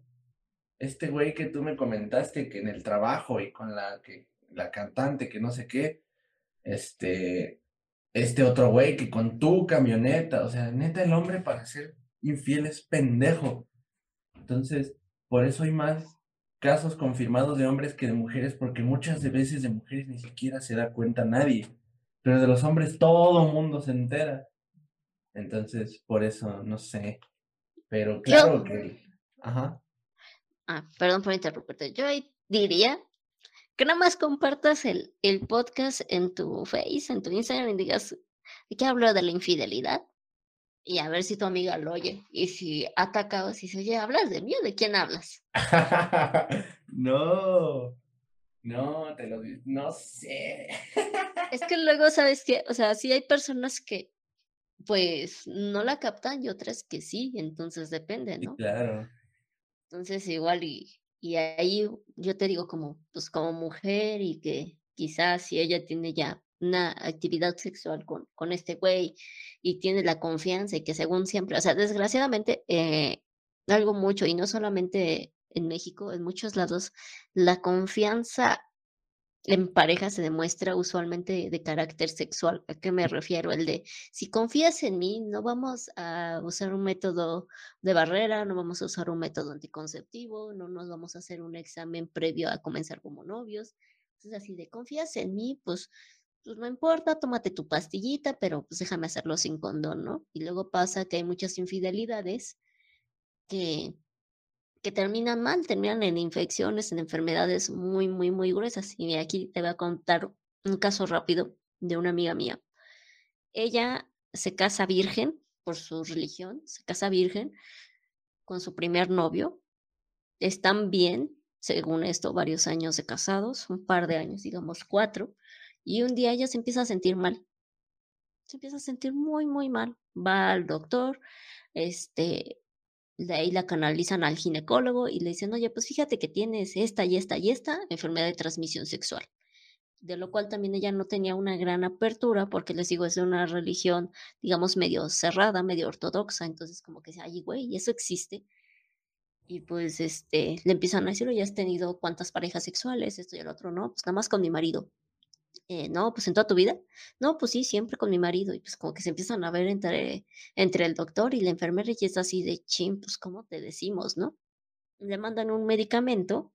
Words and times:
Este 0.78 1.08
güey 1.08 1.34
que 1.34 1.46
tú 1.46 1.62
me 1.62 1.76
comentaste 1.76 2.48
que 2.48 2.60
en 2.60 2.68
el 2.68 2.84
trabajo 2.84 3.40
y 3.40 3.50
con 3.50 3.74
la 3.74 4.00
que 4.00 4.28
la 4.50 4.70
cantante 4.70 5.28
que 5.28 5.40
no 5.40 5.50
sé 5.50 5.66
qué, 5.66 6.04
este 6.62 7.62
este 8.14 8.44
otro 8.44 8.70
güey 8.70 8.96
que 8.96 9.10
con 9.10 9.38
tu 9.40 9.66
camioneta, 9.66 10.44
o 10.44 10.48
sea, 10.48 10.70
neta 10.70 11.02
el 11.02 11.12
hombre 11.12 11.40
para 11.40 11.66
ser 11.66 11.96
infiel 12.22 12.66
es 12.66 12.82
pendejo. 12.82 13.66
Entonces, 14.36 14.94
por 15.28 15.44
eso 15.44 15.64
hay 15.64 15.72
más 15.72 16.04
casos 16.60 16.96
confirmados 16.96 17.58
de 17.58 17.66
hombres 17.66 17.94
que 17.94 18.06
de 18.06 18.12
mujeres, 18.12 18.54
porque 18.54 18.82
muchas 18.82 19.20
de 19.20 19.30
veces 19.30 19.62
de 19.62 19.68
mujeres 19.68 20.08
ni 20.08 20.18
siquiera 20.18 20.60
se 20.60 20.76
da 20.76 20.92
cuenta 20.92 21.24
nadie. 21.24 21.66
Pero 22.28 22.42
de 22.42 22.46
los 22.46 22.62
hombres 22.62 22.98
todo 22.98 23.46
el 23.46 23.54
mundo 23.54 23.80
se 23.80 23.90
entera. 23.90 24.46
Entonces, 25.32 26.04
por 26.06 26.22
eso, 26.22 26.62
no 26.62 26.76
sé. 26.76 27.20
Pero 27.88 28.20
claro 28.20 28.62
que... 28.64 29.02
Ajá. 29.40 29.82
Ah, 30.66 30.84
perdón 30.98 31.22
por 31.22 31.32
interrumpirte. 31.32 31.94
Yo 31.94 32.04
diría 32.46 33.00
que 33.76 33.86
nada 33.86 33.98
más 33.98 34.16
compartas 34.16 34.84
el, 34.84 35.14
el 35.22 35.46
podcast 35.46 36.02
en 36.10 36.34
tu 36.34 36.66
Face, 36.66 37.06
en 37.08 37.22
tu 37.22 37.30
Instagram 37.30 37.70
y 37.70 37.76
digas, 37.76 38.14
¿de 38.68 38.76
qué 38.76 38.84
hablo 38.84 39.14
de 39.14 39.22
la 39.22 39.30
infidelidad? 39.30 40.02
Y 40.84 40.98
a 40.98 41.08
ver 41.08 41.24
si 41.24 41.38
tu 41.38 41.46
amiga 41.46 41.78
lo 41.78 41.92
oye. 41.92 42.24
Y 42.30 42.48
si 42.48 42.86
atacado, 42.94 43.54
si 43.54 43.68
se 43.68 43.78
oye, 43.78 43.96
¿hablas 43.96 44.28
de 44.28 44.42
mí 44.42 44.52
o 44.54 44.62
de 44.62 44.74
quién 44.74 44.96
hablas? 44.96 45.42
no, 46.88 47.97
no, 48.68 49.14
te 49.16 49.26
lo 49.26 49.42
no 49.64 49.92
sé. 49.92 50.68
es 51.52 51.60
que 51.62 51.76
luego, 51.76 52.10
¿sabes 52.10 52.44
qué? 52.44 52.64
O 52.68 52.74
sea, 52.74 52.94
sí 52.94 53.12
hay 53.12 53.22
personas 53.22 53.80
que 53.80 54.10
pues 54.86 55.46
no 55.46 55.82
la 55.82 55.98
captan 55.98 56.42
y 56.42 56.48
otras 56.48 56.84
que 56.84 57.00
sí, 57.00 57.32
entonces 57.36 57.90
depende, 57.90 58.38
¿no? 58.38 58.54
claro. 58.56 59.08
Entonces 59.90 60.28
igual 60.28 60.62
y, 60.62 61.00
y 61.20 61.36
ahí 61.36 61.88
yo 62.16 62.36
te 62.36 62.46
digo 62.46 62.68
como, 62.68 62.98
pues 63.12 63.30
como 63.30 63.52
mujer 63.52 64.20
y 64.20 64.38
que 64.38 64.78
quizás 64.94 65.42
si 65.42 65.58
ella 65.58 65.84
tiene 65.84 66.12
ya 66.12 66.42
una 66.60 66.90
actividad 66.90 67.56
sexual 67.56 68.04
con, 68.04 68.28
con 68.34 68.52
este 68.52 68.74
güey 68.74 69.14
y 69.62 69.80
tiene 69.80 70.02
la 70.02 70.20
confianza 70.20 70.76
y 70.76 70.84
que 70.84 70.94
según 70.94 71.26
siempre, 71.26 71.56
o 71.56 71.60
sea, 71.60 71.74
desgraciadamente, 71.74 72.64
eh, 72.68 73.22
algo 73.66 73.94
mucho 73.94 74.26
y 74.26 74.34
no 74.34 74.46
solamente 74.46 75.32
en 75.50 75.68
México, 75.68 76.12
en 76.12 76.22
muchos 76.22 76.56
lados, 76.56 76.92
la 77.34 77.60
confianza 77.60 78.60
en 79.44 79.72
pareja 79.72 80.10
se 80.10 80.20
demuestra 80.20 80.76
usualmente 80.76 81.48
de 81.50 81.62
carácter 81.62 82.10
sexual. 82.10 82.64
¿A 82.68 82.74
qué 82.74 82.92
me 82.92 83.08
refiero? 83.08 83.50
El 83.50 83.64
de, 83.64 83.82
si 84.12 84.28
confías 84.28 84.82
en 84.82 84.98
mí, 84.98 85.20
no 85.20 85.42
vamos 85.42 85.90
a 85.96 86.40
usar 86.44 86.74
un 86.74 86.82
método 86.82 87.48
de 87.80 87.94
barrera, 87.94 88.44
no 88.44 88.54
vamos 88.54 88.82
a 88.82 88.84
usar 88.84 89.08
un 89.08 89.18
método 89.18 89.52
anticonceptivo, 89.52 90.52
no 90.52 90.68
nos 90.68 90.88
vamos 90.88 91.16
a 91.16 91.20
hacer 91.20 91.40
un 91.40 91.56
examen 91.56 92.08
previo 92.08 92.50
a 92.50 92.58
comenzar 92.58 93.00
como 93.00 93.24
novios. 93.24 93.74
Entonces, 94.16 94.42
así 94.42 94.54
de, 94.54 94.68
confías 94.68 95.16
en 95.16 95.34
mí, 95.34 95.60
pues, 95.64 95.90
pues 96.44 96.58
no 96.58 96.66
importa, 96.66 97.18
tómate 97.18 97.50
tu 97.50 97.68
pastillita, 97.68 98.38
pero 98.38 98.66
pues 98.66 98.80
déjame 98.80 99.06
hacerlo 99.06 99.36
sin 99.36 99.58
condón, 99.58 100.04
¿no? 100.04 100.26
Y 100.32 100.42
luego 100.44 100.70
pasa 100.70 101.06
que 101.06 101.16
hay 101.16 101.24
muchas 101.24 101.56
infidelidades 101.56 102.58
que 103.48 103.94
que 104.82 104.92
terminan 104.92 105.42
mal, 105.42 105.66
terminan 105.66 106.02
en 106.02 106.18
infecciones, 106.18 106.92
en 106.92 106.98
enfermedades 106.98 107.70
muy, 107.70 108.08
muy, 108.08 108.30
muy 108.30 108.52
gruesas. 108.52 108.94
Y 108.96 109.14
aquí 109.16 109.48
te 109.48 109.60
voy 109.60 109.70
a 109.70 109.76
contar 109.76 110.30
un 110.64 110.76
caso 110.76 111.06
rápido 111.06 111.56
de 111.80 111.96
una 111.96 112.10
amiga 112.10 112.34
mía. 112.34 112.60
Ella 113.52 114.08
se 114.32 114.54
casa 114.54 114.86
virgen 114.86 115.40
por 115.64 115.76
su 115.76 116.04
religión, 116.04 116.62
se 116.64 116.84
casa 116.84 117.08
virgen 117.08 117.52
con 118.44 118.60
su 118.60 118.74
primer 118.74 119.10
novio. 119.10 119.60
Están 120.40 120.90
bien, 120.90 121.36
según 121.60 122.04
esto, 122.04 122.32
varios 122.32 122.66
años 122.66 122.96
de 122.96 123.04
casados, 123.04 123.68
un 123.68 123.84
par 123.84 124.06
de 124.06 124.16
años, 124.16 124.42
digamos 124.42 124.84
cuatro. 124.84 125.34
Y 125.84 126.02
un 126.02 126.14
día 126.14 126.32
ella 126.32 126.46
se 126.46 126.58
empieza 126.58 126.82
a 126.82 126.86
sentir 126.86 127.16
mal. 127.16 127.44
Se 128.46 128.56
empieza 128.56 128.76
a 128.76 128.80
sentir 128.80 129.12
muy, 129.12 129.46
muy 129.46 129.68
mal. 129.68 129.96
Va 130.16 130.52
al 130.52 130.66
doctor, 130.66 131.20
este, 131.74 132.58
de 133.18 133.34
ahí 133.34 133.50
la 133.50 133.66
canalizan 133.66 134.22
al 134.24 134.36
ginecólogo 134.36 135.08
y 135.08 135.18
le 135.20 135.30
dicen, 135.30 135.52
oye, 135.52 135.70
pues 135.70 135.86
fíjate 135.86 136.18
que 136.18 136.28
tienes 136.28 136.76
esta 136.76 137.04
y 137.04 137.16
esta 137.16 137.36
y 137.36 137.50
esta 137.50 137.80
enfermedad 137.90 138.26
de 138.26 138.34
transmisión 138.34 138.86
sexual. 138.86 139.24
De 140.00 140.16
lo 140.16 140.30
cual 140.30 140.48
también 140.48 140.74
ella 140.76 140.92
no 140.92 141.06
tenía 141.06 141.34
una 141.34 141.56
gran 141.56 141.82
apertura, 141.82 142.46
porque 142.48 142.74
les 142.74 142.88
digo, 142.88 143.04
es 143.04 143.16
una 143.16 143.46
religión, 143.46 144.12
digamos, 144.40 144.76
medio 144.76 145.08
cerrada, 145.08 145.64
medio 145.64 145.88
ortodoxa. 145.88 146.46
Entonces, 146.46 146.80
como 146.82 147.02
que, 147.02 147.12
ay, 147.20 147.42
güey, 147.42 147.74
eso 147.74 147.90
existe. 147.90 148.44
Y 149.48 149.60
pues, 149.60 149.98
este, 150.00 150.56
le 150.64 150.72
empiezan 150.72 151.04
a 151.06 151.10
decir, 151.10 151.26
oye, 151.28 151.42
has 151.42 151.54
tenido 151.54 151.98
cuántas 151.98 152.30
parejas 152.30 152.64
sexuales, 152.64 153.18
esto 153.18 153.34
y 153.36 153.40
el 153.40 153.48
otro, 153.48 153.72
no, 153.72 153.90
pues 153.92 154.06
nada 154.06 154.14
más 154.14 154.28
con 154.28 154.40
mi 154.40 154.50
marido. 154.50 154.90
Eh, 155.68 155.88
no, 155.90 156.14
pues 156.14 156.26
en 156.28 156.34
toda 156.34 156.46
tu 156.46 156.54
vida. 156.54 156.78
No, 157.20 157.36
pues 157.36 157.52
sí, 157.52 157.64
siempre 157.64 157.96
con 157.98 158.10
mi 158.10 158.18
marido. 158.18 158.54
Y 158.54 158.60
pues 158.60 158.76
como 158.76 158.94
que 158.94 159.02
se 159.02 159.10
empiezan 159.10 159.44
a 159.44 159.50
ver 159.50 159.66
entre, 159.68 160.24
entre 160.56 160.86
el 160.86 160.94
doctor 160.94 161.34
y 161.34 161.40
la 161.40 161.50
enfermera 161.50 161.92
y 161.98 162.04
es 162.04 162.16
así 162.16 162.42
de 162.42 162.58
ching, 162.64 163.00
pues 163.00 163.18
¿cómo 163.18 163.44
te 163.44 163.60
decimos, 163.60 164.16
no? 164.16 164.36
Le 164.98 165.18
mandan 165.18 165.50
un 165.50 165.66
medicamento, 165.66 166.52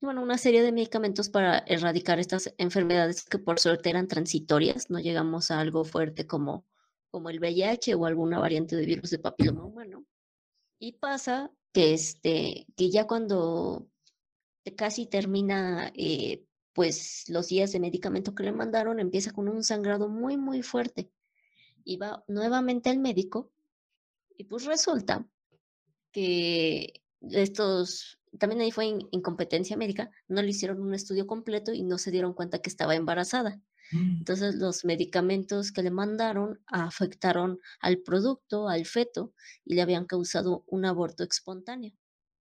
bueno, 0.00 0.22
una 0.22 0.36
serie 0.38 0.62
de 0.62 0.72
medicamentos 0.72 1.30
para 1.30 1.58
erradicar 1.60 2.18
estas 2.18 2.52
enfermedades 2.58 3.24
que 3.24 3.38
por 3.38 3.58
suerte 3.60 3.90
eran 3.90 4.08
transitorias. 4.08 4.90
No 4.90 4.98
llegamos 4.98 5.50
a 5.50 5.60
algo 5.60 5.84
fuerte 5.84 6.26
como, 6.26 6.66
como 7.10 7.30
el 7.30 7.38
VIH 7.38 7.94
o 7.94 8.06
alguna 8.06 8.38
variante 8.38 8.76
de 8.76 8.84
virus 8.84 9.10
de 9.10 9.18
papiloma 9.20 9.64
humano. 9.64 10.04
Y 10.78 10.92
pasa 10.92 11.52
que, 11.72 11.94
este, 11.94 12.66
que 12.76 12.90
ya 12.90 13.06
cuando 13.06 13.88
casi 14.76 15.06
termina 15.06 15.92
eh, 15.94 16.44
pues 16.74 17.24
los 17.28 17.48
días 17.48 17.72
de 17.72 17.80
medicamento 17.80 18.34
que 18.34 18.42
le 18.42 18.52
mandaron 18.52 19.00
empieza 19.00 19.32
con 19.32 19.48
un 19.48 19.62
sangrado 19.64 20.08
muy, 20.08 20.36
muy 20.36 20.62
fuerte. 20.62 21.10
Y 21.84 21.96
va 21.96 22.24
nuevamente 22.28 22.90
al 22.90 22.98
médico 22.98 23.52
y 24.36 24.44
pues 24.44 24.64
resulta 24.64 25.26
que 26.12 27.02
estos, 27.20 28.18
también 28.38 28.60
ahí 28.60 28.70
fue 28.70 28.86
incompetencia 29.10 29.76
médica, 29.76 30.10
no 30.28 30.42
le 30.42 30.50
hicieron 30.50 30.80
un 30.80 30.94
estudio 30.94 31.26
completo 31.26 31.72
y 31.72 31.82
no 31.82 31.98
se 31.98 32.10
dieron 32.10 32.34
cuenta 32.34 32.60
que 32.60 32.70
estaba 32.70 32.94
embarazada. 32.94 33.60
Mm. 33.92 34.18
Entonces 34.18 34.56
los 34.56 34.84
medicamentos 34.84 35.72
que 35.72 35.82
le 35.82 35.90
mandaron 35.90 36.60
afectaron 36.66 37.60
al 37.80 37.98
producto, 37.98 38.68
al 38.68 38.86
feto, 38.86 39.32
y 39.64 39.74
le 39.74 39.82
habían 39.82 40.06
causado 40.06 40.64
un 40.66 40.84
aborto 40.84 41.22
espontáneo. 41.22 41.92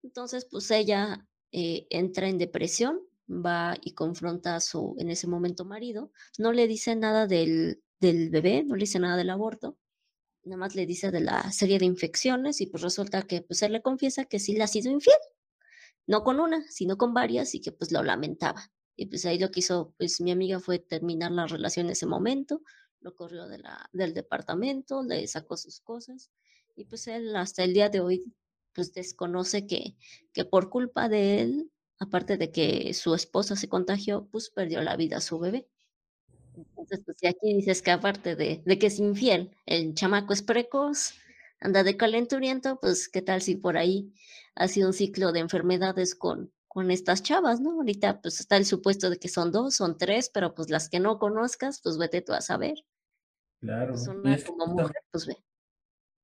Entonces, 0.02 0.46
pues 0.50 0.70
ella 0.72 1.26
eh, 1.52 1.88
entra 1.90 2.28
en 2.28 2.38
depresión, 2.38 3.00
va 3.30 3.76
y 3.82 3.94
confronta 3.94 4.56
a 4.56 4.60
su, 4.60 4.96
en 5.00 5.10
ese 5.10 5.28
momento, 5.28 5.66
marido, 5.66 6.12
no 6.38 6.52
le 6.52 6.68
dice 6.68 6.96
nada 6.96 7.28
del, 7.28 7.82
del 8.00 8.30
bebé, 8.30 8.64
no 8.64 8.76
le 8.76 8.82
dice 8.82 9.00
nada 9.00 9.18
del 9.18 9.30
aborto, 9.30 9.78
nada 10.44 10.58
más 10.58 10.76
le 10.76 10.86
dice 10.86 11.12
de 11.12 11.22
la 11.22 11.52
serie 11.52 11.80
de 11.80 11.86
infecciones 11.86 12.62
y 12.62 12.68
pues 12.68 12.84
resulta 12.84 13.24
que 13.24 13.42
pues 13.42 13.62
él 13.62 13.74
le 13.74 13.82
confiesa 13.82 14.26
que 14.26 14.40
sí 14.40 14.54
le 14.54 14.64
ha 14.64 14.68
sido 14.68 14.92
infiel, 14.92 15.18
no 16.08 16.24
con 16.24 16.40
una, 16.40 16.64
sino 16.70 16.98
con 16.98 17.14
varias 17.14 17.56
y 17.56 17.62
que 17.62 17.72
pues 17.72 17.92
lo 17.92 18.04
lamentaba. 18.04 18.72
Y 18.96 19.08
pues 19.08 19.26
ahí 19.26 19.40
lo 19.40 19.50
que 19.52 19.62
hizo 19.62 19.94
pues 19.98 20.22
mi 20.22 20.32
amiga 20.32 20.60
fue 20.60 20.80
terminar 20.80 21.32
la 21.32 21.48
relación 21.48 21.88
en 21.88 21.94
ese 21.94 22.06
momento, 22.06 22.62
lo 23.00 23.16
corrió 23.16 23.48
de 23.48 23.58
la, 23.60 23.90
del 23.94 24.14
departamento, 24.14 25.04
le 25.04 25.28
sacó 25.28 25.58
sus 25.58 25.80
cosas 25.80 26.32
y 26.76 26.86
pues 26.86 27.08
él 27.08 27.36
hasta 27.36 27.64
el 27.64 27.74
día 27.74 27.90
de 27.90 28.02
hoy 28.02 28.34
pues 28.74 28.94
desconoce 28.94 29.68
que, 29.68 29.96
que 30.34 30.46
por 30.46 30.70
culpa 30.70 31.10
de 31.10 31.42
él, 31.42 31.72
aparte 32.00 32.38
de 32.38 32.52
que 32.52 32.94
su 32.94 33.16
esposa 33.16 33.56
se 33.56 33.70
contagió, 33.70 34.28
pues 34.32 34.50
perdió 34.50 34.82
la 34.82 34.96
vida 34.98 35.18
a 35.18 35.22
su 35.22 35.40
bebé. 35.40 35.68
Entonces, 36.56 37.02
pues 37.06 37.18
si 37.20 37.28
aquí 37.28 37.54
dices 37.54 37.82
que 37.82 37.92
aparte 37.92 38.36
de, 38.36 38.62
de 38.66 38.80
que 38.80 38.88
es 38.88 39.00
infiel, 39.00 39.56
el 39.66 39.94
chamaco 39.96 40.34
es 40.34 40.44
precoz, 40.44 41.14
anda 41.60 41.84
de 41.84 41.98
calenturiento, 41.98 42.80
pues 42.80 43.10
qué 43.10 43.22
tal 43.22 43.42
si 43.42 43.56
por 43.56 43.78
ahí 43.78 44.14
ha 44.56 44.68
sido 44.68 44.88
un 44.90 44.94
ciclo 44.94 45.32
de 45.32 45.40
enfermedades 45.40 46.16
con, 46.16 46.54
con 46.68 46.92
estas 46.92 47.24
chavas, 47.24 47.60
¿no? 47.62 47.72
Ahorita 47.74 48.22
pues 48.22 48.40
está 48.40 48.58
el 48.58 48.66
supuesto 48.66 49.10
de 49.10 49.18
que 49.20 49.30
son 49.30 49.52
dos, 49.52 49.76
son 49.76 49.98
tres, 49.98 50.30
pero 50.34 50.54
pues 50.54 50.70
las 50.70 50.90
que 50.90 51.00
no 51.00 51.18
conozcas, 51.20 51.82
pues 51.82 51.98
vete 51.98 52.22
tú 52.22 52.34
a 52.34 52.42
saber. 52.42 52.76
Claro. 53.60 53.94
Pues 53.94 54.08
una 54.08 54.38
como 54.44 54.68
mujer, 54.68 55.02
pues 55.12 55.26
ve. 55.26 55.38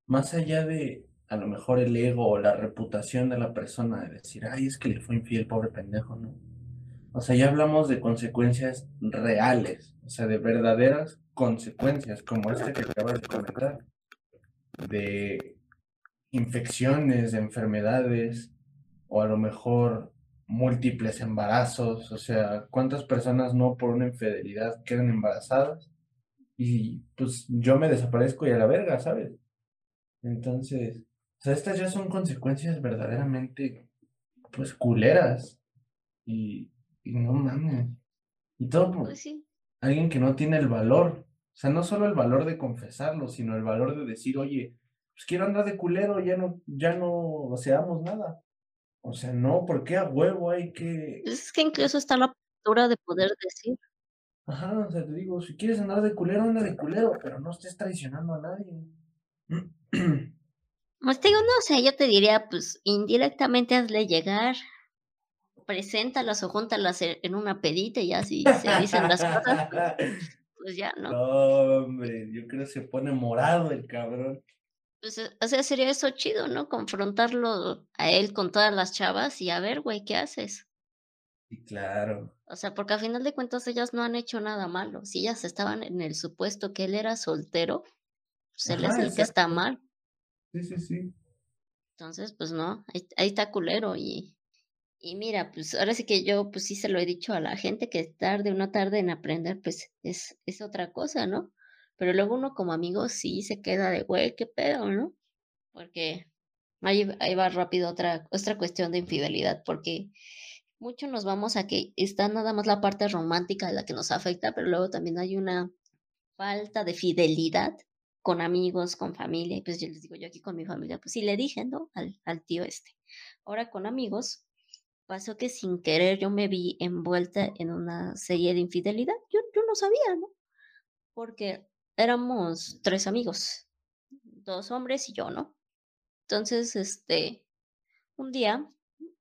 más 0.08 0.34
allá 0.34 0.66
de 0.66 1.09
a 1.30 1.38
lo 1.38 1.48
mejor 1.48 1.80
el 1.80 1.96
ego 1.96 2.28
o 2.28 2.40
la 2.40 2.56
reputación 2.56 3.30
de 3.30 3.38
la 3.38 3.54
persona 3.54 4.02
de 4.02 4.16
decir, 4.16 4.46
ay, 4.46 4.66
es 4.66 4.80
que 4.80 4.90
le 4.90 5.00
fue 5.00 5.16
infiel, 5.16 5.46
pobre 5.46 5.70
pendejo, 5.70 6.16
¿no? 6.16 6.34
O 7.14 7.22
sea, 7.22 7.36
ya 7.36 7.50
hablamos 7.50 7.88
de 7.88 8.00
consecuencias 8.00 8.88
reales, 9.00 9.96
o 10.04 10.10
sea, 10.10 10.26
de 10.26 10.40
verdaderas 10.40 11.20
consecuencias, 11.36 12.24
como 12.24 12.52
esta 12.52 12.74
que 12.74 12.82
acabas 12.82 13.22
de 13.22 13.28
comentar, 13.28 13.80
de 14.90 15.58
infecciones, 16.32 17.32
de 17.32 17.40
enfermedades, 17.40 18.52
o 19.08 19.22
a 19.22 19.28
lo 19.28 19.38
mejor 19.38 20.12
múltiples 20.48 21.22
embarazos, 21.22 22.12
o 22.12 22.18
sea, 22.18 22.66
¿cuántas 22.72 23.04
personas 23.04 23.54
no 23.54 23.78
por 23.78 23.92
una 23.92 24.08
infidelidad 24.08 24.84
quedan 24.84 25.10
embarazadas? 25.10 25.92
Y 26.58 27.04
pues 27.16 27.46
yo 27.50 27.78
me 27.78 27.88
desaparezco 27.88 28.48
y 28.48 28.52
a 28.52 28.58
la 28.58 28.66
verga, 28.66 29.00
¿sabes? 29.00 29.32
Entonces, 30.22 31.04
o 31.40 31.42
sea, 31.42 31.54
estas 31.54 31.80
ya 31.80 31.90
son 31.90 32.10
consecuencias 32.10 32.82
verdaderamente, 32.82 33.90
pues, 34.52 34.74
culeras. 34.74 35.60
Y, 36.26 36.72
y 37.04 37.14
no 37.14 37.34
mames. 37.34 37.90
Y 38.60 38.68
todo 38.70 38.92
por 38.92 39.04
Pues 39.06 39.22
sí. 39.22 39.46
alguien 39.82 40.10
que 40.10 40.20
no 40.20 40.36
tiene 40.36 40.58
el 40.58 40.68
valor. 40.68 41.26
O 41.28 41.56
sea, 41.60 41.70
no 41.70 41.84
solo 41.84 42.06
el 42.08 42.14
valor 42.14 42.46
de 42.46 42.58
confesarlo, 42.58 43.28
sino 43.28 43.56
el 43.56 43.64
valor 43.64 43.98
de 43.98 44.06
decir, 44.06 44.38
oye, 44.38 44.76
pues 45.14 45.26
quiero 45.26 45.46
andar 45.46 45.66
de 45.66 45.78
culero, 45.78 46.20
ya 46.20 46.38
no, 46.38 46.62
ya 46.66 46.96
no 46.96 47.50
seamos 47.58 48.02
nada. 48.04 48.42
O 49.02 49.14
sea, 49.14 49.34
no, 49.34 49.66
porque 49.66 49.98
a 49.98 50.06
huevo 50.10 50.52
hay 50.52 50.72
que. 50.74 51.22
Es 51.26 51.52
que 51.54 51.62
incluso 51.62 51.98
está 51.98 52.18
la 52.18 52.34
postura 52.34 52.88
de 52.88 52.98
poder 53.06 53.32
decir. 53.42 53.78
Ajá, 54.46 54.78
o 54.80 54.92
sea, 54.92 55.06
te 55.06 55.14
digo, 55.14 55.42
si 55.42 55.56
quieres 55.56 55.80
andar 55.80 56.02
de 56.02 56.16
culero, 56.16 56.44
anda 56.44 56.64
de 56.64 56.76
culero, 56.76 57.14
pero 57.22 57.40
no 57.40 57.52
estés 57.52 57.78
traicionando 57.78 58.34
a 58.34 58.42
nadie. 58.42 58.84
Pues 61.02 61.20
te 61.20 61.30
digo, 61.30 61.40
no, 61.40 61.48
o 61.58 61.62
sea, 61.62 61.80
yo 61.80 61.96
te 61.96 62.06
diría, 62.06 62.48
pues 62.50 62.82
indirectamente 62.84 63.76
hazle 63.76 64.06
llegar, 64.06 64.56
preséntalas 65.66 66.44
o 66.44 66.50
júntalas 66.50 67.02
e- 67.02 67.20
en 67.24 67.36
una 67.36 67.62
pedita 67.62 68.02
y 68.02 68.10
ya 68.10 68.24
si 68.24 68.44
se 68.44 68.80
dicen 68.82 69.08
las 69.08 69.24
cosas, 69.24 69.68
pues, 69.70 70.18
pues 70.58 70.76
ya, 70.76 70.94
¿no? 70.98 71.12
No, 71.12 71.86
hombre, 71.86 72.30
yo 72.32 72.48
creo 72.48 72.62
que 72.62 72.72
se 72.72 72.82
pone 72.82 73.12
morado 73.12 73.72
el 73.72 73.86
cabrón. 73.88 74.44
Pues, 75.02 75.18
eh, 75.18 75.30
o 75.42 75.48
sea, 75.48 75.64
sería 75.64 75.90
eso 75.90 76.10
chido, 76.10 76.48
¿no? 76.48 76.68
Confrontarlo 76.68 77.88
a 77.98 78.10
él 78.12 78.34
con 78.34 78.52
todas 78.52 78.74
las 78.74 78.94
chavas 78.94 79.42
y 79.42 79.50
a 79.50 79.60
ver, 79.60 79.82
güey, 79.82 80.04
¿qué 80.04 80.18
haces? 80.18 80.68
Y 81.50 81.64
claro. 81.64 82.34
O 82.46 82.56
sea, 82.56 82.74
porque 82.74 82.94
a 82.96 83.00
final 83.00 83.24
de 83.24 83.34
cuentas 83.34 83.68
ellas 83.68 83.94
no 83.94 84.04
han 84.04 84.16
hecho 84.16 84.42
nada 84.42 84.68
malo. 84.68 85.06
Si 85.06 85.20
ellas 85.20 85.46
estaban 85.46 85.84
en 85.84 86.02
el 86.02 86.16
supuesto 86.16 86.74
que 86.74 86.86
él 86.86 86.96
era 86.96 87.16
soltero, 87.16 87.84
pues 88.54 88.70
él 88.72 88.84
es 88.84 88.92
Ajá, 88.92 89.04
el 89.04 89.16
que 89.16 89.22
está 89.22 89.48
mal. 89.48 89.80
Sí, 90.54 90.64
sí, 90.64 90.78
sí. 90.80 91.14
Entonces, 91.98 92.34
pues 92.34 92.52
no, 92.52 92.86
ahí, 92.94 93.08
ahí 93.18 93.28
está 93.28 93.52
culero 93.52 93.96
y, 93.96 94.38
y 95.00 95.16
mira, 95.16 95.52
pues 95.52 95.76
ahora 95.76 95.94
sí 95.94 96.06
que 96.06 96.24
yo, 96.24 96.52
pues 96.52 96.66
sí 96.66 96.76
se 96.76 96.90
lo 96.90 97.00
he 97.00 97.06
dicho 97.06 97.34
a 97.34 97.42
la 97.42 97.58
gente 97.58 97.90
que 97.90 98.06
tarde 98.06 98.52
o 98.52 98.56
no 98.56 98.72
tarde 98.72 99.00
en 99.00 99.10
aprender, 99.10 99.62
pues 99.62 99.92
es, 100.04 100.38
es 100.46 100.62
otra 100.62 100.92
cosa, 100.94 101.28
¿no? 101.28 101.52
Pero 101.98 102.14
luego 102.14 102.36
uno 102.36 102.54
como 102.56 102.74
amigo 102.74 103.10
sí 103.10 103.42
se 103.44 103.62
queda 103.62 103.92
de, 103.92 104.04
güey, 104.04 104.36
qué 104.36 104.46
pedo, 104.48 104.90
¿no? 104.90 105.14
Porque 105.74 106.26
ahí, 106.82 107.10
ahí 107.20 107.36
va 107.36 107.50
rápido 107.50 107.90
otra, 107.90 108.28
otra 108.32 108.58
cuestión 108.58 108.92
de 108.92 109.00
infidelidad, 109.00 109.64
porque 109.66 110.10
mucho 110.80 111.08
nos 111.08 111.26
vamos 111.26 111.58
a 111.58 111.68
que 111.68 111.94
está 111.98 112.30
nada 112.30 112.54
más 112.54 112.68
la 112.68 112.82
parte 112.82 113.08
romántica 113.10 113.72
la 113.72 113.86
que 113.86 113.94
nos 113.94 114.12
afecta, 114.12 114.54
pero 114.54 114.68
luego 114.68 114.90
también 114.90 115.20
hay 115.20 115.38
una 115.38 115.72
falta 116.38 116.84
de 116.86 116.94
fidelidad 116.94 117.78
con 118.22 118.42
amigos, 118.42 118.96
con 118.96 119.16
familia, 119.16 119.58
y 119.58 119.62
pues 119.62 119.80
yo 119.80 119.88
les 119.88 120.02
digo, 120.02 120.16
yo 120.16 120.28
aquí 120.28 120.42
con 120.42 120.56
mi 120.56 120.66
familia, 120.66 121.00
pues 121.00 121.14
sí 121.14 121.22
le 121.22 121.38
dije, 121.38 121.66
¿no? 121.66 121.90
Al, 121.94 122.20
al 122.26 122.44
tío 122.44 122.64
este. 122.64 122.92
Ahora 123.46 123.70
con 123.70 123.86
amigos, 123.86 124.46
pasó 125.10 125.38
que 125.38 125.50
sin 125.50 125.82
querer 125.82 126.20
yo 126.20 126.30
me 126.30 126.48
vi 126.48 126.78
envuelta 126.80 127.52
en 127.58 127.72
una 127.72 128.16
serie 128.16 128.54
de 128.54 128.60
infidelidad. 128.60 129.16
Yo, 129.32 129.40
yo 129.56 129.62
no 129.68 129.74
sabía, 129.74 130.16
¿no? 130.20 130.28
Porque 131.16 131.68
éramos 131.98 132.80
tres 132.84 133.08
amigos, 133.08 133.68
dos 134.12 134.70
hombres 134.70 135.10
y 135.10 135.14
yo, 135.14 135.32
¿no? 135.32 135.56
Entonces, 136.28 136.76
este, 136.76 137.44
un 138.18 138.32
día, 138.32 138.70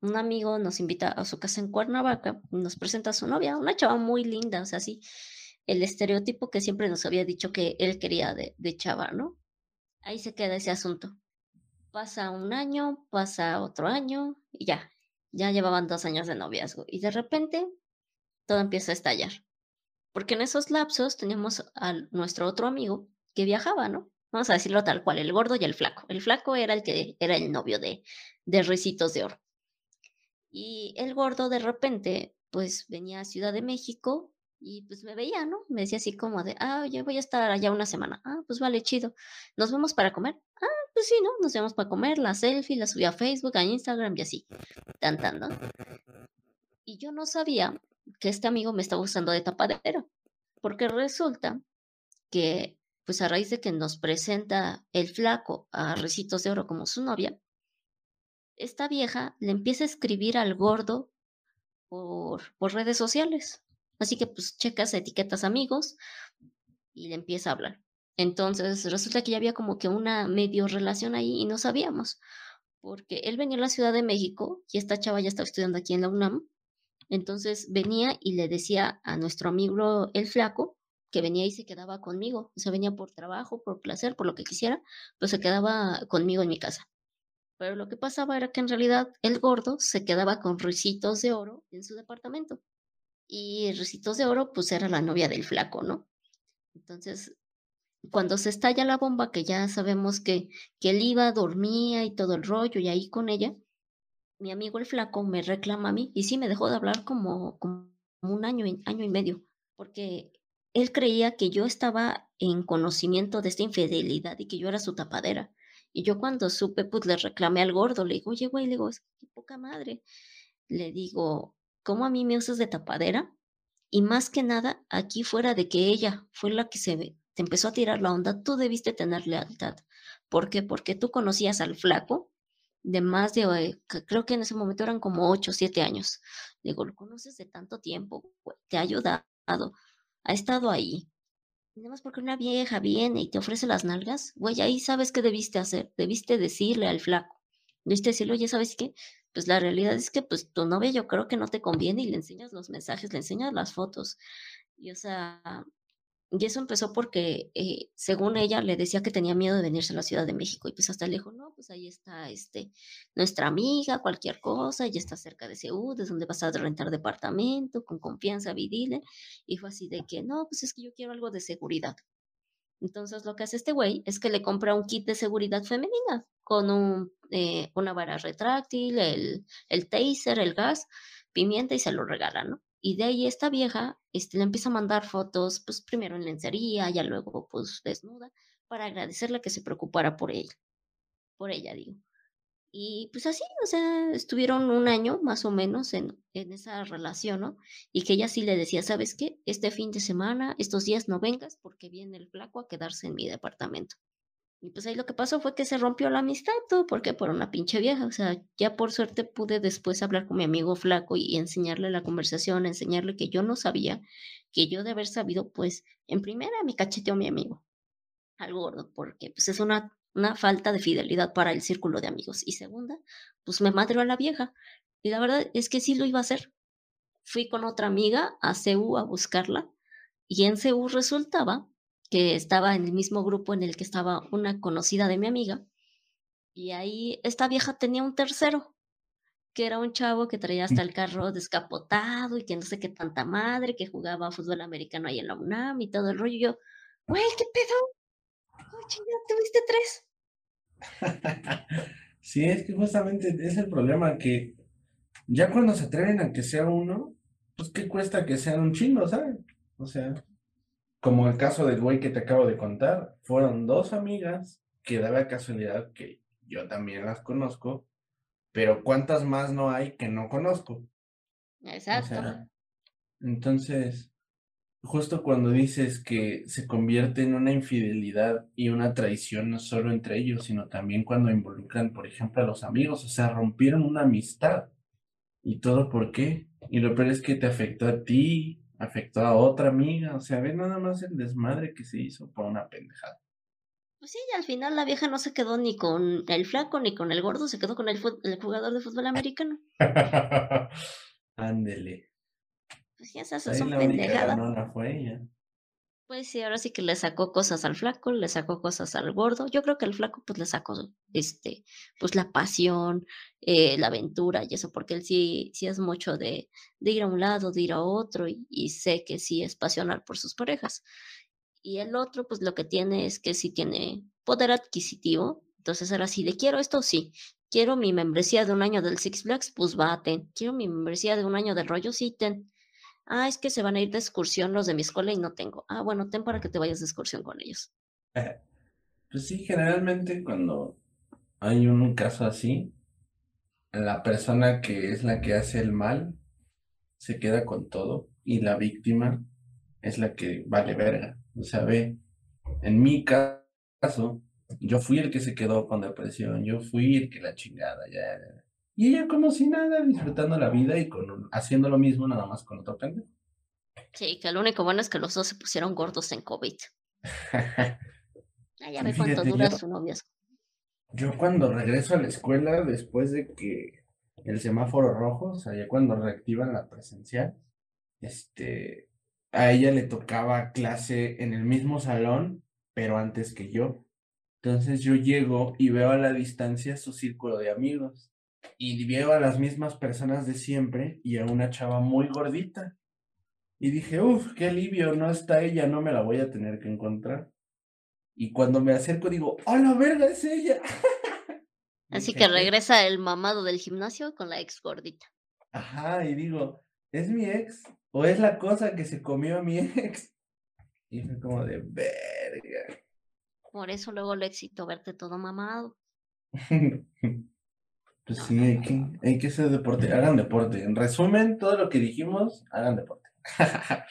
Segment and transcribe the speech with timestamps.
[0.03, 3.75] un amigo nos invita a su casa en Cuernavaca, nos presenta a su novia, una
[3.75, 5.01] chava muy linda, o sea, sí,
[5.69, 9.37] el estereotipo que siempre nos había dicho que él quería de, de chava, ¿no?
[10.01, 11.17] Ahí se queda ese asunto.
[11.93, 14.91] Pasa un año, pasa otro año y ya,
[15.31, 17.69] ya llevaban dos años de noviazgo y de repente
[18.47, 19.31] todo empieza a estallar.
[20.13, 24.11] Porque en esos lapsos teníamos a nuestro otro amigo que viajaba, ¿no?
[24.33, 26.07] Vamos a decirlo tal cual, el gordo y el flaco.
[26.09, 28.03] El flaco era el que era el novio de,
[28.47, 29.41] de Ricitos de Oro.
[30.51, 35.47] Y el gordo de repente, pues venía a Ciudad de México y pues me veía,
[35.47, 35.65] ¿no?
[35.69, 38.21] Me decía así como de, ah, oye, voy a estar allá una semana.
[38.25, 39.15] Ah, pues vale, chido.
[39.57, 40.37] ¿Nos vemos para comer?
[40.61, 41.31] Ah, pues sí, ¿no?
[41.41, 44.47] Nos vemos para comer, la selfie, la subí a Facebook, a Instagram y así.
[44.99, 45.49] Tan, tan, ¿no?
[46.85, 47.81] Y yo no sabía
[48.19, 50.05] que este amigo me estaba usando de tapadera,
[50.61, 51.61] porque resulta
[52.31, 56.87] que, pues a raíz de que nos presenta el flaco a Recitos de Oro como
[56.87, 57.39] su novia,
[58.57, 61.11] esta vieja le empieza a escribir al gordo
[61.89, 63.63] por, por redes sociales.
[63.99, 65.97] Así que pues checas, etiquetas amigos
[66.95, 67.81] y le empieza a hablar.
[68.17, 72.21] Entonces resulta que ya había como que una medio relación ahí y no sabíamos,
[72.81, 75.95] porque él venía a la Ciudad de México y esta chava ya estaba estudiando aquí
[75.95, 76.49] en la UNAM.
[77.09, 80.77] Entonces venía y le decía a nuestro amigo el flaco
[81.11, 82.53] que venía y se quedaba conmigo.
[82.57, 84.83] O sea, venía por trabajo, por placer, por lo que quisiera,
[85.19, 86.89] pues se quedaba conmigo en mi casa.
[87.57, 91.33] Pero lo que pasaba era que en realidad el gordo se quedaba con Ricitos de
[91.33, 92.61] Oro en su departamento.
[93.31, 96.09] Y Ricitos de Oro, pues era la novia del flaco, ¿no?
[96.75, 97.37] Entonces,
[98.11, 100.51] cuando se estalla la bomba, que ya sabemos que,
[100.81, 103.55] que él iba, dormía y todo el rollo, y ahí con ella,
[104.39, 107.59] mi amigo el flaco me reclama a mí, y sí me dejó de hablar como,
[107.59, 107.91] como
[108.23, 109.45] un año, año y medio,
[109.77, 110.33] porque
[110.75, 114.95] él creía que yo estaba en conocimiento de esta infidelidad y que yo era su
[114.95, 115.53] tapadera.
[115.93, 118.89] Y yo cuando supe, pues le reclamé al gordo, le digo, oye, güey, le digo,
[118.89, 120.03] "es que qué poca madre.
[120.69, 121.57] Le digo,
[121.89, 123.35] ¿cómo a mí me usas de tapadera?
[123.91, 127.69] Y más que nada, aquí fuera de que ella fue la que se te empezó
[127.69, 129.75] a tirar la onda, tú debiste tener lealtad.
[130.29, 130.63] ¿Por qué?
[130.63, 132.31] Porque tú conocías al flaco
[132.83, 136.21] de más de, eh, creo que en ese momento eran como 8 o 7 años.
[136.63, 138.23] Digo, lo conoces de tanto tiempo,
[138.69, 141.09] te ha ayudado, ha estado ahí.
[141.75, 145.23] Nada más porque una vieja viene y te ofrece las nalgas, güey, ahí sabes qué
[145.23, 145.91] debiste hacer.
[145.97, 147.41] Debiste decirle al flaco.
[147.87, 148.93] Debiste decirle, oye, ¿sabes qué?
[149.35, 152.11] Pues la realidad es que pues tu novia yo creo que no te conviene y
[152.11, 154.19] le enseñas los mensajes, le enseñas las fotos.
[154.77, 155.43] Y o sea,
[156.31, 159.97] y eso empezó porque, eh, según ella, le decía que tenía miedo de venirse a
[159.97, 160.69] la Ciudad de México.
[160.69, 162.71] Y pues hasta le dijo, no, pues ahí está este,
[163.15, 167.83] nuestra amiga, cualquier cosa, ella está cerca de Seúl, es donde vas a rentar departamento,
[167.85, 169.01] con confianza, vidile.
[169.47, 171.97] Y fue así de que, no, pues es que yo quiero algo de seguridad.
[172.81, 176.27] Entonces lo que hace este güey es que le compra un kit de seguridad femenina
[176.45, 180.87] con un, eh, una vara retráctil, el, el taser, el gas,
[181.33, 182.63] pimienta y se lo regala, ¿no?
[182.81, 186.89] Y de ahí esta vieja este, le empieza a mandar fotos, pues primero en lencería,
[186.91, 188.33] ya luego pues desnuda,
[188.69, 190.53] para agradecerle que se preocupara por ella.
[191.37, 191.95] Por ella, digo.
[192.71, 197.41] Y pues así, o sea, estuvieron un año más o menos en, en esa relación,
[197.41, 197.57] ¿no?
[197.93, 199.41] Y que ella sí le decía, ¿sabes qué?
[199.47, 203.15] Este fin de semana, estos días no vengas porque viene el flaco a quedarse en
[203.15, 203.97] mi departamento.
[204.61, 207.31] Y pues ahí lo que pasó fue que se rompió la amistad, todo porque por
[207.31, 208.05] una pinche vieja.
[208.07, 212.03] O sea, ya por suerte pude después hablar con mi amigo flaco y enseñarle la
[212.03, 214.03] conversación, enseñarle que yo no sabía,
[214.53, 217.65] que yo de haber sabido, pues en primera me cacheteó mi amigo
[218.39, 222.43] al gordo, porque pues es una, una falta de fidelidad para el círculo de amigos.
[222.47, 222.99] Y segunda,
[223.45, 224.53] pues me madreó a la vieja.
[225.03, 226.53] Y la verdad es que sí lo iba a hacer.
[227.25, 229.71] Fui con otra amiga a CEU a buscarla
[230.29, 231.69] y en CEU resultaba
[232.11, 235.65] que estaba en el mismo grupo en el que estaba una conocida de mi amiga.
[236.55, 238.75] Y ahí esta vieja tenía un tercero,
[239.53, 242.89] que era un chavo que traía hasta el carro descapotado y que no sé qué
[242.89, 246.35] tanta madre, que jugaba fútbol americano ahí en la UNAM y todo el rollo.
[246.35, 246.59] Y yo,
[247.07, 247.99] güey, ¿qué pedo?
[248.55, 250.08] Oye, ya tuviste tres.
[252.21, 254.55] sí, es que justamente es el problema que
[255.27, 257.15] ya cuando se atreven a que sea uno,
[257.57, 259.37] pues qué cuesta que sea un chingo, ¿sabes?
[259.77, 260.15] O sea,
[261.01, 265.29] como el caso del güey que te acabo de contar, fueron dos amigas que daba
[265.29, 267.87] casualidad que yo también las conozco,
[268.53, 270.83] pero ¿cuántas más no hay que no conozco?
[271.63, 272.49] Exacto.
[273.21, 274.13] entonces,
[274.83, 280.19] justo cuando dices que se convierte en una infidelidad y una traición no solo entre
[280.19, 284.69] ellos, sino también cuando involucran, por ejemplo, a los amigos, o sea, rompieron una amistad.
[285.43, 286.49] ¿Y todo por qué?
[286.71, 290.41] Y lo peor es que te afectó a ti, afectó a otra amiga, o sea,
[290.41, 293.21] ve nada más el desmadre que se hizo por una pendejada.
[293.99, 297.11] Pues sí, al final la vieja no se quedó ni con el flaco ni con
[297.11, 299.59] el gordo, se quedó con el, el jugador de fútbol americano.
[301.37, 302.08] Ándele.
[302.99, 304.37] Pues ya esas son pendejadas.
[304.37, 305.21] No fue ella.
[306.09, 309.47] Pues sí, ahora sí que le sacó cosas al flaco, le sacó cosas al gordo.
[309.47, 310.75] Yo creo que el flaco pues le sacó
[311.13, 311.65] este,
[312.01, 313.07] pues la pasión,
[313.43, 316.49] eh, la aventura y eso, porque él sí, sí es mucho de,
[316.81, 320.03] de ir a un lado, de ir a otro, y, sé que sí es pasional
[320.03, 320.83] por sus parejas.
[321.63, 325.45] Y el otro, pues lo que tiene es que sí tiene poder adquisitivo.
[325.59, 327.13] Entonces ahora sí, le quiero esto, sí.
[327.51, 330.31] Quiero mi membresía de un año del Six Flags, pues va, ten.
[330.35, 332.51] Quiero mi membresía de un año del rollo, sí, ten
[333.09, 335.33] Ah, es que se van a ir de excursión los de mi escuela y no
[335.33, 335.65] tengo.
[335.69, 337.73] Ah, bueno, ten para que te vayas de excursión con ellos.
[339.11, 340.77] Pues sí, generalmente cuando
[341.41, 342.75] hay un caso así,
[343.73, 346.15] la persona que es la que hace el mal
[346.99, 349.25] se queda con todo y la víctima
[349.81, 351.19] es la que vale verga.
[351.35, 351.97] O sea, ve,
[352.63, 354.23] en mi caso,
[354.61, 358.19] yo fui el que se quedó con depresión, yo fui el que la chingada, ya,
[358.79, 362.45] y ella como si nada, disfrutando la vida y con, haciendo lo mismo nada más
[362.45, 363.09] con otro pendejo.
[363.93, 366.55] Sí, que lo único bueno es que los dos se pusieron gordos en COVID.
[367.33, 370.09] ah, ya ve cuánto dura su noviazgo.
[370.93, 373.83] Yo cuando regreso a la escuela, después de que
[374.23, 377.37] el semáforo rojo, o sea, ya cuando reactivan la presencial,
[378.01, 378.87] este,
[379.33, 382.45] a ella le tocaba clase en el mismo salón,
[382.75, 383.85] pero antes que yo.
[384.41, 388.13] Entonces yo llego y veo a la distancia su círculo de amigos
[388.57, 392.77] y veo a las mismas personas de siempre y a una chava muy gordita.
[393.61, 396.69] Y dije, uff, qué alivio, no está ella, no me la voy a tener que
[396.69, 397.31] encontrar.
[398.15, 400.61] Y cuando me acerco digo, ¡oh, la verga, es ella!
[401.91, 405.07] Así que regresa el mamado del gimnasio con la ex gordita.
[405.53, 406.63] Ajá, y digo,
[406.93, 407.63] ¿es mi ex?
[407.91, 410.15] ¿O es la cosa que se comió a mi ex?
[410.91, 412.81] Y fue como de verga.
[413.53, 415.77] Por eso luego el éxito verte todo mamado.
[418.09, 419.93] Pues sí, hay que, hay que hacer deporte.
[419.93, 420.63] Hagan deporte.
[420.63, 423.11] En resumen, todo lo que dijimos, hagan deporte.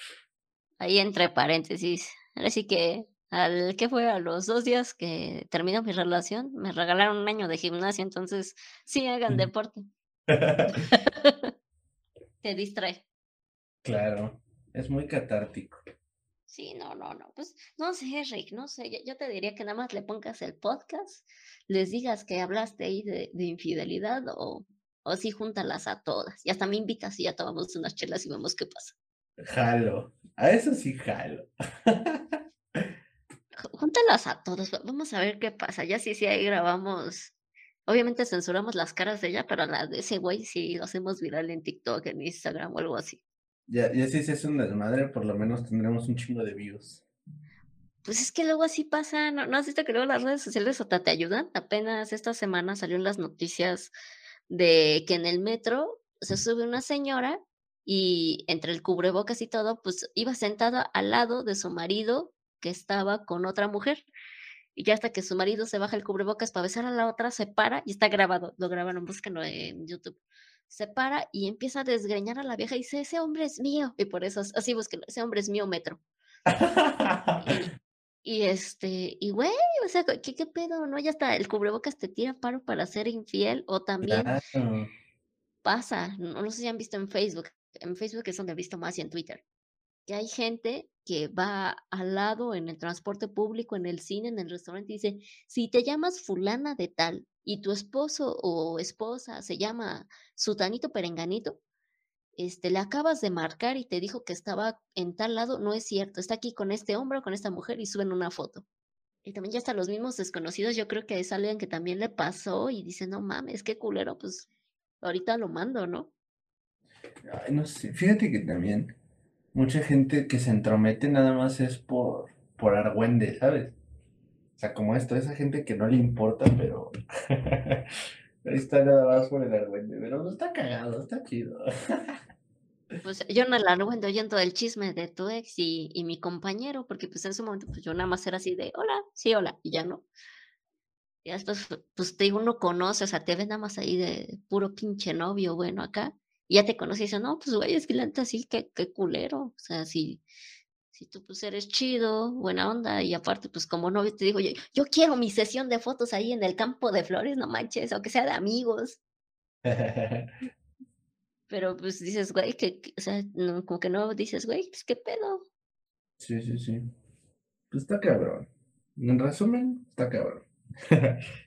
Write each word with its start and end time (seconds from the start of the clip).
Ahí 0.79 0.97
entre 0.97 1.29
paréntesis. 1.29 2.11
Así 2.33 2.65
que 2.65 3.05
al 3.29 3.75
que 3.75 3.89
fue 3.89 4.09
a 4.09 4.17
los 4.17 4.47
dos 4.47 4.65
días 4.65 4.95
que 4.95 5.45
terminó 5.51 5.83
mi 5.83 5.91
relación, 5.91 6.51
me 6.55 6.71
regalaron 6.71 7.17
un 7.17 7.29
año 7.29 7.47
de 7.47 7.57
gimnasia, 7.57 8.01
entonces 8.01 8.55
sí 8.85 9.05
hagan 9.05 9.37
deporte. 9.37 9.83
Te 12.41 12.55
distrae. 12.55 13.05
Claro, 13.83 14.41
es 14.73 14.89
muy 14.89 15.05
catártico. 15.05 15.77
Sí, 16.57 16.73
no, 16.73 16.95
no, 16.95 17.13
no. 17.13 17.31
Pues 17.35 17.53
no 17.77 17.93
sé, 17.93 18.23
Rick, 18.31 18.51
no 18.51 18.67
sé. 18.67 18.89
Yo, 19.05 19.15
te 19.15 19.29
diría 19.29 19.53
que 19.53 19.63
nada 19.63 19.77
más 19.77 19.93
le 19.93 20.01
pongas 20.01 20.41
el 20.41 20.55
podcast, 20.55 21.23
les 21.67 21.91
digas 21.91 22.25
que 22.25 22.41
hablaste 22.41 22.85
ahí 22.85 23.03
de, 23.03 23.29
infidelidad 23.37 24.23
o, 24.29 24.65
o 25.03 25.15
sí, 25.17 25.29
júntalas 25.29 25.85
a 25.85 26.01
todas. 26.01 26.43
Y 26.43 26.49
hasta 26.49 26.65
me 26.65 26.77
invitas 26.77 27.19
y 27.19 27.25
ya 27.25 27.35
tomamos 27.35 27.75
unas 27.75 27.93
chelas 27.93 28.25
y 28.25 28.29
vemos 28.29 28.55
qué 28.55 28.65
pasa. 28.65 28.95
Jalo. 29.53 30.15
A 30.35 30.49
eso 30.49 30.73
sí 30.73 30.95
jalo. 30.95 31.47
Júntalas 33.73 34.25
a 34.25 34.41
todos. 34.41 34.71
Vamos 34.83 35.13
a 35.13 35.19
ver 35.19 35.37
qué 35.37 35.51
pasa. 35.51 35.83
Ya 35.83 35.99
sí, 35.99 36.15
sí, 36.15 36.25
ahí 36.25 36.43
grabamos. 36.43 37.35
Obviamente 37.85 38.25
censuramos 38.25 38.73
las 38.73 38.95
caras 38.95 39.21
de 39.21 39.27
ella, 39.27 39.45
pero 39.45 39.67
las 39.67 39.91
de 39.91 39.99
ese 39.99 40.17
güey 40.17 40.43
sí 40.43 40.73
lo 40.73 40.85
hacemos 40.85 41.21
viral 41.21 41.51
en 41.51 41.61
TikTok, 41.61 42.03
en 42.07 42.23
Instagram 42.23 42.73
o 42.73 42.79
algo 42.79 42.95
así. 42.95 43.21
Ya, 43.67 43.93
ya 43.93 44.07
si 44.07 44.23
se 44.23 44.31
es 44.31 44.45
un 44.45 44.57
desmadre, 44.57 45.09
por 45.09 45.25
lo 45.25 45.35
menos 45.35 45.67
tendremos 45.67 46.07
un 46.07 46.15
chingo 46.15 46.43
de 46.43 46.53
views. 46.53 47.03
Pues 48.03 48.21
es 48.21 48.31
que 48.31 48.45
luego 48.45 48.63
así 48.63 48.85
pasa, 48.85 49.31
¿no, 49.31 49.45
¿No 49.45 49.57
has 49.57 49.65
visto 49.65 49.83
que 49.83 49.91
luego 49.91 50.07
las 50.07 50.23
redes 50.23 50.41
sociales 50.41 50.79
hasta 50.79 51.03
te 51.03 51.11
ayudan? 51.11 51.49
Apenas 51.53 52.13
esta 52.13 52.33
semana 52.33 52.77
salieron 52.77 53.03
las 53.03 53.17
noticias 53.17 53.91
de 54.47 55.03
que 55.05 55.15
en 55.15 55.25
el 55.25 55.39
metro 55.39 56.01
se 56.21 56.37
sube 56.37 56.63
una 56.63 56.81
señora 56.81 57.41
y 57.83 58.45
entre 58.47 58.71
el 58.71 58.81
cubrebocas 58.81 59.41
y 59.41 59.47
todo, 59.47 59.81
pues 59.81 60.09
iba 60.15 60.33
sentada 60.33 60.81
al 60.81 61.11
lado 61.11 61.43
de 61.43 61.55
su 61.55 61.69
marido 61.69 62.33
que 62.61 62.69
estaba 62.69 63.25
con 63.25 63.45
otra 63.45 63.67
mujer. 63.67 64.05
Y 64.75 64.85
ya 64.85 64.93
hasta 64.93 65.11
que 65.11 65.21
su 65.21 65.35
marido 65.35 65.65
se 65.65 65.77
baja 65.77 65.97
el 65.97 66.05
cubrebocas 66.05 66.51
para 66.51 66.63
besar 66.63 66.85
a 66.85 66.91
la 66.91 67.09
otra, 67.09 67.31
se 67.31 67.47
para 67.47 67.83
y 67.85 67.91
está 67.91 68.07
grabado, 68.07 68.55
lo 68.57 68.69
grabaron, 68.69 69.03
búsquenlo 69.03 69.43
en 69.43 69.85
YouTube 69.85 70.17
se 70.67 70.87
para 70.87 71.29
y 71.31 71.47
empieza 71.47 71.81
a 71.81 71.83
desgreñar 71.83 72.39
a 72.39 72.43
la 72.43 72.55
vieja 72.55 72.75
y 72.75 72.79
dice, 72.79 73.01
ese 73.01 73.19
hombre 73.19 73.45
es 73.45 73.59
mío. 73.59 73.93
Y 73.97 74.05
por 74.05 74.23
eso, 74.23 74.41
así 74.41 74.73
busquen, 74.73 75.01
ese 75.07 75.21
hombre 75.21 75.39
es 75.39 75.49
mío 75.49 75.67
metro. 75.67 75.99
y, 78.23 78.43
este, 78.43 79.17
y 79.19 79.31
güey, 79.31 79.51
o 79.85 79.89
sea, 79.89 80.03
¿qué, 80.03 80.35
¿qué, 80.35 80.45
pedo? 80.45 80.85
¿No? 80.87 80.99
Ya 80.99 81.11
está, 81.11 81.35
el 81.35 81.47
cubrebocas 81.47 81.97
te 81.97 82.07
tira 82.07 82.33
paro 82.33 82.63
para 82.63 82.85
ser 82.85 83.07
infiel 83.07 83.63
o 83.67 83.83
también 83.83 84.23
pasa, 85.61 86.15
no, 86.17 86.41
no 86.41 86.49
sé 86.49 86.61
si 86.61 86.67
han 86.67 86.77
visto 86.77 86.95
en 86.95 87.09
Facebook, 87.09 87.49
en 87.73 87.95
Facebook 87.97 88.23
es 88.27 88.37
donde 88.37 88.53
he 88.53 88.55
visto 88.55 88.77
más 88.77 88.97
y 88.97 89.01
en 89.01 89.09
Twitter, 89.09 89.43
que 90.05 90.15
hay 90.15 90.27
gente 90.27 90.89
que 91.03 91.27
va 91.27 91.75
al 91.89 92.15
lado 92.15 92.55
en 92.55 92.69
el 92.69 92.77
transporte 92.77 93.27
público, 93.27 93.75
en 93.75 93.85
el 93.85 93.99
cine, 93.99 94.29
en 94.29 94.39
el 94.39 94.49
restaurante 94.49 94.93
y 94.93 94.95
dice, 94.95 95.19
si 95.45 95.69
te 95.69 95.83
llamas 95.83 96.21
fulana 96.21 96.75
de 96.75 96.87
tal 96.87 97.27
y 97.47 97.61
tu 97.61 97.71
esposo 97.71 98.35
o 98.43 98.77
esposa 98.77 99.41
se 99.41 99.57
llama 99.57 100.05
Sutanito 100.35 100.89
Perenganito, 100.89 101.61
este, 102.33 102.69
le 102.69 102.79
acabas 102.79 103.21
de 103.21 103.29
marcar 103.29 103.77
y 103.77 103.85
te 103.85 104.01
dijo 104.01 104.25
que 104.25 104.33
estaba 104.33 104.81
en 104.95 105.15
tal 105.15 105.35
lado, 105.35 105.57
no 105.57 105.73
es 105.73 105.85
cierto, 105.85 106.19
está 106.19 106.33
aquí 106.33 106.53
con 106.53 106.73
este 106.73 106.97
hombre 106.97 107.19
o 107.19 107.21
con 107.21 107.33
esta 107.33 107.49
mujer 107.49 107.79
y 107.79 107.85
suben 107.85 108.11
una 108.11 108.31
foto. 108.31 108.65
Y 109.23 109.31
también 109.31 109.53
ya 109.53 109.59
hasta 109.59 109.73
los 109.73 109.87
mismos 109.87 110.17
desconocidos, 110.17 110.75
yo 110.75 110.89
creo 110.89 111.05
que 111.05 111.21
es 111.21 111.31
alguien 111.31 111.57
que 111.57 111.67
también 111.67 111.99
le 111.99 112.09
pasó 112.09 112.69
y 112.69 112.83
dice, 112.83 113.07
no 113.07 113.21
mames, 113.21 113.63
qué 113.63 113.77
culero, 113.77 114.17
pues 114.17 114.49
ahorita 114.99 115.37
lo 115.37 115.47
mando, 115.47 115.87
¿no? 115.87 116.11
Ay, 117.31 117.53
no 117.53 117.65
sé, 117.65 117.93
fíjate 117.93 118.29
que 118.29 118.39
también 118.39 118.97
mucha 119.53 119.79
gente 119.79 120.27
que 120.27 120.39
se 120.39 120.49
entromete 120.49 121.07
nada 121.07 121.31
más 121.31 121.61
es 121.61 121.77
por, 121.77 122.29
por 122.57 122.75
argüende, 122.75 123.39
¿sabes? 123.39 123.76
O 124.57 124.59
sea, 124.59 124.73
como 124.73 124.95
esto, 124.95 125.15
esa 125.15 125.35
gente 125.35 125.63
que 125.63 125.75
no 125.75 125.87
le 125.87 125.97
importa, 125.97 126.45
pero 126.57 126.91
ahí 127.29 128.55
está 128.55 128.83
nada 128.83 129.05
más 129.05 129.29
por 129.29 129.45
el 129.45 129.53
argüende. 129.53 129.97
Pero 129.99 130.23
no 130.23 130.31
está 130.31 130.51
cagado, 130.51 130.99
está 130.99 131.23
chido. 131.23 131.59
Pues 133.03 133.27
yo 133.27 133.43
no 133.43 133.57
el 133.57 133.67
argüende 133.67 134.07
oyendo 134.07 134.39
el 134.39 134.53
chisme 134.53 134.93
de 134.93 135.09
tu 135.09 135.27
ex 135.27 135.59
y, 135.59 135.89
y, 135.93 136.05
mi 136.05 136.21
compañero, 136.21 136.87
porque 136.87 137.09
pues 137.09 137.25
en 137.25 137.31
ese 137.31 137.43
momento 137.43 137.67
pues 137.67 137.81
yo 137.81 137.93
nada 137.93 138.07
más 138.07 138.25
era 138.25 138.37
así 138.37 138.55
de 138.55 138.71
hola, 138.75 139.03
sí, 139.13 139.35
hola, 139.35 139.59
y 139.61 139.71
ya 139.71 139.83
no. 139.83 140.05
Y 141.25 141.31
después, 141.31 141.67
pues 141.95 142.15
te 142.15 142.31
uno 142.31 142.59
conoce, 142.59 143.03
o 143.03 143.07
sea, 143.07 143.25
te 143.25 143.35
ven 143.35 143.49
nada 143.49 143.59
más 143.59 143.77
ahí 143.77 143.97
de 143.97 144.39
puro 144.47 144.73
pinche 144.73 145.13
novio, 145.13 145.57
bueno, 145.57 145.83
acá, 145.83 146.15
y 146.47 146.55
ya 146.55 146.65
te 146.65 146.77
conoce 146.77 147.03
y 147.03 147.05
dice, 147.07 147.19
no, 147.19 147.39
pues 147.39 147.53
güey, 147.55 147.75
es 147.75 147.87
que 147.87 147.93
la 147.93 148.09
así, 148.15 148.45
qué, 148.45 148.71
qué 148.73 148.91
culero. 148.93 149.37
O 149.39 149.53
sea, 149.57 149.85
si, 149.85 150.21
si 150.97 151.05
tú 151.05 151.23
pues 151.23 151.43
eres 151.43 151.67
chido, 151.67 152.31
buena 152.31 152.71
onda, 152.71 153.03
y 153.03 153.13
aparte, 153.13 153.49
pues 153.49 153.67
como 153.67 153.91
novio 153.91 154.15
te 154.15 154.25
digo, 154.25 154.39
yo, 154.39 154.49
yo 154.73 154.85
quiero 154.85 155.15
mi 155.15 155.29
sesión 155.29 155.69
de 155.69 155.77
fotos 155.77 156.11
ahí 156.11 156.33
en 156.33 156.43
el 156.43 156.55
campo 156.55 156.91
de 156.91 157.03
flores, 157.03 157.37
no 157.37 157.45
manches, 157.47 157.93
aunque 157.93 158.09
sea 158.09 158.25
de 158.25 158.31
amigos. 158.31 158.99
Pero 161.47 161.77
pues 161.77 161.99
dices, 161.99 162.33
güey, 162.33 162.53
que, 162.53 162.81
o 162.97 163.01
sea, 163.01 163.21
no, 163.35 163.63
como 163.63 163.79
que 163.79 163.91
no 163.91 164.15
dices, 164.15 164.47
güey, 164.47 164.67
pues 164.69 164.83
qué 164.83 164.95
pedo. 164.95 165.43
Sí, 166.17 166.41
sí, 166.41 166.57
sí. 166.57 166.81
Pues 167.69 167.83
está 167.83 167.99
cabrón. 167.99 168.49
En 168.97 169.19
resumen, 169.19 169.85
está 169.89 170.09
cabrón. 170.09 170.43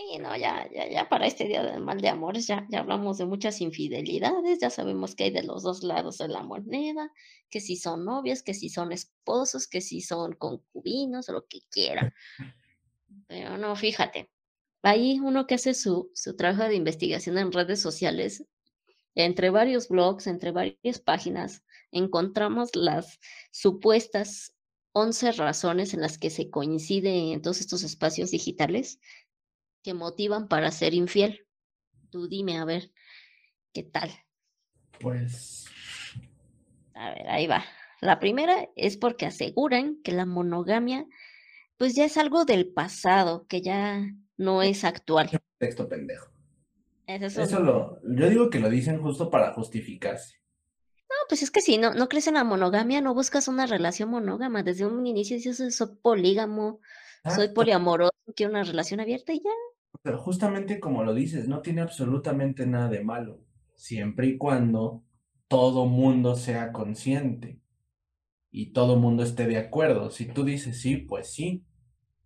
Sí, 0.00 0.18
no, 0.18 0.34
ya, 0.36 0.66
ya, 0.72 0.88
ya 0.88 1.08
para 1.10 1.26
este 1.26 1.44
día 1.44 1.62
del 1.62 1.82
mal 1.82 2.00
de 2.00 2.08
amores, 2.08 2.46
ya, 2.46 2.66
ya 2.70 2.80
hablamos 2.80 3.18
de 3.18 3.26
muchas 3.26 3.60
infidelidades, 3.60 4.58
ya 4.58 4.70
sabemos 4.70 5.14
que 5.14 5.24
hay 5.24 5.30
de 5.30 5.42
los 5.42 5.62
dos 5.62 5.82
lados 5.82 6.16
de 6.18 6.28
la 6.28 6.42
moneda, 6.42 7.12
que 7.50 7.60
si 7.60 7.76
son 7.76 8.06
novias, 8.06 8.42
que 8.42 8.54
si 8.54 8.70
son 8.70 8.92
esposos, 8.92 9.66
que 9.68 9.82
si 9.82 10.00
son 10.00 10.32
concubinos 10.36 11.28
o 11.28 11.32
lo 11.32 11.46
que 11.46 11.58
quiera. 11.70 12.14
Pero 13.28 13.58
no, 13.58 13.76
fíjate, 13.76 14.30
ahí 14.82 15.20
uno 15.20 15.46
que 15.46 15.56
hace 15.56 15.74
su, 15.74 16.10
su 16.14 16.34
trabajo 16.34 16.64
de 16.68 16.76
investigación 16.76 17.36
en 17.36 17.52
redes 17.52 17.82
sociales, 17.82 18.46
entre 19.14 19.50
varios 19.50 19.88
blogs, 19.88 20.26
entre 20.28 20.50
varias 20.50 21.00
páginas, 21.04 21.62
encontramos 21.90 22.74
las 22.74 23.18
supuestas 23.50 24.54
11 24.92 25.32
razones 25.32 25.92
en 25.94 26.00
las 26.00 26.16
que 26.16 26.30
se 26.30 26.48
coincide 26.48 27.32
en 27.32 27.42
todos 27.42 27.60
estos 27.60 27.82
espacios 27.82 28.30
digitales 28.30 28.98
que 29.82 29.94
motivan 29.94 30.48
para 30.48 30.70
ser 30.70 30.94
infiel. 30.94 31.46
Tú 32.10 32.28
dime, 32.28 32.58
a 32.58 32.64
ver, 32.64 32.92
¿qué 33.72 33.82
tal? 33.82 34.10
Pues... 35.00 35.66
A 36.94 37.10
ver, 37.10 37.28
ahí 37.28 37.46
va. 37.46 37.64
La 38.00 38.18
primera 38.18 38.68
es 38.76 38.96
porque 38.96 39.26
aseguran 39.26 40.00
que 40.02 40.12
la 40.12 40.26
monogamia 40.26 41.06
pues 41.80 41.94
ya 41.94 42.04
es 42.04 42.18
algo 42.18 42.44
del 42.44 42.70
pasado, 42.70 43.46
que 43.46 43.62
ya 43.62 44.02
no 44.36 44.62
es 44.62 44.84
actual. 44.84 45.30
Texto 45.56 45.88
pendejo. 45.88 46.30
Eso, 47.06 47.58
lo, 47.58 47.98
yo 48.02 48.28
digo 48.28 48.50
que 48.50 48.60
lo 48.60 48.68
dicen 48.68 49.00
justo 49.00 49.30
para 49.30 49.54
justificarse. 49.54 50.36
No, 51.08 51.14
pues 51.26 51.42
es 51.42 51.50
que 51.50 51.62
si 51.62 51.78
no, 51.78 51.94
no 51.94 52.10
crees 52.10 52.26
en 52.26 52.34
la 52.34 52.44
monogamia, 52.44 53.00
no 53.00 53.14
buscas 53.14 53.48
una 53.48 53.64
relación 53.64 54.10
monógama. 54.10 54.62
Desde 54.62 54.84
un 54.84 55.06
inicio 55.06 55.36
dices, 55.36 55.74
soy 55.74 55.88
polígamo, 56.02 56.80
soy 57.34 57.48
poliamoroso, 57.48 58.12
quiero 58.36 58.52
una 58.52 58.62
relación 58.62 59.00
abierta 59.00 59.32
y 59.32 59.40
ya. 59.40 59.50
Pero 60.02 60.18
justamente 60.18 60.80
como 60.80 61.04
lo 61.04 61.14
dices, 61.14 61.48
no 61.48 61.60
tiene 61.60 61.82
absolutamente 61.82 62.66
nada 62.66 62.88
de 62.88 63.04
malo, 63.04 63.40
siempre 63.74 64.28
y 64.28 64.38
cuando 64.38 65.02
todo 65.48 65.86
mundo 65.86 66.36
sea 66.36 66.72
consciente 66.72 67.60
y 68.50 68.72
todo 68.72 68.96
mundo 68.96 69.22
esté 69.22 69.46
de 69.46 69.58
acuerdo. 69.58 70.10
Si 70.10 70.26
tú 70.26 70.44
dices 70.44 70.80
sí, 70.80 70.96
pues 70.96 71.32
sí. 71.32 71.64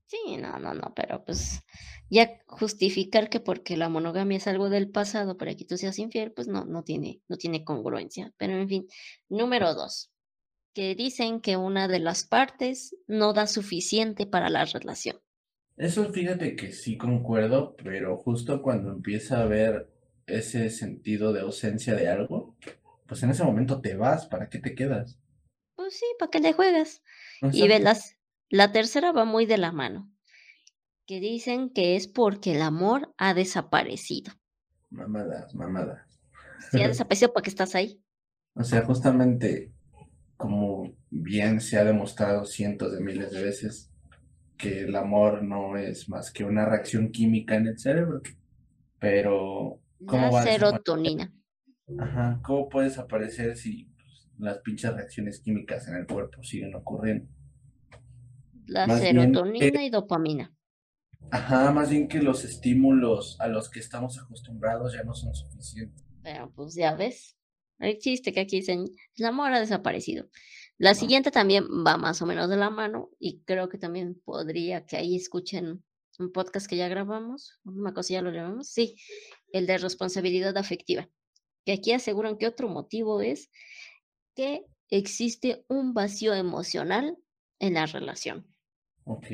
Sí, 0.06 0.36
no, 0.36 0.58
no, 0.58 0.74
no, 0.74 0.92
pero 0.94 1.24
pues 1.24 1.62
ya 2.10 2.38
justificar 2.46 3.30
que 3.30 3.40
porque 3.40 3.76
la 3.76 3.88
monogamia 3.88 4.36
es 4.36 4.46
algo 4.46 4.68
del 4.68 4.90
pasado 4.90 5.36
para 5.36 5.54
que 5.54 5.64
tú 5.64 5.76
seas 5.76 5.98
infiel, 5.98 6.32
pues 6.32 6.46
no, 6.48 6.64
no 6.64 6.84
tiene, 6.84 7.22
no 7.28 7.36
tiene 7.36 7.64
congruencia. 7.64 8.32
Pero 8.36 8.52
en 8.52 8.68
fin, 8.68 8.86
número 9.28 9.74
dos, 9.74 10.12
que 10.74 10.94
dicen 10.94 11.40
que 11.40 11.56
una 11.56 11.88
de 11.88 12.00
las 12.00 12.24
partes 12.24 12.96
no 13.06 13.32
da 13.32 13.46
suficiente 13.46 14.26
para 14.26 14.50
la 14.50 14.64
relación. 14.64 15.16
Eso 15.76 16.12
fíjate 16.12 16.54
que 16.54 16.72
sí 16.72 16.96
concuerdo, 16.96 17.74
pero 17.82 18.16
justo 18.16 18.62
cuando 18.62 18.90
empieza 18.90 19.38
a 19.38 19.42
haber 19.42 19.90
ese 20.26 20.70
sentido 20.70 21.32
de 21.32 21.40
ausencia 21.40 21.94
de 21.94 22.08
algo, 22.08 22.56
pues 23.06 23.22
en 23.22 23.30
ese 23.30 23.44
momento 23.44 23.80
te 23.80 23.96
vas, 23.96 24.26
¿para 24.26 24.48
qué 24.48 24.58
te 24.58 24.74
quedas? 24.74 25.18
Pues 25.74 25.98
sí, 25.98 26.06
¿para 26.18 26.30
qué 26.30 26.40
le 26.40 26.52
juegas? 26.52 27.02
Y 27.52 27.66
velas, 27.66 28.16
la 28.48 28.72
tercera 28.72 29.12
va 29.12 29.24
muy 29.24 29.46
de 29.46 29.58
la 29.58 29.72
mano, 29.72 30.10
que 31.06 31.18
dicen 31.18 31.70
que 31.70 31.96
es 31.96 32.06
porque 32.06 32.52
el 32.52 32.62
amor 32.62 33.12
ha 33.18 33.34
desaparecido. 33.34 34.32
Mamadas, 34.90 35.54
mamadas. 35.54 36.20
Sí, 36.70 36.80
ha 36.80 36.88
desaparecido 36.88 37.32
porque 37.32 37.50
estás 37.50 37.74
ahí. 37.74 38.00
O 38.54 38.62
sea, 38.62 38.82
justamente 38.82 39.72
como 40.36 40.94
bien 41.10 41.60
se 41.60 41.78
ha 41.78 41.84
demostrado 41.84 42.44
cientos 42.44 42.92
de 42.92 43.00
miles 43.00 43.32
de 43.32 43.42
veces, 43.42 43.90
que 44.56 44.82
el 44.82 44.96
amor 44.96 45.42
no 45.42 45.76
es 45.76 46.08
más 46.08 46.30
que 46.30 46.44
una 46.44 46.64
reacción 46.64 47.10
química 47.10 47.56
en 47.56 47.66
el 47.66 47.78
cerebro. 47.78 48.22
Pero, 48.98 49.80
¿cómo 50.06 50.32
va 50.32 50.42
serotonina. 50.42 51.32
Ajá, 51.98 52.40
¿cómo 52.42 52.68
puedes 52.68 52.98
aparecer 52.98 53.56
si 53.56 53.94
las 54.38 54.58
pinches 54.58 54.94
reacciones 54.94 55.40
químicas 55.40 55.88
en 55.88 55.96
el 55.96 56.06
cuerpo 56.06 56.42
siguen 56.42 56.74
ocurriendo. 56.74 57.26
La 58.66 58.86
Más 58.86 59.00
serotonina 59.00 59.84
y 59.84 59.90
dopamina. 59.90 60.52
Ajá, 61.30 61.70
más 61.70 61.90
bien 61.90 62.08
que 62.08 62.22
los 62.22 62.44
estímulos 62.44 63.40
a 63.40 63.48
los 63.48 63.70
que 63.70 63.80
estamos 63.80 64.18
acostumbrados 64.18 64.92
ya 64.94 65.02
no 65.04 65.14
son 65.14 65.34
suficientes. 65.34 66.04
Pero 66.22 66.50
pues 66.52 66.74
ya 66.74 66.94
ves. 66.94 67.36
El 67.78 67.98
chiste 67.98 68.32
que 68.32 68.40
aquí 68.40 68.56
dicen, 68.56 68.84
el 69.16 69.24
amor 69.24 69.52
ha 69.52 69.60
desaparecido. 69.60 70.28
La 70.78 70.94
siguiente 70.94 71.30
también 71.30 71.64
va 71.86 71.96
más 71.96 72.20
o 72.20 72.26
menos 72.26 72.48
de 72.50 72.56
la 72.56 72.70
mano 72.70 73.10
y 73.18 73.40
creo 73.44 73.68
que 73.68 73.78
también 73.78 74.20
podría 74.24 74.84
que 74.84 74.96
ahí 74.96 75.16
escuchen 75.16 75.84
un 76.18 76.32
podcast 76.32 76.66
que 76.68 76.76
ya 76.76 76.88
grabamos, 76.88 77.60
una 77.64 77.92
cosa 77.92 78.14
ya 78.14 78.22
lo 78.22 78.32
grabamos, 78.32 78.68
sí, 78.68 78.96
el 79.52 79.66
de 79.66 79.78
responsabilidad 79.78 80.56
afectiva, 80.56 81.08
que 81.64 81.72
aquí 81.72 81.92
aseguran 81.92 82.38
que 82.38 82.46
otro 82.46 82.68
motivo 82.68 83.20
es 83.20 83.50
que 84.34 84.64
existe 84.90 85.64
un 85.68 85.94
vacío 85.94 86.34
emocional 86.34 87.16
en 87.58 87.74
la 87.74 87.86
relación. 87.86 88.46
Ok. 89.04 89.26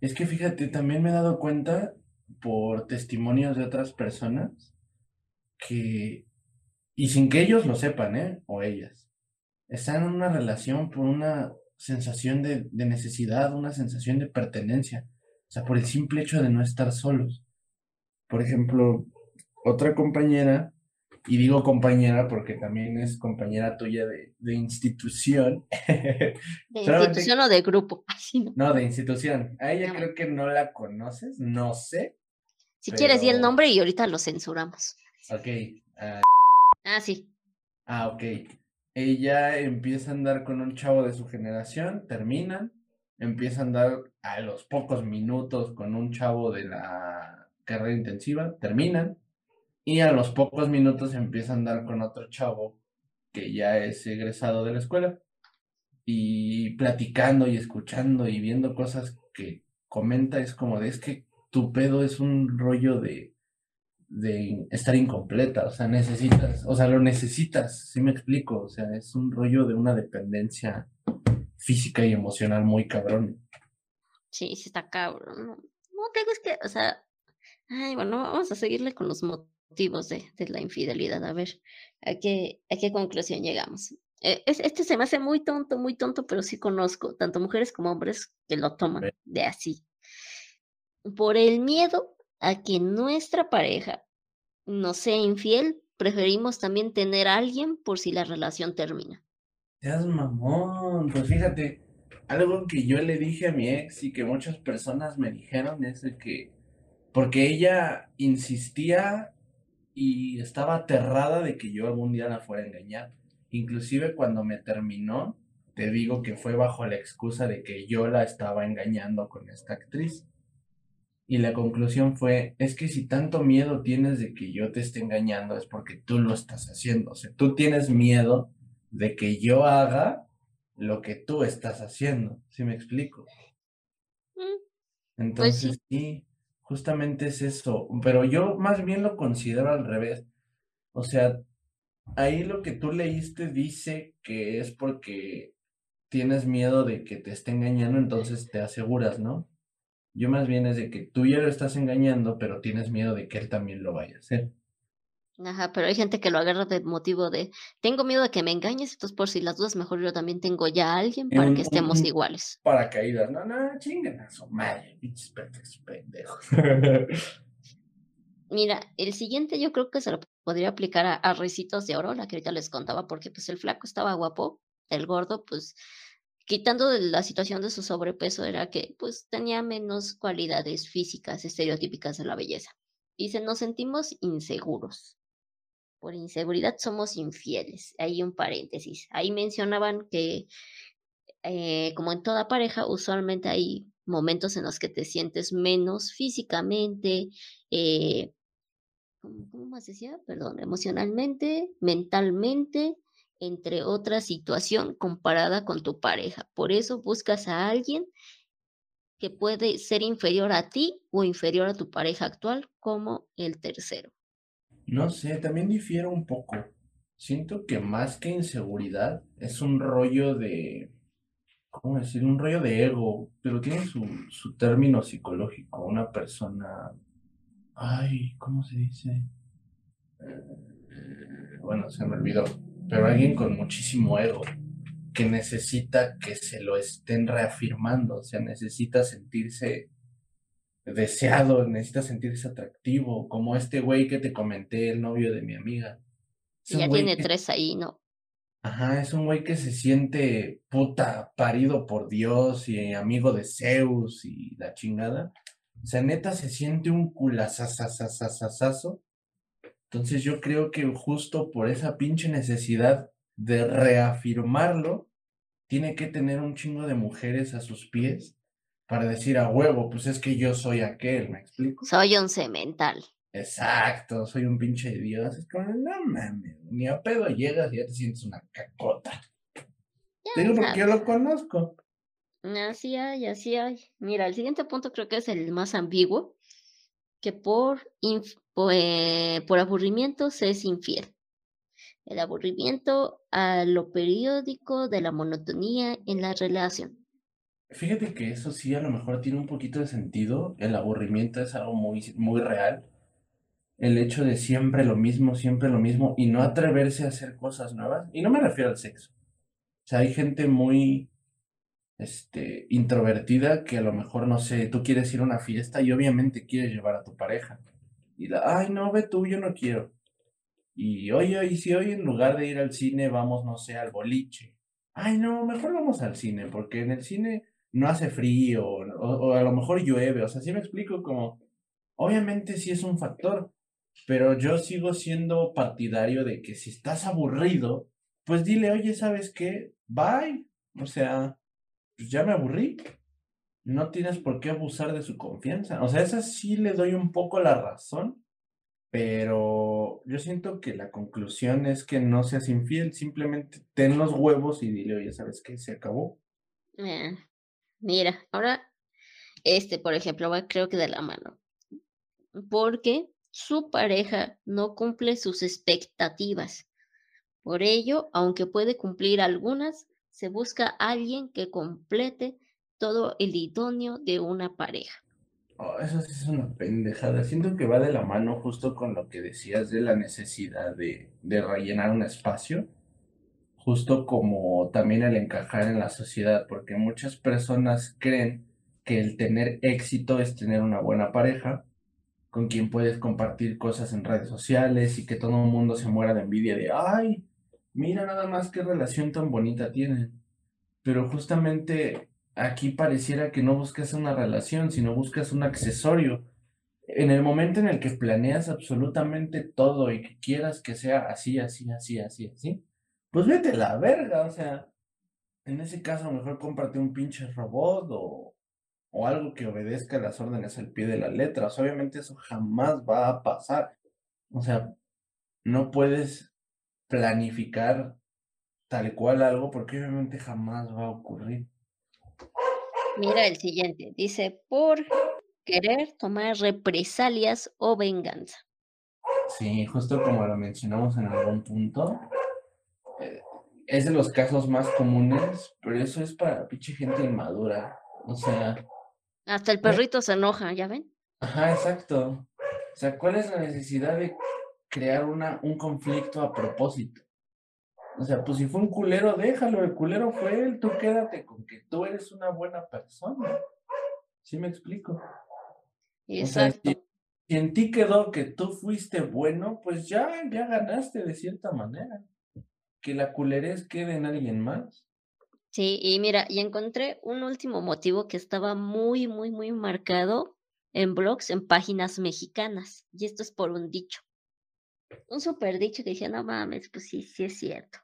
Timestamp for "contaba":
172.70-173.06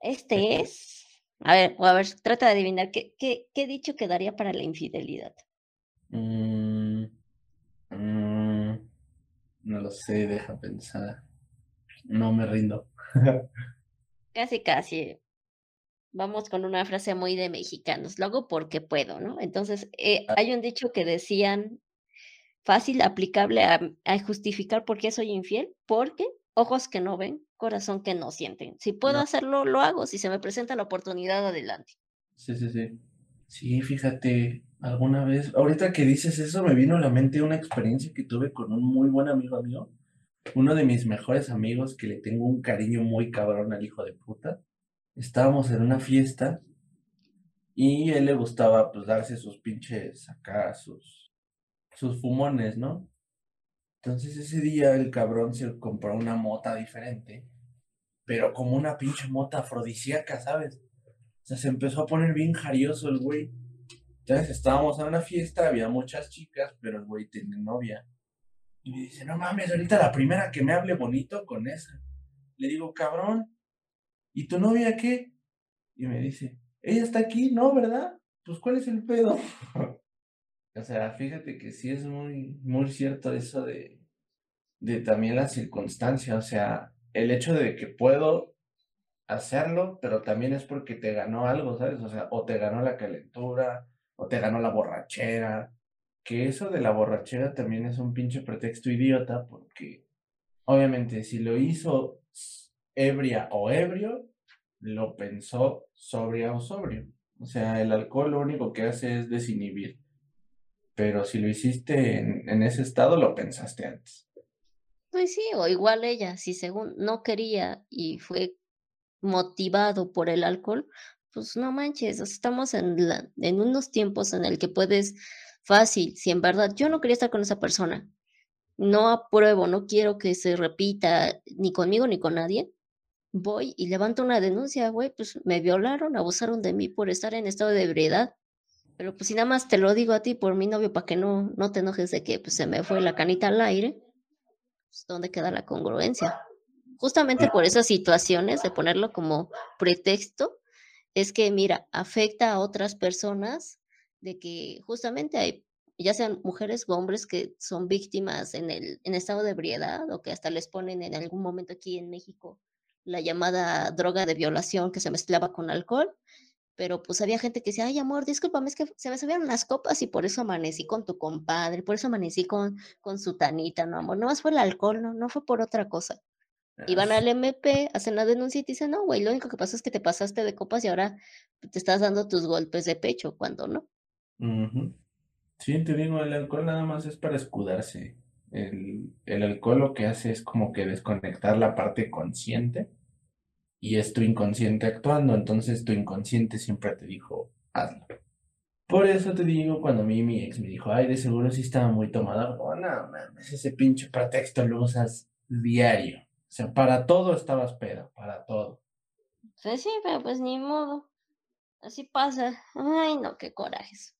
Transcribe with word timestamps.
Este 0.00 0.60
es, 0.60 1.22
a 1.40 1.54
ver, 1.54 1.74
o 1.78 1.86
a 1.86 1.94
ver, 1.94 2.06
trata 2.22 2.46
de 2.46 2.52
adivinar 2.52 2.90
qué, 2.90 3.14
qué, 3.18 3.48
qué 3.54 3.66
dicho 3.66 3.96
quedaría 3.96 4.36
para 4.36 4.52
la 4.52 4.62
infidelidad. 4.62 5.34
Mm, 6.10 7.04
mm, 7.90 8.78
no 9.64 9.80
lo 9.80 9.90
sé, 9.90 10.26
deja 10.26 10.58
pensar. 10.60 11.22
No 12.04 12.32
me 12.32 12.46
rindo. 12.46 12.86
casi, 14.34 14.62
casi. 14.62 15.18
Vamos 16.12 16.48
con 16.48 16.64
una 16.64 16.84
frase 16.84 17.14
muy 17.14 17.34
de 17.34 17.50
mexicanos. 17.50 18.18
Lo 18.18 18.26
hago 18.26 18.46
porque 18.46 18.80
puedo, 18.80 19.20
¿no? 19.20 19.40
Entonces, 19.40 19.88
eh, 19.98 20.26
ah. 20.28 20.34
hay 20.36 20.52
un 20.52 20.60
dicho 20.60 20.92
que 20.92 21.04
decían 21.04 21.80
fácil 22.64 23.02
aplicable 23.02 23.62
a, 23.62 24.18
justificar 24.26 24.84
por 24.84 24.98
qué 24.98 25.10
soy 25.10 25.30
infiel, 25.30 25.68
porque 25.86 26.24
ojos 26.54 26.88
que 26.88 27.00
no 27.00 27.16
ven, 27.16 27.42
corazón 27.56 28.02
que 28.02 28.14
no 28.14 28.30
sienten. 28.30 28.76
Si 28.78 28.92
puedo 28.92 29.18
hacerlo, 29.18 29.64
lo 29.64 29.80
hago. 29.80 30.06
Si 30.06 30.18
se 30.18 30.30
me 30.30 30.38
presenta 30.38 30.76
la 30.76 30.84
oportunidad, 30.84 31.46
adelante. 31.46 31.92
Sí, 32.36 32.56
sí, 32.56 32.70
sí. 32.70 32.98
Sí, 33.46 33.82
fíjate, 33.82 34.64
alguna 34.80 35.24
vez, 35.24 35.54
ahorita 35.54 35.92
que 35.92 36.04
dices 36.04 36.38
eso, 36.38 36.62
me 36.62 36.74
vino 36.74 36.96
a 36.96 37.00
la 37.00 37.10
mente 37.10 37.42
una 37.42 37.54
experiencia 37.54 38.12
que 38.14 38.24
tuve 38.24 38.52
con 38.52 38.72
un 38.72 38.82
muy 38.82 39.10
buen 39.10 39.28
amigo 39.28 39.62
mío, 39.62 39.90
uno 40.54 40.74
de 40.74 40.84
mis 40.84 41.06
mejores 41.06 41.50
amigos 41.50 41.96
que 41.96 42.06
le 42.06 42.16
tengo 42.16 42.46
un 42.46 42.62
cariño 42.62 43.02
muy 43.02 43.30
cabrón 43.30 43.72
al 43.72 43.84
hijo 43.84 44.02
de 44.04 44.14
puta. 44.14 44.60
Estábamos 45.14 45.70
en 45.70 45.82
una 45.82 46.00
fiesta 46.00 46.60
y 47.74 48.10
a 48.10 48.18
él 48.18 48.24
le 48.24 48.34
gustaba 48.34 48.90
pues 48.90 49.06
darse 49.06 49.36
sus 49.36 49.58
pinches 49.58 50.28
acá, 50.28 50.74
sus 50.74 51.23
sus 51.94 52.20
fumones, 52.20 52.76
¿no? 52.76 53.08
Entonces 54.02 54.36
ese 54.36 54.60
día 54.60 54.94
el 54.94 55.10
cabrón 55.10 55.54
se 55.54 55.78
compró 55.78 56.14
una 56.14 56.36
mota 56.36 56.74
diferente, 56.76 57.48
pero 58.24 58.52
como 58.52 58.76
una 58.76 58.98
pinche 58.98 59.28
mota 59.28 59.60
afrodisíaca, 59.60 60.40
¿sabes? 60.40 60.80
O 61.06 61.46
sea, 61.46 61.56
se 61.56 61.68
empezó 61.68 62.02
a 62.02 62.06
poner 62.06 62.34
bien 62.34 62.52
jarioso 62.52 63.08
el 63.08 63.18
güey. 63.18 63.52
Entonces 64.20 64.50
estábamos 64.50 64.98
en 64.98 65.06
una 65.06 65.20
fiesta, 65.20 65.68
había 65.68 65.88
muchas 65.88 66.30
chicas, 66.30 66.74
pero 66.80 66.98
el 66.98 67.04
güey 67.04 67.28
tiene 67.28 67.56
novia. 67.58 68.06
Y 68.82 68.92
me 68.92 68.98
dice, 69.00 69.24
no 69.24 69.38
mames, 69.38 69.70
ahorita 69.70 69.98
la 69.98 70.12
primera 70.12 70.50
que 70.50 70.62
me 70.62 70.72
hable 70.72 70.94
bonito 70.94 71.44
con 71.46 71.66
esa. 71.66 72.02
Le 72.56 72.68
digo, 72.68 72.92
cabrón, 72.92 73.56
¿y 74.34 74.46
tu 74.46 74.58
novia 74.58 74.96
qué? 74.96 75.34
Y 75.96 76.06
me 76.06 76.20
dice, 76.20 76.58
ella 76.82 77.02
está 77.02 77.20
aquí, 77.20 77.52
¿no? 77.52 77.74
¿Verdad? 77.74 78.18
Pues 78.44 78.58
¿cuál 78.58 78.76
es 78.76 78.88
el 78.88 79.04
pedo? 79.04 79.38
o 80.76 80.82
sea, 80.84 81.12
fíjate 81.12 81.58
que 81.58 81.72
sí 81.72 81.90
es 81.90 82.04
muy, 82.04 82.58
muy 82.62 82.88
cierto 82.88 83.32
eso 83.32 83.64
de, 83.64 84.00
de 84.80 85.00
también 85.00 85.36
la 85.36 85.48
circunstancia, 85.48 86.36
o 86.36 86.42
sea, 86.42 86.92
el 87.12 87.30
hecho 87.30 87.54
de 87.54 87.76
que 87.76 87.86
puedo 87.86 88.54
hacerlo, 89.28 89.98
pero 90.02 90.22
también 90.22 90.52
es 90.52 90.64
porque 90.64 90.94
te 90.94 91.12
ganó 91.12 91.46
algo, 91.46 91.76
¿sabes? 91.78 92.00
O 92.00 92.08
sea, 92.08 92.28
o 92.30 92.44
te 92.44 92.58
ganó 92.58 92.82
la 92.82 92.96
calentura, 92.96 93.86
o 94.16 94.28
te 94.28 94.40
ganó 94.40 94.60
la 94.60 94.70
borrachera, 94.70 95.72
que 96.24 96.46
eso 96.46 96.70
de 96.70 96.80
la 96.80 96.90
borrachera 96.90 97.54
también 97.54 97.86
es 97.86 97.98
un 97.98 98.14
pinche 98.14 98.42
pretexto 98.42 98.90
idiota, 98.90 99.46
porque 99.46 100.04
obviamente 100.64 101.22
si 101.24 101.38
lo 101.38 101.56
hizo 101.56 102.20
ebria 102.94 103.48
o 103.52 103.70
ebrio, 103.70 104.26
lo 104.80 105.16
pensó 105.16 105.86
sobria 105.94 106.52
o 106.52 106.60
sobrio. 106.60 107.06
O 107.40 107.46
sea, 107.46 107.80
el 107.82 107.92
alcohol 107.92 108.32
lo 108.32 108.40
único 108.40 108.72
que 108.72 108.82
hace 108.82 109.20
es 109.20 109.30
desinhibir. 109.30 109.98
Pero 110.94 111.24
si 111.24 111.38
lo 111.38 111.48
hiciste 111.48 112.18
en, 112.18 112.62
ese 112.62 112.82
estado, 112.82 113.16
lo 113.16 113.34
pensaste 113.34 113.86
antes. 113.86 114.28
Pues 115.10 115.34
sí, 115.34 115.42
o 115.54 115.66
igual 115.66 116.04
ella, 116.04 116.36
si 116.36 116.54
según 116.54 116.94
no 116.96 117.22
quería 117.22 117.84
y 117.88 118.18
fue 118.18 118.56
motivado 119.20 120.12
por 120.12 120.28
el 120.28 120.44
alcohol, 120.44 120.88
pues 121.32 121.56
no 121.56 121.72
manches, 121.72 122.20
estamos 122.20 122.74
en, 122.74 123.08
la, 123.08 123.28
en 123.36 123.60
unos 123.60 123.90
tiempos 123.90 124.32
en 124.32 124.44
el 124.44 124.58
que 124.58 124.68
puedes 124.68 125.14
fácil, 125.64 126.16
si 126.16 126.30
en 126.30 126.40
verdad 126.40 126.72
yo 126.74 126.88
no 126.88 127.00
quería 127.00 127.14
estar 127.14 127.30
con 127.30 127.40
esa 127.40 127.58
persona, 127.58 128.08
no 128.76 129.08
apruebo, 129.08 129.66
no 129.66 129.86
quiero 129.86 130.18
que 130.18 130.34
se 130.34 130.56
repita 130.56 131.40
ni 131.56 131.72
conmigo 131.72 132.06
ni 132.06 132.18
con 132.18 132.34
nadie, 132.34 132.72
voy 133.32 133.74
y 133.76 133.88
levanto 133.88 134.22
una 134.22 134.40
denuncia, 134.40 134.88
güey, 134.90 135.12
pues 135.14 135.40
me 135.44 135.60
violaron, 135.60 136.16
abusaron 136.16 136.62
de 136.62 136.72
mí 136.72 136.88
por 136.88 137.10
estar 137.10 137.34
en 137.34 137.46
estado 137.46 137.70
de 137.70 137.82
ebriedad. 137.82 138.34
Pero 138.96 139.16
pues 139.16 139.28
si 139.28 139.34
nada 139.34 139.46
más 139.46 139.68
te 139.68 139.78
lo 139.78 139.94
digo 139.94 140.12
a 140.12 140.20
ti 140.20 140.34
por 140.34 140.54
mi 140.54 140.66
novio 140.66 140.92
para 140.92 141.06
que 141.06 141.16
no, 141.16 141.52
no 141.56 141.72
te 141.72 141.80
enojes 141.80 142.10
de 142.10 142.22
que 142.22 142.38
pues, 142.38 142.54
se 142.54 142.66
me 142.66 142.82
fue 142.84 143.00
la 143.00 143.14
canita 143.14 143.48
al 143.48 143.60
aire, 143.60 144.00
pues 144.88 145.04
¿dónde 145.08 145.30
queda 145.30 145.50
la 145.50 145.66
congruencia? 145.66 146.40
Justamente 146.98 147.48
por 147.48 147.64
esas 147.64 147.86
situaciones 147.86 148.62
de 148.62 148.70
ponerlo 148.70 149.12
como 149.12 149.50
pretexto, 149.78 150.58
es 151.14 151.32
que, 151.32 151.50
mira, 151.50 151.86
afecta 151.92 152.52
a 152.52 152.58
otras 152.60 152.94
personas 152.94 153.78
de 154.20 154.38
que 154.38 154.80
justamente 154.84 155.38
hay, 155.38 155.64
ya 155.98 156.14
sean 156.14 156.40
mujeres 156.42 156.84
o 156.88 156.94
hombres 156.94 157.26
que 157.26 157.54
son 157.58 157.88
víctimas 157.88 158.54
en 158.54 158.70
el 158.70 159.00
en 159.04 159.14
estado 159.14 159.42
de 159.42 159.50
ebriedad 159.50 160.10
o 160.10 160.22
que 160.22 160.32
hasta 160.32 160.50
les 160.50 160.66
ponen 160.66 161.02
en 161.02 161.14
algún 161.14 161.42
momento 161.42 161.72
aquí 161.72 161.98
en 161.98 162.10
México 162.10 162.58
la 163.04 163.20
llamada 163.20 163.90
droga 163.90 164.26
de 164.26 164.34
violación 164.34 164.90
que 164.90 165.00
se 165.00 165.10
mezclaba 165.10 165.52
con 165.52 165.70
alcohol, 165.70 166.16
pero 166.76 167.02
pues 167.02 167.20
había 167.20 167.38
gente 167.38 167.62
que 167.62 167.70
decía, 167.70 167.86
ay 167.86 167.98
amor, 167.98 168.24
discúlpame, 168.24 168.68
es 168.68 168.76
que 168.76 168.86
se 168.96 169.10
me 169.10 169.18
subieron 169.18 169.46
las 169.46 169.64
copas 169.64 170.02
y 170.02 170.06
por 170.06 170.24
eso 170.24 170.40
amanecí 170.40 170.86
con 170.86 171.04
tu 171.04 171.18
compadre, 171.18 171.82
por 171.82 171.94
eso 171.94 172.08
amanecí 172.08 172.44
con, 172.46 172.76
con 173.00 173.18
su 173.18 173.36
tanita, 173.36 173.86
no 173.86 173.98
amor, 173.98 174.18
no 174.18 174.26
más 174.26 174.42
fue 174.42 174.50
el 174.50 174.58
alcohol, 174.58 175.00
no, 175.00 175.14
no 175.14 175.28
fue 175.28 175.44
por 175.44 175.60
otra 175.60 175.88
cosa. 175.88 176.20
Y 176.88 176.96
van 176.96 177.12
al 177.12 177.28
MP, 177.28 177.88
hacen 177.94 178.16
la 178.16 178.24
denuncia 178.24 178.60
y 178.60 178.64
te 178.64 178.72
dicen, 178.72 178.90
no, 178.90 179.04
güey, 179.04 179.22
lo 179.22 179.30
único 179.30 179.48
que 179.48 179.56
pasa 179.56 179.76
es 179.76 179.82
que 179.82 179.92
te 179.92 180.00
pasaste 180.00 180.42
de 180.42 180.56
copas 180.56 180.84
y 180.84 180.88
ahora 180.88 181.16
te 181.60 181.78
estás 181.78 182.00
dando 182.00 182.26
tus 182.26 182.48
golpes 182.48 182.84
de 182.84 182.96
pecho, 182.96 183.36
cuando 183.36 183.68
no. 183.68 183.86
Sí, 185.60 185.84
te 185.84 185.94
digo, 185.94 186.20
el 186.20 186.32
alcohol 186.32 186.66
nada 186.66 186.84
más 186.84 187.06
es 187.06 187.16
para 187.16 187.36
escudarse. 187.36 188.16
El, 188.50 189.12
el 189.24 189.42
alcohol 189.44 189.78
lo 189.78 189.94
que 189.94 190.06
hace 190.06 190.32
es 190.32 190.42
como 190.42 190.72
que 190.72 190.84
desconectar 190.84 191.56
la 191.56 191.76
parte 191.76 192.10
consciente 192.10 192.90
y 193.84 193.98
es 193.98 194.14
tu 194.14 194.22
inconsciente 194.22 194.86
actuando, 194.86 195.34
entonces 195.34 195.84
tu 195.84 195.92
inconsciente 195.92 196.56
siempre 196.58 196.96
te 196.96 197.04
dijo, 197.04 197.50
hazlo. 197.74 198.06
Por 198.86 199.06
eso 199.06 199.34
te 199.34 199.44
digo, 199.44 199.82
cuando 199.82 200.00
a 200.00 200.06
mí 200.06 200.22
mi 200.22 200.42
ex 200.42 200.58
me 200.58 200.68
dijo, 200.68 200.90
ay, 200.90 201.06
de 201.06 201.18
seguro 201.18 201.50
sí 201.50 201.60
estaba 201.60 201.88
muy 201.88 202.10
tomada, 202.10 202.56
oh, 202.58 202.74
no 202.74 202.88
mames, 202.88 203.52
ese 203.52 203.72
pinche 203.72 204.08
pretexto 204.08 204.66
lo 204.66 204.82
usas 204.82 205.28
diario. 205.48 206.16
O 206.20 206.48
sea, 206.48 206.72
para 206.72 207.04
todo 207.04 207.36
estabas 207.36 207.74
pedo, 207.74 208.10
para 208.14 208.46
todo. 208.46 208.80
Pues 209.62 209.82
sí, 209.82 209.90
pero 210.02 210.22
pues 210.22 210.40
ni 210.40 210.58
modo. 210.58 211.06
Así 211.82 212.04
pasa. 212.04 212.58
Ay, 212.74 213.18
no, 213.18 213.36
qué 213.36 213.52
corajes. 213.52 214.16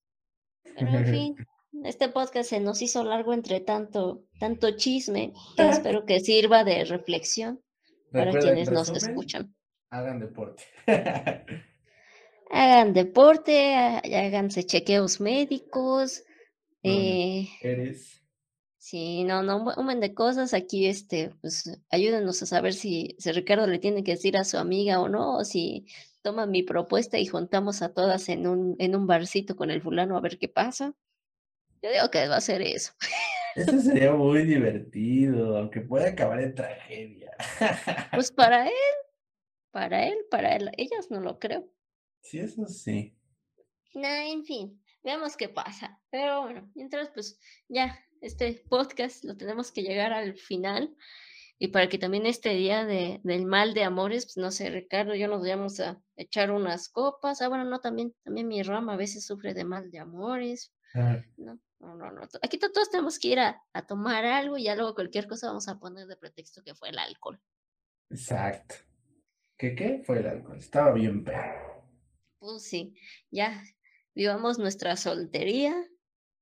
Pero 0.77 0.91
en 0.91 1.07
fin, 1.07 1.37
este 1.85 2.11
podcast 2.11 2.51
se 2.51 2.61
nos 2.61 2.83
hizo 2.83 3.03
largo 3.03 3.33
entre 3.33 3.61
tanto, 3.61 4.25
tanto 4.39 4.77
chisme, 4.77 5.33
que 5.57 5.71
espero 5.71 6.05
que 6.05 6.21
sirva 6.21 6.65
de 6.65 6.85
reflexión 6.85 7.65
para 8.15 8.39
quienes 8.39 8.71
nos 8.71 8.89
escuchan. 8.91 9.55
Hagan 9.91 10.21
deporte. 10.21 10.65
hagan 12.51 12.93
deporte, 12.93 13.75
háganse 13.75 14.65
chequeos 14.65 15.21
médicos. 15.21 16.25
Eh, 16.83 17.49
eres. 17.61 18.23
Sí, 18.79 19.25
no, 19.25 19.43
no, 19.43 19.65
un 19.77 19.85
buen 19.87 20.01
de 20.01 20.15
cosas. 20.15 20.53
Aquí, 20.55 20.87
este, 20.87 21.31
pues, 21.41 21.81
ayúdenos 21.91 22.43
a 22.43 22.47
saber 22.47 22.75
si, 22.75 23.17
si 23.19 23.33
Ricardo 23.33 23.67
le 23.67 23.79
tiene 23.79 24.05
que 24.05 24.13
decir 24.13 24.37
a 24.37 24.45
su 24.45 24.59
amiga 24.59 25.01
o 25.01 25.09
no, 25.09 25.39
o 25.39 25.45
si 25.45 25.87
toma 26.23 26.47
mi 26.47 26.63
propuesta 26.63 27.19
y 27.19 27.27
juntamos 27.27 27.83
a 27.83 27.93
todas 27.93 28.29
en 28.29 28.47
un, 28.47 28.77
en 28.79 28.95
un 28.95 29.07
barcito 29.07 29.57
con 29.57 29.71
el 29.71 29.83
fulano 29.83 30.17
a 30.17 30.21
ver 30.21 30.39
qué 30.39 30.49
pasa. 30.49 30.95
Yo 31.83 31.91
digo 31.91 32.11
que 32.11 32.29
va 32.29 32.37
a 32.37 32.41
ser 32.41 32.63
eso. 32.63 32.93
Eso 33.55 33.81
sería 33.81 34.13
muy 34.13 34.45
divertido, 34.45 35.59
aunque 35.59 35.81
puede 35.81 36.09
acabar 36.09 36.41
en 36.41 36.55
tragedia. 36.55 37.31
Pues 38.13 38.31
para 38.31 38.67
él, 38.67 38.73
para 39.71 40.07
él, 40.07 40.19
para 40.31 40.57
él, 40.57 40.71
ellas 40.77 41.11
no 41.11 41.21
lo 41.21 41.39
creo. 41.39 41.69
Sí, 42.21 42.39
eso 42.39 42.67
sí. 42.67 43.17
No, 43.95 44.09
en 44.09 44.45
fin, 44.45 44.83
veamos 45.03 45.37
qué 45.37 45.49
pasa. 45.49 46.01
Pero 46.11 46.43
bueno, 46.43 46.71
mientras 46.75 47.11
pues 47.11 47.39
ya 47.69 47.99
este 48.21 48.65
podcast 48.69 49.25
lo 49.25 49.37
tenemos 49.37 49.71
que 49.71 49.83
llegar 49.83 50.13
al 50.13 50.37
final. 50.37 50.97
Y 51.59 51.69
para 51.69 51.89
que 51.89 51.99
también 51.99 52.27
este 52.27 52.51
día 52.51 52.85
de, 52.85 53.21
del 53.23 53.47
mal 53.47 53.75
de 53.75 53.85
amores, 53.85 54.25
pues 54.25 54.37
no 54.39 54.51
sé, 54.51 54.71
Ricardo, 54.71 55.15
yo 55.15 55.29
nos 55.29 55.41
vayamos 55.41 55.79
a 55.81 56.01
echar 56.17 56.51
unas 56.51 56.89
copas. 56.89 57.41
Ah, 57.43 57.49
bueno, 57.49 57.65
no, 57.65 57.81
también, 57.81 58.15
también 58.25 58.49
mi 58.49 58.63
rama 58.63 58.95
a 58.95 58.97
veces 58.97 59.27
sufre 59.27 59.55
de 59.55 59.65
mal 59.65 59.91
de 59.91 60.01
amores. 60.01 60.73
No, 60.95 61.59
no, 61.81 61.95
no, 61.97 62.13
no. 62.13 62.23
Aquí 62.43 62.59
todos 62.59 62.91
tenemos 62.91 63.19
que 63.19 63.29
ir 63.29 63.41
a, 63.41 63.61
tomar 63.87 64.25
algo 64.25 64.57
y 64.57 64.65
ya 64.65 64.77
luego 64.77 64.95
cualquier 64.95 65.27
cosa 65.27 65.49
vamos 65.49 65.69
a 65.69 65.79
poner 65.79 66.07
de 66.07 66.17
pretexto 66.17 66.63
que 66.63 66.75
fue 66.75 66.91
el 66.91 66.99
alcohol. 66.99 67.41
Exacto. 68.11 68.77
¿Qué 69.57 69.75
qué? 69.75 70.03
Fue 70.05 70.19
el 70.19 70.27
alcohol. 70.27 70.59
Estaba 70.59 70.93
bien 70.93 71.25
perro. 71.25 71.85
Pues 72.39 72.63
sí, 72.63 72.95
ya 73.31 73.63
vivamos 74.15 74.59
nuestra 74.59 74.97
soltería, 74.97 75.75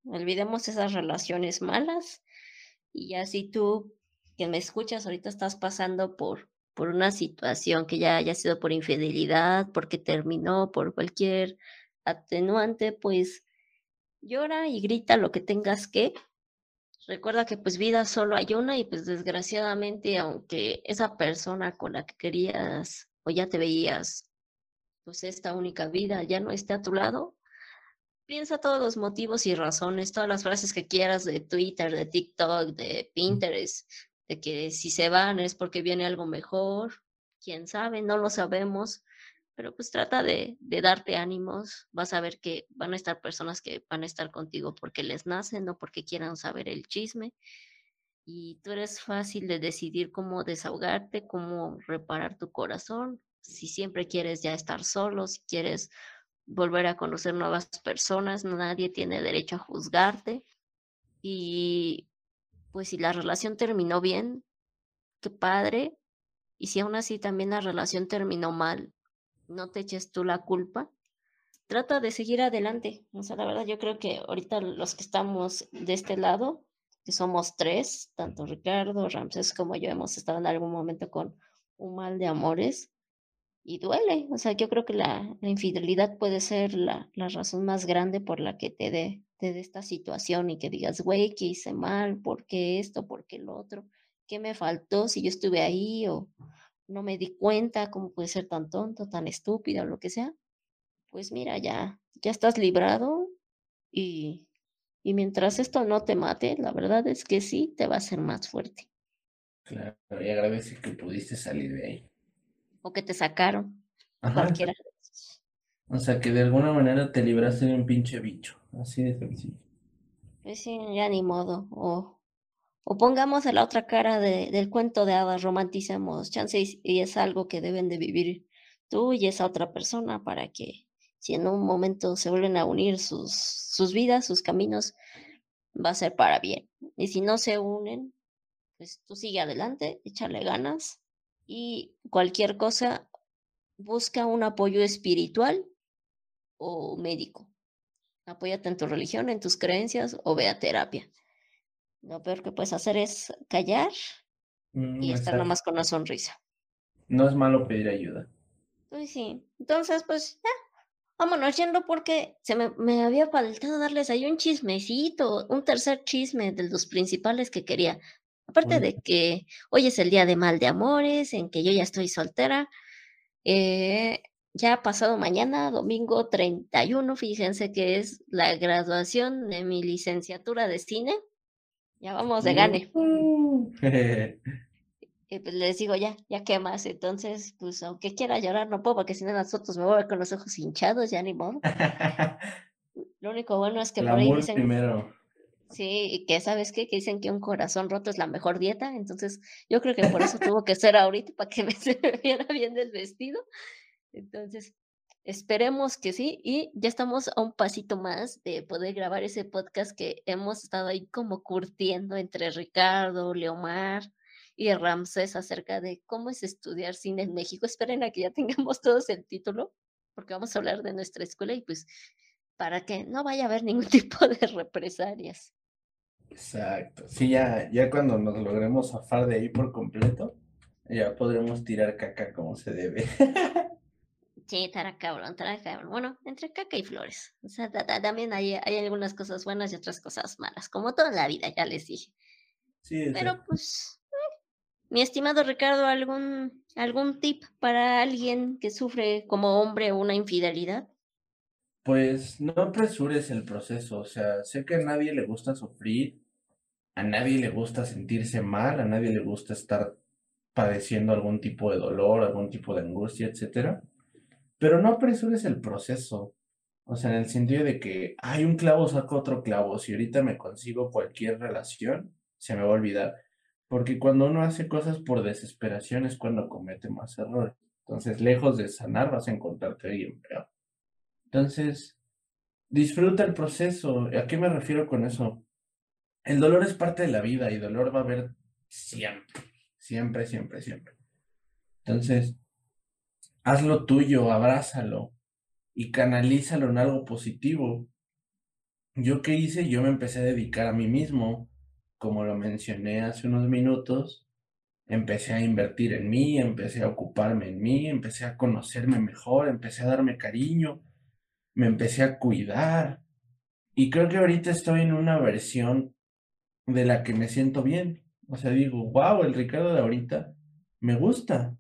olvidemos 0.05 0.69
esas 0.69 0.93
relaciones 0.93 1.63
malas 1.63 2.23
y 2.93 3.09
ya 3.11 3.25
si 3.27 3.49
tú 3.49 3.95
que 4.37 4.49
me 4.49 4.59
escuchas 4.59 5.07
ahorita 5.07 5.29
estás 5.29 5.57
pasando 5.57 6.17
por 6.17 6.51
por 6.75 6.89
una 6.89 7.11
situación 7.11 7.87
que 7.87 7.99
ya 7.99 8.17
haya 8.17 8.35
sido 8.35 8.59
por 8.59 8.73
infidelidad, 8.73 9.69
porque 9.73 9.99
terminó, 9.99 10.73
por 10.73 10.95
cualquier 10.95 11.59
atenuante, 12.05 12.93
pues 12.93 13.45
llora 14.23 14.69
y 14.69 14.81
grita 14.81 15.17
lo 15.17 15.31
que 15.31 15.41
tengas 15.41 15.87
que. 15.87 16.15
Recuerda 17.07 17.45
que 17.45 17.59
pues 17.59 17.79
vida 17.79 18.05
solo 18.05 18.37
hay 18.37 18.55
una 18.55 18.79
y 18.79 18.85
pues 18.85 19.05
desgraciadamente 19.05 20.19
aunque 20.19 20.83
esa 20.85 21.17
persona 21.17 21.73
con 21.73 21.95
la 21.95 22.07
que 22.07 22.15
querías 22.17 23.09
o 23.25 23.31
ya 23.31 23.49
te 23.49 23.59
veías 23.59 24.33
pues 25.05 25.25
esta 25.25 25.55
única 25.55 25.89
vida 25.89 26.23
ya 26.23 26.41
no 26.41 26.51
esté 26.51 26.75
a 26.75 26.83
tu 26.83 26.93
lado, 26.93 27.37
piensa 28.27 28.59
todos 28.59 28.81
los 28.81 28.97
motivos 28.97 29.47
y 29.47 29.55
razones, 29.55 30.13
todas 30.13 30.29
las 30.29 30.43
frases 30.43 30.73
que 30.73 30.87
quieras 30.87 31.25
de 31.25 31.41
Twitter, 31.41 31.93
de 31.93 32.07
TikTok, 32.07 32.71
de 32.71 33.11
Pinterest, 33.15 33.91
de 34.29 34.41
que 34.41 34.71
si 34.71 34.91
se 34.91 35.09
van 35.09 35.41
es 35.41 35.55
porque 35.55 35.83
viene 35.83 36.07
algo 36.07 36.27
mejor, 36.27 37.03
quién 37.43 37.67
sabe, 37.67 38.03
no 38.03 38.17
lo 38.17 38.31
sabemos, 38.31 39.03
pero 39.63 39.77
pues 39.77 39.93
trata 39.93 40.25
de, 40.25 40.57
darte 40.59 41.15
ánimos, 41.15 41.87
vas 41.93 42.13
a 42.15 42.21
ver 42.21 42.41
que 42.41 42.67
van 42.71 42.95
a 42.95 42.97
estar 42.97 43.21
personas 43.21 43.61
que 43.61 43.87
van 43.89 44.03
a 44.03 44.07
estar 44.07 44.33
contigo 44.33 44.75
porque 44.75 45.05
les 45.05 45.25
nacen, 45.25 45.65
no 45.65 45.79
porque 45.79 46.05
quieran 46.05 46.37
saber 46.37 46.69
el 46.69 46.89
chisme. 46.89 47.33
Y 48.25 48.59
tú 48.65 48.73
eres 48.73 49.01
fácil 49.01 49.47
de 49.47 49.61
decidir 49.61 50.11
cómo 50.11 50.43
desahogarte, 50.43 51.29
cómo 51.29 51.79
reparar 51.87 52.39
tu 52.39 52.51
corazón, 52.51 53.23
si 53.41 53.69
siempre 53.69 54.09
quieres 54.09 54.43
ya 54.43 54.53
estar 54.53 54.83
solo, 54.83 55.29
si 55.29 55.39
quieres 55.47 55.91
volver 56.45 56.89
a 56.89 56.97
conocer 56.97 57.33
nuevas 57.33 57.69
personas, 57.85 58.45
nadie 58.45 58.89
tiene 58.89 59.23
derecho 59.23 59.55
a 59.55 59.61
juzgarte. 59.61 60.45
Y 61.23 62.09
pues 62.73 62.89
si 62.89 62.99
la 62.99 63.13
relación 63.13 63.57
terminó 63.57 64.01
bien, 64.01 64.43
qué 65.21 65.31
padre. 65.31 65.97
Y 66.59 66.67
si 66.67 66.81
aún 66.81 66.97
así 66.97 67.21
también 67.21 67.51
la 67.51 67.61
relación 67.61 68.09
terminó 68.09 68.51
mal, 68.51 68.93
no 69.49 69.71
te 69.71 69.81
eches 69.81 70.13
tú 70.13 70.25
la 70.25 70.39
culpa. 70.39 70.91
Trata 71.67 72.01
de 72.01 72.11
seguir 72.11 72.43
adelante. 72.43 73.05
O 73.13 73.23
sea, 73.23 73.37
la 73.37 73.47
verdad, 73.47 73.67
yo 73.67 73.79
creo 73.79 73.99
que 73.99 74.21
ahorita 74.27 74.61
los 74.61 74.95
que 74.95 75.03
estamos 75.03 75.69
de 75.73 75.93
este 75.93 76.17
lado, 76.17 76.65
que 77.05 77.13
somos 77.13 77.57
tres, 77.57 78.13
tanto 78.15 78.47
Ricardo, 78.47 79.09
Ramses 79.09 79.55
como 79.55 79.77
yo 79.77 79.91
hemos 79.91 80.17
estado 80.17 80.39
en 80.39 80.47
algún 80.47 80.71
momento 80.71 81.11
con 81.11 81.35
un 81.77 81.97
mal 81.97 82.19
de 82.19 82.27
amores, 82.27 82.91
y 83.65 83.79
duele. 83.79 84.27
O 84.31 84.39
sea, 84.39 84.53
yo 84.53 84.69
creo 84.69 84.85
que 84.85 84.95
la, 84.95 85.37
infidelidad 85.41 86.19
puede 86.19 86.41
ser 86.41 86.75
la, 86.75 87.09
la, 87.15 87.29
razón 87.29 87.65
más 87.65 87.87
grande 87.87 88.21
por 88.21 88.41
la 88.41 88.59
que 88.59 88.71
te 88.71 88.91
dé 88.91 89.23
dé 89.51 89.59
esta 89.59 89.83
situación 89.83 90.51
y 90.51 90.59
que 90.59 90.71
digas, 90.71 91.01
güey, 91.01 91.35
¿qué 91.35 91.47
hice 91.47 91.73
mal? 91.73 92.19
¿Por 92.19 92.45
qué 92.47 92.79
esto? 92.79 93.07
¿Por 93.09 93.25
qué 93.25 93.39
lo 93.39 93.57
otro? 93.57 93.85
¿Qué 94.29 94.39
me 94.39 94.55
faltó 94.55 95.09
si 95.09 95.23
yo 95.23 95.29
estuve 95.29 95.61
ahí 95.61 96.07
o 96.07 96.29
no 96.93 97.03
me 97.03 97.19
di 97.19 97.37
cuenta? 97.37 97.91
¿Cómo 97.91 98.13
puede 98.13 98.29
ser 98.29 98.49
tan 98.49 98.71
tonto, 98.71 99.09
tan 99.09 99.27
estúpido 99.29 99.83
o 99.83 99.87
lo 99.87 99.99
que 99.99 100.11
sea? 100.11 100.35
Pues 101.11 101.33
mira, 101.33 101.59
ya, 101.59 102.01
ya 102.23 102.31
estás 102.31 102.59
librado 102.59 103.29
y, 103.91 104.49
y 105.03 105.15
mientras 105.15 105.59
esto 105.59 105.85
no 105.85 106.05
te 106.05 106.17
mate, 106.17 106.57
la 106.59 106.73
verdad 106.73 107.07
es 107.07 107.25
que 107.25 107.41
sí 107.41 107.75
te 107.77 107.87
va 107.87 107.97
a 107.97 107.99
hacer 107.99 108.21
más 108.21 108.49
fuerte. 108.49 108.89
Claro, 109.65 109.97
y 110.11 110.31
agradece 110.31 110.77
que 110.81 110.91
pudiste 110.91 111.37
salir 111.37 111.75
de 111.75 111.87
ahí. 111.87 112.11
O 112.83 112.93
que 112.93 113.03
te 113.03 113.15
sacaron. 113.15 113.85
Ajá. 114.21 114.43
Cualquiera. 114.43 114.73
O 115.89 115.99
sea, 115.99 116.21
que 116.21 116.31
de 116.33 116.43
alguna 116.43 116.73
manera 116.73 117.13
te 117.13 117.23
libraste 117.23 117.67
de 117.67 117.75
un 117.75 117.87
pinche 117.87 118.19
bicho. 118.21 118.57
Así 118.81 119.03
de 119.03 119.19
sencillo. 119.19 119.59
Pues 120.43 120.63
sí, 120.63 120.79
ya 120.95 121.09
ni 121.09 121.23
modo. 121.23 121.69
O, 121.71 122.19
o 122.85 122.97
pongamos 122.97 123.47
a 123.47 123.53
la 123.53 123.65
otra 123.65 123.87
cara 123.87 124.19
de, 124.19 124.51
del 124.51 124.71
cuento 124.71 125.05
de 125.05 125.15
hadas, 125.15 125.43
romanticemos 125.43 126.31
chances 126.31 126.79
y 126.83 127.01
es 127.01 127.17
algo 127.17 127.49
que 127.49 127.61
deben 127.61 127.89
de 127.89 127.99
vivir 127.99 128.47
tú 128.89 129.13
y 129.13 129.27
esa 129.27 129.47
otra 129.47 129.73
persona 129.73 130.23
para 130.23 130.49
que 130.53 130.87
si 131.19 131.35
en 131.35 131.47
un 131.47 131.65
momento 131.65 132.17
se 132.17 132.31
vuelven 132.31 132.57
a 132.57 132.65
unir 132.65 132.99
sus, 132.99 133.33
sus 133.33 133.93
vidas, 133.93 134.27
sus 134.27 134.43
caminos, 134.43 134.95
va 135.75 135.91
a 135.91 135.95
ser 135.95 136.17
para 136.17 136.41
bien. 136.41 136.69
Y 136.97 137.09
si 137.09 137.21
no 137.21 137.39
se 137.39 137.59
unen, 137.59 138.13
pues 138.77 139.01
tú 139.07 139.15
sigue 139.15 139.41
adelante, 139.41 140.01
échale 140.05 140.43
ganas 140.43 141.01
y 141.47 141.95
cualquier 142.11 142.57
cosa, 142.57 143.09
busca 143.79 144.27
un 144.27 144.43
apoyo 144.43 144.83
espiritual 144.83 145.65
o 146.59 146.97
médico. 146.97 147.49
Apóyate 148.27 148.69
en 148.69 148.77
tu 148.77 148.87
religión, 148.87 149.29
en 149.29 149.41
tus 149.41 149.57
creencias 149.57 150.17
o 150.25 150.35
ve 150.35 150.49
a 150.49 150.59
terapia. 150.59 151.09
Lo 152.03 152.23
peor 152.23 152.43
que 152.43 152.53
puedes 152.53 152.73
hacer 152.73 152.97
es 152.97 153.33
callar 153.49 153.91
mm, 154.73 155.03
y 155.03 155.13
estar 155.13 155.37
nomás 155.37 155.63
con 155.63 155.75
una 155.75 155.85
sonrisa. 155.85 156.41
No 157.09 157.29
es 157.29 157.35
malo 157.35 157.67
pedir 157.67 157.89
ayuda. 157.89 158.29
Pues 158.89 159.13
sí. 159.13 159.45
Entonces, 159.59 160.05
pues 160.07 160.41
ya, 160.43 160.51
vámonos 161.19 161.57
yendo 161.57 161.87
porque 161.87 162.37
se 162.43 162.57
me, 162.57 162.71
me, 162.71 163.05
había 163.05 163.29
faltado 163.29 163.79
darles 163.79 164.11
ahí 164.11 164.27
un 164.27 164.37
chismecito, 164.37 165.47
un 165.49 165.65
tercer 165.65 166.05
chisme 166.05 166.53
de 166.53 166.69
los 166.69 166.87
principales 166.87 167.51
que 167.51 167.65
quería. 167.65 167.99
Aparte 168.47 168.81
de 168.81 169.01
que 169.01 169.47
hoy 169.71 169.87
es 169.87 169.99
el 169.99 170.11
día 170.11 170.27
de 170.27 170.37
mal 170.37 170.59
de 170.59 170.67
amores, 170.67 171.33
en 171.33 171.49
que 171.49 171.63
yo 171.63 171.73
ya 171.73 171.83
estoy 171.83 172.09
soltera, 172.09 172.69
eh, 173.45 174.23
ya 174.53 174.83
pasado 174.83 175.17
mañana, 175.17 175.71
domingo 175.71 176.29
31, 176.29 177.17
fíjense 177.17 177.73
que 177.73 177.97
es 177.97 178.23
la 178.27 178.55
graduación 178.57 179.49
de 179.49 179.65
mi 179.65 179.83
licenciatura 179.83 180.69
de 180.69 180.79
cine. 180.79 181.15
Ya 182.03 182.15
vamos 182.15 182.43
de 182.43 182.53
gane. 182.53 182.91
y 185.29 185.39
pues 185.39 185.55
les 185.55 185.79
digo, 185.79 185.95
ya, 185.95 186.17
ya 186.29 186.43
qué 186.43 186.59
más. 186.59 186.85
Entonces, 186.85 187.55
pues 187.61 187.81
aunque 187.85 188.17
quiera 188.17 188.41
llorar, 188.41 188.69
no 188.69 188.83
puedo, 188.83 188.97
porque 188.97 189.15
si 189.15 189.25
no 189.25 189.33
las 189.33 189.53
fotos 189.53 189.79
me 189.79 189.85
voy 189.85 189.95
a 189.95 189.99
ver 189.99 190.09
con 190.09 190.19
los 190.19 190.33
ojos 190.33 190.59
hinchados, 190.59 191.13
ya 191.13 191.23
ni 191.23 191.33
modo. 191.33 191.61
Lo 193.21 193.31
único 193.31 193.57
bueno 193.57 193.81
es 193.81 193.93
que 193.93 194.03
por 194.03 194.19
ahí 194.19 194.35
dicen. 194.35 194.57
Primero. 194.57 195.15
Sí, 195.71 196.09
y 196.11 196.27
que 196.27 196.41
sabes 196.41 196.73
qué, 196.73 196.89
que 196.89 196.97
dicen 196.97 197.21
que 197.21 197.31
un 197.31 197.39
corazón 197.39 197.89
roto 197.89 198.11
es 198.11 198.19
la 198.19 198.27
mejor 198.27 198.59
dieta, 198.59 198.95
entonces 198.95 199.41
yo 199.71 199.81
creo 199.81 199.95
que 199.95 200.09
por 200.09 200.23
eso 200.23 200.39
tuvo 200.41 200.65
que 200.65 200.75
ser 200.75 200.97
ahorita, 200.97 201.33
para 201.37 201.49
que 201.49 201.63
me 201.63 201.71
se 201.71 202.01
viera 202.23 202.47
bien 202.51 202.77
el 202.77 202.91
vestido. 202.91 203.41
Entonces, 204.13 204.75
esperemos 205.25 205.97
que 205.97 206.13
sí, 206.13 206.41
y 206.43 206.71
ya 206.75 206.89
estamos 206.89 207.29
a 207.29 207.41
un 207.41 207.53
pasito 207.53 207.97
más 207.97 208.43
de 208.45 208.63
poder 208.63 208.95
grabar 208.95 209.23
ese 209.23 209.45
podcast 209.45 209.97
que 209.97 210.23
hemos 210.27 210.65
estado 210.65 210.89
ahí 210.89 211.07
como 211.07 211.43
curtiendo 211.43 212.17
entre 212.17 212.51
Ricardo, 212.51 213.35
Leomar 213.35 214.03
y 214.57 214.73
Ramsés 214.73 215.37
acerca 215.37 215.81
de 215.81 216.03
cómo 216.07 216.31
es 216.31 216.43
estudiar 216.43 216.95
cine 216.95 217.23
en 217.23 217.35
México. 217.35 217.67
Esperen 217.67 218.03
a 218.03 218.11
que 218.11 218.23
ya 218.23 218.31
tengamos 218.33 218.81
todos 218.81 219.09
el 219.09 219.25
título, 219.25 219.73
porque 220.15 220.35
vamos 220.35 220.55
a 220.55 220.59
hablar 220.59 220.83
de 220.83 220.93
nuestra 220.93 221.25
escuela 221.25 221.53
y 221.53 221.63
pues 221.63 221.87
para 222.57 222.85
que 222.85 223.05
no 223.05 223.25
vaya 223.25 223.45
a 223.45 223.47
haber 223.47 223.63
ningún 223.63 223.87
tipo 223.89 224.27
de 224.29 224.47
represalias. 224.47 225.53
Exacto. 226.29 227.09
Sí, 227.09 227.29
ya, 227.29 227.71
ya 227.71 227.91
cuando 227.91 228.19
nos 228.19 228.39
logremos 228.43 228.91
zafar 228.91 229.27
de 229.27 229.37
ahí 229.37 229.49
por 229.51 229.71
completo, 229.71 230.37
ya 230.89 231.15
podremos 231.15 231.65
tirar 231.65 231.97
caca 231.97 232.33
como 232.33 232.57
se 232.57 232.73
debe. 232.73 233.05
sí, 234.47 234.65
estará 234.65 234.99
cabrón, 234.99 235.31
estará 235.31 235.63
cabrón. 235.63 235.91
Bueno, 235.91 236.19
entre 236.25 236.53
caca 236.53 236.77
y 236.77 236.85
flores. 236.85 237.35
O 237.43 237.49
sea, 237.49 237.71
también 237.71 238.33
hay, 238.33 238.55
hay 238.55 238.79
algunas 238.79 239.15
cosas 239.15 239.45
buenas 239.45 239.73
y 239.73 239.77
otras 239.77 240.01
cosas 240.01 240.39
malas, 240.39 240.69
como 240.69 240.95
toda 240.95 241.11
la 241.11 241.29
vida, 241.29 241.53
ya 241.57 241.65
les 241.67 241.87
dije. 241.87 242.13
Sí, 242.83 243.13
Pero 243.13 243.43
pues, 243.47 244.01
eh, 244.11 244.17
mi 244.91 245.03
estimado 245.03 245.45
Ricardo, 245.45 245.87
¿algún, 245.87 246.65
¿algún 246.77 247.21
tip 247.21 247.45
para 247.61 248.03
alguien 248.03 248.59
que 248.61 248.71
sufre 248.71 249.27
como 249.29 249.61
hombre 249.63 249.93
una 249.93 250.15
infidelidad? 250.15 250.89
Pues 251.85 252.41
no 252.41 252.55
apresures 252.57 253.31
el 253.31 253.45
proceso, 253.45 254.01
o 254.01 254.05
sea, 254.05 254.45
sé 254.45 254.65
que 254.65 254.77
a 254.77 254.79
nadie 254.79 255.13
le 255.15 255.27
gusta 255.27 255.55
sufrir, 255.57 256.21
a 256.97 257.05
nadie 257.05 257.39
le 257.39 257.51
gusta 257.51 257.85
sentirse 257.87 258.43
mal, 258.43 258.81
a 258.81 258.87
nadie 258.87 259.11
le 259.13 259.21
gusta 259.21 259.55
estar 259.55 259.97
padeciendo 260.55 261.13
algún 261.13 261.41
tipo 261.41 261.73
de 261.73 261.79
dolor, 261.79 262.23
algún 262.25 262.51
tipo 262.51 262.75
de 262.75 262.83
angustia, 262.83 263.29
etcétera. 263.29 263.83
Pero 264.63 264.81
no 264.81 264.91
apresures 264.91 265.45
el 265.45 265.61
proceso. 265.61 266.37
O 266.85 266.95
sea, 266.95 267.11
en 267.11 267.17
el 267.17 267.29
sentido 267.29 267.65
de 267.65 267.81
que 267.81 268.15
hay 268.19 268.45
un 268.45 268.55
clavo, 268.55 268.87
saco 268.87 269.17
otro 269.17 269.43
clavo. 269.43 269.77
Si 269.81 269.91
ahorita 269.91 270.23
me 270.23 270.39
consigo 270.39 270.93
cualquier 270.93 271.41
relación, 271.41 272.15
se 272.39 272.55
me 272.55 272.63
va 272.63 272.69
a 272.69 272.75
olvidar. 272.75 273.17
Porque 273.67 273.99
cuando 273.99 274.27
uno 274.27 274.43
hace 274.43 274.69
cosas 274.69 275.01
por 275.01 275.25
desesperación 275.25 276.07
es 276.07 276.17
cuando 276.17 276.49
comete 276.49 276.89
más 276.89 277.19
errores. 277.19 277.55
Entonces, 277.81 278.21
lejos 278.21 278.57
de 278.57 278.69
sanar, 278.69 279.11
vas 279.11 279.27
a 279.27 279.33
encontrarte 279.33 279.89
alguien 279.89 280.21
peor. 280.21 280.49
Entonces, 281.25 281.99
disfruta 282.69 283.25
el 283.25 283.35
proceso. 283.35 284.11
¿A 284.17 284.29
qué 284.29 284.37
me 284.37 284.49
refiero 284.49 284.87
con 284.87 285.05
eso? 285.05 285.45
El 286.23 286.39
dolor 286.39 286.63
es 286.63 286.75
parte 286.75 287.03
de 287.03 287.09
la 287.09 287.21
vida 287.21 287.51
y 287.51 287.59
dolor 287.59 287.93
va 287.93 287.99
a 287.99 288.05
haber 288.05 288.31
siempre, 288.69 289.43
siempre, 289.77 290.25
siempre, 290.25 290.63
siempre. 290.63 290.95
Entonces, 291.85 292.37
hazlo 293.45 293.85
tuyo, 293.87 294.33
abrázalo 294.33 295.13
y 295.75 295.91
canalízalo 295.91 296.71
en 296.71 296.79
algo 296.79 297.05
positivo. 297.05 297.89
¿Yo 298.95 299.23
qué 299.23 299.35
hice? 299.35 299.69
Yo 299.69 299.83
me 299.83 299.89
empecé 299.89 300.21
a 300.21 300.25
dedicar 300.25 300.67
a 300.67 300.73
mí 300.73 300.87
mismo, 300.89 301.49
como 301.99 302.25
lo 302.25 302.37
mencioné 302.37 303.01
hace 303.03 303.27
unos 303.27 303.49
minutos. 303.49 304.27
Empecé 304.87 305.33
a 305.33 305.41
invertir 305.41 305.95
en 305.95 306.11
mí, 306.11 306.39
empecé 306.39 306.83
a 306.83 306.89
ocuparme 306.89 307.49
en 307.49 307.63
mí, 307.63 307.89
empecé 307.89 308.27
a 308.27 308.37
conocerme 308.37 308.99
mejor, 308.99 309.49
empecé 309.49 309.83
a 309.83 309.87
darme 309.87 310.19
cariño, 310.19 310.83
me 311.55 311.67
empecé 311.67 312.03
a 312.03 312.19
cuidar. 312.19 313.01
Y 313.75 313.89
creo 313.91 314.09
que 314.09 314.19
ahorita 314.19 314.51
estoy 314.51 314.83
en 314.83 314.93
una 314.93 315.19
versión 315.19 315.95
de 316.67 316.85
la 316.85 317.03
que 317.03 317.15
me 317.15 317.29
siento 317.29 317.63
bien. 317.63 318.05
O 318.29 318.37
sea, 318.37 318.51
digo, 318.51 318.91
wow, 318.91 319.23
el 319.23 319.35
Ricardo 319.35 319.73
de 319.73 319.81
ahorita 319.81 320.35
me 320.81 320.97
gusta 320.97 321.57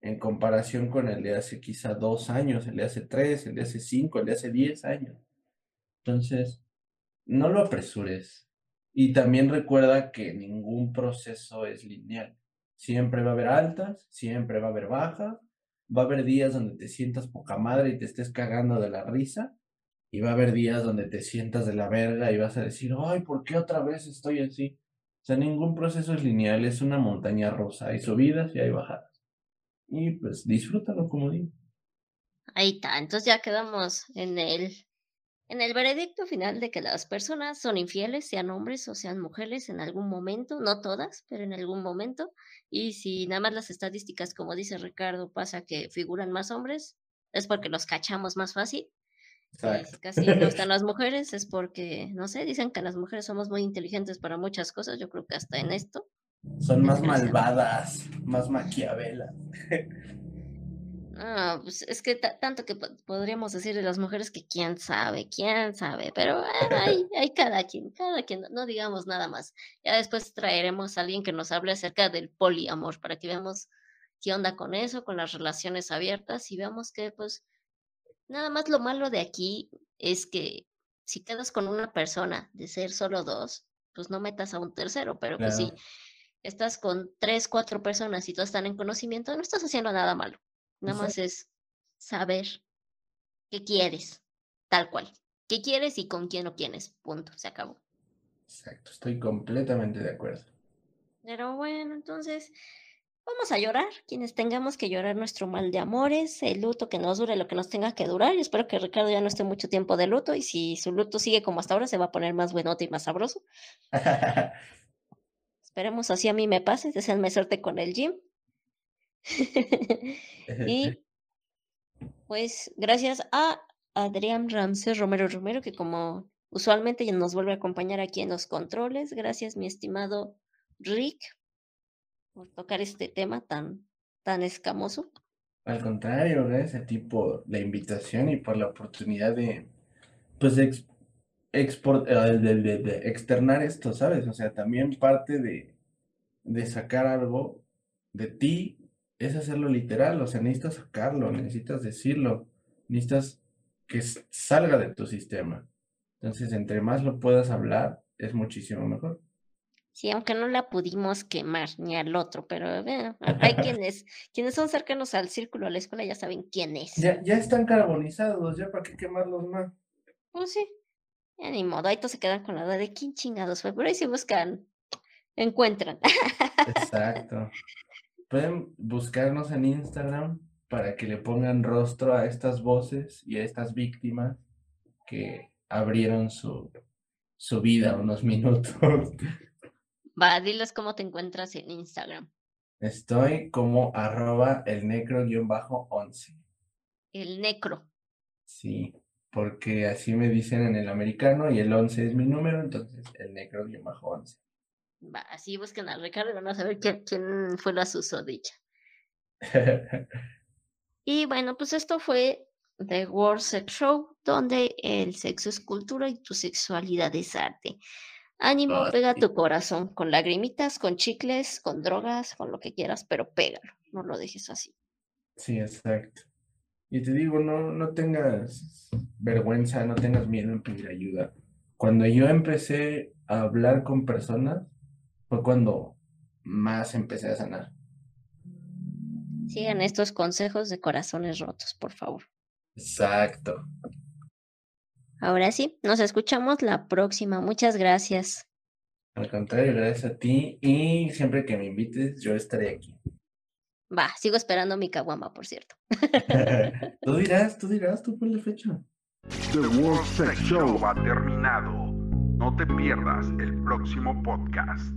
en 0.00 0.18
comparación 0.18 0.88
con 0.88 1.08
el 1.08 1.22
de 1.22 1.36
hace 1.36 1.60
quizá 1.60 1.94
dos 1.94 2.30
años, 2.30 2.66
el 2.66 2.76
de 2.76 2.84
hace 2.84 3.02
tres, 3.02 3.46
el 3.46 3.54
de 3.54 3.62
hace 3.62 3.80
cinco, 3.80 4.20
el 4.20 4.26
de 4.26 4.32
hace 4.32 4.50
diez 4.50 4.84
años. 4.84 5.16
Entonces, 6.04 6.62
no 7.26 7.48
lo 7.48 7.60
apresures. 7.60 8.48
Y 8.92 9.12
también 9.12 9.48
recuerda 9.48 10.10
que 10.12 10.32
ningún 10.34 10.92
proceso 10.92 11.66
es 11.66 11.84
lineal. 11.84 12.36
Siempre 12.76 13.22
va 13.22 13.30
a 13.30 13.32
haber 13.34 13.48
altas, 13.48 14.06
siempre 14.10 14.60
va 14.60 14.68
a 14.68 14.70
haber 14.70 14.86
bajas, 14.86 15.38
va 15.94 16.02
a 16.02 16.04
haber 16.04 16.24
días 16.24 16.54
donde 16.54 16.76
te 16.76 16.88
sientas 16.88 17.28
poca 17.28 17.58
madre 17.58 17.90
y 17.90 17.98
te 17.98 18.04
estés 18.04 18.30
cagando 18.30 18.80
de 18.80 18.90
la 18.90 19.04
risa, 19.04 19.58
y 20.10 20.20
va 20.20 20.30
a 20.30 20.32
haber 20.32 20.52
días 20.52 20.82
donde 20.82 21.04
te 21.04 21.20
sientas 21.20 21.66
de 21.66 21.74
la 21.74 21.88
verga 21.88 22.32
y 22.32 22.38
vas 22.38 22.56
a 22.56 22.62
decir, 22.62 22.94
ay, 22.98 23.20
¿por 23.20 23.44
qué 23.44 23.56
otra 23.56 23.80
vez 23.80 24.06
estoy 24.06 24.40
así? 24.40 24.78
O 25.22 25.24
sea, 25.24 25.36
ningún 25.36 25.74
proceso 25.74 26.14
es 26.14 26.24
lineal, 26.24 26.64
es 26.64 26.80
una 26.80 26.98
montaña 26.98 27.50
rusa, 27.50 27.88
hay 27.88 27.98
subidas 27.98 28.54
y 28.54 28.60
hay 28.60 28.70
bajadas. 28.70 29.07
Y 29.88 30.12
pues 30.12 30.46
disfrútalo, 30.46 31.08
como 31.08 31.30
digo. 31.30 31.48
Ahí 32.54 32.72
está, 32.76 32.98
entonces 32.98 33.26
ya 33.26 33.40
quedamos 33.40 34.04
en 34.14 34.38
el 34.38 34.74
en 35.48 35.62
el 35.62 35.72
veredicto 35.72 36.26
final 36.26 36.60
de 36.60 36.70
que 36.70 36.82
las 36.82 37.06
personas 37.06 37.58
son 37.58 37.78
infieles, 37.78 38.28
sean 38.28 38.50
hombres 38.50 38.86
o 38.86 38.94
sean 38.94 39.18
mujeres, 39.18 39.70
en 39.70 39.80
algún 39.80 40.08
momento, 40.10 40.60
no 40.60 40.82
todas, 40.82 41.24
pero 41.28 41.42
en 41.42 41.54
algún 41.54 41.82
momento, 41.82 42.32
y 42.68 42.92
si 42.92 43.26
nada 43.26 43.40
más 43.40 43.54
las 43.54 43.70
estadísticas, 43.70 44.34
como 44.34 44.54
dice 44.54 44.76
Ricardo, 44.76 45.32
pasa 45.32 45.62
que 45.62 45.88
figuran 45.88 46.32
más 46.32 46.50
hombres, 46.50 46.98
es 47.32 47.46
porque 47.46 47.70
los 47.70 47.86
cachamos 47.86 48.36
más 48.36 48.52
fácil. 48.52 48.90
Si 49.52 49.98
casi 50.00 50.26
no 50.26 50.46
están 50.46 50.68
las 50.68 50.82
mujeres, 50.82 51.32
es 51.32 51.46
porque, 51.46 52.10
no 52.12 52.28
sé, 52.28 52.44
dicen 52.44 52.70
que 52.70 52.82
las 52.82 52.96
mujeres 52.96 53.24
somos 53.24 53.48
muy 53.48 53.62
inteligentes 53.62 54.18
para 54.18 54.36
muchas 54.36 54.72
cosas, 54.72 54.98
yo 54.98 55.08
creo 55.08 55.26
que 55.26 55.36
hasta 55.36 55.58
en 55.58 55.72
esto. 55.72 56.08
Son 56.60 56.84
más 56.84 57.02
malvadas, 57.02 58.06
más 58.24 58.48
maquiavelas. 58.48 59.34
Ah, 61.20 61.58
pues 61.62 61.82
es 61.82 62.00
que 62.00 62.14
tanto 62.14 62.64
que 62.64 62.76
podríamos 62.76 63.50
decir 63.50 63.74
de 63.74 63.82
las 63.82 63.98
mujeres 63.98 64.30
que 64.30 64.46
quién 64.46 64.78
sabe, 64.78 65.28
quién 65.28 65.74
sabe, 65.74 66.12
pero 66.14 66.44
hay, 66.70 67.06
hay 67.18 67.30
cada 67.30 67.64
quien, 67.64 67.90
cada 67.90 68.22
quien, 68.22 68.44
no 68.50 68.66
digamos 68.66 69.08
nada 69.08 69.26
más. 69.26 69.52
Ya 69.82 69.96
después 69.96 70.32
traeremos 70.32 70.96
a 70.96 71.00
alguien 71.00 71.24
que 71.24 71.32
nos 71.32 71.50
hable 71.50 71.72
acerca 71.72 72.08
del 72.08 72.30
poliamor 72.30 73.00
para 73.00 73.18
que 73.18 73.26
veamos 73.26 73.68
qué 74.20 74.32
onda 74.32 74.54
con 74.54 74.74
eso, 74.74 75.04
con 75.04 75.16
las 75.16 75.32
relaciones 75.32 75.90
abiertas 75.90 76.52
y 76.52 76.56
veamos 76.56 76.92
que 76.92 77.10
pues 77.10 77.44
nada 78.28 78.48
más 78.48 78.68
lo 78.68 78.78
malo 78.78 79.10
de 79.10 79.20
aquí 79.20 79.70
es 79.98 80.24
que 80.24 80.66
si 81.04 81.24
quedas 81.24 81.50
con 81.50 81.66
una 81.66 81.92
persona 81.92 82.48
de 82.52 82.68
ser 82.68 82.92
solo 82.92 83.24
dos, 83.24 83.66
pues 83.92 84.08
no 84.08 84.20
metas 84.20 84.54
a 84.54 84.60
un 84.60 84.72
tercero, 84.72 85.18
pero 85.18 85.36
pues 85.36 85.56
si 85.56 85.72
estás 86.42 86.78
con 86.78 87.10
tres, 87.18 87.48
cuatro 87.48 87.82
personas 87.82 88.28
y 88.28 88.34
todas 88.34 88.48
están 88.48 88.66
en 88.66 88.76
conocimiento, 88.76 89.34
no 89.34 89.42
estás 89.42 89.62
haciendo 89.64 89.92
nada 89.92 90.14
malo. 90.14 90.38
Nada 90.80 91.02
más 91.02 91.18
es 91.18 91.48
saber 91.96 92.46
qué 93.50 93.64
quieres, 93.64 94.22
tal 94.68 94.90
cual. 94.90 95.12
¿Qué 95.48 95.62
quieres 95.62 95.98
y 95.98 96.08
con 96.08 96.28
quién 96.28 96.46
o 96.46 96.54
quiénes? 96.54 96.90
Punto, 97.02 97.32
se 97.36 97.48
acabó. 97.48 97.80
Exacto, 98.44 98.90
estoy 98.90 99.18
completamente 99.18 99.98
de 99.98 100.10
acuerdo. 100.10 100.44
Pero 101.22 101.56
bueno, 101.56 101.94
entonces 101.94 102.52
vamos 103.26 103.52
a 103.52 103.58
llorar, 103.58 103.88
quienes 104.06 104.34
tengamos 104.34 104.76
que 104.76 104.88
llorar 104.88 105.16
nuestro 105.16 105.46
mal 105.46 105.70
de 105.70 105.78
amores, 105.78 106.42
el 106.42 106.62
luto 106.62 106.88
que 106.88 106.98
nos 106.98 107.18
dure 107.18 107.36
lo 107.36 107.46
que 107.46 107.54
nos 107.54 107.68
tenga 107.68 107.94
que 107.94 108.06
durar. 108.06 108.34
Y 108.34 108.40
espero 108.40 108.66
que 108.66 108.78
Ricardo 108.78 109.10
ya 109.10 109.20
no 109.20 109.28
esté 109.28 109.44
mucho 109.44 109.68
tiempo 109.68 109.96
de 109.96 110.06
luto 110.06 110.34
y 110.34 110.42
si 110.42 110.76
su 110.76 110.92
luto 110.92 111.18
sigue 111.18 111.42
como 111.42 111.60
hasta 111.60 111.74
ahora 111.74 111.86
se 111.86 111.98
va 111.98 112.06
a 112.06 112.12
poner 112.12 112.34
más 112.34 112.52
buenote 112.52 112.84
y 112.84 112.88
más 112.88 113.04
sabroso. 113.04 113.42
Esperemos 115.78 116.10
así 116.10 116.26
a 116.26 116.32
mí 116.32 116.48
me 116.48 116.60
pase, 116.60 116.90
deseenme 116.90 117.30
suerte 117.30 117.60
con 117.60 117.78
el 117.78 117.94
gym. 117.94 118.14
y 120.66 120.98
pues 122.26 122.74
gracias 122.76 123.22
a 123.30 123.60
Adrián 123.94 124.48
Ramsés 124.48 124.98
Romero 124.98 125.28
Romero, 125.28 125.62
que 125.62 125.70
como 125.70 126.28
usualmente 126.50 127.04
nos 127.12 127.32
vuelve 127.32 127.52
a 127.52 127.54
acompañar 127.54 128.00
aquí 128.00 128.22
en 128.22 128.30
los 128.30 128.48
controles. 128.48 129.12
Gracias, 129.12 129.56
mi 129.56 129.68
estimado 129.68 130.34
Rick, 130.80 131.20
por 132.32 132.48
tocar 132.48 132.80
este 132.80 133.06
tema 133.06 133.42
tan, 133.42 133.86
tan 134.24 134.42
escamoso. 134.42 135.12
Al 135.64 135.80
contrario, 135.80 136.44
gracias 136.48 136.82
a 136.82 136.86
ti 136.86 136.98
por 136.98 137.44
la 137.46 137.60
invitación 137.60 138.30
y 138.30 138.38
por 138.38 138.56
la 138.56 138.66
oportunidad 138.66 139.36
de, 139.36 139.68
pues, 140.40 140.56
de, 140.56 140.84
export, 141.52 142.08
eh, 142.08 142.38
de, 142.38 143.08
externar 143.08 143.62
esto, 143.62 143.92
¿sabes? 143.92 144.26
O 144.26 144.32
sea, 144.32 144.52
también 144.52 144.98
parte 144.98 145.38
de, 145.38 145.74
de 146.44 146.66
sacar 146.66 147.06
algo 147.06 147.62
de 148.12 148.26
ti 148.28 148.78
es 149.18 149.36
hacerlo 149.36 149.68
literal, 149.68 150.20
o 150.22 150.26
sea, 150.26 150.40
necesitas 150.40 150.74
sacarlo, 150.74 151.30
necesitas 151.30 151.82
decirlo, 151.82 152.46
necesitas 152.88 153.42
que 153.86 154.00
salga 154.02 154.78
de 154.78 154.94
tu 154.94 155.06
sistema. 155.06 155.66
Entonces, 156.20 156.52
entre 156.52 156.80
más 156.80 157.02
lo 157.02 157.18
puedas 157.18 157.50
hablar, 157.50 158.02
es 158.18 158.34
muchísimo 158.34 158.86
mejor. 158.86 159.20
Sí, 159.92 160.12
aunque 160.12 160.34
no 160.34 160.46
la 160.46 160.68
pudimos 160.68 161.24
quemar 161.24 161.70
ni 161.78 161.96
al 161.96 162.14
otro, 162.14 162.46
pero 162.46 162.68
hay 162.68 163.54
quienes, 163.80 164.04
quienes 164.32 164.54
son 164.54 164.68
cercanos 164.68 165.14
al 165.14 165.28
círculo 165.28 165.66
de 165.66 165.72
la 165.72 165.78
escuela 165.78 166.04
ya 166.04 166.14
saben 166.14 166.44
quién 166.44 166.76
es. 166.76 166.94
Ya, 166.94 167.20
ya 167.22 167.36
están 167.36 167.66
carbonizados, 167.66 168.56
ya 168.56 168.70
para 168.70 168.84
qué 168.84 168.96
quemarlos 168.96 169.48
más. 169.48 169.72
Pues 170.30 170.52
sí, 170.52 170.68
ya 171.38 171.50
ni 171.50 171.64
modo, 171.64 171.88
ahí 171.88 171.96
todos 171.96 172.12
se 172.12 172.18
quedan 172.18 172.42
con 172.42 172.56
la 172.56 172.64
duda 172.64 172.78
de 172.78 172.92
quién 172.92 173.14
chingados 173.14 173.62
fue, 173.62 173.72
pero 173.72 173.88
ahí 173.88 173.94
sí 173.94 174.06
buscan, 174.06 174.66
encuentran. 175.36 175.98
Exacto. 176.66 177.50
Pueden 178.28 178.74
buscarnos 178.76 179.50
en 179.52 179.64
Instagram 179.64 180.40
para 180.68 180.96
que 180.96 181.06
le 181.06 181.16
pongan 181.16 181.62
rostro 181.62 182.14
a 182.14 182.26
estas 182.26 182.62
voces 182.62 183.22
y 183.26 183.38
a 183.38 183.44
estas 183.44 183.72
víctimas 183.72 184.36
que 185.06 185.50
abrieron 185.68 186.30
su, 186.30 186.70
su 187.36 187.60
vida 187.60 187.96
unos 187.96 188.22
minutos. 188.24 188.76
Va, 190.20 190.40
diles 190.40 190.72
cómo 190.72 190.94
te 190.94 191.02
encuentras 191.02 191.54
en 191.54 191.70
Instagram. 191.70 192.30
Estoy 192.80 193.50
como 193.50 193.92
arroba 193.94 194.62
el 194.66 194.84
necro-11. 194.84 196.36
El 197.12 197.40
necro. 197.40 197.88
Sí, 198.44 198.94
porque 199.30 199.86
así 199.86 200.14
me 200.14 200.28
dicen 200.28 200.66
en 200.66 200.76
el 200.76 200.88
americano 200.88 201.50
y 201.50 201.58
el 201.58 201.72
11 201.72 202.06
es 202.06 202.14
mi 202.14 202.24
número, 202.24 202.60
entonces 202.60 203.04
el 203.18 203.34
necro-11. 203.34 204.38
Va, 205.14 205.20
así 205.20 205.56
busquen 205.56 205.88
a 205.88 205.98
Ricardo 205.98 206.30
y 206.30 206.34
van 206.34 206.48
a 206.48 206.54
saber 206.54 206.78
quién, 206.78 207.58
fue 207.58 207.72
la 207.72 207.86
susodicha. 207.86 208.54
y 211.04 211.26
bueno, 211.26 211.56
pues 211.56 211.72
esto 211.72 212.00
fue 212.00 212.48
The 212.78 213.06
World 213.06 213.40
Sex 213.40 213.72
Show, 213.72 214.16
donde 214.24 214.74
el 214.82 215.14
sexo 215.14 215.48
es 215.50 215.60
cultura 215.60 216.08
y 216.08 216.20
tu 216.20 216.34
sexualidad 216.34 217.14
es 217.14 217.36
arte. 217.36 217.78
Ánimo, 218.40 218.76
ah, 218.76 218.90
pega 218.90 219.14
tu 219.14 219.34
corazón, 219.34 219.94
con 219.94 220.10
lagrimitas, 220.10 220.78
con 220.78 220.96
chicles, 220.96 221.60
con 221.60 221.82
drogas, 221.82 222.34
con 222.36 222.52
lo 222.52 222.60
que 222.60 222.72
quieras, 222.72 223.04
pero 223.04 223.32
pégalo, 223.32 223.72
no 223.92 224.02
lo 224.04 224.16
dejes 224.16 224.48
así. 224.48 224.74
Sí, 225.36 225.58
exacto. 225.58 226.27
Y 226.90 227.02
te 227.02 227.12
digo, 227.12 227.38
no, 227.38 227.72
no 227.72 227.90
tengas 227.90 228.88
vergüenza, 229.18 229.84
no 229.84 229.94
tengas 229.94 230.26
miedo 230.26 230.52
en 230.52 230.62
pedir 230.62 230.88
ayuda. 230.88 231.32
Cuando 231.76 232.06
yo 232.06 232.28
empecé 232.28 233.12
a 233.26 233.42
hablar 233.42 233.84
con 233.84 234.06
personas, 234.06 234.66
fue 235.28 235.42
cuando 235.42 235.96
más 236.44 236.94
empecé 236.94 237.28
a 237.28 237.36
sanar. 237.36 237.70
Sigan 239.46 239.80
estos 239.80 240.12
consejos 240.12 240.68
de 240.68 240.80
corazones 240.80 241.38
rotos, 241.38 241.74
por 241.78 241.92
favor. 241.92 242.22
Exacto. 242.74 243.64
Ahora 245.20 245.50
sí, 245.52 245.78
nos 245.82 246.00
escuchamos 246.00 246.62
la 246.62 246.86
próxima. 246.86 247.40
Muchas 247.40 247.76
gracias. 247.76 248.46
Al 249.14 249.30
contrario, 249.30 249.74
gracias 249.74 250.12
a 250.12 250.16
ti 250.16 250.58
y 250.60 251.10
siempre 251.10 251.44
que 251.44 251.56
me 251.56 251.66
invites, 251.66 252.22
yo 252.22 252.34
estaré 252.34 252.70
aquí. 252.70 252.96
Va, 253.96 254.10
sigo 254.18 254.36
esperando 254.36 254.76
mi 254.76 254.90
caguama, 254.90 255.32
por 255.32 255.46
cierto. 255.46 255.76
tú 257.02 257.16
dirás, 257.16 257.58
tú 257.58 257.68
dirás, 257.68 258.02
tú 258.02 258.18
ponle 258.18 258.40
fecha. 258.40 258.78
The 259.52 259.60
World 259.60 260.04
Sex 260.04 260.38
Show 260.40 260.84
ha 260.84 260.94
terminado. 260.94 261.92
No 262.38 262.54
te 262.56 262.66
pierdas 262.66 263.26
el 263.40 263.62
próximo 263.64 264.22
podcast. 264.22 264.94